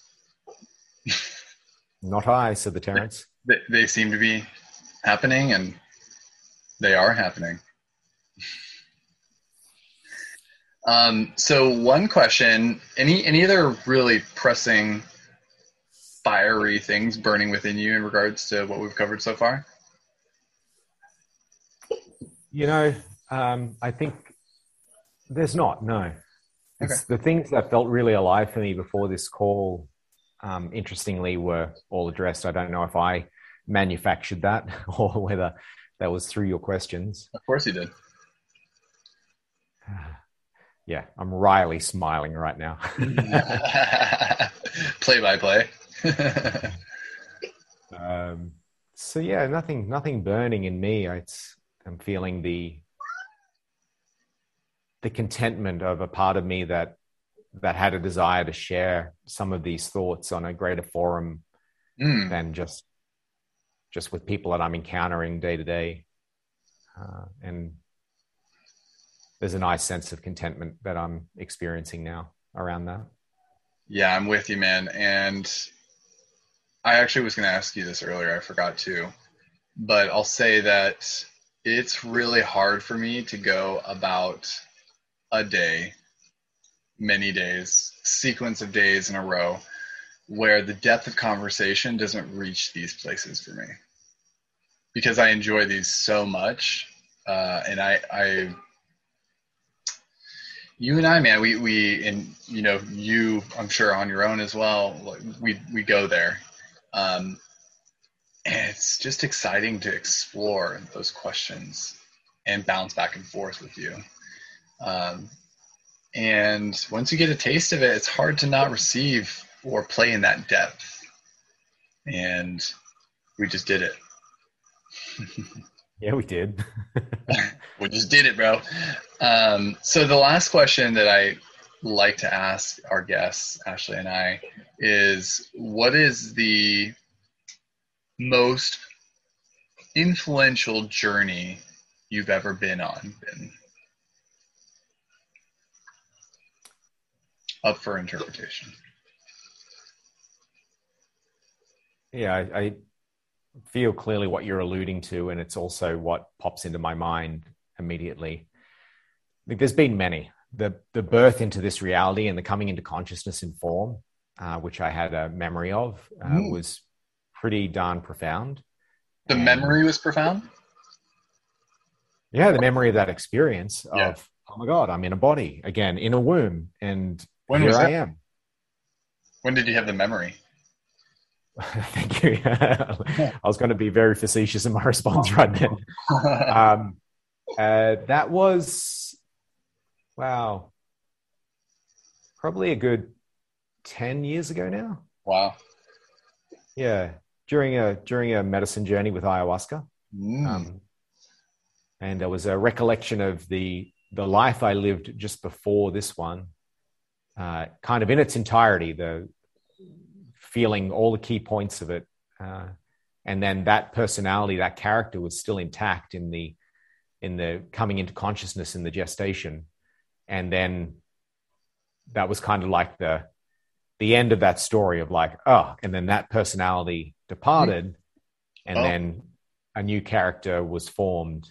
Not 2.02 2.28
I, 2.28 2.54
said 2.54 2.74
the 2.74 2.80
Terence. 2.80 3.26
They, 3.46 3.58
they 3.70 3.88
seem 3.88 4.12
to 4.12 4.18
be 4.18 4.44
happening, 5.04 5.54
and 5.54 5.74
they 6.80 6.94
are 6.94 7.14
happening. 7.14 7.60
Um, 10.88 11.34
so 11.36 11.70
one 11.70 12.08
question: 12.08 12.82
any 12.98 13.24
any 13.26 13.44
other 13.44 13.76
really 13.86 14.22
pressing, 14.36 15.04
fiery 16.24 16.80
things 16.80 17.18
burning 17.18 17.52
within 17.52 17.78
you 17.78 17.96
in 17.96 18.04
regards 18.04 18.50
to 18.50 18.66
what 18.66 18.80
we've 18.80 18.96
covered 18.96 19.22
so 19.22 19.36
far? 19.36 19.66
You 22.52 22.68
know, 22.68 22.96
um, 23.30 23.76
I 23.82 23.92
think 23.92 24.16
there's 25.30 25.56
not. 25.56 25.84
No, 25.84 26.12
it's 26.80 27.04
the 27.06 27.18
things 27.18 27.52
that 27.52 27.70
felt 27.70 27.88
really 27.88 28.14
alive 28.14 28.52
for 28.52 28.60
me 28.60 28.74
before 28.74 29.08
this 29.08 29.28
call. 29.28 29.88
Um, 30.44 30.72
interestingly, 30.74 31.38
were 31.38 31.74
all 31.92 32.10
addressed. 32.10 32.48
I 32.48 32.52
don't 32.52 32.72
know 32.72 32.84
if 32.84 32.96
I 32.96 33.28
manufactured 33.68 34.42
that 34.42 34.68
or 34.98 35.24
whether 35.24 35.54
that 36.00 36.12
was 36.12 36.26
through 36.28 36.48
your 36.48 36.60
questions. 36.60 37.30
Of 37.36 37.46
course, 37.46 37.68
you 37.68 37.74
did. 37.74 37.90
Yeah, 40.86 41.06
I'm 41.18 41.34
wryly 41.34 41.80
smiling 41.80 42.34
right 42.34 42.58
now. 42.58 42.78
play 45.02 45.20
by 45.22 45.38
play. 45.38 45.70
um, 47.98 48.52
so 48.96 49.20
yeah, 49.20 49.48
nothing, 49.48 49.90
nothing 49.90 50.24
burning 50.24 50.64
in 50.66 50.80
me. 50.80 51.08
It's, 51.08 51.56
I'm 51.86 51.98
feeling 52.00 52.42
the 52.42 52.78
the 55.02 55.10
contentment 55.10 55.82
of 55.82 56.00
a 56.00 56.08
part 56.08 56.38
of 56.38 56.46
me 56.46 56.64
that 56.66 56.98
that 57.62 57.76
had 57.76 57.96
a 57.96 58.00
desire 58.00 58.46
to 58.46 58.54
share 58.54 59.14
some 59.26 59.52
of 59.52 59.64
these 59.64 59.90
thoughts 59.90 60.32
on 60.32 60.46
a 60.46 60.54
greater 60.54 60.84
forum 60.84 61.44
Mm. 62.00 62.30
than 62.30 62.54
just 62.54 62.84
just 63.94 64.12
with 64.14 64.26
people 64.26 64.52
that 64.52 64.62
I'm 64.62 64.74
encountering 64.74 65.40
day 65.42 65.58
to 65.58 65.64
day. 65.64 66.06
Uh, 67.00 67.26
and 67.44 67.74
there's 69.42 69.56
a 69.56 69.60
nice 69.60 69.84
sense 69.84 70.14
of 70.14 70.22
contentment 70.22 70.76
that 70.84 70.96
I'm 70.96 71.28
experiencing 71.36 72.04
now 72.04 72.30
around 72.56 72.86
that. 72.86 73.08
Yeah, 73.90 74.16
I'm 74.16 74.28
with 74.28 74.50
you, 74.52 74.56
man. 74.56 74.88
And 74.94 75.52
I 76.86 76.98
actually 76.98 77.24
was 77.24 77.34
going 77.34 77.48
to 77.48 77.52
ask 77.52 77.76
you 77.76 77.84
this 77.84 78.04
earlier. 78.04 78.36
I 78.36 78.40
forgot 78.40 78.78
to. 78.80 79.08
But 79.76 80.12
I'll 80.12 80.24
say 80.24 80.62
that 80.62 81.26
it's 81.66 82.06
really 82.06 82.42
hard 82.42 82.84
for 82.84 82.96
me 82.96 83.24
to 83.24 83.38
go 83.38 83.82
about 83.84 84.48
a 85.32 85.44
day, 85.44 85.96
many 87.00 87.32
days, 87.32 87.94
sequence 88.04 88.62
of 88.62 88.72
days 88.72 89.10
in 89.10 89.16
a 89.16 89.26
row 89.26 89.58
where 90.28 90.62
the 90.62 90.76
depth 90.76 91.08
of 91.08 91.16
conversation 91.16 91.98
doesn't 91.98 92.38
reach 92.38 92.74
these 92.74 92.94
places 92.94 93.42
for 93.42 93.52
me 93.52 93.66
because 94.94 95.18
I 95.18 95.30
enjoy 95.30 95.66
these 95.66 95.88
so 95.88 96.28
much. 96.28 96.88
Uh, 97.26 97.64
and 97.68 97.80
I, 97.80 98.02
I 98.12 98.56
you 100.82 100.98
and 100.98 101.06
I, 101.06 101.20
man, 101.20 101.42
we 101.42 101.58
we 101.58 102.08
and 102.08 102.34
you 102.48 102.64
know 102.64 102.80
you, 102.92 103.44
I'm 103.58 103.70
sure 103.70 103.94
on 103.94 104.10
your 104.10 104.28
own 104.28 104.40
as 104.40 104.56
well. 104.56 105.00
We 105.40 105.60
we 105.72 105.84
go 105.84 106.08
there, 106.08 106.40
um, 106.92 107.40
and 108.48 108.70
it's 108.72 108.98
just 108.98 109.24
exciting 109.24 109.80
to 109.82 109.94
explore 109.94 110.82
those 110.92 111.12
questions 111.12 111.96
and 112.48 112.66
bounce 112.66 112.96
back 112.96 113.16
and 113.16 113.24
forth 113.24 113.62
with 113.62 113.78
you. 113.78 113.96
Um, 114.84 115.30
and 116.16 116.84
once 116.90 117.12
you 117.12 117.18
get 117.20 117.30
a 117.30 117.36
taste 117.36 117.74
of 117.74 117.84
it, 117.84 117.96
it's 117.96 118.08
hard 118.08 118.40
to 118.40 118.48
not 118.48 118.72
receive 118.72 119.44
or 119.64 119.84
play 119.84 120.12
in 120.12 120.22
that 120.22 120.48
depth. 120.48 121.00
And 122.08 122.60
we 123.38 123.46
just 123.46 123.68
did 123.68 123.84
it. 123.84 123.94
Yeah, 126.02 126.16
we 126.16 126.24
did. 126.24 126.66
we 127.80 127.88
just 127.88 128.10
did 128.10 128.26
it, 128.26 128.36
bro. 128.36 128.60
Um, 129.22 129.78
so 129.84 130.08
the 130.08 130.16
last 130.16 130.50
question 130.50 130.96
that 130.96 131.08
I 131.08 131.38
like 131.84 132.18
to 132.18 132.34
ask 132.34 132.80
our 132.90 133.04
guests, 133.04 133.60
Ashley 133.68 133.98
and 133.98 134.08
I, 134.08 134.42
is 134.80 135.52
what 135.54 135.94
is 135.94 136.34
the 136.34 136.92
most 138.20 138.80
influential 139.96 140.84
journey 140.86 141.60
you've 142.10 142.32
ever 142.32 142.56
been 142.56 142.82
on? 142.82 143.14
Been 143.22 143.52
up 147.64 147.78
for 147.78 148.00
interpretation. 148.00 148.74
yeah, 152.12 152.34
I, 152.34 152.60
I 152.60 152.74
feel 153.72 153.94
clearly 153.94 154.28
what 154.28 154.46
you're 154.46 154.60
alluding 154.60 155.02
to, 155.02 155.30
and 155.30 155.40
it's 155.40 155.58
also 155.58 155.98
what 155.98 156.28
pops 156.40 156.66
into 156.66 156.80
my 156.80 156.94
mind 156.94 157.46
immediately. 157.80 158.48
Like, 159.48 159.60
there's 159.60 159.74
been 159.74 159.98
many. 159.98 160.32
The 160.54 160.80
the 160.94 161.04
birth 161.04 161.42
into 161.42 161.62
this 161.62 161.82
reality 161.82 162.28
and 162.28 162.38
the 162.38 162.42
coming 162.42 162.70
into 162.70 162.82
consciousness 162.82 163.42
in 163.44 163.54
form, 163.54 163.98
uh, 164.38 164.60
which 164.60 164.82
I 164.82 164.90
had 164.90 165.14
a 165.14 165.30
memory 165.30 165.72
of, 165.72 166.10
uh, 166.22 166.28
Mm. 166.28 166.52
was 166.52 166.82
pretty 167.34 167.68
darn 167.68 168.02
profound. 168.02 168.64
The 169.28 169.36
And- 169.36 169.46
memory 169.46 169.84
was 169.84 169.98
profound. 169.98 170.44
Yeah, 172.32 172.52
the 172.52 172.60
memory 172.62 172.90
of 172.90 172.96
that 172.96 173.10
experience 173.10 173.86
of 173.86 174.30
oh 174.48 174.58
my 174.58 174.66
god, 174.66 174.90
I'm 174.90 175.04
in 175.04 175.14
a 175.14 175.18
body 175.18 175.62
again, 175.64 175.98
in 175.98 176.14
a 176.14 176.20
womb, 176.20 176.70
and 176.82 177.26
When 177.48 177.62
here 177.62 177.70
was 177.70 177.78
I 177.78 177.92
am. 177.92 178.18
When 179.42 179.54
did 179.54 179.68
you 179.68 179.74
have 179.76 179.88
the 179.88 179.94
memory? 179.94 180.36
Thank 181.94 182.24
you. 182.24 182.40
I 182.46 183.40
was 183.44 183.58
going 183.58 183.70
to 183.70 183.76
be 183.76 183.90
very 183.90 184.16
facetious 184.16 184.66
in 184.66 184.74
my 184.74 184.84
response 184.84 185.32
right 185.34 185.54
then. 185.54 185.76
um, 186.50 186.98
uh, 187.58 187.96
that 188.08 188.30
was 188.30 189.18
wow, 190.18 190.72
probably 192.38 192.72
a 192.72 192.76
good 192.76 193.12
ten 193.84 194.24
years 194.24 194.52
ago 194.52 194.70
now. 194.70 195.00
wow. 195.26 195.56
Yeah, 196.76 197.12
during 197.48 197.78
a 197.78 197.96
during 197.96 198.34
a 198.36 198.44
medicine 198.44 198.86
journey 198.86 199.12
with 199.12 199.24
ayahuasca, 199.24 199.86
Mm. 200.16 200.46
um, 200.48 200.82
and 202.02 202.20
there 202.20 202.28
was 202.30 202.46
a 202.46 202.58
recollection 202.58 203.22
of 203.22 203.48
the 203.48 203.92
the 204.12 204.28
life 204.28 204.62
I 204.64 204.74
lived 204.74 205.14
just 205.18 205.42
before 205.42 205.92
this 205.92 206.18
one, 206.18 206.48
uh, 207.38 207.68
kind 207.82 208.04
of 208.04 208.10
in 208.10 208.20
its 208.20 208.36
entirety. 208.36 208.92
The 208.94 209.30
feeling 210.52 210.92
all 210.92 211.12
the 211.12 211.18
key 211.18 211.40
points 211.40 211.82
of 211.82 211.90
it, 211.90 212.06
uh, 212.40 212.68
and 213.26 213.42
then 213.42 213.64
that 213.66 213.94
personality, 213.94 214.58
that 214.58 214.76
character, 214.76 215.20
was 215.20 215.40
still 215.40 215.58
intact 215.58 216.14
in 216.14 216.30
the 216.32 216.56
in 217.22 217.38
the 217.38 217.64
coming 217.72 218.00
into 218.00 218.14
consciousness 218.14 218.76
in 218.76 218.84
the 218.84 218.92
gestation, 218.92 219.66
and 220.28 220.52
then 220.52 220.96
that 222.14 222.30
was 222.30 222.40
kind 222.40 222.64
of 222.64 222.70
like 222.70 222.98
the 222.98 223.24
the 224.00 224.16
end 224.16 224.32
of 224.32 224.40
that 224.40 224.60
story 224.60 225.00
of 225.02 225.12
like 225.12 225.38
oh, 225.46 225.76
and 225.84 225.94
then 225.94 226.08
that 226.08 226.30
personality 226.30 227.16
departed, 227.30 227.96
and 228.66 228.78
Oh. 228.78 228.82
then 228.84 229.24
a 229.76 229.84
new 229.84 230.02
character 230.02 230.64
was 230.64 230.90
formed 230.90 231.48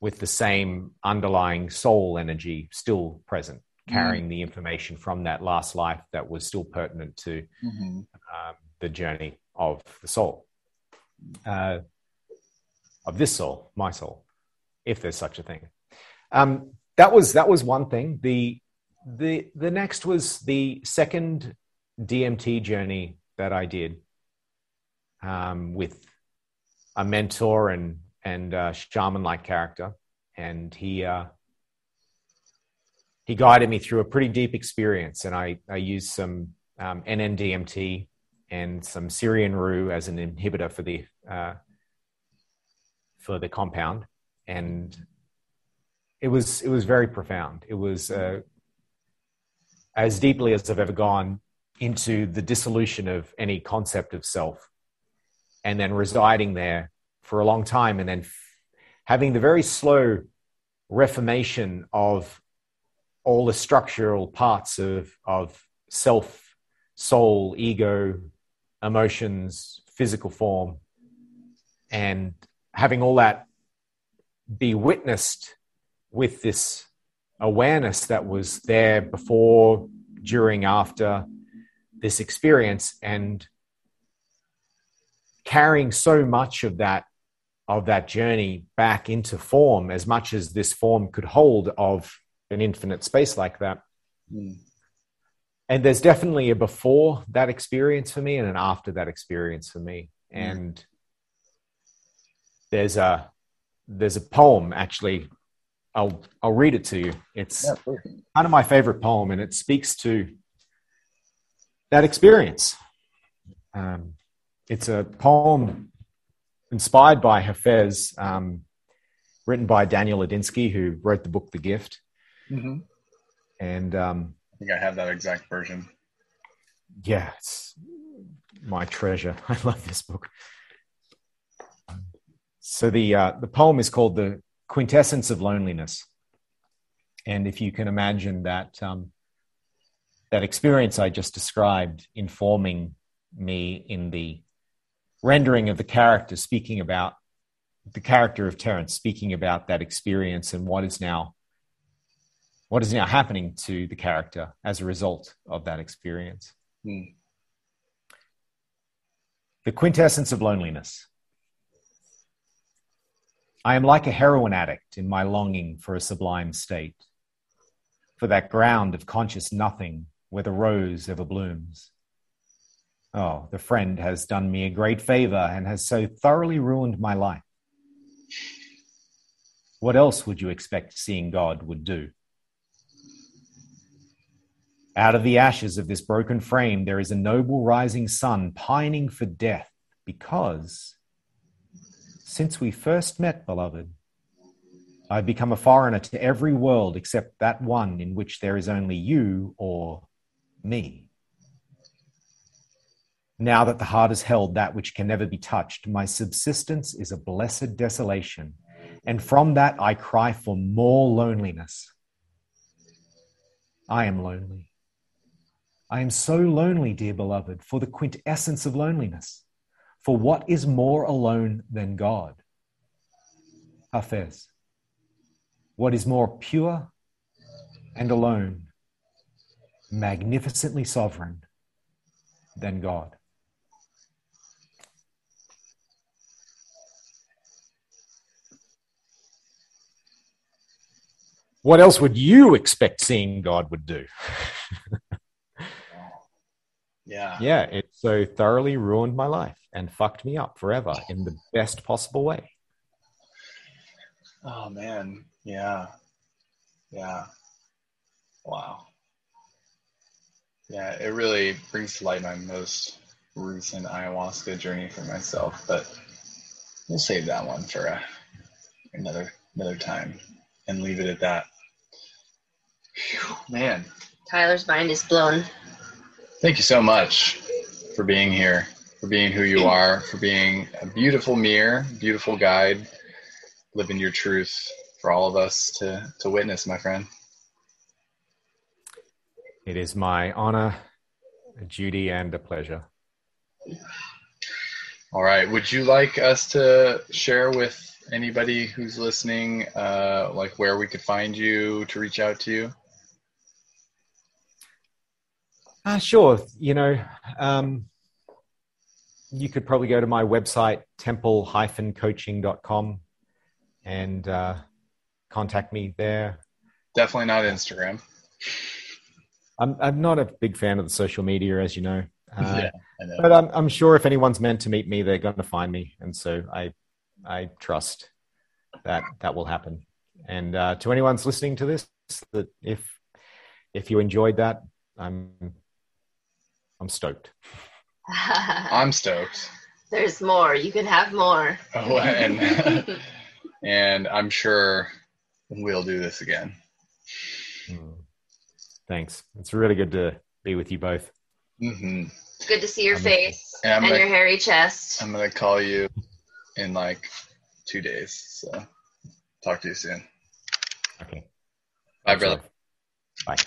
with 0.00 0.18
the 0.18 0.26
same 0.26 0.92
underlying 1.04 1.70
soul 1.70 2.18
energy 2.18 2.68
still 2.72 3.20
present, 3.26 3.60
carrying 3.88 4.28
the 4.28 4.42
information 4.42 4.96
from 4.96 5.24
that 5.24 5.42
last 5.42 5.74
life 5.74 6.00
that 6.12 6.28
was 6.28 6.46
still 6.46 6.64
pertinent 6.64 7.16
to 7.16 7.46
Mhm. 7.64 8.06
um, 8.34 8.54
the 8.80 8.88
journey 8.88 9.38
of 9.54 9.82
the 10.02 10.08
soul, 10.08 10.46
uh, 11.46 11.80
of 13.06 13.18
this 13.18 13.34
soul, 13.36 13.72
my 13.74 13.90
soul, 13.90 14.24
if 14.84 15.00
there's 15.00 15.16
such 15.16 15.38
a 15.38 15.42
thing. 15.42 15.68
Um, 16.30 16.72
that 16.96 17.12
was 17.12 17.32
that 17.32 17.48
was 17.48 17.64
one 17.64 17.88
thing. 17.88 18.18
The 18.22 18.60
the 19.06 19.50
the 19.54 19.70
next 19.70 20.04
was 20.04 20.40
the 20.40 20.80
second 20.84 21.56
DMT 21.98 22.60
journey 22.60 23.18
that 23.38 23.52
I 23.52 23.64
did 23.66 24.02
um, 25.22 25.74
with 25.74 26.04
a 26.96 27.04
mentor 27.04 27.70
and 27.70 28.00
and 28.24 28.52
uh, 28.52 28.72
shaman 28.72 29.22
like 29.22 29.44
character, 29.44 29.94
and 30.36 30.74
he. 30.74 31.04
Uh, 31.04 31.26
he 33.28 33.34
guided 33.34 33.68
me 33.68 33.78
through 33.78 34.00
a 34.00 34.06
pretty 34.06 34.28
deep 34.28 34.54
experience, 34.54 35.26
and 35.26 35.34
I, 35.34 35.58
I 35.68 35.76
used 35.76 36.08
some 36.08 36.54
um, 36.78 37.02
NNDMT 37.02 38.08
and 38.50 38.82
some 38.82 39.10
Syrian 39.10 39.54
rue 39.54 39.90
as 39.90 40.08
an 40.08 40.16
inhibitor 40.16 40.72
for 40.72 40.82
the 40.82 41.04
uh, 41.30 41.52
for 43.18 43.38
the 43.38 43.50
compound, 43.50 44.06
and 44.46 44.96
it 46.22 46.28
was 46.28 46.62
it 46.62 46.70
was 46.70 46.86
very 46.86 47.06
profound. 47.06 47.66
It 47.68 47.74
was 47.74 48.10
uh, 48.10 48.40
as 49.94 50.18
deeply 50.18 50.54
as 50.54 50.70
I've 50.70 50.78
ever 50.78 50.92
gone 50.92 51.40
into 51.80 52.24
the 52.24 52.40
dissolution 52.40 53.08
of 53.08 53.34
any 53.38 53.60
concept 53.60 54.14
of 54.14 54.24
self 54.24 54.70
and 55.64 55.78
then 55.78 55.92
residing 55.92 56.54
there 56.54 56.90
for 57.24 57.40
a 57.40 57.44
long 57.44 57.64
time 57.64 58.00
and 58.00 58.08
then 58.08 58.20
f- 58.20 58.34
having 59.04 59.34
the 59.34 59.38
very 59.38 59.62
slow 59.62 60.18
reformation 60.88 61.84
of 61.92 62.40
all 63.28 63.44
the 63.44 63.52
structural 63.52 64.26
parts 64.26 64.78
of, 64.78 65.14
of 65.26 65.62
self, 65.90 66.56
soul, 66.94 67.54
ego, 67.58 68.18
emotions, 68.82 69.82
physical 69.86 70.30
form, 70.30 70.78
and 71.90 72.32
having 72.72 73.02
all 73.02 73.16
that 73.16 73.44
be 74.56 74.74
witnessed 74.74 75.56
with 76.10 76.40
this 76.40 76.86
awareness 77.38 78.06
that 78.06 78.26
was 78.26 78.60
there 78.60 79.02
before, 79.02 79.90
during, 80.22 80.64
after 80.64 81.26
this 81.98 82.20
experience, 82.20 82.96
and 83.02 83.46
carrying 85.44 85.92
so 85.92 86.24
much 86.24 86.64
of 86.64 86.78
that 86.78 87.04
of 87.68 87.84
that 87.84 88.08
journey 88.08 88.64
back 88.78 89.10
into 89.10 89.36
form 89.36 89.90
as 89.90 90.06
much 90.06 90.32
as 90.32 90.54
this 90.54 90.72
form 90.72 91.12
could 91.12 91.26
hold 91.26 91.68
of 91.76 92.18
an 92.50 92.60
infinite 92.60 93.04
space 93.04 93.36
like 93.36 93.58
that. 93.58 93.82
Mm. 94.32 94.56
And 95.68 95.84
there's 95.84 96.00
definitely 96.00 96.50
a 96.50 96.54
before 96.54 97.24
that 97.28 97.48
experience 97.48 98.10
for 98.10 98.22
me 98.22 98.38
and 98.38 98.48
an 98.48 98.56
after 98.56 98.92
that 98.92 99.08
experience 99.08 99.68
for 99.68 99.80
me. 99.80 100.10
Mm. 100.34 100.52
And 100.52 100.86
there's 102.70 102.96
a 102.96 103.30
there's 103.86 104.16
a 104.16 104.20
poem 104.20 104.72
actually. 104.72 105.28
I'll 105.94 106.22
I'll 106.42 106.52
read 106.52 106.74
it 106.74 106.84
to 106.84 106.98
you. 106.98 107.12
It's 107.34 107.64
Yeah, 107.64 107.74
kind 108.34 108.44
of 108.46 108.50
my 108.50 108.62
favorite 108.62 109.00
poem, 109.00 109.30
and 109.30 109.40
it 109.40 109.52
speaks 109.52 109.96
to 109.96 110.28
that 111.90 112.04
experience. 112.04 112.76
Um, 113.74 114.14
it's 114.68 114.88
a 114.88 115.04
poem 115.18 115.90
inspired 116.70 117.20
by 117.20 117.42
Hafez, 117.42 118.16
um, 118.18 118.64
written 119.46 119.66
by 119.66 119.86
Daniel 119.86 120.20
Ladinsky, 120.20 120.70
who 120.70 120.98
wrote 121.02 121.22
the 121.22 121.30
book 121.30 121.50
The 121.50 121.58
Gift. 121.58 122.00
Mhm. 122.50 122.82
And 123.60 123.94
um, 123.94 124.34
I 124.54 124.56
think 124.58 124.70
I 124.70 124.78
have 124.78 124.96
that 124.96 125.08
exact 125.08 125.48
version. 125.48 125.88
yeah, 127.04 127.32
it's 127.38 127.74
my 128.62 128.84
treasure. 128.84 129.36
I 129.48 129.56
love 129.64 129.86
this 129.86 130.02
book. 130.02 130.28
So 132.60 132.90
the 132.90 133.14
uh, 133.14 133.32
the 133.40 133.48
poem 133.48 133.78
is 133.78 133.90
called 133.90 134.16
"The 134.16 134.42
Quintessence 134.68 135.30
of 135.30 135.40
Loneliness," 135.40 136.04
and 137.26 137.46
if 137.46 137.60
you 137.60 137.72
can 137.72 137.88
imagine 137.88 138.44
that 138.44 138.80
um, 138.82 139.12
that 140.30 140.42
experience 140.42 140.98
I 140.98 141.08
just 141.08 141.34
described 141.34 142.06
informing 142.14 142.94
me 143.36 143.84
in 143.88 144.10
the 144.10 144.42
rendering 145.22 145.68
of 145.68 145.76
the 145.76 145.84
character, 145.84 146.36
speaking 146.36 146.80
about 146.80 147.14
the 147.92 148.00
character 148.00 148.46
of 148.46 148.58
Terence, 148.58 148.94
speaking 148.94 149.32
about 149.32 149.68
that 149.68 149.82
experience 149.82 150.52
and 150.52 150.66
what 150.66 150.84
is 150.84 151.00
now 151.00 151.34
what 152.68 152.82
is 152.82 152.92
now 152.92 153.06
happening 153.06 153.54
to 153.54 153.86
the 153.86 153.96
character 153.96 154.54
as 154.62 154.80
a 154.80 154.84
result 154.84 155.34
of 155.46 155.64
that 155.64 155.80
experience. 155.80 156.52
Mm. 156.84 157.14
The 159.64 159.72
quintessence 159.72 160.32
of 160.32 160.42
loneliness. 160.42 161.06
I 163.64 163.74
am 163.74 163.82
like 163.82 164.06
a 164.06 164.12
heroin 164.12 164.52
addict 164.52 164.98
in 164.98 165.08
my 165.08 165.24
longing 165.24 165.78
for 165.78 165.94
a 165.94 166.00
sublime 166.00 166.52
state, 166.52 166.94
for 168.16 168.26
that 168.28 168.50
ground 168.50 168.94
of 168.94 169.06
conscious 169.06 169.52
nothing 169.52 170.06
where 170.30 170.42
the 170.42 170.52
rose 170.52 171.08
ever 171.08 171.24
blooms. 171.24 171.90
Oh, 173.14 173.48
the 173.50 173.58
friend 173.58 173.98
has 173.98 174.26
done 174.26 174.50
me 174.50 174.64
a 174.64 174.70
great 174.70 175.00
favor 175.00 175.36
and 175.36 175.66
has 175.66 175.84
so 175.84 176.06
thoroughly 176.06 176.58
ruined 176.58 177.00
my 177.00 177.14
life. 177.14 177.42
What 179.80 179.96
else 179.96 180.26
would 180.26 180.40
you 180.40 180.50
expect 180.50 180.98
seeing 180.98 181.30
God 181.30 181.62
would 181.62 181.84
do? 181.84 182.10
Out 184.98 185.14
of 185.14 185.22
the 185.22 185.38
ashes 185.38 185.78
of 185.78 185.86
this 185.86 186.00
broken 186.00 186.40
frame, 186.40 186.84
there 186.84 186.98
is 186.98 187.12
a 187.12 187.14
noble 187.14 187.62
rising 187.62 188.08
sun 188.08 188.50
pining 188.50 189.08
for 189.08 189.26
death 189.26 189.70
because, 190.04 190.96
since 192.24 192.60
we 192.60 192.72
first 192.72 193.20
met, 193.20 193.46
beloved, 193.46 193.92
I've 195.08 195.24
become 195.24 195.52
a 195.52 195.56
foreigner 195.56 196.00
to 196.00 196.20
every 196.20 196.52
world 196.52 196.96
except 196.96 197.38
that 197.38 197.62
one 197.62 198.00
in 198.00 198.16
which 198.16 198.40
there 198.40 198.56
is 198.56 198.68
only 198.68 198.96
you 198.96 199.54
or 199.56 200.08
me. 200.64 201.06
Now 203.38 203.66
that 203.66 203.78
the 203.78 203.84
heart 203.84 204.10
has 204.10 204.22
held 204.22 204.56
that 204.56 204.74
which 204.74 204.96
can 204.96 205.06
never 205.06 205.26
be 205.26 205.38
touched, 205.38 205.86
my 205.86 206.06
subsistence 206.06 206.92
is 206.96 207.12
a 207.12 207.16
blessed 207.16 207.76
desolation, 207.76 208.54
and 209.06 209.22
from 209.22 209.54
that 209.54 209.76
I 209.78 209.94
cry 209.94 210.32
for 210.32 210.56
more 210.56 211.08
loneliness. 211.08 211.92
I 213.88 214.06
am 214.06 214.24
lonely. 214.24 214.68
I 215.90 216.00
am 216.00 216.10
so 216.10 216.36
lonely, 216.36 216.92
dear 216.92 217.14
beloved, 217.14 217.62
for 217.62 217.80
the 217.80 217.86
quintessence 217.86 218.66
of 218.66 218.76
loneliness. 218.76 219.44
For 220.04 220.16
what 220.16 220.44
is 220.48 220.66
more 220.66 221.04
alone 221.04 221.62
than 221.70 221.96
God? 221.96 222.34
Hafez. 223.92 224.46
What 225.76 225.94
is 225.94 226.06
more 226.06 226.36
pure 226.38 226.90
and 227.96 228.10
alone, 228.10 228.64
magnificently 229.90 230.84
sovereign 230.84 231.44
than 232.56 232.80
God? 232.80 233.16
What 241.62 241.80
else 241.80 242.00
would 242.00 242.16
you 242.16 242.54
expect 242.54 243.00
seeing 243.00 243.40
God 243.40 243.70
would 243.70 243.86
do? 243.86 244.04
Yeah. 247.08 247.38
yeah, 247.40 247.62
it 247.62 247.88
so 247.92 248.26
thoroughly 248.26 248.76
ruined 248.76 249.16
my 249.16 249.26
life 249.26 249.56
and 249.72 249.90
fucked 249.90 250.26
me 250.26 250.36
up 250.36 250.58
forever 250.58 250.92
in 251.08 251.24
the 251.24 251.34
best 251.54 251.82
possible 251.82 252.22
way. 252.22 252.50
Oh 254.44 254.68
man. 254.68 255.24
Yeah. 255.42 255.86
Yeah. 256.90 257.24
Wow. 258.44 258.88
Yeah, 260.68 261.02
it 261.02 261.14
really 261.14 261.56
brings 261.72 261.96
to 261.98 262.04
light 262.04 262.20
my 262.20 262.34
most 262.34 262.98
recent 263.34 263.86
ayahuasca 263.86 264.58
journey 264.58 264.90
for 264.90 265.00
myself, 265.04 265.64
but 265.66 265.90
we'll 266.90 266.98
save 266.98 267.24
that 267.24 267.46
one 267.46 267.62
for 267.62 267.86
a, 267.86 268.02
another 268.92 269.32
another 269.54 269.76
time 269.76 270.20
and 270.66 270.82
leave 270.82 271.00
it 271.00 271.08
at 271.08 271.20
that. 271.20 271.46
Phew, 272.94 273.36
man, 273.48 273.86
Tyler's 274.30 274.68
mind 274.68 274.90
is 274.90 275.02
blown. 275.04 275.44
Thank 276.40 276.56
you 276.56 276.62
so 276.62 276.80
much 276.80 277.40
for 277.96 278.04
being 278.04 278.32
here, 278.32 278.68
for 279.00 279.08
being 279.08 279.32
who 279.32 279.42
you 279.42 279.64
are, 279.64 280.00
for 280.00 280.18
being 280.18 280.68
a 280.80 280.86
beautiful 280.86 281.36
mirror, 281.36 281.86
beautiful 281.98 282.36
guide, 282.36 282.88
living 283.74 283.98
your 283.98 284.10
truth 284.10 284.70
for 285.00 285.10
all 285.10 285.28
of 285.28 285.36
us 285.36 285.70
to 285.78 286.12
to 286.20 286.30
witness, 286.30 286.66
my 286.66 286.78
friend. 286.78 287.06
It 289.66 289.76
is 289.76 289.94
my 289.94 290.32
honor, 290.32 290.74
a 291.60 291.64
duty, 291.64 292.10
and 292.10 292.34
a 292.34 292.38
pleasure. 292.38 292.84
All 295.12 295.22
right. 295.22 295.48
Would 295.50 295.70
you 295.70 295.84
like 295.84 296.18
us 296.18 296.48
to 296.52 297.02
share 297.10 297.50
with 297.50 297.78
anybody 298.12 298.66
who's 298.66 298.98
listening, 298.98 299.66
uh, 299.74 300.30
like 300.34 300.58
where 300.58 300.78
we 300.78 300.86
could 300.86 301.02
find 301.02 301.36
you 301.36 301.84
to 301.86 302.00
reach 302.00 302.20
out 302.20 302.40
to 302.40 302.52
you? 302.52 302.74
Uh, 305.88 305.96
sure. 305.96 306.38
You 306.58 306.74
know, 306.74 307.02
um, 307.38 307.86
you 309.30 309.48
could 309.48 309.66
probably 309.66 309.88
go 309.88 309.98
to 309.98 310.06
my 310.06 310.22
website, 310.22 310.82
temple-coaching.com, 310.98 313.00
and 313.86 314.28
uh, 314.28 314.56
contact 315.30 315.72
me 315.72 315.94
there. 315.96 316.40
Definitely 316.94 317.24
not 317.24 317.44
Instagram. 317.44 318.02
I'm, 319.58 319.78
I'm 319.80 320.02
not 320.02 320.18
a 320.18 320.26
big 320.26 320.58
fan 320.58 320.78
of 320.78 320.84
the 320.84 320.90
social 320.90 321.24
media, 321.24 321.62
as 321.62 321.74
you 321.74 321.80
know. 321.80 322.04
Uh, 322.36 322.60
yeah, 322.64 322.70
I 323.00 323.04
know. 323.06 323.16
but 323.22 323.32
I'm, 323.32 323.48
I'm 323.54 323.70
sure 323.70 323.96
if 323.96 324.04
anyone's 324.04 324.40
meant 324.40 324.60
to 324.60 324.68
meet 324.68 324.86
me, 324.86 325.00
they're 325.00 325.16
going 325.16 325.36
to 325.36 325.42
find 325.42 325.72
me, 325.72 325.94
and 326.00 326.14
so 326.14 326.42
I 326.52 326.74
I 327.26 327.48
trust 327.60 328.10
that 328.84 329.04
that 329.20 329.34
will 329.34 329.46
happen. 329.46 329.86
And 330.28 330.54
uh, 330.54 330.74
to 330.74 330.92
anyone's 330.92 331.24
listening 331.24 331.56
to 331.56 331.64
this, 331.64 331.88
that 332.32 332.48
if 332.62 332.86
if 333.72 333.90
you 333.90 334.00
enjoyed 334.00 334.36
that, 334.36 334.64
I'm 334.98 335.54
I'm 336.80 336.88
stoked. 336.88 337.30
I'm 338.08 338.92
stoked. 338.92 339.50
There's 339.90 340.20
more. 340.20 340.54
You 340.54 340.70
can 340.72 340.86
have 340.86 341.12
more. 341.12 341.58
Oh, 341.74 341.98
and 341.98 343.00
and 343.64 344.06
I'm 344.08 344.30
sure 344.30 344.88
we'll 345.48 345.82
do 345.82 345.98
this 345.98 346.20
again. 346.20 346.54
Mm. 347.68 347.94
Thanks. 348.86 349.22
It's 349.38 349.52
really 349.52 349.74
good 349.74 349.92
to 349.92 350.20
be 350.44 350.54
with 350.54 350.70
you 350.72 350.78
both. 350.78 351.10
hmm 351.60 352.04
Good 352.46 352.60
to 352.60 352.68
see 352.68 352.84
your 352.84 352.94
I'm- 352.96 353.02
face 353.04 353.52
And 353.64 353.72
I'm 353.72 353.82
and 353.84 353.90
gonna, 353.92 354.04
your 354.04 354.08
hairy 354.08 354.38
chest. 354.38 355.02
I'm 355.02 355.10
gonna 355.12 355.30
call 355.30 355.60
you 355.60 355.88
in 356.56 356.72
like 356.72 357.08
two 357.66 357.80
days. 357.80 358.12
So 358.40 358.64
talk 359.42 359.60
to 359.62 359.68
you 359.68 359.74
soon. 359.74 360.04
Okay. 361.02 361.24
Bye, 362.04 362.12
Thanks, 362.12 362.20
brother. 362.20 362.36
love. 362.36 362.50
Bye. 363.26 363.44